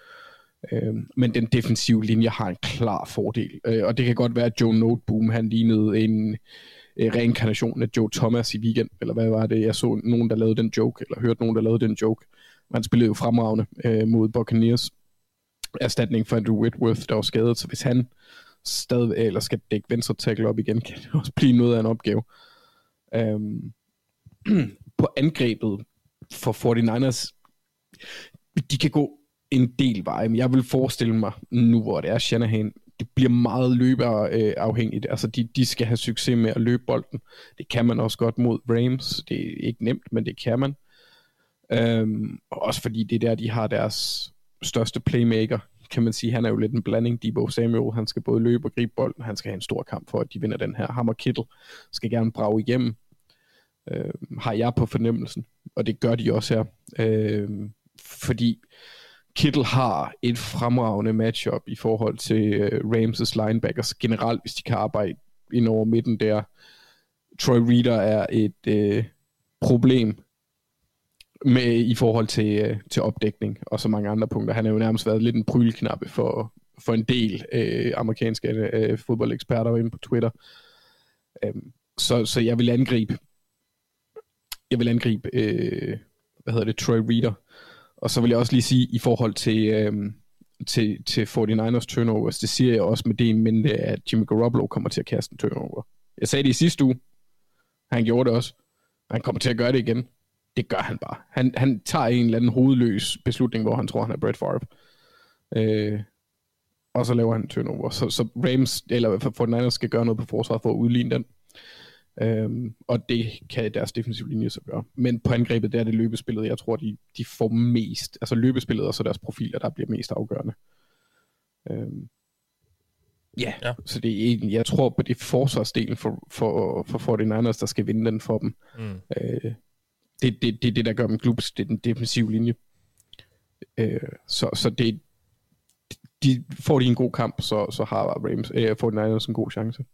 Øh, 0.71 0.93
men 1.17 1.33
den 1.33 1.45
defensive 1.45 2.03
linje 2.03 2.29
har 2.29 2.49
en 2.49 2.57
klar 2.63 3.05
fordel. 3.05 3.59
Øh, 3.65 3.85
og 3.85 3.97
det 3.97 4.05
kan 4.05 4.15
godt 4.15 4.35
være, 4.35 4.45
at 4.45 4.61
Joe 4.61 4.73
Noteboom, 4.73 5.29
han 5.29 5.49
lignede 5.49 5.99
en 5.99 6.37
øh, 6.97 7.11
reinkarnation 7.15 7.83
af 7.83 7.87
Joe 7.97 8.09
Thomas 8.13 8.53
i 8.53 8.59
weekend, 8.59 8.89
eller 9.01 9.13
hvad 9.13 9.29
var 9.29 9.45
det? 9.45 9.61
Jeg 9.61 9.75
så 9.75 10.01
nogen, 10.03 10.29
der 10.29 10.35
lavede 10.35 10.55
den 10.55 10.73
joke, 10.77 11.05
eller 11.07 11.21
hørte 11.21 11.41
nogen, 11.41 11.55
der 11.55 11.61
lavede 11.61 11.85
den 11.85 11.97
joke. 12.01 12.25
Man 12.69 12.83
spillede 12.83 13.07
jo 13.07 13.13
fremragende 13.13 13.65
øh, 13.85 14.07
mod 14.07 14.29
Buccaneers 14.29 14.91
erstatning 15.81 16.27
for 16.27 16.35
Andrew 16.35 16.57
Whitworth, 16.57 17.01
der 17.09 17.15
var 17.15 17.21
skadet, 17.21 17.57
så 17.57 17.67
hvis 17.67 17.81
han 17.81 18.07
stadig, 18.65 19.17
eller 19.17 19.39
skal 19.39 19.61
dække 19.71 19.85
venstre 19.89 20.15
tackle 20.15 20.47
op 20.47 20.59
igen, 20.59 20.81
kan 20.87 20.97
det 20.97 21.09
også 21.13 21.31
blive 21.35 21.57
noget 21.57 21.75
af 21.75 21.79
en 21.79 21.85
opgave. 21.85 22.23
Øhm, 23.15 23.73
på 24.97 25.07
angrebet 25.17 25.85
for 26.33 26.51
49ers, 26.51 27.31
de 28.71 28.77
kan 28.77 28.91
gå 28.91 29.11
en 29.51 29.71
del 29.79 30.05
vej, 30.05 30.27
men 30.27 30.37
jeg 30.37 30.53
vil 30.53 30.63
forestille 30.63 31.15
mig, 31.15 31.31
nu 31.51 31.81
hvor 31.81 32.01
det 32.01 32.09
er 32.09 32.17
Shanahan, 32.17 32.71
det 32.99 33.07
bliver 33.15 33.29
meget 33.29 33.77
løberafhængigt. 33.77 34.57
afhængigt. 34.57 35.07
Altså, 35.09 35.27
de, 35.27 35.43
de 35.55 35.65
skal 35.65 35.87
have 35.87 35.97
succes 35.97 36.37
med 36.37 36.49
at 36.49 36.61
løbe 36.61 36.83
bolden. 36.87 37.19
Det 37.57 37.67
kan 37.67 37.85
man 37.85 37.99
også 37.99 38.17
godt 38.17 38.37
mod 38.37 38.59
Rams. 38.69 39.23
Det 39.29 39.39
er 39.41 39.67
ikke 39.67 39.83
nemt, 39.85 40.11
men 40.11 40.25
det 40.25 40.43
kan 40.43 40.59
man. 40.59 40.75
Øhm, 41.71 42.39
også 42.51 42.81
fordi 42.81 43.03
det 43.03 43.15
er 43.15 43.29
der, 43.29 43.35
de 43.35 43.49
har 43.49 43.67
deres 43.67 44.29
største 44.63 44.99
playmaker, 44.99 45.59
kan 45.91 46.03
man 46.03 46.13
sige. 46.13 46.31
Han 46.31 46.45
er 46.45 46.49
jo 46.49 46.57
lidt 46.57 46.71
en 46.71 46.83
blanding. 46.83 47.23
Debo 47.23 47.47
Samuel, 47.47 47.93
han 47.93 48.07
skal 48.07 48.21
både 48.21 48.43
løbe 48.43 48.67
og 48.67 48.73
gribe 48.73 48.91
bolden. 48.95 49.23
Han 49.23 49.35
skal 49.35 49.49
have 49.49 49.55
en 49.55 49.61
stor 49.61 49.83
kamp 49.83 50.09
for, 50.09 50.19
at 50.19 50.33
de 50.33 50.41
vinder 50.41 50.57
den 50.57 50.75
her. 50.75 50.91
Hammer 50.91 51.13
Kittle 51.13 51.45
skal 51.91 52.09
gerne 52.09 52.31
brage 52.31 52.61
igennem 52.61 52.95
øh, 53.91 54.13
har 54.39 54.53
jeg 54.53 54.73
på 54.77 54.85
fornemmelsen. 54.85 55.45
og 55.75 55.85
det 55.85 55.99
gør 55.99 56.15
de 56.15 56.33
også 56.33 56.53
her. 56.53 56.63
Øh, 56.99 57.49
fordi 57.99 58.59
Kittle 59.35 59.65
har 59.65 60.13
et 60.21 60.37
fremragende 60.37 61.13
matchup 61.13 61.63
i 61.67 61.75
forhold 61.75 62.17
til 62.17 62.53
øh, 62.53 62.81
Ramses 62.85 63.35
linebackers 63.35 63.93
generelt, 63.93 64.41
hvis 64.43 64.53
de 64.53 64.63
kan 64.63 64.75
arbejde 64.77 65.15
ind 65.53 65.67
over 65.67 65.85
midten 65.85 66.19
der. 66.19 66.43
Troy 67.39 67.57
Reader 67.57 68.01
er 68.01 68.25
et 68.29 68.67
øh, 68.67 69.03
problem 69.61 70.17
med 71.45 71.75
i 71.75 71.95
forhold 71.95 72.27
til, 72.27 72.59
øh, 72.59 72.77
til 72.91 73.01
opdækning 73.01 73.57
og 73.67 73.79
så 73.79 73.87
mange 73.89 74.09
andre 74.09 74.27
punkter. 74.27 74.53
Han 74.53 74.65
har 74.65 74.71
jo 74.71 74.79
nærmest 74.79 75.05
været 75.05 75.23
lidt 75.23 75.35
en 75.35 75.45
prylknappe 75.45 76.09
for, 76.09 76.53
for 76.79 76.93
en 76.93 77.03
del 77.03 77.45
øh, 77.53 77.93
amerikanske 77.97 78.47
øh, 78.47 78.97
fodboldeksperter 78.97 79.75
inde 79.75 79.89
på 79.91 79.97
Twitter. 79.97 80.29
Øhm, 81.43 81.71
så, 81.97 82.25
så 82.25 82.41
jeg 82.41 82.59
vil 82.59 82.69
angribe 82.69 83.17
jeg 84.71 84.79
vil 84.79 84.87
angribe 84.87 85.29
øh, 85.33 85.97
hvad 86.43 86.53
hedder 86.53 86.65
det, 86.65 86.77
Troy 86.77 86.97
Reader. 86.97 87.33
Og 87.97 88.09
så 88.09 88.21
vil 88.21 88.29
jeg 88.29 88.39
også 88.39 88.53
lige 88.53 88.61
sige 88.61 88.87
i 88.91 88.99
forhold 88.99 89.33
til, 89.33 89.67
øh, 89.67 89.93
til, 90.67 91.03
til 91.03 91.25
49ers 91.25 91.85
turnovers, 91.85 92.39
det 92.39 92.49
siger 92.49 92.73
jeg 92.73 92.81
også 92.81 93.03
med 93.05 93.15
det 93.15 93.25
i 93.25 93.33
mente, 93.33 93.73
at 93.73 94.13
Jimmy 94.13 94.25
Garoppolo 94.25 94.67
kommer 94.67 94.89
til 94.89 94.99
at 95.01 95.05
kaste 95.05 95.33
en 95.33 95.37
turnover. 95.37 95.87
Jeg 96.17 96.27
sagde 96.27 96.43
det 96.43 96.49
i 96.49 96.53
sidste 96.53 96.83
uge. 96.83 96.99
Han 97.91 98.05
gjorde 98.05 98.29
det 98.29 98.37
også. 98.37 98.53
Han 99.11 99.21
kommer 99.21 99.39
til 99.39 99.49
at 99.49 99.57
gøre 99.57 99.71
det 99.71 99.79
igen. 99.79 100.07
Det 100.57 100.67
gør 100.67 100.77
han 100.77 100.97
bare. 100.97 101.15
Han, 101.31 101.53
han 101.57 101.79
tager 101.79 102.05
en 102.05 102.25
eller 102.25 102.37
anden 102.37 102.51
hovedløs 102.51 103.17
beslutning, 103.25 103.63
hvor 103.63 103.75
han 103.75 103.87
tror, 103.87 104.01
han 104.01 104.11
er 104.11 104.17
Brett 104.17 104.37
Favre. 104.37 104.59
Øh, 105.55 105.99
og 106.93 107.05
så 107.05 107.13
laver 107.13 107.33
han 107.33 107.41
en 107.41 107.47
turnover. 107.47 107.89
Så, 107.89 108.09
så 108.09 108.27
Rams, 108.35 108.83
eller 108.89 109.65
49ers 109.65 109.69
skal 109.69 109.89
gøre 109.89 110.05
noget 110.05 110.17
på 110.17 110.25
forsvaret 110.25 110.61
for 110.61 110.69
at 110.69 110.75
udligne 110.75 111.09
den. 111.09 111.25
Øhm, 112.21 112.75
og 112.87 113.09
det 113.09 113.39
kan 113.49 113.73
deres 113.73 113.91
defensive 113.91 114.29
linje 114.29 114.49
så 114.49 114.61
gøre. 114.61 114.83
Men 114.95 115.19
på 115.19 115.33
angrebet, 115.33 115.71
der 115.71 115.79
er 115.79 115.83
det 115.83 115.93
løbespillet, 115.95 116.45
jeg 116.45 116.57
tror, 116.57 116.75
de, 116.75 116.97
de 117.17 117.25
får 117.25 117.47
mest, 117.47 118.17
altså 118.21 118.35
løbespillet 118.35 118.87
og 118.87 118.93
så 118.93 119.03
deres 119.03 119.17
profiler, 119.19 119.59
der 119.59 119.69
bliver 119.69 119.89
mest 119.89 120.11
afgørende. 120.11 120.53
Øhm, 121.71 122.09
ja, 123.39 123.53
Ja. 123.63 123.73
så 123.85 123.99
det 123.99 124.11
er 124.11 124.25
egentlig, 124.25 124.51
jeg 124.51 124.65
tror 124.65 124.89
på 124.89 125.01
det 125.01 125.15
er 125.15 125.23
forsvarsdelen 125.23 125.97
for, 125.97 126.27
for, 126.31 126.83
for 126.83 126.99
49ers, 126.99 127.59
der 127.59 127.65
skal 127.65 127.87
vinde 127.87 128.05
den 128.11 128.21
for 128.21 128.37
dem. 128.37 128.55
Mm. 128.77 129.01
Øh, 129.17 129.53
det, 130.21 130.41
det, 130.41 130.61
det 130.61 130.65
er 130.65 130.71
det, 130.71 130.85
der 130.85 130.93
gør 130.93 131.07
dem 131.07 131.17
klubs, 131.19 131.51
det 131.51 131.63
er 131.63 131.67
den 131.67 131.77
defensive 131.77 132.31
linje. 132.31 132.55
Øh, 133.77 133.99
så, 134.27 134.49
så 134.53 134.69
det, 134.69 134.99
de, 136.23 136.43
får 136.59 136.79
de 136.79 136.85
en 136.85 136.95
god 136.95 137.11
kamp, 137.11 137.41
så, 137.41 137.71
så 137.71 137.83
har 137.83 138.03
Rams, 138.05 138.51
øh, 138.53 138.71
49ers 138.83 139.27
en 139.27 139.33
god 139.33 139.51
chance. 139.51 139.85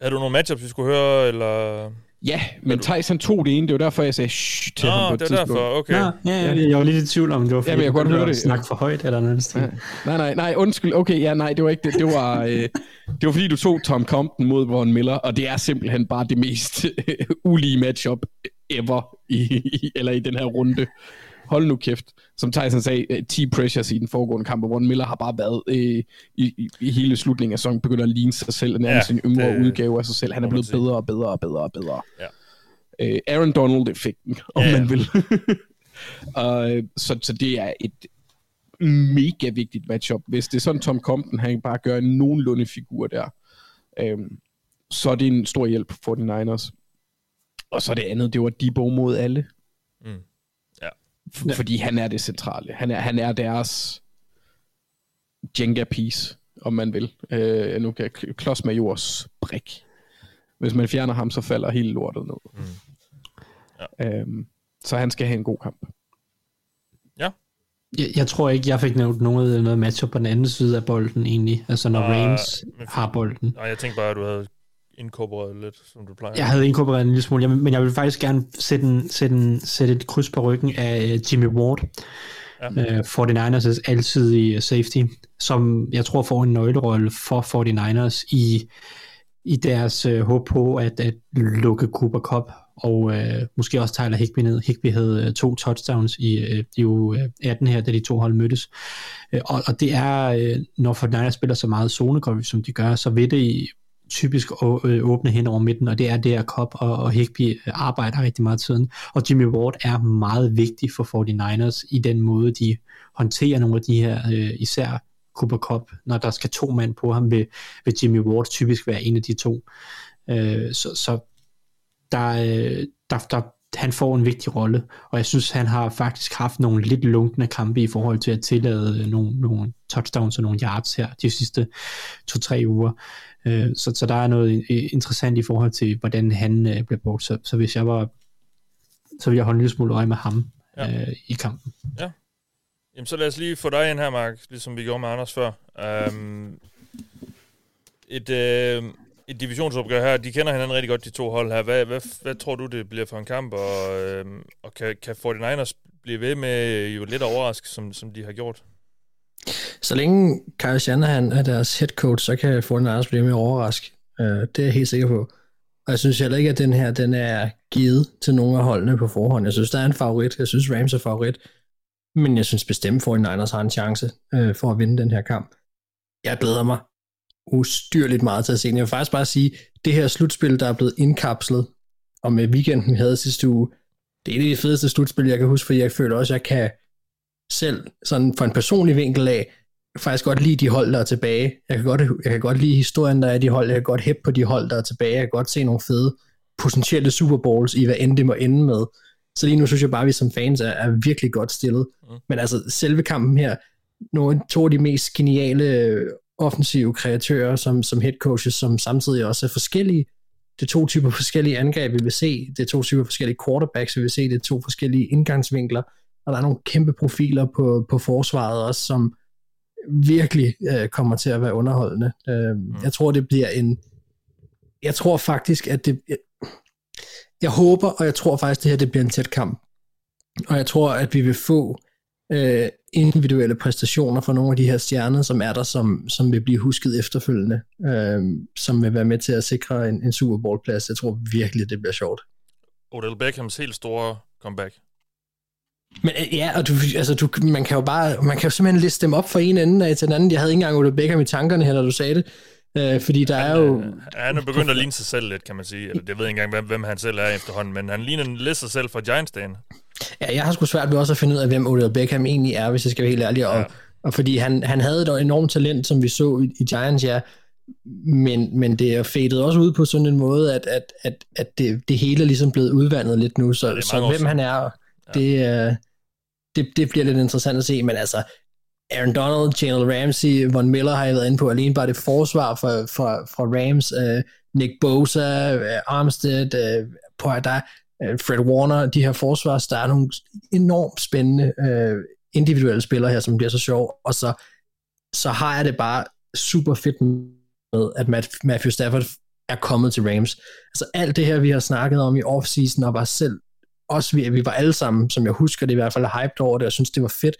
Er 0.00 0.10
du 0.10 0.16
nogle 0.18 0.32
matchups, 0.32 0.62
vi 0.62 0.68
skulle 0.68 0.94
høre, 0.94 1.28
eller... 1.28 1.90
Ja, 2.26 2.40
men 2.62 2.78
Thijs 2.78 3.08
han 3.08 3.18
tog 3.18 3.46
det 3.46 3.56
ene, 3.56 3.66
det 3.66 3.72
var 3.72 3.78
derfor, 3.78 4.02
jeg 4.02 4.14
sagde 4.14 4.28
shh 4.30 4.72
til 4.76 4.86
Nå, 4.86 4.92
ham 4.92 5.10
på 5.10 5.14
et 5.14 5.20
det 5.20 5.24
er 5.30 5.36
tidspunkt. 5.36 5.60
derfor, 5.60 5.78
okay. 5.78 5.94
Ja, 5.94 6.10
ja, 6.26 6.54
ja, 6.54 6.68
jeg 6.68 6.78
var 6.78 6.84
lidt 6.84 7.04
i 7.04 7.06
tvivl 7.06 7.32
om, 7.32 7.42
det 7.44 7.54
var 7.56 7.60
fordi, 7.62 7.70
Ja, 7.70 7.76
men 7.76 7.84
jeg 7.84 7.92
godt 7.92 8.08
du 8.08 8.12
høre 8.12 8.26
det. 8.26 8.36
snakke 8.36 8.64
for 8.68 8.74
højt 8.74 9.04
eller 9.04 9.20
noget. 9.20 9.54
Ja. 9.54 9.60
Ja. 9.62 9.66
Nej, 10.06 10.16
nej, 10.16 10.34
nej, 10.34 10.54
undskyld. 10.56 10.92
Okay, 10.94 11.20
ja, 11.20 11.34
nej, 11.34 11.52
det 11.52 11.64
var 11.64 11.70
ikke 11.70 11.82
det. 11.84 11.94
Det 11.94 12.06
var, 12.06 12.42
øh, 12.44 12.50
det 13.20 13.26
var 13.26 13.32
fordi, 13.32 13.48
du 13.48 13.56
tog 13.56 13.80
Tom 13.84 14.04
Compton 14.04 14.46
mod 14.46 14.66
Von 14.66 14.92
Miller, 14.92 15.14
og 15.14 15.36
det 15.36 15.48
er 15.48 15.56
simpelthen 15.56 16.06
bare 16.06 16.26
det 16.28 16.38
mest 16.38 16.84
øh, 16.84 17.14
ulige 17.44 17.78
matchup 17.80 18.18
ever 18.70 19.16
i, 19.28 19.36
i, 19.64 19.90
eller 19.96 20.12
i 20.12 20.18
den 20.20 20.36
her 20.38 20.44
runde. 20.44 20.86
Hold 21.48 21.66
nu 21.66 21.76
kæft. 21.76 22.12
Som 22.36 22.52
Tyson 22.52 22.80
sagde, 22.82 23.12
øh, 23.12 23.26
10 23.26 23.46
pressures 23.50 23.92
i 23.92 23.98
den 23.98 24.08
foregående 24.08 24.44
kamp, 24.44 24.64
og 24.64 24.70
Von 24.70 24.86
Miller 24.88 25.04
har 25.04 25.14
bare 25.14 25.38
været 25.38 25.62
øh, 25.68 25.76
i, 25.76 26.04
i, 26.36 26.68
i 26.80 26.90
hele 26.90 27.16
slutningen 27.16 27.52
af 27.52 27.58
sæsonen, 27.58 27.80
begyndt 27.80 28.02
at 28.02 28.08
ligne 28.08 28.32
sig 28.32 28.54
selv, 28.54 28.74
og 28.74 28.80
nærmest 28.80 29.10
Ja, 29.10 29.14
en 29.14 29.20
yngre 29.24 29.50
det- 29.56 29.64
udgave 29.66 29.98
af 29.98 30.06
sig 30.06 30.14
selv. 30.14 30.32
Han 30.32 30.44
er 30.44 30.48
blevet 30.48 30.66
sige. 30.66 30.76
bedre 30.76 30.96
og 30.96 31.06
bedre 31.06 31.28
og 31.28 31.40
bedre 31.40 31.60
og 31.62 31.72
bedre. 31.72 32.02
Ja. 32.20 32.26
Øh, 33.00 33.18
Aaron 33.26 33.52
Donald-effekten, 33.52 34.36
om 34.54 34.62
Ja, 34.62 34.68
ja. 34.70 34.78
man 34.78 34.90
vil. 34.90 35.00
og, 36.44 36.76
øh, 36.76 36.84
så, 36.96 37.18
så 37.22 37.32
det 37.32 37.60
er 37.60 37.72
et 37.80 38.06
mega 39.14 39.50
vigtigt 39.50 39.88
matchup. 39.88 40.22
Hvis 40.28 40.48
det 40.48 40.56
er 40.56 40.60
sådan, 40.60 40.80
Tom 40.80 41.00
Compton, 41.00 41.38
han 41.38 41.60
bare 41.60 41.78
gør 41.82 41.98
en 41.98 42.16
nogenlunde 42.18 42.66
figur 42.66 43.06
der, 43.06 43.24
øhm, 44.00 44.38
så 44.90 45.10
er 45.10 45.14
det 45.14 45.26
en 45.26 45.46
stor 45.46 45.66
hjælp 45.66 45.92
for 46.04 46.14
49ers. 46.16 46.70
Og 47.70 47.82
så 47.82 47.94
det 47.94 48.02
andet, 48.02 48.32
det 48.32 48.40
var 48.42 48.48
Debo 48.48 48.88
mod 48.88 49.16
alle. 49.16 49.46
Mm. 50.04 50.14
Ja. 51.46 51.54
Fordi 51.54 51.76
han 51.76 51.98
er 51.98 52.08
det 52.08 52.20
centrale. 52.20 52.72
Han 52.74 52.90
er, 52.90 53.00
han 53.00 53.18
er 53.18 53.32
deres 53.32 54.02
Jenga 55.60 55.84
piece, 55.84 56.36
om 56.62 56.72
man 56.72 56.92
vil. 56.92 57.12
Øh, 57.30 57.82
nu 57.82 57.92
kan 57.92 58.02
jeg 58.02 58.36
klods 58.36 58.64
med 58.64 58.74
jords 58.74 59.28
brik. 59.40 59.84
Hvis 60.58 60.74
man 60.74 60.88
fjerner 60.88 61.14
ham, 61.14 61.30
så 61.30 61.40
falder 61.40 61.70
hele 61.70 61.92
lortet 61.92 62.26
ned. 62.26 62.36
Mm. 62.54 62.64
Ja. 64.00 64.20
Øhm, 64.20 64.46
så 64.84 64.96
han 64.96 65.10
skal 65.10 65.26
have 65.26 65.36
en 65.38 65.44
god 65.44 65.58
kamp. 65.62 65.76
Jeg, 67.98 68.06
jeg 68.16 68.26
tror 68.26 68.48
ikke, 68.50 68.68
jeg 68.68 68.80
fik 68.80 68.96
nævnt 68.96 69.20
noget, 69.20 69.62
noget 69.64 69.78
matchup 69.78 70.10
på 70.10 70.18
den 70.18 70.26
anden 70.26 70.48
side 70.48 70.76
af 70.76 70.84
bolden 70.86 71.26
egentlig. 71.26 71.64
Altså 71.68 71.88
når 71.88 72.00
Rams 72.00 72.64
men- 72.78 72.86
har 72.88 73.10
bolden. 73.12 73.52
Nej, 73.56 73.64
jeg 73.64 73.78
tænkte 73.78 73.96
bare, 73.96 74.10
at 74.10 74.16
du 74.16 74.24
havde 74.24 74.46
inkorporeret 74.98 75.56
lidt, 75.56 75.76
som 75.92 76.06
du 76.06 76.14
plejer. 76.14 76.34
Jeg 76.36 76.46
havde 76.46 76.66
inkorporeret 76.66 77.00
en 77.00 77.08
lille 77.08 77.22
smule, 77.22 77.48
men 77.48 77.72
jeg 77.72 77.82
vil 77.82 77.92
faktisk 77.92 78.20
gerne 78.20 78.44
sætte, 78.58 78.86
en, 78.86 79.08
sætte, 79.08 79.36
en, 79.36 79.60
sætte 79.60 79.94
et 79.94 80.06
kryds 80.06 80.30
på 80.30 80.40
ryggen 80.40 80.74
af 80.78 81.12
øh, 81.12 81.32
Jimmy 81.32 81.46
Ward. 81.46 81.80
Ja. 82.62 82.68
Ja. 82.76 83.00
49ers' 83.00 83.80
alsidige 83.86 84.60
safety, 84.60 85.02
som 85.40 85.88
jeg 85.92 86.04
tror 86.04 86.22
får 86.22 86.42
en 86.42 86.52
nøglerolle 86.52 87.10
for 87.10 87.40
49ers 87.40 88.24
i, 88.30 88.68
i 89.44 89.56
deres 89.56 90.06
øh, 90.06 90.20
håb 90.20 90.46
på 90.46 90.76
at, 90.76 91.00
at 91.00 91.14
lukke 91.36 91.86
Cooper 91.86 92.20
Cup 92.20 92.52
og 92.76 93.16
øh, 93.16 93.46
måske 93.56 93.80
også 93.80 93.94
Tyler 93.94 94.16
Higby 94.16 94.40
ned. 94.40 94.60
Higby 94.66 94.92
havde 94.92 95.24
øh, 95.26 95.32
to 95.32 95.54
touchdowns 95.54 96.16
i, 96.18 96.38
øh, 96.38 96.64
i 96.76 96.84
uge 96.84 97.22
øh, 97.22 97.28
18 97.50 97.66
her, 97.66 97.80
da 97.80 97.92
de 97.92 98.00
to 98.00 98.18
hold 98.18 98.34
mødtes. 98.34 98.70
Øh, 99.32 99.40
og, 99.44 99.62
og 99.66 99.80
det 99.80 99.94
er, 99.94 100.24
øh, 100.24 100.56
når 100.78 100.94
49ers 100.94 101.30
spiller 101.30 101.54
så 101.54 101.66
meget 101.66 101.90
zone 101.90 102.44
som 102.44 102.62
de 102.62 102.72
gør, 102.72 102.94
så 102.94 103.10
vil 103.10 103.30
det 103.30 103.68
typisk 104.10 104.50
å- 104.50 104.86
øh, 104.86 105.10
åbne 105.10 105.30
hen 105.30 105.46
over 105.46 105.58
midten, 105.58 105.88
og 105.88 105.98
det 105.98 106.08
er 106.08 106.16
der 106.16 106.42
Cobb 106.42 106.74
og, 106.74 106.96
og 106.96 107.10
Higby 107.10 107.60
øh, 107.66 107.72
arbejder 107.74 108.22
rigtig 108.22 108.42
meget 108.42 108.60
tiden. 108.60 108.90
Og 109.14 109.22
Jimmy 109.30 109.46
Ward 109.46 109.74
er 109.80 109.98
meget 109.98 110.56
vigtig 110.56 110.90
for 110.96 111.04
49ers 111.04 111.86
i 111.90 111.98
den 111.98 112.20
måde, 112.20 112.52
de 112.52 112.76
håndterer 113.14 113.58
nogle 113.58 113.76
af 113.76 113.82
de 113.82 114.00
her, 114.02 114.20
øh, 114.32 114.50
især 114.58 115.04
Cooper 115.36 115.56
Cup, 115.58 115.90
når 116.06 116.18
der 116.18 116.30
skal 116.30 116.50
to 116.50 116.70
mand 116.70 116.94
på 116.94 117.12
ham, 117.12 117.30
vil, 117.30 117.46
vil 117.84 117.94
Jimmy 118.02 118.20
Ward 118.20 118.46
typisk 118.50 118.86
være 118.86 119.02
en 119.02 119.16
af 119.16 119.22
de 119.22 119.34
to. 119.34 119.60
Øh, 120.30 120.72
så, 120.74 120.94
så 120.94 121.18
der, 122.12 122.28
øh, 122.28 122.86
der, 123.10 123.18
der, 123.30 123.42
han 123.74 123.92
får 123.92 124.16
en 124.16 124.24
vigtig 124.24 124.56
rolle, 124.56 124.82
og 125.10 125.18
jeg 125.18 125.26
synes, 125.26 125.50
han 125.50 125.66
har 125.66 125.88
faktisk 125.88 126.32
haft 126.34 126.60
nogle 126.60 126.82
lidt 126.82 127.04
lunkne 127.04 127.46
kampe 127.46 127.80
i 127.82 127.86
forhold 127.86 128.18
til 128.18 128.30
at 128.30 128.40
tillade 128.40 129.10
nogle, 129.10 129.40
nogle 129.40 129.72
touchdowns 129.88 130.36
og 130.36 130.42
nogle 130.42 130.58
yards 130.62 130.94
her 130.94 131.08
de 131.22 131.30
sidste 131.30 131.66
to-tre 132.26 132.64
uger. 132.66 132.90
Øh, 133.48 133.76
så, 133.76 133.92
så 133.94 134.06
der 134.06 134.14
er 134.14 134.26
noget 134.26 134.64
øh, 134.70 134.84
interessant 134.92 135.38
i 135.38 135.42
forhold 135.42 135.70
til, 135.70 135.96
hvordan 135.98 136.32
han 136.32 136.66
øh, 136.66 136.82
bliver 136.84 137.00
brugt. 137.00 137.22
Så, 137.22 137.38
så 137.44 137.56
hvis 137.56 137.76
jeg 137.76 137.86
var, 137.86 138.08
så 139.20 139.30
ville 139.30 139.36
jeg 139.36 139.44
holde 139.44 139.56
en 139.56 139.60
lille 139.60 139.74
smule 139.76 139.94
øje 139.94 140.06
med 140.06 140.16
ham 140.16 140.50
Ja. 140.76 141.00
øh, 141.00 141.08
i 141.26 141.32
kampen. 141.32 141.74
Jamen, 142.96 143.06
så 143.06 143.16
lad 143.16 143.26
os 143.26 143.36
lige 143.38 143.56
få 143.56 143.70
dig 143.70 143.90
ind 143.90 143.98
her, 143.98 144.10
Mark, 144.10 144.38
ligesom 144.50 144.76
vi 144.76 144.82
gjorde 144.82 144.98
med 144.98 145.08
Anders 145.08 145.32
før. 145.32 145.52
Um, 146.08 146.58
et, 148.08 148.28
uh, 148.28 148.90
et 149.28 149.40
divisionsopgør 149.40 150.00
her, 150.02 150.16
de 150.16 150.32
kender 150.32 150.52
hinanden 150.52 150.74
rigtig 150.74 150.88
godt, 150.88 151.04
de 151.04 151.10
to 151.10 151.30
hold 151.30 151.52
her. 151.52 151.62
Hvad, 151.62 151.84
hvad, 151.84 152.22
hvad 152.22 152.34
tror 152.34 152.54
du, 152.56 152.66
det 152.66 152.88
bliver 152.88 153.06
for 153.06 153.18
en 153.18 153.24
kamp? 153.24 153.52
Og, 153.52 154.20
uh, 154.26 154.32
og 154.62 154.74
kan, 154.74 154.96
kan 155.02 155.16
49ers 155.26 155.72
blive 156.02 156.20
ved 156.20 156.34
med 156.34 156.88
jo 156.88 157.04
lidt 157.04 157.22
overrask, 157.22 157.66
som, 157.66 157.92
som 157.92 158.12
de 158.12 158.24
har 158.24 158.32
gjort? 158.32 158.62
Så 159.82 159.94
længe 159.94 160.40
Kyle 160.58 160.78
Shanahan 160.78 161.32
er 161.32 161.42
deres 161.42 161.78
head 161.78 161.88
coach, 161.88 162.24
så 162.24 162.36
kan 162.36 162.62
Fortnite 162.62 163.08
blive 163.08 163.22
mere 163.22 163.34
overrask. 163.34 163.92
Uh, 164.20 164.26
øh, 164.26 164.32
det 164.40 164.58
er 164.58 164.64
jeg 164.64 164.72
helt 164.72 164.88
sikker 164.88 165.06
på. 165.06 165.28
Og 165.86 165.90
jeg 165.90 165.98
synes 165.98 166.18
heller 166.18 166.38
ikke, 166.38 166.50
at 166.50 166.58
den 166.58 166.72
her 166.72 166.90
den 166.90 167.14
er 167.14 167.50
givet 167.70 168.06
til 168.22 168.34
nogen 168.34 168.56
af 168.56 168.64
holdene 168.64 168.98
på 168.98 169.08
forhånd. 169.08 169.46
Jeg 169.46 169.52
synes, 169.52 169.70
der 169.70 169.78
er 169.78 169.86
en 169.86 169.92
favorit. 169.92 170.38
Jeg 170.38 170.48
synes, 170.48 170.70
Rams 170.70 170.94
er 170.94 170.98
favorit. 170.98 171.38
Men 172.14 172.36
jeg 172.36 172.44
synes 172.44 172.64
bestemt, 172.64 173.08
49ers 173.08 173.52
har 173.52 173.60
en 173.60 173.70
chance 173.70 174.10
øh, 174.34 174.54
for 174.54 174.70
at 174.70 174.78
vinde 174.78 175.02
den 175.02 175.10
her 175.10 175.22
kamp. 175.22 175.54
Jeg 176.24 176.38
glæder 176.40 176.62
mig 176.62 176.78
ustyrligt 177.52 178.22
meget 178.22 178.44
til 178.44 178.52
at 178.52 178.60
se 178.60 178.68
den. 178.68 178.76
Jeg 178.76 178.82
vil 178.82 178.88
faktisk 178.88 179.12
bare 179.12 179.24
sige, 179.24 179.56
det 179.84 179.94
her 179.94 180.08
slutspil, 180.08 180.60
der 180.60 180.68
er 180.68 180.72
blevet 180.72 180.94
indkapslet, 180.98 181.66
og 182.22 182.32
med 182.32 182.48
weekenden, 182.48 182.92
vi 182.92 182.96
havde 182.96 183.16
sidste 183.16 183.48
uge, 183.48 183.68
det 184.26 184.34
er 184.34 184.38
et 184.38 184.50
af 184.50 184.56
de 184.56 184.56
fedeste 184.56 184.88
slutspil, 184.88 185.26
jeg 185.26 185.38
kan 185.38 185.46
huske, 185.46 185.66
fordi 185.66 185.78
jeg 185.78 185.92
føler 185.92 186.16
også, 186.16 186.34
at 186.34 186.38
jeg 186.40 186.46
kan 186.46 186.70
selv 187.52 187.86
sådan 188.04 188.34
fra 188.38 188.44
en 188.44 188.52
personlig 188.52 188.96
vinkel 188.96 189.28
af, 189.28 189.52
faktisk 189.98 190.24
godt 190.24 190.42
lide 190.42 190.56
de 190.56 190.68
hold, 190.68 190.92
der 190.92 190.98
er 190.98 191.04
tilbage. 191.04 191.54
Jeg 191.68 191.76
kan 191.76 191.84
godt, 191.84 192.00
jeg 192.00 192.32
kan 192.32 192.40
godt 192.40 192.58
lide 192.58 192.76
historien, 192.76 193.22
der 193.22 193.28
er 193.28 193.38
de 193.38 193.48
hold. 193.48 193.66
Jeg 193.66 193.76
kan 193.76 193.82
godt 193.82 194.00
hæppe 194.00 194.20
på 194.24 194.30
de 194.30 194.44
hold, 194.44 194.70
der 194.70 194.76
er 194.76 194.82
tilbage. 194.82 195.12
Jeg 195.12 195.20
kan 195.20 195.30
godt 195.32 195.50
se 195.50 195.64
nogle 195.64 195.80
fede 195.80 196.16
potentielle 196.58 197.10
Super 197.10 197.36
Bowls 197.36 197.74
i, 197.74 197.84
hvad 197.84 197.96
end 197.98 198.16
det 198.16 198.26
må 198.26 198.32
ende 198.32 198.64
med. 198.64 198.84
Så 199.38 199.46
lige 199.46 199.58
nu 199.58 199.66
synes 199.66 199.82
jeg 199.82 199.90
bare, 199.90 200.00
at 200.00 200.06
vi 200.06 200.12
som 200.12 200.30
fans 200.30 200.60
er, 200.60 200.68
er 200.68 200.90
virkelig 201.04 201.32
godt 201.32 201.52
stillet. 201.52 201.86
Mm. 202.02 202.16
Men 202.28 202.38
altså, 202.38 202.62
selve 202.68 203.02
kampen 203.02 203.38
her, 203.38 203.56
nogle 204.12 204.40
to 204.50 204.64
af 204.64 204.70
de 204.70 204.78
mest 204.78 205.12
geniale 205.12 205.98
offensive 206.38 206.94
kreatører 206.94 207.56
som, 207.56 207.82
som 207.82 208.00
head 208.00 208.12
coaches, 208.20 208.54
som 208.54 208.78
samtidig 208.78 209.26
også 209.26 209.46
er 209.46 209.50
forskellige, 209.50 210.06
det 210.60 210.66
er 210.66 210.68
to 210.68 210.86
typer 210.86 211.10
forskellige 211.10 211.58
angreb, 211.58 211.92
vi 211.92 211.98
vil 212.02 212.12
se. 212.12 212.48
Det 212.56 212.62
er 212.62 212.66
to 212.66 212.82
typer 212.82 213.04
forskellige 213.04 213.36
quarterbacks, 213.46 213.96
vi 213.96 214.00
vil 214.00 214.10
se. 214.10 214.28
Det 214.28 214.34
er 214.34 214.40
to 214.40 214.60
forskellige 214.62 215.06
indgangsvinkler. 215.06 215.82
Og 216.28 216.32
der 216.32 216.38
er 216.38 216.42
nogle 216.42 216.58
kæmpe 216.64 216.92
profiler 216.92 217.46
på, 217.56 217.86
på 217.88 217.98
forsvaret 217.98 218.64
også, 218.64 218.82
som 218.82 219.14
virkelig 219.88 220.54
øh, 220.70 220.88
kommer 220.88 221.16
til 221.16 221.30
at 221.30 221.40
være 221.42 221.54
underholdende. 221.54 222.12
Øh, 222.28 222.56
mm. 222.56 222.74
Jeg 222.82 222.92
tror, 222.92 223.10
det 223.10 223.28
bliver 223.28 223.48
en... 223.48 223.78
Jeg 224.82 224.94
tror 224.94 225.16
faktisk, 225.16 225.66
at 225.66 225.86
det... 225.86 226.00
Jeg, 226.08 226.16
jeg 227.42 227.50
håber, 227.50 227.88
og 227.88 228.04
jeg 228.04 228.14
tror 228.14 228.36
faktisk, 228.36 228.62
det 228.62 228.70
her 228.70 228.78
det 228.78 228.90
bliver 228.90 229.04
en 229.04 229.10
tæt 229.10 229.30
kamp. 229.30 229.62
Og 230.48 230.56
jeg 230.56 230.66
tror, 230.66 230.90
at 230.90 231.14
vi 231.14 231.20
vil 231.20 231.34
få 231.34 231.78
øh, 232.32 232.68
individuelle 232.92 233.54
præstationer 233.54 234.20
for 234.20 234.32
nogle 234.32 234.50
af 234.50 234.56
de 234.56 234.70
her 234.70 234.78
stjerner, 234.78 235.22
som 235.22 235.42
er 235.42 235.52
der, 235.52 235.62
som, 235.62 236.08
som 236.08 236.32
vil 236.32 236.40
blive 236.40 236.58
husket 236.58 236.98
efterfølgende, 236.98 237.60
øh, 237.86 238.20
som 238.56 238.82
vil 238.82 238.94
være 238.94 239.04
med 239.04 239.18
til 239.18 239.32
at 239.32 239.44
sikre 239.44 239.88
en, 239.88 240.02
en 240.04 240.12
Super 240.12 240.36
Bowl-plads. 240.36 240.88
Jeg 240.88 240.96
tror 240.96 241.18
virkelig, 241.32 241.70
det 241.70 241.80
bliver 241.80 241.92
sjovt. 241.92 242.20
Odell 242.90 243.16
Beckhams 243.16 243.56
helt 243.56 243.74
store 243.74 244.16
comeback. 244.42 244.74
Men 246.02 246.12
øh, 246.18 246.34
ja, 246.34 246.50
og 246.56 246.68
du, 246.68 246.72
altså, 246.96 247.14
du, 247.14 247.28
man 247.42 247.64
kan 247.64 247.74
jo 247.74 247.80
bare, 247.80 248.16
man 248.22 248.36
kan 248.36 248.42
jo 248.44 248.50
simpelthen 248.50 248.80
liste 248.80 249.06
dem 249.06 249.14
op 249.14 249.30
fra 249.30 249.40
en 249.40 249.58
ende 249.58 249.86
af 249.86 249.96
til 249.96 250.08
den 250.08 250.14
anden. 250.14 250.30
Jeg 250.30 250.40
havde 250.40 250.52
ikke 250.52 250.56
engang 250.56 250.76
Odell 250.76 250.96
Beckham 250.96 251.20
i 251.20 251.24
tankerne 251.24 251.64
her, 251.64 251.72
når 251.72 251.82
du 251.82 251.90
sagde 251.90 252.14
det. 252.14 252.24
Øh, 252.78 253.00
fordi 253.00 253.24
der 253.24 253.36
han, 253.36 253.50
er 253.50 253.60
jo... 253.60 253.78
Øh, 253.78 253.84
han 254.14 254.36
er 254.36 254.42
begyndt 254.42 254.70
at 254.70 254.76
ligne 254.76 254.92
sig 254.92 255.06
selv 255.06 255.28
lidt, 255.28 255.44
kan 255.44 255.56
man 255.56 255.64
sige. 255.64 255.88
Eller, 255.88 256.02
det 256.02 256.18
ved 256.18 256.24
jeg 256.24 256.30
ikke 256.30 256.42
engang, 256.42 256.50
hvem, 256.50 256.66
hvem 256.66 256.84
han 256.84 256.98
selv 256.98 257.18
er 257.18 257.26
efterhånden, 257.26 257.74
men 257.74 257.88
han 257.88 258.02
ligner 258.02 258.24
lidt 258.24 258.56
sig 258.56 258.70
selv 258.70 258.88
fra 258.90 259.00
Giants-dagen. 259.00 259.56
Ja, 260.20 260.34
jeg 260.34 260.44
har 260.44 260.52
sgu 260.52 260.66
svært 260.66 260.90
ved 260.90 260.98
også 260.98 261.12
at 261.12 261.16
finde 261.16 261.34
ud 261.34 261.40
af, 261.40 261.48
hvem 261.48 261.66
Odell 261.66 261.92
Beckham 261.92 262.26
egentlig 262.26 262.52
er, 262.52 262.70
hvis 262.70 262.84
jeg 262.84 262.90
skal 262.90 263.02
være 263.02 263.10
helt 263.10 263.22
ærlig. 263.22 263.46
Og, 263.46 263.58
ja. 263.58 263.64
og 264.02 264.14
fordi 264.14 264.36
han, 264.36 264.62
han 264.62 264.80
havde 264.80 265.02
et 265.02 265.20
enormt 265.20 265.50
talent, 265.50 265.86
som 265.86 266.02
vi 266.02 266.08
så 266.08 266.38
i, 266.38 266.54
i 266.60 266.64
Giants, 266.64 267.04
ja. 267.04 267.20
Men, 268.06 268.58
men 268.58 268.76
det 268.76 268.94
er 268.94 269.02
fadet 269.02 269.42
også 269.42 269.60
ud 269.60 269.72
på 269.72 269.84
sådan 269.84 270.06
en 270.06 270.18
måde, 270.18 270.54
at, 270.54 270.66
at, 270.66 270.92
at, 271.02 271.24
at 271.36 271.58
det, 271.58 271.88
det 271.88 271.98
hele 271.98 272.22
er 272.22 272.26
ligesom 272.26 272.52
blevet 272.52 272.70
udvandet 272.70 273.18
lidt 273.18 273.38
nu. 273.38 273.52
Så, 273.52 273.74
Ja, 273.74 273.80
så 273.80 274.14
hvem 274.16 274.26
han 274.26 274.40
er, 274.40 274.70
det, 275.14 275.46
øh, 275.48 275.74
det, 276.56 276.72
det 276.76 276.88
bliver 276.88 277.04
lidt 277.04 277.18
interessant 277.18 277.58
at 277.58 277.64
se. 277.64 277.82
Men 277.82 277.96
altså, 277.96 278.22
Aaron 278.90 279.14
Donald, 279.14 279.52
Jalen 279.62 279.92
Ramsey, 279.92 280.52
Von 280.52 280.70
Miller 280.70 280.94
har 280.94 281.04
jeg 281.04 281.14
været 281.14 281.26
inde 281.26 281.38
på, 281.38 281.50
alene 281.50 281.74
bare 281.74 281.86
det 281.86 281.96
forsvar 281.96 282.54
fra, 282.54 282.82
fra, 282.82 283.24
fra 283.24 283.44
Rams, 283.44 283.92
øh, 283.92 284.22
Nick 284.54 284.72
Bosa, 284.80 285.54
øh, 285.54 285.80
Armstead, 285.86 286.54
øh, 286.54 286.86
på 287.18 287.28
der 287.44 287.60
øh, 288.02 288.18
Fred 288.26 288.38
Warner, 288.38 288.86
de 288.86 289.04
her 289.04 289.12
forsvars, 289.12 289.66
der 289.66 289.76
er 289.76 289.86
nogle 289.86 290.10
enormt 290.52 291.00
spændende 291.00 291.52
øh, 291.68 291.96
individuelle 292.32 292.80
spillere 292.80 293.12
her, 293.12 293.20
som 293.20 293.36
bliver 293.36 293.50
så 293.50 293.58
sjov, 293.58 293.94
og 294.04 294.14
så, 294.14 294.32
så 295.14 295.30
har 295.30 295.56
jeg 295.56 295.64
det 295.64 295.76
bare 295.76 296.04
super 296.36 296.74
fedt 296.74 297.00
med, 297.00 297.92
at 297.96 298.08
Matt, 298.08 298.28
Matthew 298.44 298.70
Stafford 298.70 299.04
er 299.48 299.56
kommet 299.56 299.94
til 299.94 300.02
Rams. 300.02 300.40
Altså 300.74 300.84
alt 300.94 301.16
det 301.16 301.26
her, 301.26 301.38
vi 301.38 301.50
har 301.50 301.60
snakket 301.60 302.00
om 302.00 302.16
i 302.16 302.22
offseason, 302.22 302.84
og 302.84 302.94
var 302.94 303.04
selv, 303.04 303.40
også 303.88 304.16
vi, 304.16 304.28
vi 304.28 304.44
var 304.44 304.52
alle 304.52 304.72
sammen, 304.72 305.10
som 305.10 305.24
jeg 305.24 305.32
husker 305.32 305.66
det 305.66 305.72
i 305.72 305.74
hvert 305.74 305.92
fald, 305.92 306.06
hyped 306.06 306.40
over 306.40 306.58
det, 306.58 306.66
og 306.66 306.72
synes 306.72 306.90
det 306.90 307.02
var 307.02 307.14
fedt, 307.20 307.36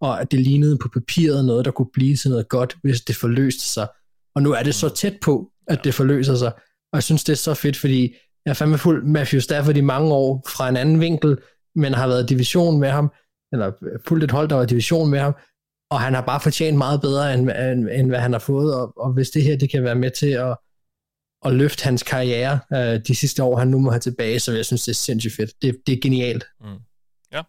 og 0.00 0.20
at 0.20 0.30
det 0.30 0.40
lignede 0.40 0.78
på 0.78 0.88
papiret 0.94 1.44
noget, 1.44 1.64
der 1.64 1.70
kunne 1.70 1.90
blive 1.92 2.16
til 2.16 2.30
noget 2.30 2.48
godt, 2.48 2.76
hvis 2.82 3.00
det 3.00 3.16
forløste 3.16 3.64
sig. 3.64 3.88
Og 4.34 4.42
nu 4.42 4.52
er 4.52 4.62
det 4.62 4.74
så 4.74 4.88
tæt 4.88 5.14
på, 5.22 5.50
at 5.68 5.84
det 5.84 5.94
forløser 5.94 6.36
sig. 6.36 6.52
Og 6.92 6.94
jeg 6.94 7.02
synes, 7.02 7.24
det 7.24 7.32
er 7.32 7.36
så 7.36 7.54
fedt, 7.54 7.76
fordi 7.76 8.14
jeg 8.44 8.50
er 8.50 8.54
fandme 8.54 8.78
fuld 8.78 9.04
Matthew 9.04 9.40
Stafford 9.40 9.76
i 9.76 9.80
mange 9.80 10.12
år 10.12 10.44
fra 10.48 10.68
en 10.68 10.76
anden 10.76 11.00
vinkel, 11.00 11.38
men 11.74 11.94
har 11.94 12.06
været 12.06 12.22
i 12.22 12.34
division 12.34 12.80
med 12.80 12.88
ham, 12.88 13.12
eller 13.52 13.72
fuldt 14.08 14.24
et 14.24 14.30
hold, 14.30 14.48
der 14.48 14.56
var 14.56 14.64
division 14.64 15.10
med 15.10 15.18
ham, 15.18 15.34
og 15.90 16.00
han 16.00 16.14
har 16.14 16.22
bare 16.22 16.40
fortjent 16.40 16.78
meget 16.78 17.00
bedre, 17.00 17.34
end, 17.34 17.50
end, 17.50 17.88
end 17.92 18.08
hvad 18.08 18.20
han 18.20 18.32
har 18.32 18.38
fået, 18.38 18.74
og, 18.74 18.92
og 18.96 19.12
hvis 19.12 19.30
det 19.30 19.42
her, 19.42 19.56
det 19.56 19.70
kan 19.70 19.84
være 19.84 19.94
med 19.94 20.10
til 20.10 20.30
at, 20.30 20.56
at 21.44 21.54
løfte 21.54 21.84
hans 21.84 22.02
karriere 22.02 22.60
øh, 22.72 23.00
de 23.06 23.14
sidste 23.14 23.42
år, 23.42 23.56
han 23.58 23.68
nu 23.68 23.78
må 23.78 23.90
have 23.90 24.00
tilbage, 24.00 24.40
så 24.40 24.52
jeg 24.52 24.66
synes, 24.66 24.84
det 24.84 24.92
er 24.92 24.94
sindssygt 24.94 25.34
fedt. 25.36 25.62
Det, 25.62 25.82
det 25.86 25.92
er 25.92 26.00
genialt. 26.02 26.44
Mm. 26.60 26.78
Ja. 27.32 27.42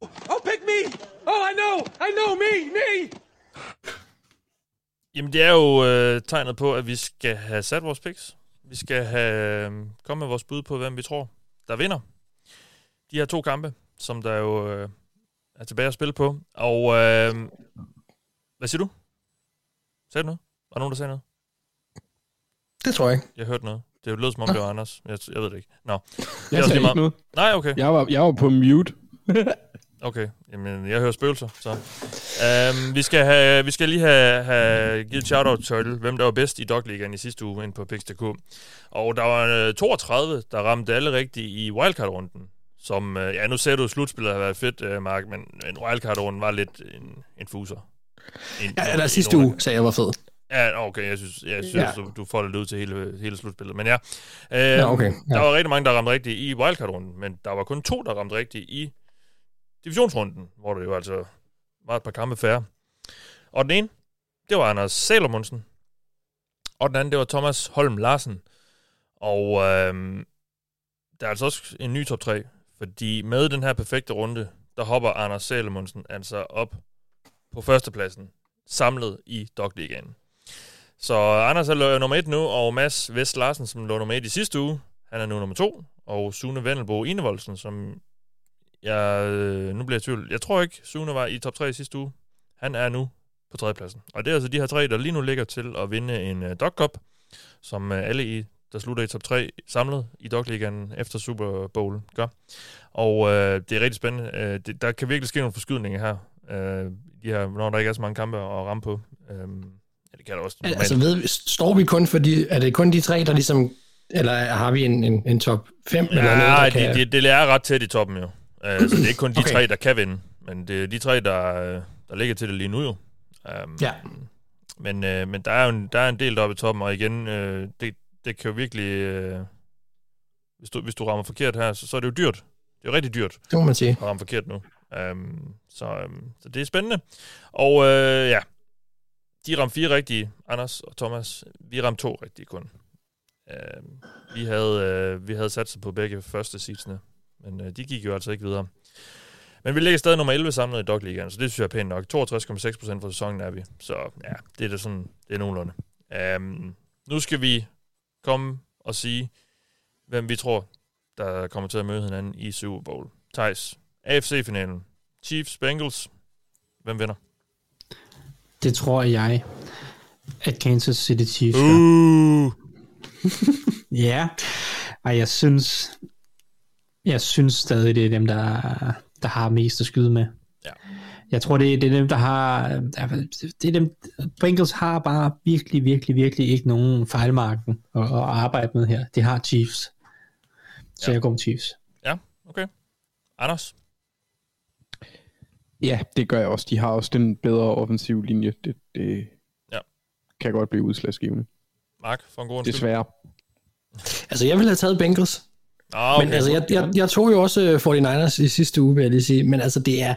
Oh, 0.00 0.40
pick 0.44 0.62
me! 0.70 0.80
Oh, 1.26 1.42
I 1.50 1.52
know! 1.60 1.76
I 2.06 2.10
know! 2.16 2.34
Me! 2.34 2.52
Me! 2.76 3.18
Jamen, 5.14 5.32
det 5.32 5.42
er 5.42 5.50
jo 5.50 5.84
øh, 5.84 6.22
tegnet 6.22 6.56
på, 6.56 6.74
at 6.74 6.86
vi 6.86 6.96
skal 6.96 7.36
have 7.36 7.62
sat 7.62 7.82
vores 7.82 8.00
picks. 8.00 8.36
Vi 8.64 8.76
skal 8.76 9.04
have 9.04 9.66
øh, 9.66 9.86
komme 10.04 10.18
med 10.18 10.26
vores 10.26 10.44
bud 10.44 10.62
på, 10.62 10.78
hvem 10.78 10.96
vi 10.96 11.02
tror, 11.02 11.30
der 11.68 11.76
vinder. 11.76 12.00
De 13.10 13.16
her 13.16 13.24
to 13.24 13.42
kampe, 13.42 13.74
som 13.98 14.22
der 14.22 14.36
jo 14.36 14.72
øh, 14.72 14.88
er 15.54 15.64
tilbage 15.64 15.88
at 15.88 15.94
spille 15.94 16.12
på. 16.12 16.40
Og 16.54 16.78
øh, 16.94 17.34
hvad 18.58 18.68
siger 18.68 18.78
du? 18.78 18.88
Sagde 20.12 20.22
du 20.22 20.26
noget? 20.26 20.38
Var 20.72 20.74
der 20.74 20.78
nogen, 20.78 20.90
der 20.90 20.96
sagde 20.96 21.08
noget? 21.08 21.20
Det 22.84 22.94
tror 22.94 23.08
jeg 23.08 23.14
ikke. 23.16 23.26
Jeg 23.36 23.46
hørte 23.46 23.64
noget. 23.64 23.82
Det 24.04 24.18
lød 24.18 24.32
som 24.32 24.42
om, 24.42 24.48
det 24.48 24.60
var 24.60 24.68
Anders. 24.68 25.00
Jeg, 25.08 25.18
jeg 25.34 25.42
ved 25.42 25.50
det 25.50 25.56
ikke. 25.56 25.68
Nå. 25.84 25.92
Jeg 25.92 25.98
også 26.58 26.68
sagde 26.68 26.72
ikke 26.72 26.80
meget. 26.80 26.96
noget. 26.96 27.12
Nej, 27.36 27.52
okay. 27.54 27.74
Jeg 27.76 27.94
var, 27.94 28.06
jeg 28.10 28.22
var 28.22 28.32
på 28.32 28.48
mute. 28.50 28.92
Okay, 30.04 30.28
jamen 30.52 30.88
jeg 30.90 31.00
hører 31.00 31.12
spøgelser, 31.12 31.48
så. 31.60 31.70
Um, 31.70 32.94
vi, 32.94 33.02
skal 33.02 33.24
have, 33.24 33.64
vi 33.64 33.70
skal 33.70 33.88
lige 33.88 34.00
have, 34.00 34.44
have 34.44 35.04
givet 35.04 35.20
et 35.22 35.26
shout-out 35.26 35.58
til, 35.64 35.98
hvem 35.98 36.16
der 36.16 36.24
var 36.24 36.30
bedst 36.30 36.58
i 36.58 36.64
Dogligaen 36.64 37.14
i 37.14 37.16
sidste 37.16 37.44
uge 37.44 37.64
ind 37.64 37.72
på 37.72 37.84
Pix.dk. 37.84 38.22
Og 38.90 39.16
der 39.16 39.22
var 39.22 39.66
øh, 39.68 39.74
32, 39.74 40.42
der 40.50 40.58
ramte 40.58 40.94
alle 40.94 41.12
rigtigt 41.12 41.46
i 41.46 41.70
wildcard-runden. 41.70 42.40
Som, 42.78 43.16
øh, 43.16 43.34
ja, 43.34 43.46
nu 43.46 43.56
ser 43.56 43.76
du, 43.76 43.84
at 43.84 43.90
slutspillet 43.90 44.32
har 44.32 44.40
været 44.40 44.56
fedt, 44.56 44.80
øh, 44.80 45.02
Mark, 45.02 45.24
men 45.28 45.40
en 45.40 45.78
wildcard-runde 45.84 46.40
var 46.40 46.50
lidt 46.50 46.82
en, 46.94 47.24
en 47.38 47.46
fuser. 47.48 47.88
En, 48.62 48.74
Ja, 48.76 48.92
eller 48.92 49.06
sidste 49.06 49.36
uge 49.36 49.54
sagde 49.58 49.74
jeg 49.74 49.84
var 49.84 49.90
fed. 49.90 50.12
Ja, 50.52 50.86
okay, 50.86 51.08
jeg 51.08 51.18
synes, 51.18 51.42
jeg 51.42 51.64
synes 51.64 51.84
Ja. 51.84 51.92
du, 51.96 52.12
du 52.16 52.24
får 52.24 52.42
det 52.42 52.56
ud 52.56 52.66
til 52.66 52.78
hele, 52.78 53.18
hele 53.18 53.36
slutspillet. 53.36 53.76
Men 53.76 53.86
ja, 53.86 53.94
øh, 54.50 54.58
Ja, 54.60 54.92
okay, 54.92 55.04
ja. 55.30 55.34
der 55.34 55.40
var 55.40 55.52
rigtig 55.54 55.70
mange, 55.70 55.84
der 55.84 55.92
ramte 55.96 56.10
rigtigt 56.12 56.38
i 56.38 56.54
wildcard-runden, 56.54 57.20
men 57.20 57.38
der 57.44 57.50
var 57.50 57.64
kun 57.64 57.82
to, 57.82 58.02
der 58.02 58.14
ramte 58.14 58.34
rigtigt 58.34 58.70
i 58.70 58.92
divisionsrunden, 59.84 60.50
hvor 60.58 60.74
det 60.74 60.84
jo 60.84 60.94
altså 60.94 61.24
var 61.86 61.96
et 61.96 62.02
par 62.02 62.10
kampe 62.10 62.36
færre. 62.36 62.64
Og 63.52 63.64
den 63.64 63.70
ene, 63.70 63.88
det 64.48 64.56
var 64.58 64.64
Anders 64.70 64.92
Salomonsen, 64.92 65.64
og 66.78 66.88
den 66.88 66.96
anden, 66.96 67.12
det 67.12 67.18
var 67.18 67.24
Thomas 67.24 67.66
Holm 67.66 67.96
Larsen. 67.96 68.42
Og 69.16 69.62
øh, 69.62 70.24
der 71.20 71.26
er 71.26 71.30
altså 71.30 71.44
også 71.44 71.76
en 71.80 71.92
ny 71.92 72.06
top 72.06 72.20
3, 72.20 72.42
fordi 72.78 73.22
med 73.22 73.48
den 73.48 73.62
her 73.62 73.72
perfekte 73.72 74.12
runde, 74.12 74.48
der 74.76 74.84
hopper 74.84 75.10
Anders 75.10 75.42
Salomonsen 75.42 76.04
altså 76.10 76.36
op 76.36 76.74
på 77.52 77.60
førstepladsen, 77.60 78.30
samlet 78.66 79.18
i 79.26 79.48
Dogligaen. 79.56 80.16
Så 81.02 81.14
Anders 81.20 81.68
er 81.68 81.98
nummer 81.98 82.16
et 82.16 82.28
nu, 82.28 82.38
og 82.38 82.74
Mads 82.74 83.14
Vest 83.14 83.36
Larsen, 83.36 83.66
som 83.66 83.86
lå 83.86 83.98
nummer 83.98 84.14
et 84.14 84.24
i 84.24 84.28
sidste 84.28 84.60
uge, 84.60 84.80
han 85.12 85.20
er 85.20 85.26
nu 85.26 85.38
nummer 85.38 85.54
to, 85.54 85.84
og 86.06 86.34
Sune 86.34 86.64
Vendelbo 86.64 87.04
Enevoldsen, 87.04 87.56
som 87.56 88.00
jeg, 88.82 89.28
øh, 89.28 89.74
nu 89.74 89.84
bliver 89.84 89.96
jeg 89.96 90.02
i 90.02 90.04
tvivl. 90.04 90.28
Jeg 90.30 90.40
tror 90.40 90.62
ikke, 90.62 90.80
Sune 90.84 91.14
var 91.14 91.26
i 91.26 91.38
top 91.38 91.54
3 91.54 91.68
i 91.68 91.72
sidste 91.72 91.98
uge. 91.98 92.12
Han 92.56 92.74
er 92.74 92.88
nu 92.88 93.08
på 93.50 93.56
tredjepladsen. 93.56 94.02
Og 94.14 94.24
det 94.24 94.30
er 94.30 94.34
altså 94.34 94.48
de 94.48 94.60
her 94.60 94.66
tre, 94.66 94.88
der 94.88 94.96
lige 94.96 95.12
nu 95.12 95.20
ligger 95.20 95.44
til 95.44 95.74
at 95.78 95.90
vinde 95.90 96.22
en 96.22 96.42
uh, 96.42 96.50
Dog 96.60 96.72
Cup, 96.76 96.98
som 97.60 97.90
uh, 97.90 97.96
alle 97.96 98.38
i, 98.38 98.44
der 98.72 98.78
slutter 98.78 99.04
i 99.04 99.06
top 99.06 99.24
3 99.24 99.50
samlet 99.68 100.06
i 100.18 100.28
Dogligaen 100.28 100.92
efter 100.96 101.18
Super 101.18 101.66
Bowl 101.66 102.00
gør. 102.14 102.26
Og 102.90 103.18
uh, 103.18 103.28
det 103.28 103.72
er 103.72 103.80
rigtig 103.80 103.94
spændende. 103.94 104.30
Uh, 104.34 104.40
det, 104.40 104.82
der 104.82 104.92
kan 104.92 105.08
virkelig 105.08 105.28
ske 105.28 105.38
nogle 105.38 105.52
forskydninger 105.52 105.98
her, 105.98 106.16
uh, 106.42 106.92
de 107.22 107.28
her, 107.28 107.50
når 107.50 107.70
der 107.70 107.78
ikke 107.78 107.88
er 107.88 107.92
så 107.92 108.00
mange 108.00 108.14
kampe 108.14 108.36
at 108.36 108.66
ramme 108.66 108.80
på. 108.80 109.00
Um, 109.30 109.81
det 110.22 110.26
kan 110.26 110.36
der 110.36 110.44
også 110.44 110.56
normalt. 110.62 110.78
Altså, 110.78 110.96
ved, 110.96 111.26
står 111.26 111.74
vi 111.74 111.84
kun 111.84 112.06
for 112.06 112.18
de, 112.18 112.48
er 112.48 112.58
det 112.60 112.74
kun 112.74 112.92
de 112.92 113.00
tre, 113.00 113.24
der 113.24 113.32
ligesom, 113.32 113.70
eller 114.10 114.32
har 114.32 114.70
vi 114.70 114.84
en, 114.84 115.04
en, 115.04 115.22
en 115.26 115.40
top 115.40 115.68
5? 115.86 116.06
eller 116.10 116.22
noget, 116.22 116.40
der 116.40 116.70
kan, 116.70 116.96
det, 116.96 117.12
det, 117.12 117.26
er 117.26 117.46
ret 117.46 117.62
tæt 117.62 117.82
i 117.82 117.86
toppen 117.86 118.16
jo. 118.16 118.24
Uh, 118.24 118.30
så 118.60 118.96
det 118.96 119.04
er 119.04 119.08
ikke 119.08 119.18
kun 119.18 119.32
de 119.32 119.38
Okay. 119.38 119.52
tre, 119.52 119.66
der 119.66 119.76
kan 119.76 119.96
vinde, 119.96 120.20
men 120.46 120.68
det 120.68 120.82
er 120.82 120.86
de 120.86 120.98
tre, 120.98 121.20
der, 121.20 121.52
der 122.08 122.16
ligger 122.16 122.34
til 122.34 122.48
det 122.48 122.56
lige 122.56 122.68
nu 122.68 122.82
jo. 122.82 122.94
Um, 123.64 123.78
Ja. 123.80 123.92
Men, 124.78 125.04
øh, 125.04 125.28
men 125.28 125.42
der, 125.42 125.50
er 125.50 125.64
jo 125.64 125.70
en, 125.70 125.88
der 125.92 125.98
er 125.98 126.08
en 126.08 126.18
del 126.18 126.36
deroppe 126.36 126.52
i 126.52 126.56
toppen, 126.56 126.82
og 126.82 126.94
igen, 126.94 127.28
øh, 127.28 127.68
det, 127.80 127.94
det 128.24 128.36
kan 128.36 128.50
jo 128.50 128.54
virkelig... 128.56 128.84
Øh, 128.84 129.40
hvis, 130.58 130.70
du, 130.70 130.80
hvis 130.80 130.94
du 130.94 131.04
rammer 131.04 131.22
forkert 131.22 131.56
her, 131.56 131.72
så, 131.72 131.86
så 131.86 131.96
er 131.96 132.00
det 132.00 132.06
jo 132.06 132.12
dyrt. 132.24 132.34
Det 132.34 132.88
er 132.88 132.92
jo 132.92 132.94
rigtig 132.94 133.14
dyrt 133.14 133.38
det 133.50 133.58
må 133.58 133.64
man 133.64 133.74
sige. 133.74 133.90
at 133.90 134.02
ramme 134.02 134.18
forkert 134.18 134.46
nu. 134.46 134.54
Um, 135.10 135.54
så, 135.70 135.84
um, 136.04 136.24
så 136.40 136.48
det 136.48 136.62
er 136.62 136.66
spændende. 136.66 136.98
Og 137.52 137.84
øh, 137.84 138.30
ja, 138.30 138.38
de 139.46 139.58
ramte 139.58 139.74
fire 139.74 139.90
rigtige, 139.94 140.30
Anders 140.48 140.80
og 140.80 140.96
Thomas. 140.96 141.44
Vi 141.60 141.82
ramte 141.82 142.02
to 142.02 142.18
rigtige 142.22 142.46
kun. 142.46 142.70
Uh, 143.50 143.82
vi, 144.34 144.44
havde, 144.44 145.14
uh, 145.16 145.28
vi 145.28 145.34
havde 145.34 145.50
sat 145.50 145.68
sig 145.68 145.80
på 145.80 145.92
begge 145.92 146.22
første 146.22 146.58
seedsene, 146.58 146.98
men 147.40 147.60
uh, 147.60 147.66
de 147.66 147.84
gik 147.84 148.04
jo 148.04 148.14
altså 148.14 148.30
ikke 148.30 148.44
videre. 148.44 148.66
Men 149.64 149.74
vi 149.74 149.80
ligger 149.80 149.98
stadig 149.98 150.16
nummer 150.16 150.32
11 150.32 150.52
samlet 150.52 150.80
i 150.80 150.82
Dogligaen, 150.82 151.30
så 151.30 151.38
det 151.40 151.52
synes 151.52 151.58
jeg 151.58 151.64
er 151.64 151.68
pænt 151.68 151.88
nok. 151.88 152.04
62,6% 152.14 153.00
for 153.00 153.10
sæsonen 153.10 153.40
er 153.40 153.50
vi. 153.50 153.64
Så 153.80 153.94
ja, 154.24 154.32
det 154.58 154.64
er 154.64 154.68
da 154.68 154.76
sådan, 154.76 155.10
det 155.28 155.34
er 155.34 155.38
nogenlunde. 155.38 155.72
Um, 156.36 156.76
nu 157.08 157.20
skal 157.20 157.40
vi 157.40 157.66
komme 158.22 158.58
og 158.80 158.94
sige, 158.94 159.30
hvem 160.06 160.28
vi 160.28 160.36
tror, 160.36 160.68
der 161.18 161.48
kommer 161.48 161.68
til 161.68 161.78
at 161.78 161.86
møde 161.86 162.02
hinanden 162.02 162.34
i 162.34 162.52
Super 162.52 162.80
Bowl. 162.80 163.10
Thijs, 163.34 163.78
AFC-finalen. 164.04 164.84
Chiefs, 165.22 165.58
Bengals. 165.58 166.10
Hvem 166.84 166.98
vinder? 166.98 167.14
Det 168.62 168.74
tror 168.74 169.02
jeg. 169.02 169.44
at 170.44 170.58
Kansas 170.58 170.96
City 170.96 171.24
Chiefs 171.24 171.58
gør. 171.58 171.76
Uh. 171.78 172.52
Ja, 173.92 174.28
Ej, 175.04 175.16
jeg 175.16 175.28
synes, 175.28 175.90
jeg 177.04 177.20
synes 177.20 177.54
stadig, 177.54 177.94
det 177.94 178.06
er 178.06 178.10
dem, 178.10 178.26
der, 178.26 178.60
der 179.22 179.28
har 179.28 179.48
mest 179.48 179.80
at 179.80 179.86
skyde 179.86 180.10
med. 180.10 180.26
Ja. 180.64 180.70
Jeg 181.30 181.42
tror, 181.42 181.58
det, 181.58 181.82
det 181.82 181.92
er 181.92 181.98
dem, 181.98 182.08
der 182.08 182.16
har... 182.16 182.68
Det 183.62 183.68
er 183.68 183.72
dem, 183.72 183.90
Bengals 184.40 184.70
har 184.70 184.98
bare 184.98 185.30
virkelig, 185.44 185.84
virkelig, 185.84 186.16
virkelig 186.16 186.48
ikke 186.48 186.68
nogen 186.68 187.06
fejlmarken 187.06 187.78
at, 187.94 188.02
at 188.02 188.12
arbejde 188.12 188.70
med 188.74 188.86
her. 188.86 189.04
Det 189.14 189.22
har 189.22 189.38
Chiefs. 189.38 189.92
Så 190.98 191.10
Ja. 191.10 191.12
jeg 191.12 191.22
går 191.22 191.30
med 191.30 191.38
Chiefs. 191.38 191.72
Ja, 192.04 192.16
okay. 192.48 192.66
Anders? 193.38 193.74
Ja, 195.82 196.00
det 196.16 196.28
gør 196.28 196.38
jeg 196.38 196.48
også. 196.48 196.66
De 196.70 196.78
har 196.78 196.88
også 196.88 197.10
den 197.12 197.36
bedre 197.36 197.74
offensiv 197.74 198.22
linje. 198.22 198.52
Det, 198.64 198.76
det 198.94 199.26
Ja. 199.72 199.78
kan 200.40 200.52
godt 200.52 200.70
blive 200.70 200.84
udslagsgivende. 200.84 201.44
Mark, 202.02 202.20
for 202.34 202.42
en 202.42 202.48
god 202.48 202.56
undskyld. 202.58 202.72
Desværre. 202.74 203.04
Altså, 204.30 204.46
jeg 204.46 204.56
ville 204.56 204.68
have 204.68 204.76
taget 204.76 204.98
Bengals. 204.98 205.42
Ah, 205.94 206.16
okay. 206.16 206.24
Men 206.26 206.34
altså, 206.34 206.52
jeg, 206.52 206.66
jeg, 206.70 206.90
jeg 206.94 207.08
tog 207.10 207.32
jo 207.32 207.42
også 207.42 207.60
øh, 207.60 207.74
49ers 208.26 208.42
i 208.42 208.48
sidste 208.48 208.82
uge, 208.82 208.94
vil 208.94 209.02
jeg 209.02 209.10
lige 209.10 209.22
sige. 209.22 209.44
Men 209.44 209.60
altså, 209.60 209.80
det 209.80 210.02
er... 210.02 210.14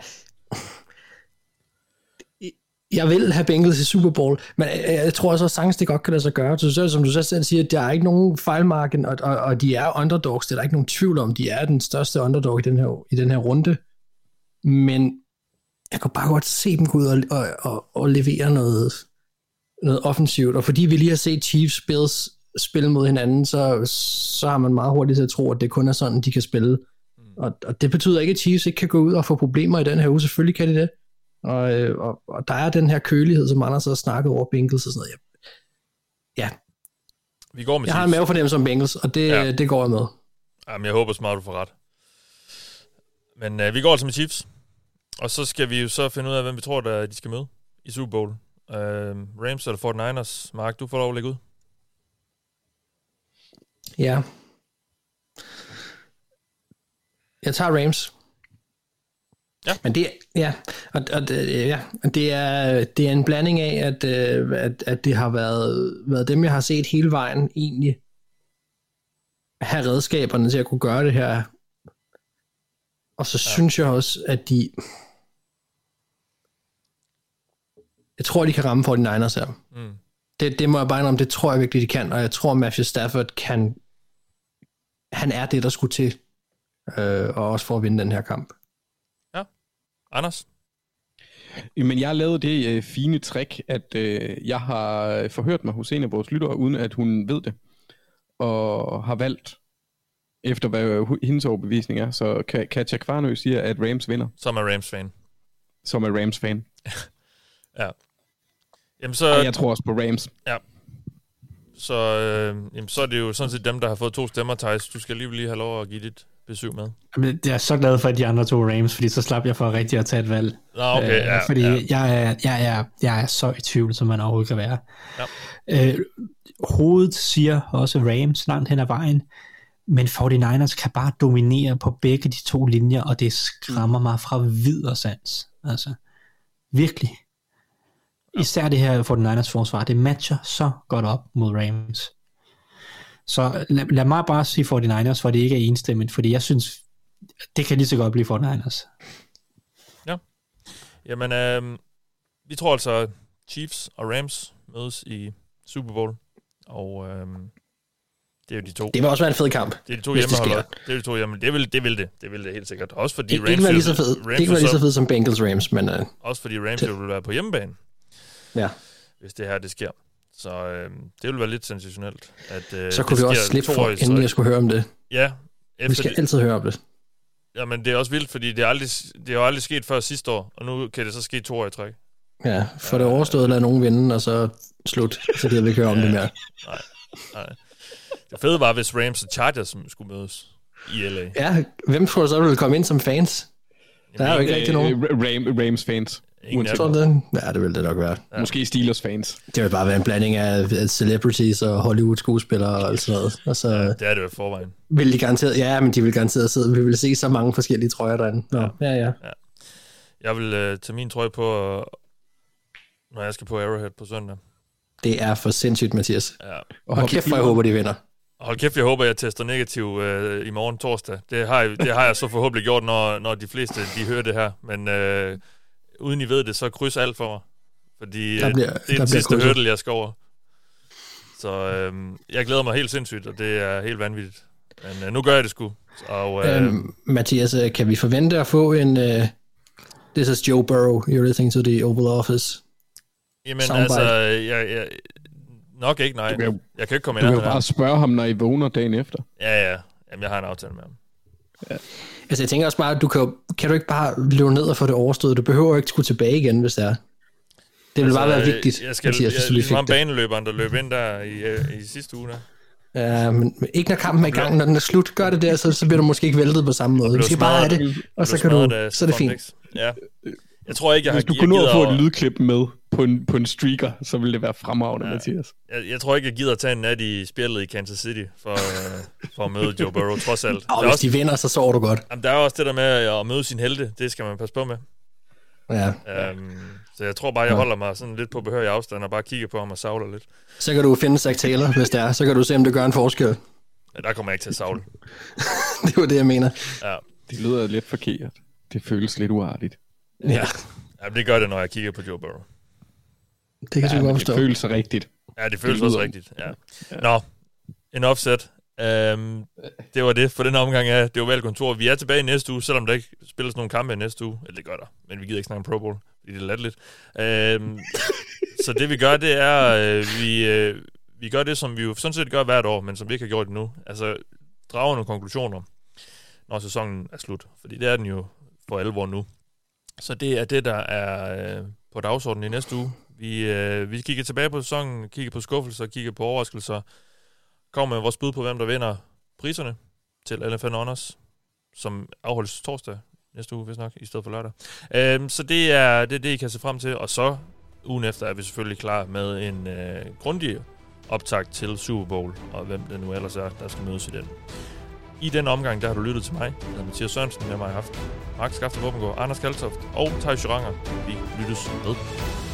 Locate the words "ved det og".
97.29-99.03